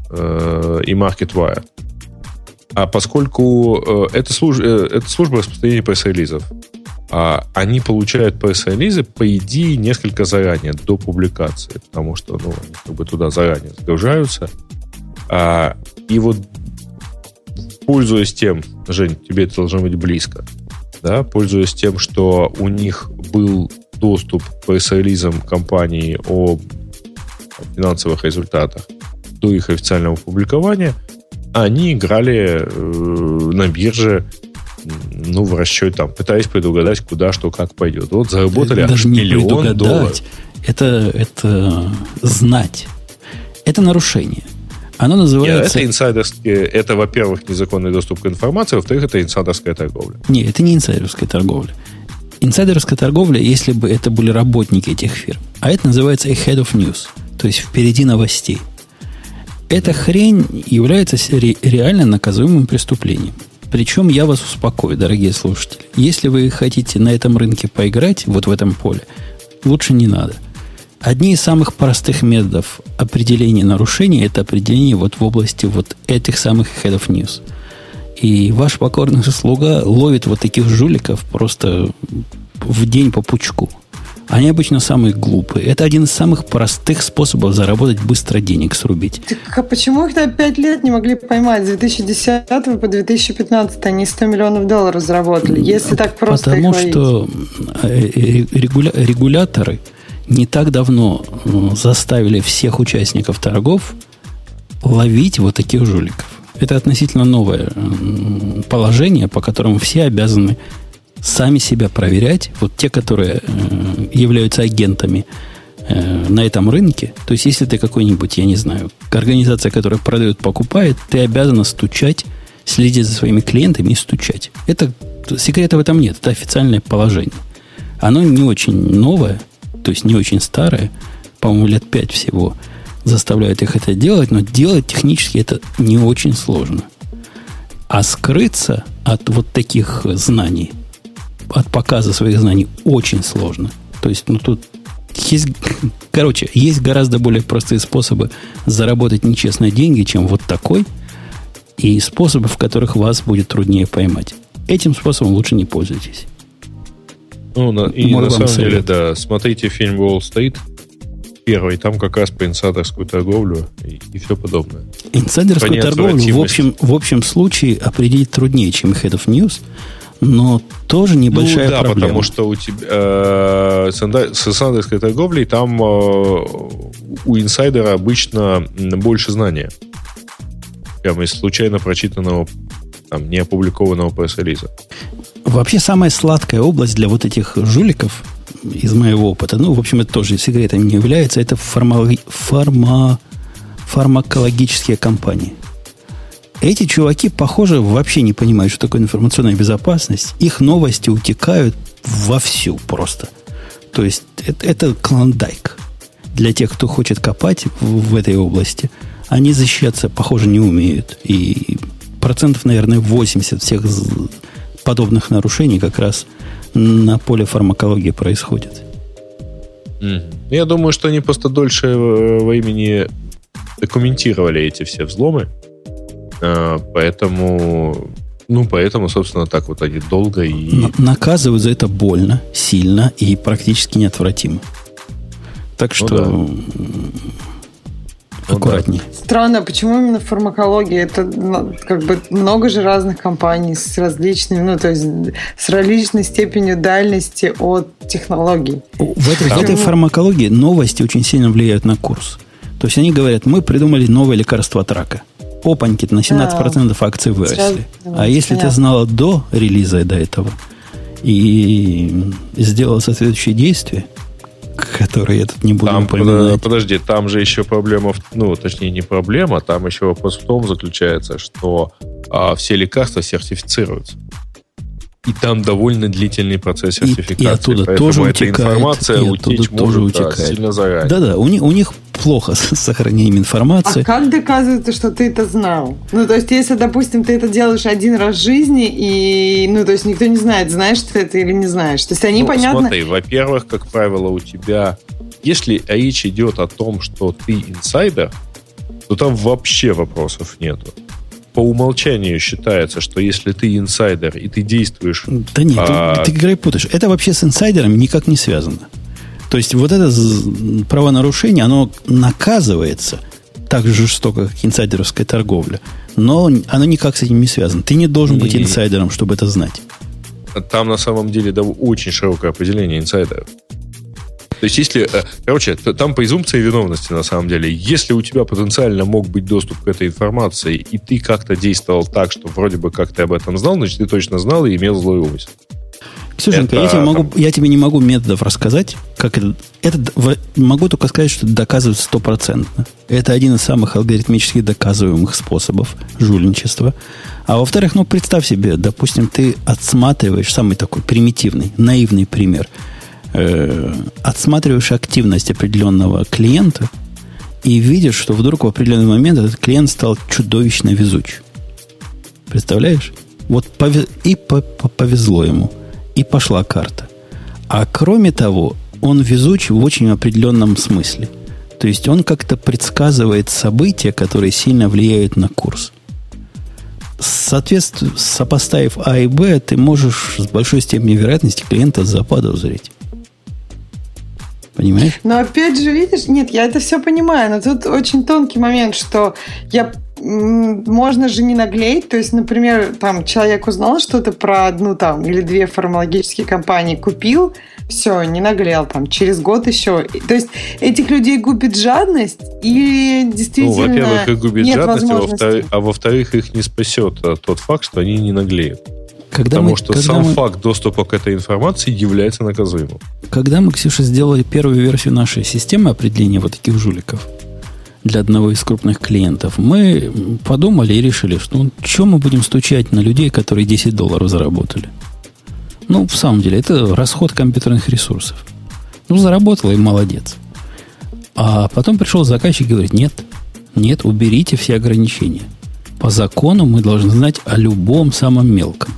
э, 0.10 0.82
и 0.86 0.94
MarketWire. 0.94 1.64
А 2.76 2.88
поскольку 2.88 4.10
э, 4.14 4.18
это, 4.18 4.34
служ- 4.34 4.60
э, 4.60 4.88
это 4.98 5.08
служба 5.10 5.40
распространения 5.40 5.84
пресс-релизов, 5.84 6.44
а 7.12 7.46
они 7.54 7.80
получают 7.80 8.40
пресс-релизы, 8.40 9.04
по 9.04 9.28
идее, 9.38 9.78
несколько 9.78 10.26
заранее, 10.26 10.74
до 10.74 10.98
публикации, 10.98 11.74
потому 11.74 12.16
что 12.16 12.40
ну, 12.44 12.52
они 12.64 12.74
как 12.86 12.96
бы 12.96 13.06
туда 13.06 13.30
заранее 13.30 13.72
загружаются. 13.78 14.50
А, 15.30 15.78
и 16.10 16.18
вот 16.18 16.38
пользуясь 17.86 18.34
тем, 18.34 18.62
Жень, 18.88 19.16
тебе 19.16 19.44
это 19.46 19.58
должно 19.58 19.80
быть 19.80 19.96
близко, 19.96 20.46
да, 21.02 21.24
пользуясь 21.24 21.74
тем, 21.74 22.00
что 22.00 22.54
у 22.60 22.68
них 22.70 23.10
был 23.32 23.72
доступ 23.96 24.44
к 24.44 24.66
пресс-релизам 24.66 25.42
компании 25.42 26.18
о 26.28 26.60
финансовых 27.76 28.24
результатах 28.24 28.88
до 29.40 29.54
их 29.54 29.70
официального 29.70 30.16
публикования, 30.16 30.94
они 31.54 31.94
играли 31.94 32.62
э, 32.66 33.50
на 33.54 33.68
бирже 33.68 34.26
ну, 35.14 35.44
в 35.44 35.56
расчете, 35.56 35.96
там, 35.96 36.14
пытаясь 36.14 36.48
предугадать, 36.48 37.02
куда, 37.02 37.32
что, 37.32 37.52
как 37.52 37.76
пойдет. 37.76 38.12
Вот 38.12 38.32
заработали 38.32 38.82
аж 38.82 38.90
Даже 38.90 39.08
не 39.08 39.22
миллион 39.22 39.78
долларов. 39.78 40.22
Это, 40.66 41.12
это 41.14 41.92
знать. 42.22 42.88
Это 43.66 43.82
нарушение. 43.82 44.44
Оно 45.04 45.16
Нет, 45.16 45.24
называется... 45.24 45.80
это 45.80 45.86
инсайдерские, 45.86 46.66
это, 46.66 46.96
во-первых, 46.96 47.50
незаконный 47.50 47.92
доступ 47.92 48.22
к 48.22 48.26
информации, 48.26 48.78
во-вторых, 48.78 49.04
это 49.04 49.22
инсайдерская 49.22 49.76
торговля. 49.76 50.16
Не, 50.30 50.44
это 50.44 50.64
не 50.64 50.74
инсайдерская 50.74 51.28
торговля. 51.28 51.76
Инсайдерская 52.40 52.98
торговля, 52.98 53.42
если 53.42 53.74
бы 53.74 53.90
это 53.90 54.10
были 54.10 54.32
работники 54.32 54.92
этих 54.92 55.12
фирм. 55.12 55.42
А 55.60 55.72
это 55.72 55.88
называется 55.88 56.30
ahead 56.30 56.60
of 56.60 56.70
news, 56.74 57.08
то 57.38 57.48
есть 57.48 57.60
впереди 57.60 58.06
новостей. 58.06 58.60
Эта 59.68 59.92
хрень 59.92 60.64
является 60.68 61.18
ре- 61.36 61.58
реально 61.62 62.06
наказуемым 62.06 62.66
преступлением. 62.66 63.34
Причем 63.74 64.08
я 64.08 64.26
вас 64.26 64.42
успокою, 64.42 64.96
дорогие 64.96 65.34
слушатели. 65.34 65.82
Если 65.98 66.30
вы 66.30 66.50
хотите 66.50 66.98
на 67.00 67.10
этом 67.10 67.36
рынке 67.36 67.68
поиграть, 67.68 68.26
вот 68.26 68.48
в 68.48 68.52
этом 68.52 68.74
поле, 68.74 69.02
лучше 69.66 69.92
не 69.92 70.08
надо. 70.08 70.36
Одни 71.04 71.34
из 71.34 71.42
самых 71.42 71.74
простых 71.74 72.22
методов 72.22 72.80
определения 72.98 73.66
нарушений– 73.66 74.24
это 74.26 74.40
определение 74.42 74.96
вот 74.96 75.16
в 75.16 75.24
области 75.24 75.66
вот 75.66 75.98
этих 76.08 76.38
самых 76.38 76.70
head 76.82 76.96
of 76.96 77.08
news. 77.08 77.42
И 78.16 78.54
ваш 78.54 78.80
покорный 78.80 79.22
слуга 79.22 79.82
ловит 79.84 80.28
вот 80.28 80.40
таких 80.40 80.70
жуликов 80.70 81.26
просто 81.26 81.90
в 82.56 82.86
день 82.86 83.12
по 83.12 83.22
пучку. 83.22 83.70
Они 84.30 84.48
обычно 84.48 84.80
самые 84.80 85.14
глупые. 85.14 85.66
Это 85.66 85.84
один 85.84 86.06
из 86.06 86.12
самых 86.12 86.46
простых 86.46 87.02
способов 87.02 87.54
заработать 87.54 88.02
быстро 88.02 88.40
денег, 88.40 88.74
срубить. 88.74 89.22
Так 89.28 89.58
а 89.58 89.64
почему 89.64 90.08
их 90.08 90.16
на 90.16 90.28
5 90.28 90.58
лет 90.58 90.84
не 90.86 90.92
могли 90.92 91.16
поймать? 91.16 91.66
С 91.66 91.68
2010 91.68 92.48
по 92.80 92.88
2015 92.88 93.86
они 93.88 94.06
100 94.06 94.26
миллионов 94.28 94.68
долларов 94.68 95.04
заработали. 95.04 95.60
Если 95.62 95.98
так 95.98 96.16
просто 96.16 96.52
Потому 96.52 96.74
что 96.74 97.28
э, 97.84 98.10
э, 98.16 98.46
регуля... 98.54 98.92
регуляторы 98.94 99.82
не 100.28 100.46
так 100.46 100.72
давно 100.72 101.24
э, 101.46 101.70
заставили 101.76 102.40
всех 102.40 102.80
участников 102.80 103.40
торгов 103.40 103.94
ловить 104.84 105.40
вот 105.40 105.56
таких 105.56 105.86
жуликов. 105.86 106.26
Это 106.60 106.76
относительно 106.76 107.26
новое 107.26 107.70
положение, 108.70 109.28
по 109.28 109.42
которому 109.42 109.80
все 109.80 110.04
обязаны 110.04 110.58
сами 111.22 111.58
себя 111.58 111.90
проверять, 111.90 112.52
вот 112.60 112.74
те, 112.76 112.90
которые 112.90 113.42
э, 113.42 114.08
являются 114.14 114.62
агентами 114.62 115.26
э, 115.88 116.26
на 116.28 116.42
этом 116.46 116.70
рынке, 116.70 117.14
то 117.26 117.32
есть 117.32 117.46
если 117.46 117.66
ты 117.66 117.78
какой-нибудь, 117.78 118.38
я 118.38 118.46
не 118.46 118.58
знаю, 118.58 118.92
организация, 119.10 119.72
которая 119.72 120.00
продает, 120.00 120.40
покупает, 120.40 120.98
ты 121.10 121.20
обязана 121.20 121.64
стучать, 121.64 122.26
следить 122.66 123.06
за 123.06 123.14
своими 123.14 123.40
клиентами 123.40 123.92
и 123.92 123.96
стучать. 123.96 124.52
Это 124.68 124.92
секрета 125.38 125.78
в 125.78 125.80
этом 125.80 126.00
нет, 126.00 126.18
это 126.20 126.32
официальное 126.32 126.82
положение. 126.82 127.32
Оно 128.00 128.22
не 128.22 128.44
очень 128.44 128.74
новое, 128.74 129.42
то 129.84 129.92
есть 129.92 130.04
не 130.04 130.16
очень 130.16 130.40
старое, 130.40 130.92
по-моему, 131.40 131.68
лет 131.68 131.90
пять 131.90 132.12
всего 132.12 132.56
заставляют 133.04 133.62
их 133.62 133.76
это 133.76 133.94
делать, 133.94 134.32
но 134.32 134.40
делать 134.40 134.88
технически 134.88 135.38
это 135.38 135.60
не 135.78 135.98
очень 135.98 136.34
сложно. 136.34 136.84
А 137.90 138.02
скрыться 138.02 138.86
от 139.04 139.28
вот 139.30 139.52
таких 139.52 140.02
знаний– 140.06 140.72
от 141.50 141.68
показа 141.72 142.14
своих 142.14 142.40
знаний 142.40 142.68
очень 142.84 143.24
сложно. 143.24 143.72
То 144.02 144.10
есть, 144.10 144.28
ну, 144.28 144.40
тут 144.40 144.62
есть, 145.16 145.48
короче, 146.12 146.50
есть 146.54 146.82
гораздо 146.82 147.20
более 147.20 147.42
простые 147.42 147.80
способы 147.80 148.32
заработать 148.66 149.24
нечестные 149.24 149.72
деньги, 149.72 150.04
чем 150.04 150.28
вот 150.28 150.42
такой, 150.42 150.86
и 151.78 152.00
способы, 152.00 152.48
в 152.48 152.58
которых 152.58 152.96
вас 152.96 153.22
будет 153.22 153.48
труднее 153.48 153.88
поймать. 153.88 154.36
Этим 154.68 154.96
способом 154.96 155.34
лучше 155.34 155.56
не 155.56 155.66
пользуйтесь. 155.66 156.26
Ну, 157.56 157.72
на, 157.72 157.86
и 157.86 158.06
Мой 158.08 158.24
на 158.24 158.30
самом 158.30 158.48
совет. 158.48 158.70
деле, 158.70 158.82
да, 158.82 159.16
смотрите 159.16 159.70
фильм 159.70 160.00
Wall 160.02 160.20
Street, 160.20 160.58
первый, 161.46 161.78
там 161.78 162.00
как 162.00 162.18
раз 162.18 162.32
по 162.32 162.46
инсайдерскую 162.46 163.06
торговлю 163.06 163.68
и, 163.84 164.00
и 164.14 164.20
все 164.20 164.36
подобное. 164.36 164.84
Инсайдерскую 165.12 165.82
торговлю 165.82 166.16
в 166.36 166.42
общем, 166.42 166.76
в 166.80 166.94
общем 166.94 167.22
случае 167.22 167.78
определить 167.78 168.32
труднее, 168.32 168.72
чем 168.72 168.92
Head 168.92 169.12
of 169.12 169.26
News, 169.26 169.62
но 170.22 170.62
тоже 170.88 171.16
небольшая 171.16 171.66
ну, 171.66 171.72
да, 171.72 171.80
проблема. 171.82 172.02
потому 172.02 172.22
что 172.24 172.48
у 172.48 172.56
тебя 172.56 172.76
э, 172.82 173.90
с 173.92 174.48
инсайдерской 174.48 175.00
торговлей 175.00 175.46
там 175.46 175.82
э, 175.82 175.86
у 177.26 177.38
инсайдера 177.38 177.94
обычно 177.94 178.66
больше 178.78 179.32
знания. 179.32 179.70
Прямо 181.02 181.24
из 181.24 181.32
случайно 181.32 181.80
прочитанного, 181.80 182.48
там, 183.10 183.30
не 183.30 183.40
опубликованного 183.40 184.10
пресс-релиза. 184.10 184.70
Вообще 185.54 185.80
самая 185.80 186.10
сладкая 186.10 186.62
область 186.62 186.96
для 186.96 187.08
вот 187.08 187.26
этих 187.26 187.54
жуликов 187.56 188.24
из 188.64 188.96
моего 188.96 189.30
опыта, 189.30 189.56
ну, 189.58 189.74
в 189.74 189.80
общем, 189.80 190.02
это 190.02 190.12
тоже 190.12 190.40
секретом 190.40 190.88
не 190.88 190.96
является, 190.96 191.40
это 191.40 191.56
фарма, 191.56 192.10
фарма, 192.26 193.20
фармакологические 193.86 194.98
компании. 194.98 195.54
Эти 196.60 196.88
чуваки, 196.88 197.30
похоже, 197.30 197.82
вообще 197.82 198.24
не 198.24 198.34
понимают, 198.34 198.74
что 198.74 198.88
такое 198.88 199.02
информационная 199.02 199.54
безопасность. 199.54 200.34
Их 200.40 200.60
новости 200.60 201.12
утекают 201.12 201.76
вовсю 202.04 202.80
просто. 202.88 203.30
То 203.92 204.04
есть 204.04 204.24
это, 204.44 204.66
это 204.66 204.96
клондайк. 204.96 205.78
Для 206.34 206.52
тех, 206.52 206.72
кто 206.72 206.88
хочет 206.88 207.20
копать 207.20 207.66
в, 207.80 208.10
в 208.10 208.16
этой 208.16 208.38
области, 208.38 208.90
они 209.28 209.54
защищаться, 209.54 210.10
похоже, 210.10 210.48
не 210.48 210.60
умеют. 210.60 211.20
И 211.24 211.78
процентов, 212.20 212.66
наверное, 212.66 213.00
80 213.00 213.62
всех 213.62 213.86
подобных 214.84 215.30
нарушений 215.30 215.80
как 215.80 216.00
раз 216.00 216.26
на 216.74 217.18
поле 217.18 217.46
фармакологии 217.46 218.12
происходит. 218.12 218.84
Я 220.50 220.66
думаю, 220.66 220.92
что 220.92 221.08
они 221.08 221.22
просто 221.22 221.48
дольше 221.48 221.88
э, 221.88 222.40
времени 222.44 223.08
документировали 223.80 224.62
эти 224.62 224.84
все 224.84 225.06
взломы, 225.06 225.48
Э, 226.44 226.78
поэтому, 226.94 228.10
ну, 228.50 228.66
поэтому, 228.66 229.08
собственно, 229.08 229.48
так 229.48 229.70
вот 229.70 229.82
они 229.82 230.02
долго 230.10 230.44
и... 230.44 230.88
Наказывают 230.98 231.64
за 231.64 231.70
это 231.70 231.88
больно, 231.88 232.42
сильно 232.54 233.14
и 233.18 233.38
практически 233.38 233.98
неотвратимо. 233.98 234.60
Так 235.78 235.92
ну 235.92 236.08
что... 236.08 236.26
Ну, 236.26 236.50
да. 236.76 236.90
Аккуратней. 238.48 239.02
Странно, 239.14 239.62
почему 239.62 240.00
именно 240.00 240.20
фармакология? 240.20 241.04
Это 241.04 241.24
ну, 241.24 241.74
как 241.88 242.04
бы 242.04 242.20
много 242.30 242.70
же 242.70 242.82
разных 242.82 243.18
компаний 243.18 243.76
с 243.76 243.98
различными, 243.98 244.62
ну, 244.62 244.78
то 244.78 244.90
есть 244.90 245.06
с 245.58 245.70
различной 245.70 246.24
степенью 246.24 246.78
дальности 246.78 247.54
от 247.60 247.88
технологий. 248.08 248.82
В 248.98 249.32
этой, 249.32 249.48
в 249.50 249.62
этой 249.62 249.76
фармакологии 249.76 250.50
новости 250.50 251.04
очень 251.04 251.24
сильно 251.24 251.50
влияют 251.50 251.86
на 251.86 251.96
курс. 251.96 252.38
То 252.80 252.88
есть 252.88 252.98
они 252.98 253.12
говорят, 253.12 253.46
мы 253.46 253.62
придумали 253.62 254.08
новое 254.08 254.36
лекарство 254.36 254.82
от 254.82 254.92
рака 254.92 255.22
опаньки, 255.64 256.08
на 256.12 256.20
17% 256.20 256.88
да. 256.88 257.08
акции 257.08 257.32
выросли. 257.32 257.56
Сейчас, 257.56 257.74
а 258.18 258.28
если 258.28 258.50
понятно. 258.50 258.70
ты 258.70 258.76
знала 258.76 259.06
до 259.06 259.46
релиза 259.52 260.04
до 260.04 260.16
этого 260.16 260.52
и 261.22 262.32
сделала 262.58 263.00
соответствующие 263.00 263.56
действия, 263.56 264.06
которые 264.76 265.40
я 265.40 265.46
тут 265.46 265.64
не 265.64 265.74
буду 265.74 265.92
там, 265.92 266.06
упоминать. 266.06 266.62
Подожди, 266.62 266.98
там 266.98 267.30
же 267.30 267.40
еще 267.40 267.64
проблема, 267.64 268.14
ну, 268.34 268.56
точнее, 268.56 268.92
не 268.92 269.02
проблема, 269.02 269.62
там 269.62 269.86
еще 269.86 270.06
вопрос 270.06 270.38
в 270.38 270.46
том 270.46 270.68
заключается, 270.68 271.38
что 271.38 271.92
а, 272.30 272.56
все 272.56 272.76
лекарства 272.76 273.22
сертифицируются. 273.22 274.18
И 275.26 275.32
там 275.32 275.62
довольно 275.62 276.10
длительный 276.10 276.60
процесс 276.60 276.96
сертификации. 276.96 277.44
И, 277.44 277.46
и 277.46 277.48
оттуда 277.48 277.96
тоже 277.96 278.22
эта 278.24 278.30
утекает. 278.32 278.60
информация 278.60 279.18
и 279.18 279.30
утечь 279.30 279.70
тоже 279.70 280.00
может 280.00 280.18
утекает. 280.18 280.38
Да, 280.38 280.46
сильно 280.46 280.72
заранее. 280.72 281.10
Да-да, 281.10 281.38
у 281.38 281.48
них, 281.48 281.62
у 281.62 281.72
них 281.72 281.94
плохо 282.24 282.56
с 282.56 282.80
сохранением 282.80 283.38
информации. 283.38 284.02
А 284.02 284.06
как 284.06 284.30
доказывается, 284.30 284.94
что 284.94 285.12
ты 285.12 285.28
это 285.28 285.46
знал? 285.46 285.98
Ну, 286.12 286.26
то 286.26 286.36
есть, 286.36 286.50
если, 286.52 286.76
допустим, 286.76 287.24
ты 287.24 287.34
это 287.34 287.48
делаешь 287.48 287.86
один 287.86 288.16
раз 288.16 288.38
в 288.38 288.42
жизни, 288.42 288.88
и, 288.88 289.68
ну, 289.68 289.86
то 289.86 289.92
есть, 289.92 290.06
никто 290.06 290.26
не 290.26 290.38
знает, 290.38 290.72
знаешь 290.72 291.02
ты 291.02 291.20
это 291.20 291.38
или 291.38 291.52
не 291.52 291.68
знаешь. 291.68 292.04
То 292.06 292.14
есть, 292.14 292.26
они, 292.26 292.42
ну, 292.42 292.48
понятно... 292.48 292.80
Смотри, 292.80 293.04
во-первых, 293.04 293.68
как 293.68 293.88
правило, 293.88 294.30
у 294.30 294.40
тебя... 294.40 294.98
Если 295.44 295.82
речь 295.88 296.26
идет 296.26 296.60
о 296.60 296.68
том, 296.68 297.02
что 297.02 297.36
ты 297.46 297.54
инсайдер, 297.54 298.32
то 299.10 299.16
там 299.16 299.36
вообще 299.36 299.92
вопросов 299.92 300.56
нету 300.62 300.94
по 301.54 301.60
умолчанию 301.60 302.40
считается, 302.40 303.00
что 303.00 303.20
если 303.20 303.52
ты 303.52 303.78
инсайдер 303.78 304.36
и 304.38 304.48
ты 304.48 304.64
действуешь... 304.64 305.26
Да 305.28 305.64
нет, 305.64 305.78
а... 305.78 306.16
ты, 306.16 306.32
ты 306.32 306.38
играй 306.38 306.56
путаешь. 306.56 306.88
Это 306.92 307.10
вообще 307.10 307.32
с 307.34 307.44
инсайдером 307.44 307.96
никак 307.96 308.26
не 308.26 308.36
связано. 308.36 308.80
То 309.54 309.58
есть 309.58 309.76
вот 309.76 309.92
это 309.92 310.12
правонарушение, 310.90 311.64
оно 311.64 311.92
наказывается 312.08 313.20
так 313.70 313.86
же 313.86 313.94
жестоко, 313.94 314.48
как 314.48 314.66
инсайдеровская 314.66 315.28
торговля. 315.28 315.80
Но 316.16 316.50
оно 316.70 316.86
никак 316.86 317.16
с 317.16 317.22
этим 317.22 317.40
не 317.40 317.46
связано. 317.46 317.84
Ты 317.84 317.94
не 317.94 318.08
должен 318.08 318.40
быть 318.40 318.56
инсайдером, 318.56 319.12
чтобы 319.12 319.36
это 319.36 319.46
знать. 319.46 319.84
Там 320.72 320.88
на 320.88 320.98
самом 320.98 321.32
деле 321.32 321.52
да, 321.52 321.62
очень 321.62 322.12
широкое 322.12 322.50
определение 322.50 322.98
инсайдеров. 322.98 323.48
То 324.60 324.64
есть, 324.64 324.80
если, 324.80 325.04
э, 325.04 325.24
короче, 325.46 325.76
там 325.76 326.16
презумпция 326.16 326.60
виновности 326.60 327.14
на 327.14 327.22
самом 327.22 327.48
деле. 327.48 327.72
Если 327.72 328.14
у 328.14 328.24
тебя 328.24 328.46
потенциально 328.46 329.06
мог 329.06 329.28
быть 329.28 329.46
доступ 329.46 329.84
к 329.84 329.88
этой 329.88 330.08
информации, 330.08 330.78
и 330.78 330.98
ты 330.98 331.20
как-то 331.20 331.56
действовал 331.56 332.08
так, 332.08 332.32
что 332.32 332.48
вроде 332.48 332.78
бы 332.78 332.90
как 332.90 333.14
ты 333.14 333.22
об 333.22 333.34
этом 333.34 333.60
знал, 333.60 333.76
значит, 333.76 334.00
ты 334.00 334.08
точно 334.08 334.40
знал 334.40 334.66
и 334.66 334.76
имел 334.76 334.96
злой 334.96 335.20
умысел. 335.20 335.52
Ксюшенька, 336.44 336.76
это... 336.76 336.84
я, 336.84 336.90
тебе 336.90 337.02
могу, 337.02 337.32
я 337.36 337.52
тебе 337.52 337.70
не 337.70 337.78
могу 337.78 338.00
методов 338.00 338.42
рассказать, 338.42 338.96
как 339.18 339.38
это, 339.38 339.56
это. 339.82 340.00
Могу 340.56 340.90
только 340.90 341.08
сказать, 341.08 341.32
что 341.32 341.46
это 341.46 341.56
доказывает 341.56 341.98
стопроцентно. 341.98 342.86
Это 343.08 343.34
один 343.34 343.56
из 343.56 343.62
самых 343.62 343.96
алгоритмически 343.96 344.62
доказываемых 344.62 345.36
способов 345.36 345.96
жульничества. 346.20 346.94
А 347.46 347.58
во-вторых, 347.58 347.96
ну, 347.96 348.06
представь 348.06 348.46
себе, 348.46 348.78
допустим, 348.78 349.28
ты 349.28 349.56
отсматриваешь 349.66 350.54
самый 350.54 350.76
такой 350.76 351.02
примитивный, 351.02 351.72
наивный 351.78 352.26
пример– 352.26 352.68
э, 353.34 353.94
отсматриваешь 354.22 354.92
активность 354.92 355.52
определенного 355.52 356.26
клиента 356.26 356.90
и 357.64 357.80
видишь, 357.80 358.16
что 358.16 358.34
вдруг 358.34 358.64
в 358.64 358.68
определенный 358.68 359.06
момент 359.06 359.40
этот 359.40 359.58
клиент 359.58 359.90
стал 359.90 360.18
чудовищно 360.30 360.90
везуч. 360.90 361.42
Представляешь? 362.48 363.14
Вот 363.50 363.66
пове- 363.78 364.08
и 364.24 364.36
повезло 364.36 365.44
ему, 365.44 365.72
и 366.16 366.24
пошла 366.24 366.64
карта. 366.64 367.08
А 367.68 367.86
кроме 367.86 368.32
того, 368.32 368.76
он 369.02 369.22
везучий 369.22 369.74
в 369.74 369.84
очень 369.84 370.10
определенном 370.10 370.78
смысле. 370.78 371.30
То 371.80 371.88
есть 371.88 372.08
он 372.08 372.24
как-то 372.24 372.56
предсказывает 372.56 373.50
события, 373.50 374.14
которые 374.14 374.52
сильно 374.52 374.88
влияют 374.88 375.36
на 375.36 375.50
курс. 375.50 375.92
Соответственно, 377.20 378.12
сопоставив 378.16 378.98
А 379.06 379.20
и 379.20 379.28
Б, 379.28 379.60
ты 379.60 379.76
можешь 379.76 380.36
с 380.38 380.48
большой 380.48 380.82
степенью 380.82 381.20
вероятности 381.20 381.66
клиента 381.68 382.06
заподозрить. 382.06 382.93
Понимаешь? 384.76 385.20
Но 385.24 385.40
опять 385.40 385.80
же, 385.80 385.92
видишь, 385.92 386.28
нет, 386.28 386.50
я 386.50 386.66
это 386.66 386.80
все 386.80 387.00
понимаю, 387.00 387.52
но 387.52 387.62
тут 387.62 387.86
очень 387.86 388.26
тонкий 388.26 388.60
момент, 388.60 388.96
что 388.96 389.36
я 389.72 389.92
можно 390.24 391.28
же 391.28 391.44
не 391.44 391.54
наглеть. 391.54 392.10
То 392.10 392.18
есть, 392.18 392.34
например, 392.34 392.96
там 393.00 393.26
человек 393.26 393.68
узнал 393.68 394.00
что-то 394.00 394.32
про 394.32 394.68
одну 394.68 394.96
там 394.96 395.24
или 395.26 395.42
две 395.42 395.68
фармакологические 395.68 396.48
компании, 396.48 396.96
купил, 396.96 397.54
все, 397.90 398.24
не 398.24 398.42
наглел 398.42 398.86
там, 398.86 399.08
через 399.08 399.42
год 399.42 399.68
еще. 399.68 400.04
То 400.28 400.34
есть 400.34 400.48
этих 400.80 401.10
людей 401.10 401.38
губит 401.38 401.76
жадность 401.76 402.40
и 402.64 403.30
действительно 403.34 403.76
Ну, 403.76 403.88
во-первых, 403.88 404.30
их 404.30 404.40
губит 404.40 404.66
нет 404.66 404.76
жадность, 404.76 405.04
а 405.04 405.14
возможности. 405.14 405.44
во-вторых, 405.44 405.66
а 405.72 405.80
во-вторых, 405.80 406.36
их 406.36 406.54
не 406.54 406.62
спасет 406.62 407.18
а, 407.24 407.36
тот 407.36 407.60
факт, 407.60 407.84
что 407.84 408.00
они 408.00 408.18
не 408.18 408.32
наглеют. 408.32 408.82
Когда 409.34 409.50
Потому 409.58 409.72
мы, 409.72 409.78
что 409.78 409.94
когда 409.94 410.02
сам 410.06 410.22
мы- 410.24 410.34
факт 410.34 410.62
доступа 410.62 411.06
к 411.06 411.14
этой 411.14 411.34
информации 411.34 411.92
является 411.92 412.44
наказуемым. 412.44 413.00
Когда 413.32 413.62
мы, 413.62 413.72
Ксюша, 413.72 414.04
сделали 414.04 414.44
первую 414.44 414.80
версию 414.80 415.16
нашей 415.16 415.44
системы 415.44 415.90
определения 415.90 416.40
вот 416.40 416.52
таких 416.52 416.78
жуликов 416.78 417.28
для 418.04 418.20
одного 418.20 418.52
из 418.52 418.64
крупных 418.64 419.00
клиентов, 419.00 419.58
мы 419.58 420.12
подумали 420.44 420.94
и 420.94 421.02
решили, 421.02 421.40
что 421.40 421.58
ну, 421.58 421.72
что 421.84 422.06
мы 422.06 422.20
будем 422.20 422.44
стучать 422.44 422.92
на 422.92 423.00
людей, 423.00 423.32
которые 423.32 423.66
10 423.66 423.96
долларов 423.96 424.30
заработали. 424.30 424.88
Ну, 425.88 426.06
в 426.08 426.16
самом 426.16 426.42
деле, 426.42 426.60
это 426.60 426.96
расход 426.96 427.32
компьютерных 427.32 427.90
ресурсов. 427.90 428.46
Ну, 429.10 429.18
заработал 429.18 429.72
и 429.72 429.78
молодец. 429.78 430.36
А 431.36 431.68
потом 431.70 431.98
пришел 431.98 432.24
заказчик 432.24 432.68
и 432.68 432.70
говорит, 432.72 432.94
нет, 432.94 433.14
нет, 433.76 434.06
уберите 434.06 434.58
все 434.58 434.76
ограничения. 434.76 435.42
По 436.00 436.12
закону 436.12 436.66
мы 436.66 436.82
должны 436.82 437.10
знать 437.10 437.42
о 437.46 437.58
любом 437.58 438.12
самом 438.14 438.52
мелком. 438.52 438.94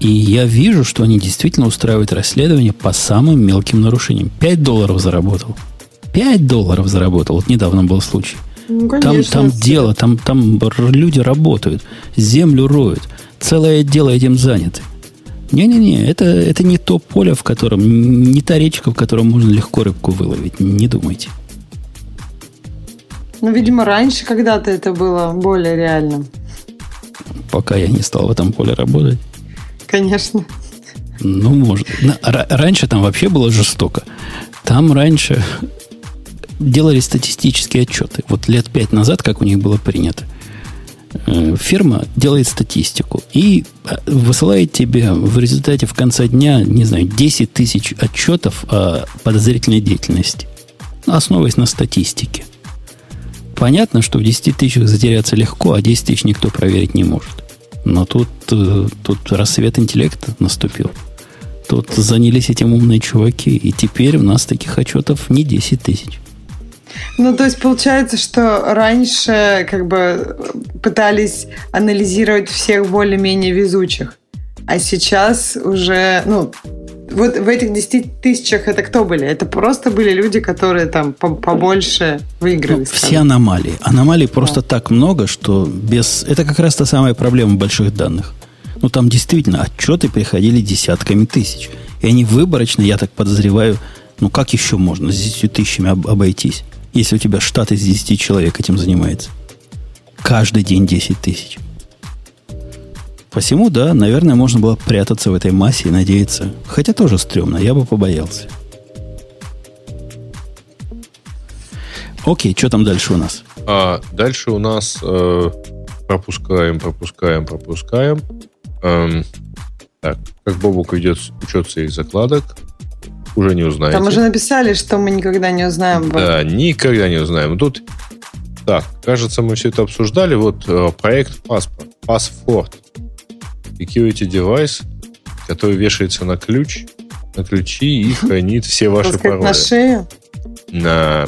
И 0.00 0.08
я 0.08 0.44
вижу, 0.44 0.84
что 0.84 1.02
они 1.02 1.18
действительно 1.18 1.66
устраивают 1.66 2.12
расследование 2.12 2.72
по 2.72 2.92
самым 2.92 3.44
мелким 3.44 3.80
нарушениям. 3.80 4.30
5 4.40 4.62
долларов 4.62 5.00
заработал. 5.00 5.56
5 6.12 6.46
долларов 6.46 6.86
заработал. 6.86 7.36
Вот 7.36 7.48
недавно 7.48 7.84
был 7.84 8.00
случай. 8.00 8.36
Ну, 8.68 8.88
Там, 8.88 9.00
конечно, 9.00 9.32
там 9.32 9.50
дело, 9.50 9.94
там, 9.94 10.18
там 10.18 10.60
люди 10.90 11.20
работают, 11.20 11.82
землю 12.16 12.66
роют, 12.66 13.00
целое 13.40 13.82
дело 13.82 14.10
этим 14.10 14.36
заняты. 14.36 14.82
Не-не-не, 15.52 16.06
это, 16.06 16.26
это 16.26 16.62
не 16.62 16.76
то 16.76 16.98
поле, 16.98 17.32
в 17.32 17.42
котором, 17.42 17.80
не 18.30 18.42
та 18.42 18.58
речка, 18.58 18.90
в 18.90 18.94
котором 18.94 19.30
можно 19.30 19.50
легко 19.50 19.84
рыбку 19.84 20.10
выловить. 20.10 20.60
Не 20.60 20.86
думайте. 20.86 21.30
Ну, 23.40 23.52
видимо, 23.52 23.86
раньше 23.86 24.26
когда-то 24.26 24.70
это 24.70 24.92
было 24.92 25.32
более 25.32 25.74
реальным. 25.74 26.26
Пока 27.50 27.76
я 27.76 27.86
не 27.88 28.02
стал 28.02 28.28
в 28.28 28.30
этом 28.30 28.52
поле 28.52 28.74
работать. 28.74 29.18
Конечно. 29.88 30.44
Ну, 31.20 31.50
может. 31.50 31.88
Раньше 32.22 32.86
там 32.86 33.02
вообще 33.02 33.28
было 33.28 33.50
жестоко. 33.50 34.04
Там 34.64 34.92
раньше 34.92 35.42
делали 36.60 37.00
статистические 37.00 37.84
отчеты. 37.84 38.22
Вот 38.28 38.48
лет 38.48 38.70
пять 38.70 38.92
назад, 38.92 39.22
как 39.22 39.40
у 39.40 39.44
них 39.44 39.58
было 39.58 39.76
принято, 39.78 40.24
э, 41.26 41.56
фирма 41.58 42.04
делает 42.16 42.48
статистику 42.48 43.22
и 43.32 43.64
э, 43.84 43.96
высылает 44.06 44.72
тебе 44.72 45.12
в 45.12 45.38
результате 45.38 45.86
в 45.86 45.94
конце 45.94 46.28
дня, 46.28 46.62
не 46.62 46.84
знаю, 46.84 47.06
10 47.06 47.52
тысяч 47.52 47.94
отчетов 47.98 48.64
о 48.68 49.06
подозрительной 49.22 49.80
деятельности, 49.80 50.46
основываясь 51.06 51.56
на 51.56 51.66
статистике. 51.66 52.44
Понятно, 53.56 54.02
что 54.02 54.18
в 54.18 54.22
10 54.22 54.56
тысячах 54.56 54.86
затеряться 54.86 55.34
легко, 55.34 55.72
а 55.72 55.82
10 55.82 56.06
тысяч 56.06 56.24
никто 56.24 56.48
проверить 56.50 56.94
не 56.94 57.04
может. 57.04 57.47
Но 57.88 58.04
тут, 58.04 58.28
э, 58.50 58.86
тут 59.02 59.32
рассвет 59.32 59.78
интеллекта 59.78 60.34
наступил. 60.40 60.90
Тут 61.68 61.90
занялись 61.90 62.50
этим 62.50 62.74
умные 62.74 63.00
чуваки, 63.00 63.56
и 63.56 63.72
теперь 63.72 64.18
у 64.18 64.22
нас 64.22 64.44
таких 64.44 64.78
отчетов 64.78 65.30
не 65.30 65.42
10 65.42 65.82
тысяч. 65.82 66.20
Ну, 67.16 67.34
то 67.34 67.44
есть 67.44 67.58
получается, 67.58 68.18
что 68.18 68.74
раньше 68.74 69.66
как 69.70 69.86
бы 69.86 70.36
пытались 70.82 71.46
анализировать 71.72 72.50
всех 72.50 72.86
более-менее 72.88 73.52
везучих, 73.52 74.18
а 74.66 74.78
сейчас 74.78 75.56
уже, 75.56 76.22
ну, 76.26 76.52
вот 77.10 77.36
в 77.38 77.48
этих 77.48 77.72
10 77.72 78.20
тысячах 78.20 78.68
это 78.68 78.82
кто 78.82 79.04
были? 79.04 79.24
Это 79.26 79.46
просто 79.46 79.90
были 79.90 80.12
люди, 80.12 80.40
которые 80.40 80.86
там 80.86 81.12
по- 81.12 81.34
побольше 81.34 82.20
выиграли. 82.40 82.80
Ну, 82.80 82.84
все 82.84 83.18
аномалии. 83.18 83.74
Аномалий 83.80 84.26
просто 84.28 84.62
так 84.62 84.90
много, 84.90 85.26
что 85.26 85.66
без... 85.66 86.24
Это 86.28 86.44
как 86.44 86.58
раз 86.58 86.76
та 86.76 86.86
самая 86.86 87.14
проблема 87.14 87.54
больших 87.56 87.94
данных. 87.94 88.32
Ну, 88.80 88.88
там 88.88 89.08
действительно 89.08 89.62
отчеты 89.62 90.08
приходили 90.08 90.60
десятками 90.60 91.24
тысяч. 91.24 91.70
И 92.00 92.06
они 92.06 92.24
выборочно, 92.24 92.82
я 92.82 92.96
так 92.96 93.10
подозреваю, 93.10 93.76
ну, 94.20 94.30
как 94.30 94.52
еще 94.52 94.76
можно 94.76 95.10
с 95.12 95.16
10 95.20 95.52
тысячами 95.52 95.90
об- 95.90 96.06
обойтись, 96.06 96.62
если 96.92 97.16
у 97.16 97.18
тебя 97.18 97.40
штат 97.40 97.72
из 97.72 97.82
10 97.82 98.20
человек 98.20 98.60
этим 98.60 98.78
занимается? 98.78 99.30
Каждый 100.22 100.62
день 100.62 100.86
10 100.86 101.18
тысяч. 101.18 101.58
Посему, 103.30 103.70
да, 103.70 103.92
наверное, 103.94 104.34
можно 104.34 104.58
было 104.58 104.74
прятаться 104.76 105.30
в 105.30 105.34
этой 105.34 105.52
массе 105.52 105.88
и 105.88 105.92
надеяться. 105.92 106.50
Хотя 106.66 106.92
тоже 106.92 107.18
стрёмно, 107.18 107.58
я 107.58 107.74
бы 107.74 107.84
побоялся. 107.84 108.48
Окей, 112.24 112.54
что 112.56 112.68
там 112.68 112.84
дальше 112.84 113.14
у 113.14 113.16
нас? 113.16 113.42
А 113.66 114.00
дальше 114.12 114.50
у 114.50 114.58
нас 114.58 114.98
э, 115.02 115.50
пропускаем, 116.06 116.78
пропускаем, 116.80 117.46
пропускаем. 117.46 118.20
Эм, 118.82 119.24
так, 120.00 120.18
как 120.44 120.56
Бобук 120.56 120.92
ведет 120.92 121.18
учет 121.42 121.70
своих 121.70 121.90
закладок, 121.90 122.44
уже 123.36 123.54
не 123.54 123.62
узнаете. 123.62 123.96
Там 123.96 124.06
уже 124.06 124.20
написали, 124.20 124.74
что 124.74 124.98
мы 124.98 125.10
никогда 125.10 125.50
не 125.50 125.64
узнаем. 125.64 126.10
Да, 126.10 126.42
никогда 126.42 127.08
не 127.08 127.16
узнаем. 127.16 127.58
Тут, 127.58 127.82
так, 128.66 128.84
кажется, 129.02 129.42
мы 129.42 129.54
все 129.54 129.68
это 129.68 129.82
обсуждали. 129.82 130.34
Вот 130.34 130.64
э, 130.66 130.90
проект 131.00 131.42
паспорт, 131.42 131.88
Passport. 132.06 132.74
Security 133.78 134.26
device, 134.28 134.82
который 135.46 135.76
вешается 135.76 136.24
на 136.24 136.36
ключ, 136.36 136.84
на 137.36 137.44
ключи 137.44 138.02
и 138.02 138.12
хранит 138.14 138.64
все 138.64 138.88
ваши 138.88 139.18
пароли. 139.18 139.42
на 139.42 139.54
шею. 139.54 140.08
на... 140.70 141.26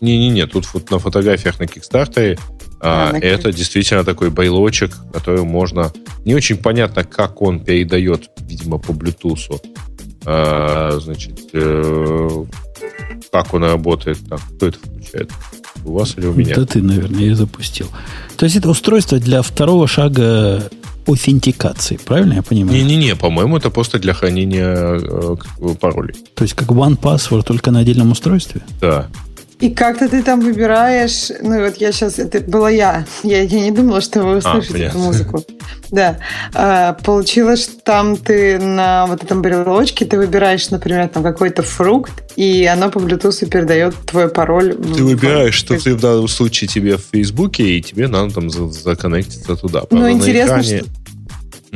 Не-не-не, 0.00 0.46
тут 0.46 0.66
вот 0.74 0.90
на 0.90 0.98
фотографиях 0.98 1.58
на 1.58 1.66
Кикстартере 1.66 2.38
а, 2.80 3.10
А, 3.12 3.18
это 3.18 3.50
действительно 3.52 4.04
такой 4.04 4.30
байлочек, 4.30 4.94
который 5.12 5.42
можно... 5.42 5.92
Не 6.24 6.34
очень 6.34 6.56
понятно, 6.56 7.04
как 7.04 7.40
он 7.40 7.60
передает, 7.60 8.30
видимо, 8.40 8.78
по 8.78 8.92
Bluetooth. 8.92 9.60
а, 10.26 10.98
значит, 11.00 11.48
э, 11.52 12.44
как 13.32 13.54
он 13.54 13.64
работает. 13.64 14.18
Так, 14.28 14.40
кто 14.56 14.66
это 14.66 14.78
включает? 14.78 15.30
У 15.84 15.92
вас 15.92 16.14
или 16.16 16.26
у 16.26 16.34
меня? 16.34 16.54
Да 16.56 16.66
ты, 16.66 16.82
наверное, 16.82 17.24
я 17.24 17.34
запустил. 17.34 17.88
То 18.36 18.44
есть 18.44 18.56
это 18.56 18.68
устройство 18.68 19.18
для 19.18 19.42
второго 19.42 19.86
шага 19.86 20.68
аутентикации, 21.06 21.98
правильно 22.04 22.34
я 22.34 22.42
понимаю? 22.42 22.76
Не-не-не, 22.76 23.16
по-моему, 23.16 23.56
это 23.56 23.70
просто 23.70 23.98
для 23.98 24.14
хранения 24.14 24.74
э, 24.74 25.36
паролей. 25.80 26.14
То 26.34 26.44
есть 26.44 26.54
как 26.54 26.68
One 26.68 26.98
Password 26.98 27.44
только 27.44 27.70
на 27.70 27.80
отдельном 27.80 28.12
устройстве? 28.12 28.62
Да. 28.80 29.08
И 29.58 29.70
как-то 29.70 30.06
ты 30.08 30.22
там 30.22 30.40
выбираешь, 30.40 31.30
ну 31.40 31.64
вот 31.64 31.76
я 31.78 31.90
сейчас, 31.90 32.18
это 32.18 32.40
была 32.40 32.68
я, 32.68 33.06
я, 33.22 33.40
я 33.40 33.60
не 33.60 33.70
думала, 33.70 34.02
что 34.02 34.22
вы 34.22 34.36
услышите 34.36 34.66
эту 34.66 34.72
понятно. 34.74 35.00
музыку. 35.00 35.44
Да, 35.90 36.18
А, 36.52 36.92
получилось, 36.92 37.62
что 37.64 37.76
там 37.82 38.16
ты 38.18 38.58
на 38.58 39.06
вот 39.06 39.24
этом 39.24 39.40
брелочке 39.40 40.04
ты 40.04 40.18
выбираешь, 40.18 40.68
например, 40.70 41.08
там 41.08 41.22
какой-то 41.22 41.62
фрукт, 41.62 42.12
и 42.36 42.66
оно 42.66 42.90
по 42.90 42.98
Bluetooth 42.98 43.46
передает 43.48 43.94
твой 44.04 44.28
пароль. 44.28 44.74
Ты 44.74 45.02
выбираешь, 45.04 45.54
что 45.54 45.78
ты 45.78 45.94
в 45.94 46.00
данном 46.02 46.28
случае 46.28 46.68
тебе 46.68 46.98
в 46.98 47.04
Фейсбуке, 47.12 47.64
и 47.78 47.82
тебе 47.82 48.08
надо 48.08 48.34
там 48.34 48.50
за- 48.50 48.68
законнектиться 48.68 49.56
туда. 49.56 49.80
Ну, 49.82 49.86
Правда, 49.86 50.06
на 50.06 50.12
интересно, 50.12 50.52
экране- 50.60 50.78
что... 50.80 50.86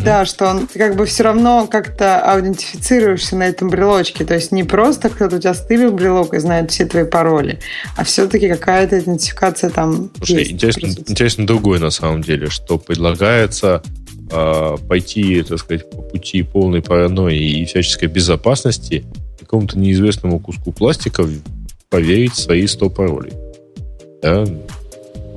Да, 0.04 0.24
что 0.24 0.46
он 0.46 0.66
ты 0.66 0.78
как 0.78 0.96
бы 0.96 1.06
все 1.06 1.24
равно 1.24 1.66
как-то 1.66 2.20
аутентифицируешься 2.20 3.36
на 3.36 3.44
этом 3.44 3.68
брелочке. 3.70 4.24
То 4.24 4.34
есть 4.34 4.52
не 4.52 4.64
просто 4.64 5.08
кто-то 5.08 5.36
у 5.36 5.38
тебя 5.38 5.54
стырил 5.54 5.92
брелок 5.92 6.34
и 6.34 6.38
знает 6.38 6.70
все 6.70 6.86
твои 6.86 7.04
пароли, 7.04 7.58
а 7.96 8.04
все-таки 8.04 8.48
какая-то 8.48 8.98
идентификация 8.98 9.70
там 9.70 10.10
Слушай, 10.18 10.40
есть. 10.40 10.52
интересно, 10.52 10.86
интересно 10.86 11.46
другое 11.46 11.80
на 11.80 11.90
самом 11.90 12.22
деле, 12.22 12.48
что 12.48 12.78
предлагается 12.78 13.82
э, 14.30 14.76
пойти, 14.88 15.42
так 15.42 15.58
сказать, 15.58 15.90
по 15.90 16.02
пути 16.02 16.42
полной 16.42 16.82
паранойи 16.82 17.60
и 17.60 17.64
всяческой 17.64 18.08
безопасности 18.08 19.04
какому-то 19.38 19.78
неизвестному 19.78 20.38
куску 20.38 20.70
пластика 20.70 21.26
поверить 21.88 22.34
в 22.34 22.40
свои 22.40 22.66
100 22.66 22.90
паролей. 22.90 23.32
Да? 24.22 24.44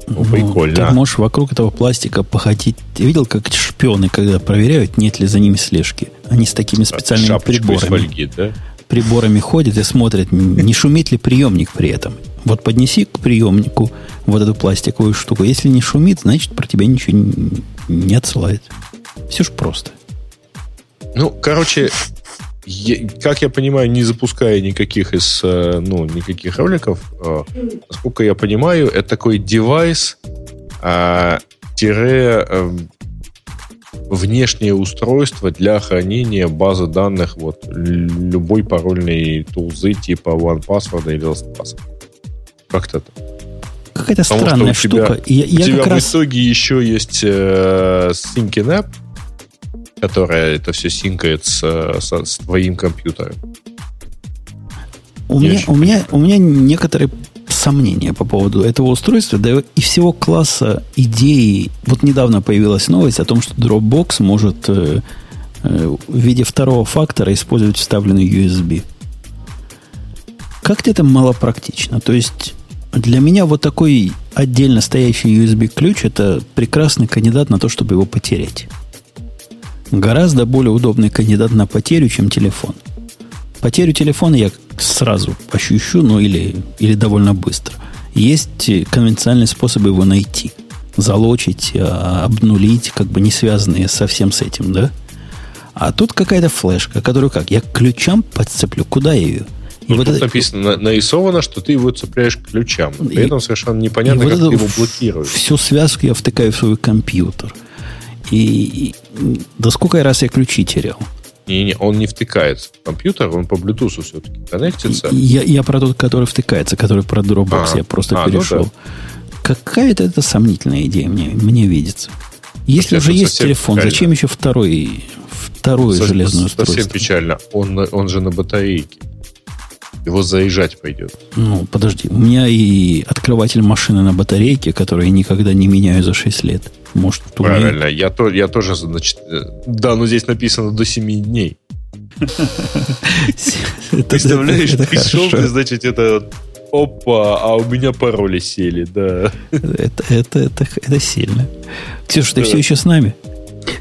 Ну, 0.07 0.23
прикольно. 0.25 0.75
Ты 0.75 0.93
можешь 0.93 1.17
вокруг 1.17 1.51
этого 1.51 1.69
пластика 1.69 2.23
походить. 2.23 2.75
Ты 2.93 3.03
видел, 3.03 3.25
как 3.25 3.47
шпионы, 3.53 4.09
когда 4.09 4.39
проверяют, 4.39 4.97
нет 4.97 5.19
ли 5.19 5.27
за 5.27 5.39
ними 5.39 5.55
слежки? 5.55 6.09
Они 6.29 6.45
с 6.45 6.53
такими 6.53 6.83
специальными 6.83 7.27
Шапочку 7.27 7.73
из 7.73 7.79
приборами. 7.79 8.07
фольги, 8.07 8.29
да? 8.35 8.51
приборами 8.93 9.39
ходит 9.39 9.75
и 9.77 9.83
смотрит, 9.83 10.31
не 10.31 10.71
шумит 10.71 11.11
ли 11.11 11.17
приемник 11.17 11.71
при 11.71 11.89
этом. 11.89 12.13
Вот 12.45 12.63
поднеси 12.63 13.05
к 13.05 13.19
приемнику 13.19 13.91
вот 14.27 14.41
эту 14.41 14.53
пластиковую 14.53 15.13
штуку. 15.15 15.43
Если 15.43 15.67
не 15.67 15.81
шумит, 15.81 16.19
значит 16.21 16.53
про 16.53 16.67
тебя 16.67 16.85
ничего 16.85 17.17
не, 17.17 17.63
не 17.87 18.13
отсылает. 18.13 18.61
Все 19.29 19.43
ж 19.43 19.49
просто. 19.49 19.91
Ну, 21.15 21.29
короче, 21.31 21.89
я, 22.65 23.07
как 23.21 23.41
я 23.41 23.49
понимаю, 23.49 23.89
не 23.89 24.03
запуская 24.03 24.61
никаких 24.61 25.13
из, 25.13 25.41
э, 25.43 25.79
ну, 25.79 26.05
никаких 26.05 26.57
роликов, 26.57 27.13
э, 27.23 27.43
насколько 27.89 28.23
я 28.23 28.35
понимаю, 28.35 28.89
это 28.89 29.09
такой 29.09 29.37
девайс, 29.37 30.17
а, 30.81 31.39
тире 31.75 32.45
э, 32.47 32.77
внешнее 33.91 34.73
устройство 34.73 35.51
для 35.51 35.79
хранения 35.79 36.47
базы 36.47 36.87
данных 36.87 37.37
вот 37.37 37.63
любой 37.67 38.63
парольной 38.63 39.43
тулзы 39.43 39.93
типа 39.93 40.29
OnePassword 40.29 41.13
или 41.13 41.27
LastPass. 41.27 41.77
Как-то 42.67 42.99
так. 43.01 43.25
Какая-то 43.93 44.23
странная 44.23 44.73
что 44.73 44.87
у 44.87 44.91
тебя, 44.91 45.05
штука. 45.05 45.21
Я, 45.27 45.43
у 45.43 45.47
я 45.47 45.65
тебя 45.65 45.83
в 45.83 45.87
раз... 45.87 46.09
итоге 46.09 46.41
еще 46.41 46.83
есть 46.83 47.21
э, 47.23 48.11
Syncing 48.11 48.65
App, 48.65 48.87
которая 50.03 50.55
это 50.55 50.73
все 50.73 50.89
синкает 50.89 51.45
с, 51.45 51.63
с, 51.63 52.11
с 52.11 52.37
твоим 52.39 52.75
компьютером. 52.75 53.35
У 55.29 55.39
меня, 55.39 55.61
у, 55.67 55.75
меня, 55.77 56.05
у 56.11 56.19
меня 56.19 56.37
некоторые 56.37 57.09
сомнения 57.47 58.11
по 58.11 58.25
поводу 58.25 58.63
этого 58.63 58.87
устройства, 58.87 59.39
да 59.39 59.63
и 59.75 59.79
всего 59.79 60.11
класса 60.11 60.83
идеи. 60.97 61.71
Вот 61.85 62.03
недавно 62.03 62.41
появилась 62.41 62.89
новость 62.89 63.21
о 63.21 63.23
том, 63.23 63.41
что 63.41 63.53
Dropbox 63.53 64.21
может 64.21 64.65
э, 64.67 64.99
э, 65.63 65.95
в 66.09 66.17
виде 66.17 66.43
второго 66.43 66.83
фактора 66.83 67.31
использовать 67.31 67.77
вставленный 67.77 68.27
USB. 68.27 68.83
Как-то 70.63 70.91
это 70.91 71.05
малопрактично. 71.05 72.01
То 72.01 72.11
есть 72.11 72.55
для 72.91 73.21
меня 73.21 73.45
вот 73.45 73.61
такой 73.61 74.11
отдельно 74.33 74.81
стоящий 74.81 75.33
USB-ключ 75.45 76.03
это 76.03 76.41
прекрасный 76.55 77.07
кандидат 77.07 77.49
на 77.49 77.57
то, 77.57 77.69
чтобы 77.69 77.95
его 77.95 78.05
потерять. 78.05 78.67
Гораздо 79.93 80.47
более 80.47 80.71
удобный 80.71 81.11
кандидат 81.11 81.51
на 81.51 81.67
потерю, 81.67 82.09
чем 82.09 82.27
телефон. 82.27 82.73
Потерю 83.61 83.93
телефона 83.93 84.33
я 84.33 84.51
сразу 84.79 85.35
ощущу, 85.51 86.01
ну 86.01 86.19
или, 86.19 86.55
или 86.79 86.95
довольно 86.95 87.35
быстро. 87.35 87.75
Есть 88.15 88.71
конвенциональные 88.89 89.45
способы 89.45 89.89
его 89.89 90.03
найти. 90.03 90.51
Залочить, 90.97 91.73
а, 91.75 92.25
обнулить, 92.25 92.89
как 92.89 93.05
бы 93.05 93.21
не 93.21 93.29
связанные 93.29 93.87
совсем 93.87 94.31
с 94.31 94.41
этим, 94.41 94.73
да? 94.73 94.91
А 95.75 95.91
тут 95.91 96.11
какая-то 96.11 96.49
флешка, 96.49 96.99
которую 96.99 97.29
как? 97.29 97.51
Я 97.51 97.61
к 97.61 97.71
ключам 97.71 98.23
подцеплю. 98.23 98.85
Куда 98.85 99.13
я 99.13 99.21
ее? 99.21 99.45
И 99.81 99.91
ну, 99.91 99.97
вот 99.97 100.05
тут 100.05 100.15
это... 100.15 100.25
написано, 100.25 100.77
нарисовано, 100.77 101.43
что 101.43 101.61
ты 101.61 101.73
его 101.73 101.91
цепляешь 101.91 102.37
к 102.37 102.47
ключам. 102.47 102.93
При 102.93 103.17
и, 103.17 103.19
этом 103.19 103.39
совершенно 103.39 103.79
непонятно, 103.79 104.27
как 104.27 104.39
вот 104.39 104.49
ты 104.49 104.55
его 104.55 104.67
блокируешь. 104.75 105.27
Всю 105.27 105.57
связку 105.57 106.07
я 106.07 106.15
втыкаю 106.15 106.51
в 106.51 106.55
свой 106.55 106.77
компьютер. 106.77 107.53
И, 108.33 108.95
и 109.15 109.39
да 109.59 109.69
сколько 109.69 110.01
раз 110.01 110.23
я 110.23 110.27
ключи 110.27 110.65
терял? 110.65 110.97
Не, 111.45 111.65
не, 111.65 111.75
он 111.77 111.99
не 111.99 112.07
втыкается 112.07 112.69
в 112.69 112.83
компьютер, 112.83 113.29
он 113.29 113.45
по 113.45 113.55
Bluetooth 113.55 114.01
все-таки 114.01 114.39
коннектится. 114.49 115.09
Я, 115.11 115.43
я 115.43 115.61
про 115.61 115.79
тот, 115.79 115.95
который 115.95 116.25
втыкается, 116.25 116.75
который 116.75 117.03
про 117.03 117.21
Dropbox, 117.21 117.69
а, 117.73 117.77
я 117.77 117.83
просто 117.83 118.23
а, 118.23 118.25
перешел. 118.27 118.59
Ну 118.59 118.63
да. 118.63 119.37
Какая-то 119.43 120.03
это 120.03 120.23
сомнительная 120.23 120.83
идея 120.83 121.09
мне, 121.09 121.29
мне 121.29 121.67
видится. 121.67 122.09
Если 122.65 122.97
уже 122.97 123.11
есть 123.11 123.37
телефон, 123.37 123.75
печально. 123.75 123.91
зачем 123.91 124.11
еще 124.11 124.27
второй, 124.27 125.03
второе 125.29 125.97
совсем, 125.97 126.07
железное 126.07 126.45
устройство? 126.45 126.73
Совсем 126.73 126.91
печально. 126.91 127.37
Он, 127.51 127.87
он 127.91 128.07
же 128.07 128.19
на 128.19 128.31
батарейке. 128.31 128.99
Его 130.05 130.23
заезжать 130.23 130.81
пойдет. 130.81 131.13
Ну, 131.35 131.67
подожди. 131.71 132.09
У 132.09 132.17
меня 132.17 132.47
и 132.47 133.03
открыватель 133.03 133.61
машины 133.61 134.01
на 134.01 134.13
батарейке, 134.13 134.73
который 134.73 135.05
я 135.05 135.11
никогда 135.11 135.53
не 135.53 135.67
меняю 135.67 136.01
за 136.01 136.13
6 136.13 136.43
лет. 136.45 136.63
Может, 136.93 137.23
Правильно, 137.35 137.85
я, 137.85 138.09
то, 138.09 138.29
я 138.29 138.47
тоже, 138.47 138.75
значит, 138.75 139.17
э, 139.29 139.41
да, 139.65 139.95
но 139.95 140.05
здесь 140.05 140.27
написано 140.27 140.71
до 140.71 140.85
7 140.85 141.23
дней. 141.23 141.57
Представляешь, 144.07 144.71
пришел, 144.87 145.29
значит, 145.47 145.85
это 145.85 146.29
опа, 146.71 147.39
а 147.41 147.55
у 147.55 147.63
меня 147.63 147.91
пароли 147.91 148.39
сели, 148.39 148.85
да. 148.85 149.31
Это, 149.51 150.03
это, 150.09 150.39
это, 150.39 150.67
это 150.81 150.99
сильно. 150.99 151.47
Ксюша, 152.07 152.35
ты 152.35 152.43
все 152.43 152.57
еще 152.57 152.75
с 152.75 152.85
нами? 152.85 153.15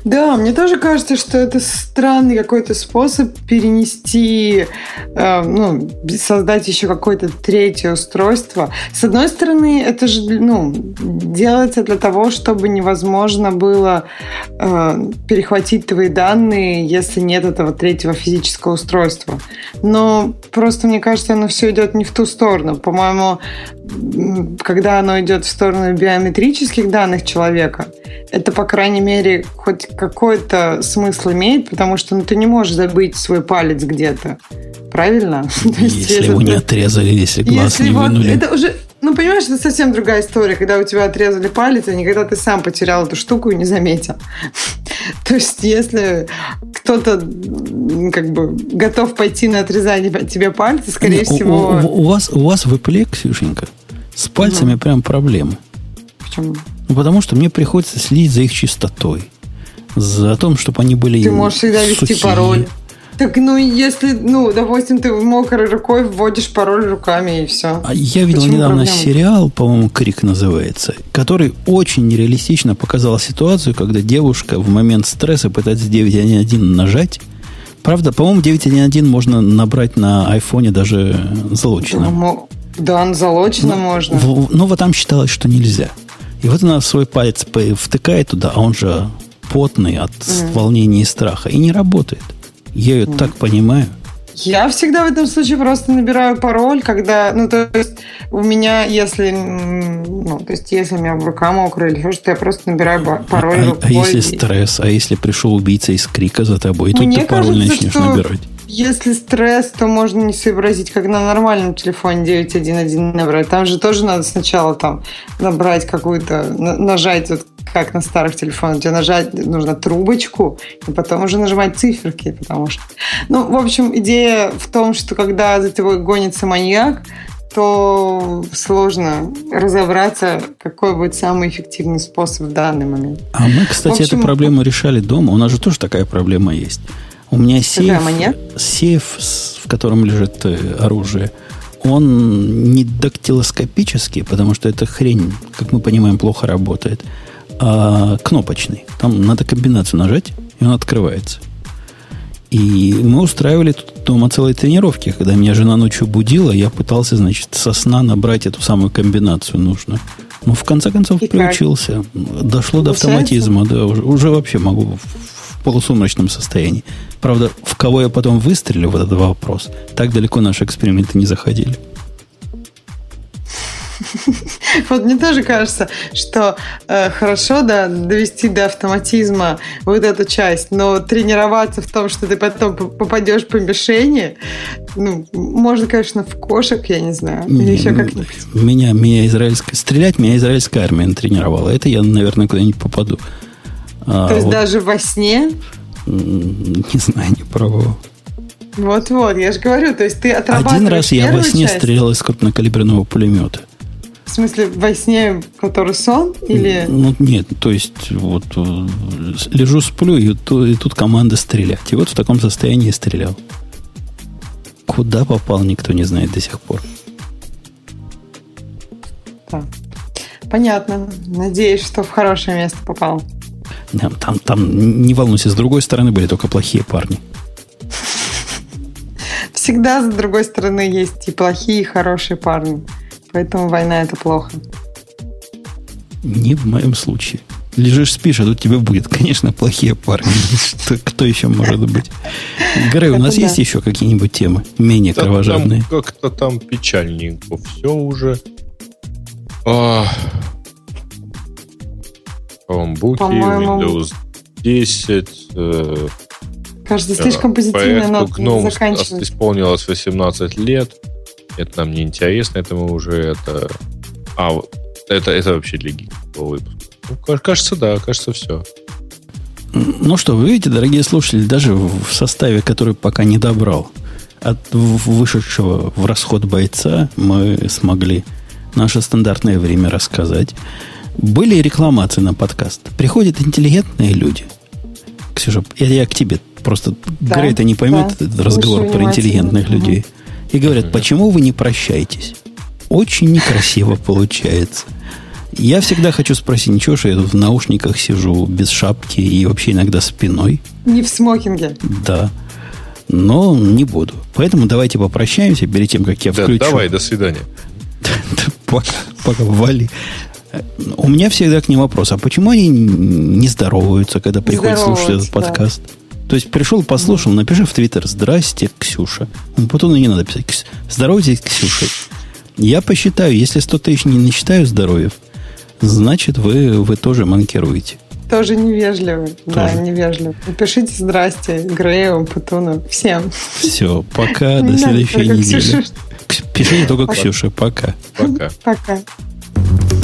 Да, 0.04 0.36
мне 0.36 0.52
тоже 0.52 0.78
кажется, 0.78 1.16
что 1.16 1.38
это 1.38 1.60
странный 1.60 2.36
какой-то 2.36 2.74
способ 2.74 3.38
перенести, 3.48 4.66
э, 5.14 5.42
ну, 5.42 5.90
создать 6.18 6.66
еще 6.68 6.88
какое-то 6.88 7.28
третье 7.28 7.92
устройство. 7.92 8.72
С 8.92 9.04
одной 9.04 9.28
стороны, 9.28 9.82
это 9.82 10.08
же, 10.08 10.22
ну, 10.40 10.72
делается 10.74 11.82
для 11.82 11.96
того, 11.96 12.30
чтобы 12.30 12.68
невозможно 12.68 13.52
было 13.52 14.04
э, 14.58 15.10
перехватить 15.28 15.86
твои 15.86 16.08
данные, 16.08 16.86
если 16.86 17.20
нет 17.20 17.44
этого 17.44 17.72
третьего 17.72 18.12
физического 18.12 18.74
устройства. 18.74 19.38
Но 19.82 20.34
просто, 20.50 20.86
мне 20.86 21.00
кажется, 21.00 21.34
оно 21.34 21.48
все 21.48 21.70
идет 21.70 21.94
не 21.94 22.04
в 22.04 22.10
ту 22.10 22.26
сторону. 22.26 22.76
По-моему, 22.76 23.38
когда 24.62 24.98
оно 24.98 25.20
идет 25.20 25.44
в 25.44 25.48
сторону 25.48 25.92
биометрических 25.94 26.90
данных 26.90 27.24
человека, 27.24 27.86
это, 28.30 28.52
по 28.52 28.64
крайней 28.64 29.00
мере, 29.00 29.44
хоть 29.56 29.71
какой-то 29.76 30.80
смысл 30.82 31.32
имеет, 31.32 31.70
потому 31.70 31.96
что 31.96 32.16
ну, 32.16 32.22
ты 32.22 32.36
не 32.36 32.46
можешь 32.46 32.74
забыть 32.74 33.16
свой 33.16 33.42
палец 33.42 33.82
где-то. 33.82 34.38
Правильно? 34.90 35.48
Если 35.78 36.24
его 36.24 36.42
не 36.42 36.52
отрезали, 36.52 37.08
если 37.08 37.42
глаз 37.42 37.80
не 37.80 37.90
вынули. 37.90 38.34
Это 38.34 38.52
уже, 38.52 38.74
ну, 39.00 39.14
понимаешь, 39.14 39.44
это 39.44 39.56
совсем 39.56 39.92
другая 39.92 40.20
история, 40.20 40.54
когда 40.54 40.78
у 40.78 40.84
тебя 40.84 41.04
отрезали 41.04 41.48
палец, 41.48 41.88
а 41.88 41.94
не 41.94 42.04
когда 42.04 42.24
ты 42.24 42.36
сам 42.36 42.62
потерял 42.62 43.06
эту 43.06 43.16
штуку 43.16 43.50
и 43.50 43.56
не 43.56 43.64
заметил. 43.64 44.16
То 45.24 45.34
есть, 45.34 45.62
если 45.62 46.28
кто-то 46.74 47.18
как 48.12 48.32
бы 48.32 48.56
готов 48.72 49.14
пойти 49.14 49.48
на 49.48 49.60
отрезание 49.60 50.10
тебе 50.26 50.50
пальца, 50.50 50.90
скорее 50.90 51.24
всего... 51.24 51.80
У, 51.82 52.04
вас, 52.04 52.28
у 52.30 52.44
вас 52.44 52.66
в 52.66 52.74
Apple, 52.74 53.08
Ксюшенька, 53.10 53.66
с 54.14 54.28
пальцами 54.28 54.74
прям 54.74 55.02
проблемы. 55.02 55.56
Почему? 56.18 56.54
Ну, 56.88 56.94
потому 56.94 57.22
что 57.22 57.36
мне 57.36 57.50
приходится 57.50 57.98
следить 57.98 58.32
за 58.32 58.42
их 58.42 58.52
чистотой. 58.52 59.24
За 59.96 60.36
том, 60.36 60.56
чтобы 60.56 60.82
они 60.82 60.94
были 60.94 61.22
Ты 61.22 61.30
можешь 61.30 61.58
всегда 61.58 61.84
ввести 61.84 62.14
пароль. 62.14 62.66
Так, 63.18 63.36
ну, 63.36 63.56
если, 63.56 64.12
ну, 64.12 64.52
допустим, 64.52 64.98
ты 64.98 65.12
мокрой 65.12 65.66
рукой 65.66 66.04
вводишь 66.04 66.50
пароль 66.50 66.86
руками 66.86 67.42
и 67.42 67.46
все. 67.46 67.80
А 67.84 67.92
я 67.94 68.24
видел 68.24 68.40
Почему 68.40 68.56
недавно 68.56 68.84
проблема? 68.84 68.98
сериал, 68.98 69.50
по-моему, 69.50 69.90
Крик 69.90 70.22
называется, 70.22 70.94
который 71.12 71.54
очень 71.66 72.08
нереалистично 72.08 72.74
показал 72.74 73.18
ситуацию, 73.18 73.74
когда 73.74 74.00
девушка 74.00 74.58
в 74.58 74.68
момент 74.68 75.06
стресса 75.06 75.50
пытается 75.50 75.88
911 75.88 76.58
нажать. 76.58 77.20
Правда, 77.82 78.12
по-моему, 78.12 78.40
911 78.40 79.02
можно 79.02 79.40
набрать 79.40 79.96
на 79.96 80.26
айфоне 80.28 80.70
даже 80.70 81.30
залочено. 81.50 82.10
Ну, 82.10 82.48
да, 82.78 83.12
залочено 83.12 83.76
но, 83.76 83.82
можно. 83.82 84.16
В, 84.16 84.54
но 84.54 84.66
вот 84.66 84.78
там 84.78 84.94
считалось, 84.94 85.30
что 85.30 85.48
нельзя. 85.48 85.90
И 86.42 86.48
вот 86.48 86.62
она 86.62 86.80
свой 86.80 87.06
палец 87.06 87.46
втыкает 87.76 88.28
туда, 88.28 88.52
а 88.54 88.60
он 88.60 88.74
же 88.74 89.08
потный 89.52 89.98
от 89.98 90.10
mm. 90.10 90.52
волнения 90.52 91.02
и 91.02 91.04
страха, 91.04 91.48
и 91.48 91.58
не 91.58 91.72
работает. 91.72 92.22
Я 92.74 92.94
ее 92.94 93.04
mm. 93.04 93.16
так 93.16 93.34
понимаю. 93.34 93.86
Я 94.34 94.68
всегда 94.68 95.04
в 95.04 95.12
этом 95.12 95.26
случае 95.26 95.58
просто 95.58 95.92
набираю 95.92 96.36
пароль, 96.36 96.82
когда, 96.82 97.32
ну, 97.34 97.48
то 97.48 97.68
есть 97.74 97.98
у 98.30 98.42
меня, 98.42 98.84
если, 98.84 99.30
ну, 99.30 100.38
то 100.38 100.52
есть 100.52 100.72
если 100.72 100.96
у 100.96 100.98
меня 100.98 101.14
рука 101.14 101.52
мокрая 101.52 101.90
или 101.90 102.00
что-то, 102.12 102.30
я 102.30 102.36
просто 102.36 102.70
набираю 102.70 103.24
пароль 103.28 103.58
а. 103.58 103.76
А 103.82 103.90
если 103.90 104.20
стресс, 104.20 104.80
а 104.80 104.88
если 104.88 105.16
пришел 105.16 105.54
убийца 105.54 105.92
из 105.92 106.06
крика 106.06 106.44
за 106.44 106.58
тобой, 106.58 106.90
и 106.90 106.94
тут 106.94 107.14
ты 107.14 107.20
пароль 107.26 107.48
кажется, 107.48 107.68
начнешь 107.68 107.90
что... 107.90 108.04
набирать? 108.04 108.40
Если 108.74 109.12
стресс, 109.12 109.70
то 109.70 109.86
можно 109.86 110.22
не 110.22 110.32
сообразить, 110.32 110.90
как 110.90 111.04
на 111.04 111.20
нормальном 111.20 111.74
телефоне 111.74 112.24
911 112.24 113.14
набрать. 113.14 113.50
Там 113.50 113.66
же 113.66 113.78
тоже 113.78 114.02
надо 114.02 114.22
сначала 114.22 114.74
там 114.74 115.02
набрать 115.38 115.86
какую-то, 115.86 116.44
нажать, 116.58 117.28
вот 117.28 117.46
как 117.70 117.92
на 117.92 118.00
старых 118.00 118.34
телефонах, 118.34 118.80
тебе 118.80 118.92
нажать 118.92 119.34
нужно 119.34 119.74
трубочку, 119.74 120.58
и 120.88 120.90
потом 120.90 121.24
уже 121.24 121.36
нажимать 121.36 121.76
циферки, 121.76 122.32
потому 122.32 122.68
что... 122.68 122.82
Ну, 123.28 123.46
в 123.50 123.56
общем, 123.56 123.94
идея 123.98 124.50
в 124.52 124.68
том, 124.68 124.94
что 124.94 125.14
когда 125.14 125.60
за 125.60 125.70
тобой 125.70 126.02
гонится 126.02 126.46
маньяк, 126.46 127.02
то 127.54 128.42
сложно 128.54 129.34
разобраться, 129.52 130.40
какой 130.58 130.96
будет 130.96 131.14
самый 131.14 131.50
эффективный 131.50 132.00
способ 132.00 132.46
в 132.46 132.52
данный 132.52 132.86
момент. 132.86 133.20
А 133.34 133.46
мы, 133.48 133.66
кстати, 133.66 134.00
общем, 134.00 134.16
эту 134.16 134.26
проблему 134.26 134.62
решали 134.62 135.00
дома. 135.00 135.34
У 135.34 135.36
нас 135.36 135.52
же 135.52 135.60
тоже 135.60 135.78
такая 135.78 136.06
проблема 136.06 136.54
есть. 136.54 136.80
У 137.32 137.38
меня 137.38 137.62
сейф, 137.62 138.02
сейф, 138.56 139.16
в 139.64 139.66
котором 139.66 140.04
лежит 140.04 140.44
э, 140.44 140.76
оружие, 140.78 141.32
он 141.82 142.72
не 142.74 142.84
дактилоскопический, 142.84 144.22
потому 144.22 144.52
что 144.54 144.68
эта 144.68 144.84
хрень, 144.84 145.32
как 145.56 145.72
мы 145.72 145.80
понимаем, 145.80 146.18
плохо 146.18 146.46
работает, 146.46 147.02
а 147.58 148.18
кнопочный. 148.18 148.84
Там 149.00 149.24
надо 149.24 149.44
комбинацию 149.44 149.98
нажать, 149.98 150.32
и 150.60 150.64
он 150.64 150.72
открывается. 150.72 151.40
И 152.50 152.94
мы 153.02 153.22
устраивали 153.22 153.72
тут 153.72 154.04
дома 154.04 154.28
целые 154.28 154.54
тренировки. 154.54 155.14
Когда 155.16 155.34
меня 155.34 155.54
жена 155.54 155.78
ночью 155.78 156.06
будила, 156.06 156.50
я 156.50 156.68
пытался, 156.68 157.16
значит, 157.16 157.48
со 157.52 157.72
сна 157.72 158.02
набрать 158.02 158.44
эту 158.44 158.60
самую 158.60 158.90
комбинацию 158.90 159.58
нужную. 159.58 160.00
Ну, 160.44 160.52
в 160.52 160.62
конце 160.64 160.90
концов, 160.90 161.22
И 161.22 161.28
приучился. 161.28 162.04
Дошло 162.12 162.82
до 162.82 162.92
Получается? 162.92 163.06
автоматизма, 163.06 163.64
да. 163.64 163.86
Уже, 163.86 164.02
уже 164.02 164.28
вообще 164.28 164.58
могу 164.58 164.98
полусумрачном 165.62 166.28
состоянии. 166.28 166.84
Правда, 167.20 167.50
в 167.62 167.76
кого 167.76 168.02
я 168.02 168.08
потом 168.08 168.38
выстрелю, 168.38 168.90
вот 168.90 169.02
этот 169.02 169.18
вопрос. 169.18 169.70
Так 169.96 170.12
далеко 170.12 170.40
наши 170.40 170.64
эксперименты 170.64 171.18
не 171.18 171.26
заходили. 171.26 171.78
Вот 174.88 175.04
мне 175.04 175.16
тоже 175.16 175.42
кажется, 175.42 175.88
что 176.12 176.56
э, 176.88 177.10
хорошо 177.10 177.62
да, 177.62 177.88
довести 177.88 178.48
до 178.48 178.66
автоматизма 178.66 179.58
вот 179.84 180.04
эту 180.04 180.24
часть, 180.24 180.70
но 180.70 180.98
тренироваться 181.00 181.82
в 181.82 181.90
том, 181.90 182.08
что 182.08 182.26
ты 182.26 182.36
потом 182.36 182.76
попадешь 182.76 183.46
по 183.46 183.56
мишени, 183.56 184.36
ну, 184.96 185.26
можно, 185.32 185.86
конечно, 185.86 186.24
в 186.24 186.38
кошек, 186.38 186.84
я 186.86 187.00
не 187.00 187.12
знаю, 187.12 187.46
или 187.48 187.64
Не, 187.64 187.74
еще 187.74 187.90
м, 187.90 187.96
как-нибудь. 187.96 188.54
Меня, 188.54 188.92
меня 188.92 189.26
израильская... 189.26 189.76
Стрелять 189.76 190.18
меня 190.18 190.36
израильская 190.36 190.80
армия 190.80 191.06
натренировала. 191.06 191.70
Это 191.70 191.88
я, 191.88 192.02
наверное, 192.02 192.48
куда-нибудь 192.48 192.80
попаду. 192.80 193.18
А 194.06 194.28
То 194.28 194.34
есть 194.34 194.46
вот, 194.46 194.52
даже 194.52 194.80
во 194.80 194.98
сне 194.98 195.52
не 196.06 196.98
знаю, 196.98 197.30
не 197.36 197.44
пробовал. 197.44 197.96
Вот-вот, 198.76 199.36
я 199.36 199.52
же 199.52 199.60
говорю, 199.60 199.94
то 199.94 200.04
есть 200.04 200.20
ты 200.20 200.32
отрабатываешь 200.32 200.76
Один 200.76 200.88
раз 200.88 201.12
я 201.12 201.32
во 201.32 201.42
сне 201.42 201.64
часть, 201.64 201.76
стрелял 201.78 202.10
из 202.10 202.22
крупнокалиберного 202.22 203.04
пулемета. 203.04 203.60
В 204.24 204.30
смысле, 204.30 204.68
во 204.68 204.94
сне, 204.94 205.42
который 205.60 205.94
сон? 205.94 206.34
Или... 206.48 206.86
Ну, 206.88 207.14
нет, 207.18 207.48
то 207.60 207.70
есть, 207.70 208.10
вот 208.10 208.44
э, 208.56 208.86
лежу, 209.50 209.82
сплю, 209.82 210.16
и, 210.16 210.32
и 210.32 210.74
тут 210.76 210.94
команда 210.94 211.36
стрелять. 211.36 211.92
И 211.92 211.96
вот 211.96 212.08
в 212.08 212.14
таком 212.14 212.40
состоянии 212.40 212.90
стрелял. 212.92 213.36
Куда 214.86 215.26
попал, 215.26 215.62
никто 215.64 215.92
не 215.92 216.04
знает 216.04 216.32
до 216.32 216.40
сих 216.40 216.58
пор. 216.60 216.80
Да. 219.50 219.62
Понятно. 220.50 221.10
Надеюсь, 221.26 221.84
что 221.84 222.02
в 222.02 222.10
хорошее 222.10 222.56
место 222.56 222.78
попал. 222.86 223.22
Там, 223.98 224.14
там, 224.14 224.38
там, 224.38 225.02
не 225.02 225.14
волнуйся, 225.14 225.50
с 225.50 225.54
другой 225.54 225.82
стороны 225.82 226.12
были 226.12 226.26
только 226.26 226.48
плохие 226.48 226.84
парни. 226.84 227.18
Всегда, 229.52 230.02
с 230.02 230.12
другой 230.14 230.44
стороны, 230.44 230.80
есть 230.80 231.28
и 231.28 231.30
плохие, 231.30 231.82
и 231.82 231.84
хорошие 231.84 232.36
парни. 232.36 232.82
Поэтому 233.32 233.68
война– 233.68 234.02
это 234.02 234.16
плохо. 234.16 234.50
Не 236.22 236.54
в 236.54 236.66
моем 236.66 236.94
случае. 236.94 237.40
Лежишь, 237.76 238.12
спишь, 238.12 238.38
а 238.40 238.44
тут 238.44 238.60
тебе 238.60 238.78
будет, 238.78 239.08
конечно, 239.08 239.52
плохие 239.52 239.94
парни. 239.94 240.30
Что, 240.56 240.98
кто 241.02 241.24
еще 241.24 241.48
может 241.48 241.80
быть? 241.90 242.10
Грей, 242.92 243.10
у 243.10 243.14
Это 243.14 243.22
нас 243.22 243.36
да. 243.36 243.42
есть 243.42 243.58
еще 243.58 243.80
какие-нибудь 243.80 244.30
темы 244.32 244.62
менее 244.78 245.14
Да 245.14 245.22
кровожадные? 245.22 245.80
там 245.88 246.02
Как-то 246.02 246.30
там 246.30 246.58
печальненько 246.58 247.56
все 247.56 247.92
уже. 247.94 248.38
А, 249.64 250.06
Chromebook, 252.72 253.18
Windows 253.18 254.12
10. 254.62 255.48
э, 255.54 256.08
Кажется, 256.86 257.14
слишком 257.14 257.54
позитивная 257.54 258.08
нота 258.08 258.32
GNOME 258.42 258.70
заканчивать. 258.70 259.22
исполнилось 259.22 259.86
18 259.88 260.58
лет. 260.58 260.92
Это 261.56 261.78
нам 261.80 261.92
не 261.92 262.02
интересно, 262.02 262.58
это 262.58 262.74
мы 262.74 262.90
уже 262.92 263.12
это... 263.12 263.68
А, 264.36 264.50
это, 265.08 265.30
это 265.30 265.54
вообще 265.54 265.76
для 265.76 265.90
гикового 265.90 266.50
выпуска. 266.56 266.78
Ну, 267.10 267.16
ка- 267.16 267.38
кажется, 267.38 267.76
да, 267.76 267.98
кажется, 267.98 268.32
все. 268.32 268.62
Ну 269.74 270.16
что, 270.16 270.36
вы 270.36 270.48
видите, 270.48 270.70
дорогие 270.70 271.02
слушатели, 271.02 271.44
даже 271.46 271.74
в 271.74 272.06
составе, 272.10 272.60
который 272.62 272.94
пока 272.94 273.24
не 273.24 273.38
добрал, 273.38 273.90
от 274.40 274.58
вышедшего 274.72 275.92
в 275.96 276.04
расход 276.06 276.44
бойца 276.44 277.08
мы 277.16 277.58
смогли 277.68 278.24
наше 278.74 279.00
стандартное 279.00 279.58
время 279.58 279.88
рассказать. 279.88 280.54
Были 281.18 281.56
рекламации 281.56 282.20
на 282.20 282.34
подкаст. 282.34 282.80
Приходят 282.96 283.40
интеллигентные 283.40 284.12
люди. 284.12 284.44
Ксюша, 285.34 285.62
это 285.76 285.92
я 285.92 286.06
к 286.06 286.14
тебе. 286.14 286.38
Просто 286.62 286.94
Да, 287.20 287.40
Грей-то 287.40 287.64
не 287.64 287.74
поймет 287.74 288.14
да. 288.18 288.26
этот 288.26 288.40
разговор 288.40 288.86
про 288.88 289.02
интеллигентных 289.04 289.68
людей. 289.68 290.04
И 290.52 290.58
говорят, 290.58 290.92
почему 290.92 291.30
вы 291.30 291.40
не 291.40 291.52
прощаетесь? 291.52 292.34
Очень 292.88 293.32
некрасиво 293.32 293.96
получается. 293.96 294.84
Я 295.56 295.80
всегда 295.80 296.12
хочу 296.12 296.34
спросить, 296.34 296.68
ничего, 296.68 296.96
что 296.96 297.08
я 297.08 297.14
тут 297.16 297.32
в 297.32 297.36
наушниках 297.36 297.98
сижу 297.98 298.46
без 298.46 298.68
шапки 298.70 299.20
и 299.20 299.44
вообще 299.44 299.72
иногда 299.72 300.00
спиной. 300.00 300.60
Не 300.86 301.02
в 301.02 301.08
смокинге. 301.08 301.76
Да. 302.06 302.30
Но 303.08 303.54
не 303.56 303.84
буду. 303.84 304.14
Поэтому 304.34 304.66
давайте 304.66 304.98
попрощаемся 304.98 305.66
перед 305.66 305.90
тем, 305.90 306.04
как 306.04 306.24
я 306.24 306.32
Да, 306.32 306.44
включу. 306.44 306.60
давай, 306.60 306.88
до 306.88 306.98
свидания. 306.98 307.40
Пока, 308.66 308.92
пока, 309.24 309.44
вали. 309.44 309.90
У 310.96 311.08
меня 311.08 311.30
всегда 311.30 311.60
к 311.60 311.68
ним 311.68 311.80
вопрос, 311.80 312.12
а 312.12 312.18
почему 312.18 312.50
они 312.50 312.68
не 312.68 313.48
здороваются, 313.48 314.20
когда 314.20 314.40
приходят 314.40 314.78
слушать 314.78 315.10
этот 315.10 315.26
да. 315.26 315.32
подкаст? 315.32 315.82
То 316.28 316.36
есть 316.36 316.50
пришел, 316.50 316.82
послушал, 316.82 317.32
напиши 317.32 317.66
в 317.66 317.72
Твиттер 317.72 318.06
«Здрасте, 318.06 318.70
Ксюша». 318.78 319.28
Ну, 319.56 319.66
потом 319.66 319.94
не 319.94 320.08
надо 320.08 320.24
писать 320.24 320.44
«Кс- 320.46 320.64
«Здоровайтесь, 320.90 321.40
Ксюша». 321.40 321.86
Я 322.56 322.80
посчитаю, 322.80 323.36
если 323.36 323.60
100 323.60 323.78
тысяч 323.78 324.04
не 324.04 324.18
насчитаю 324.18 324.66
здоровьев, 324.66 325.12
значит, 325.80 326.38
вы, 326.38 326.82
вы 326.82 326.96
тоже 326.96 327.26
манкируете. 327.26 327.96
Тоже 328.30 328.56
невежливо. 328.56 329.28
Да, 329.44 329.68
Тоже. 329.68 329.82
невежливо. 329.82 330.34
Напишите 330.46 330.92
«Здрасте» 330.96 331.62
Грею, 331.62 332.24
Путуну, 332.24 332.82
всем. 332.88 333.30
Все, 333.58 334.02
пока, 334.14 334.62
до 334.62 334.78
следующей 334.78 335.28
недели. 335.28 335.84
Пишите 336.54 336.86
только 336.86 337.12
Ксюше, 337.12 337.50
пока. 337.50 337.94
Пока. 338.16 338.50
Пока. 338.64 339.02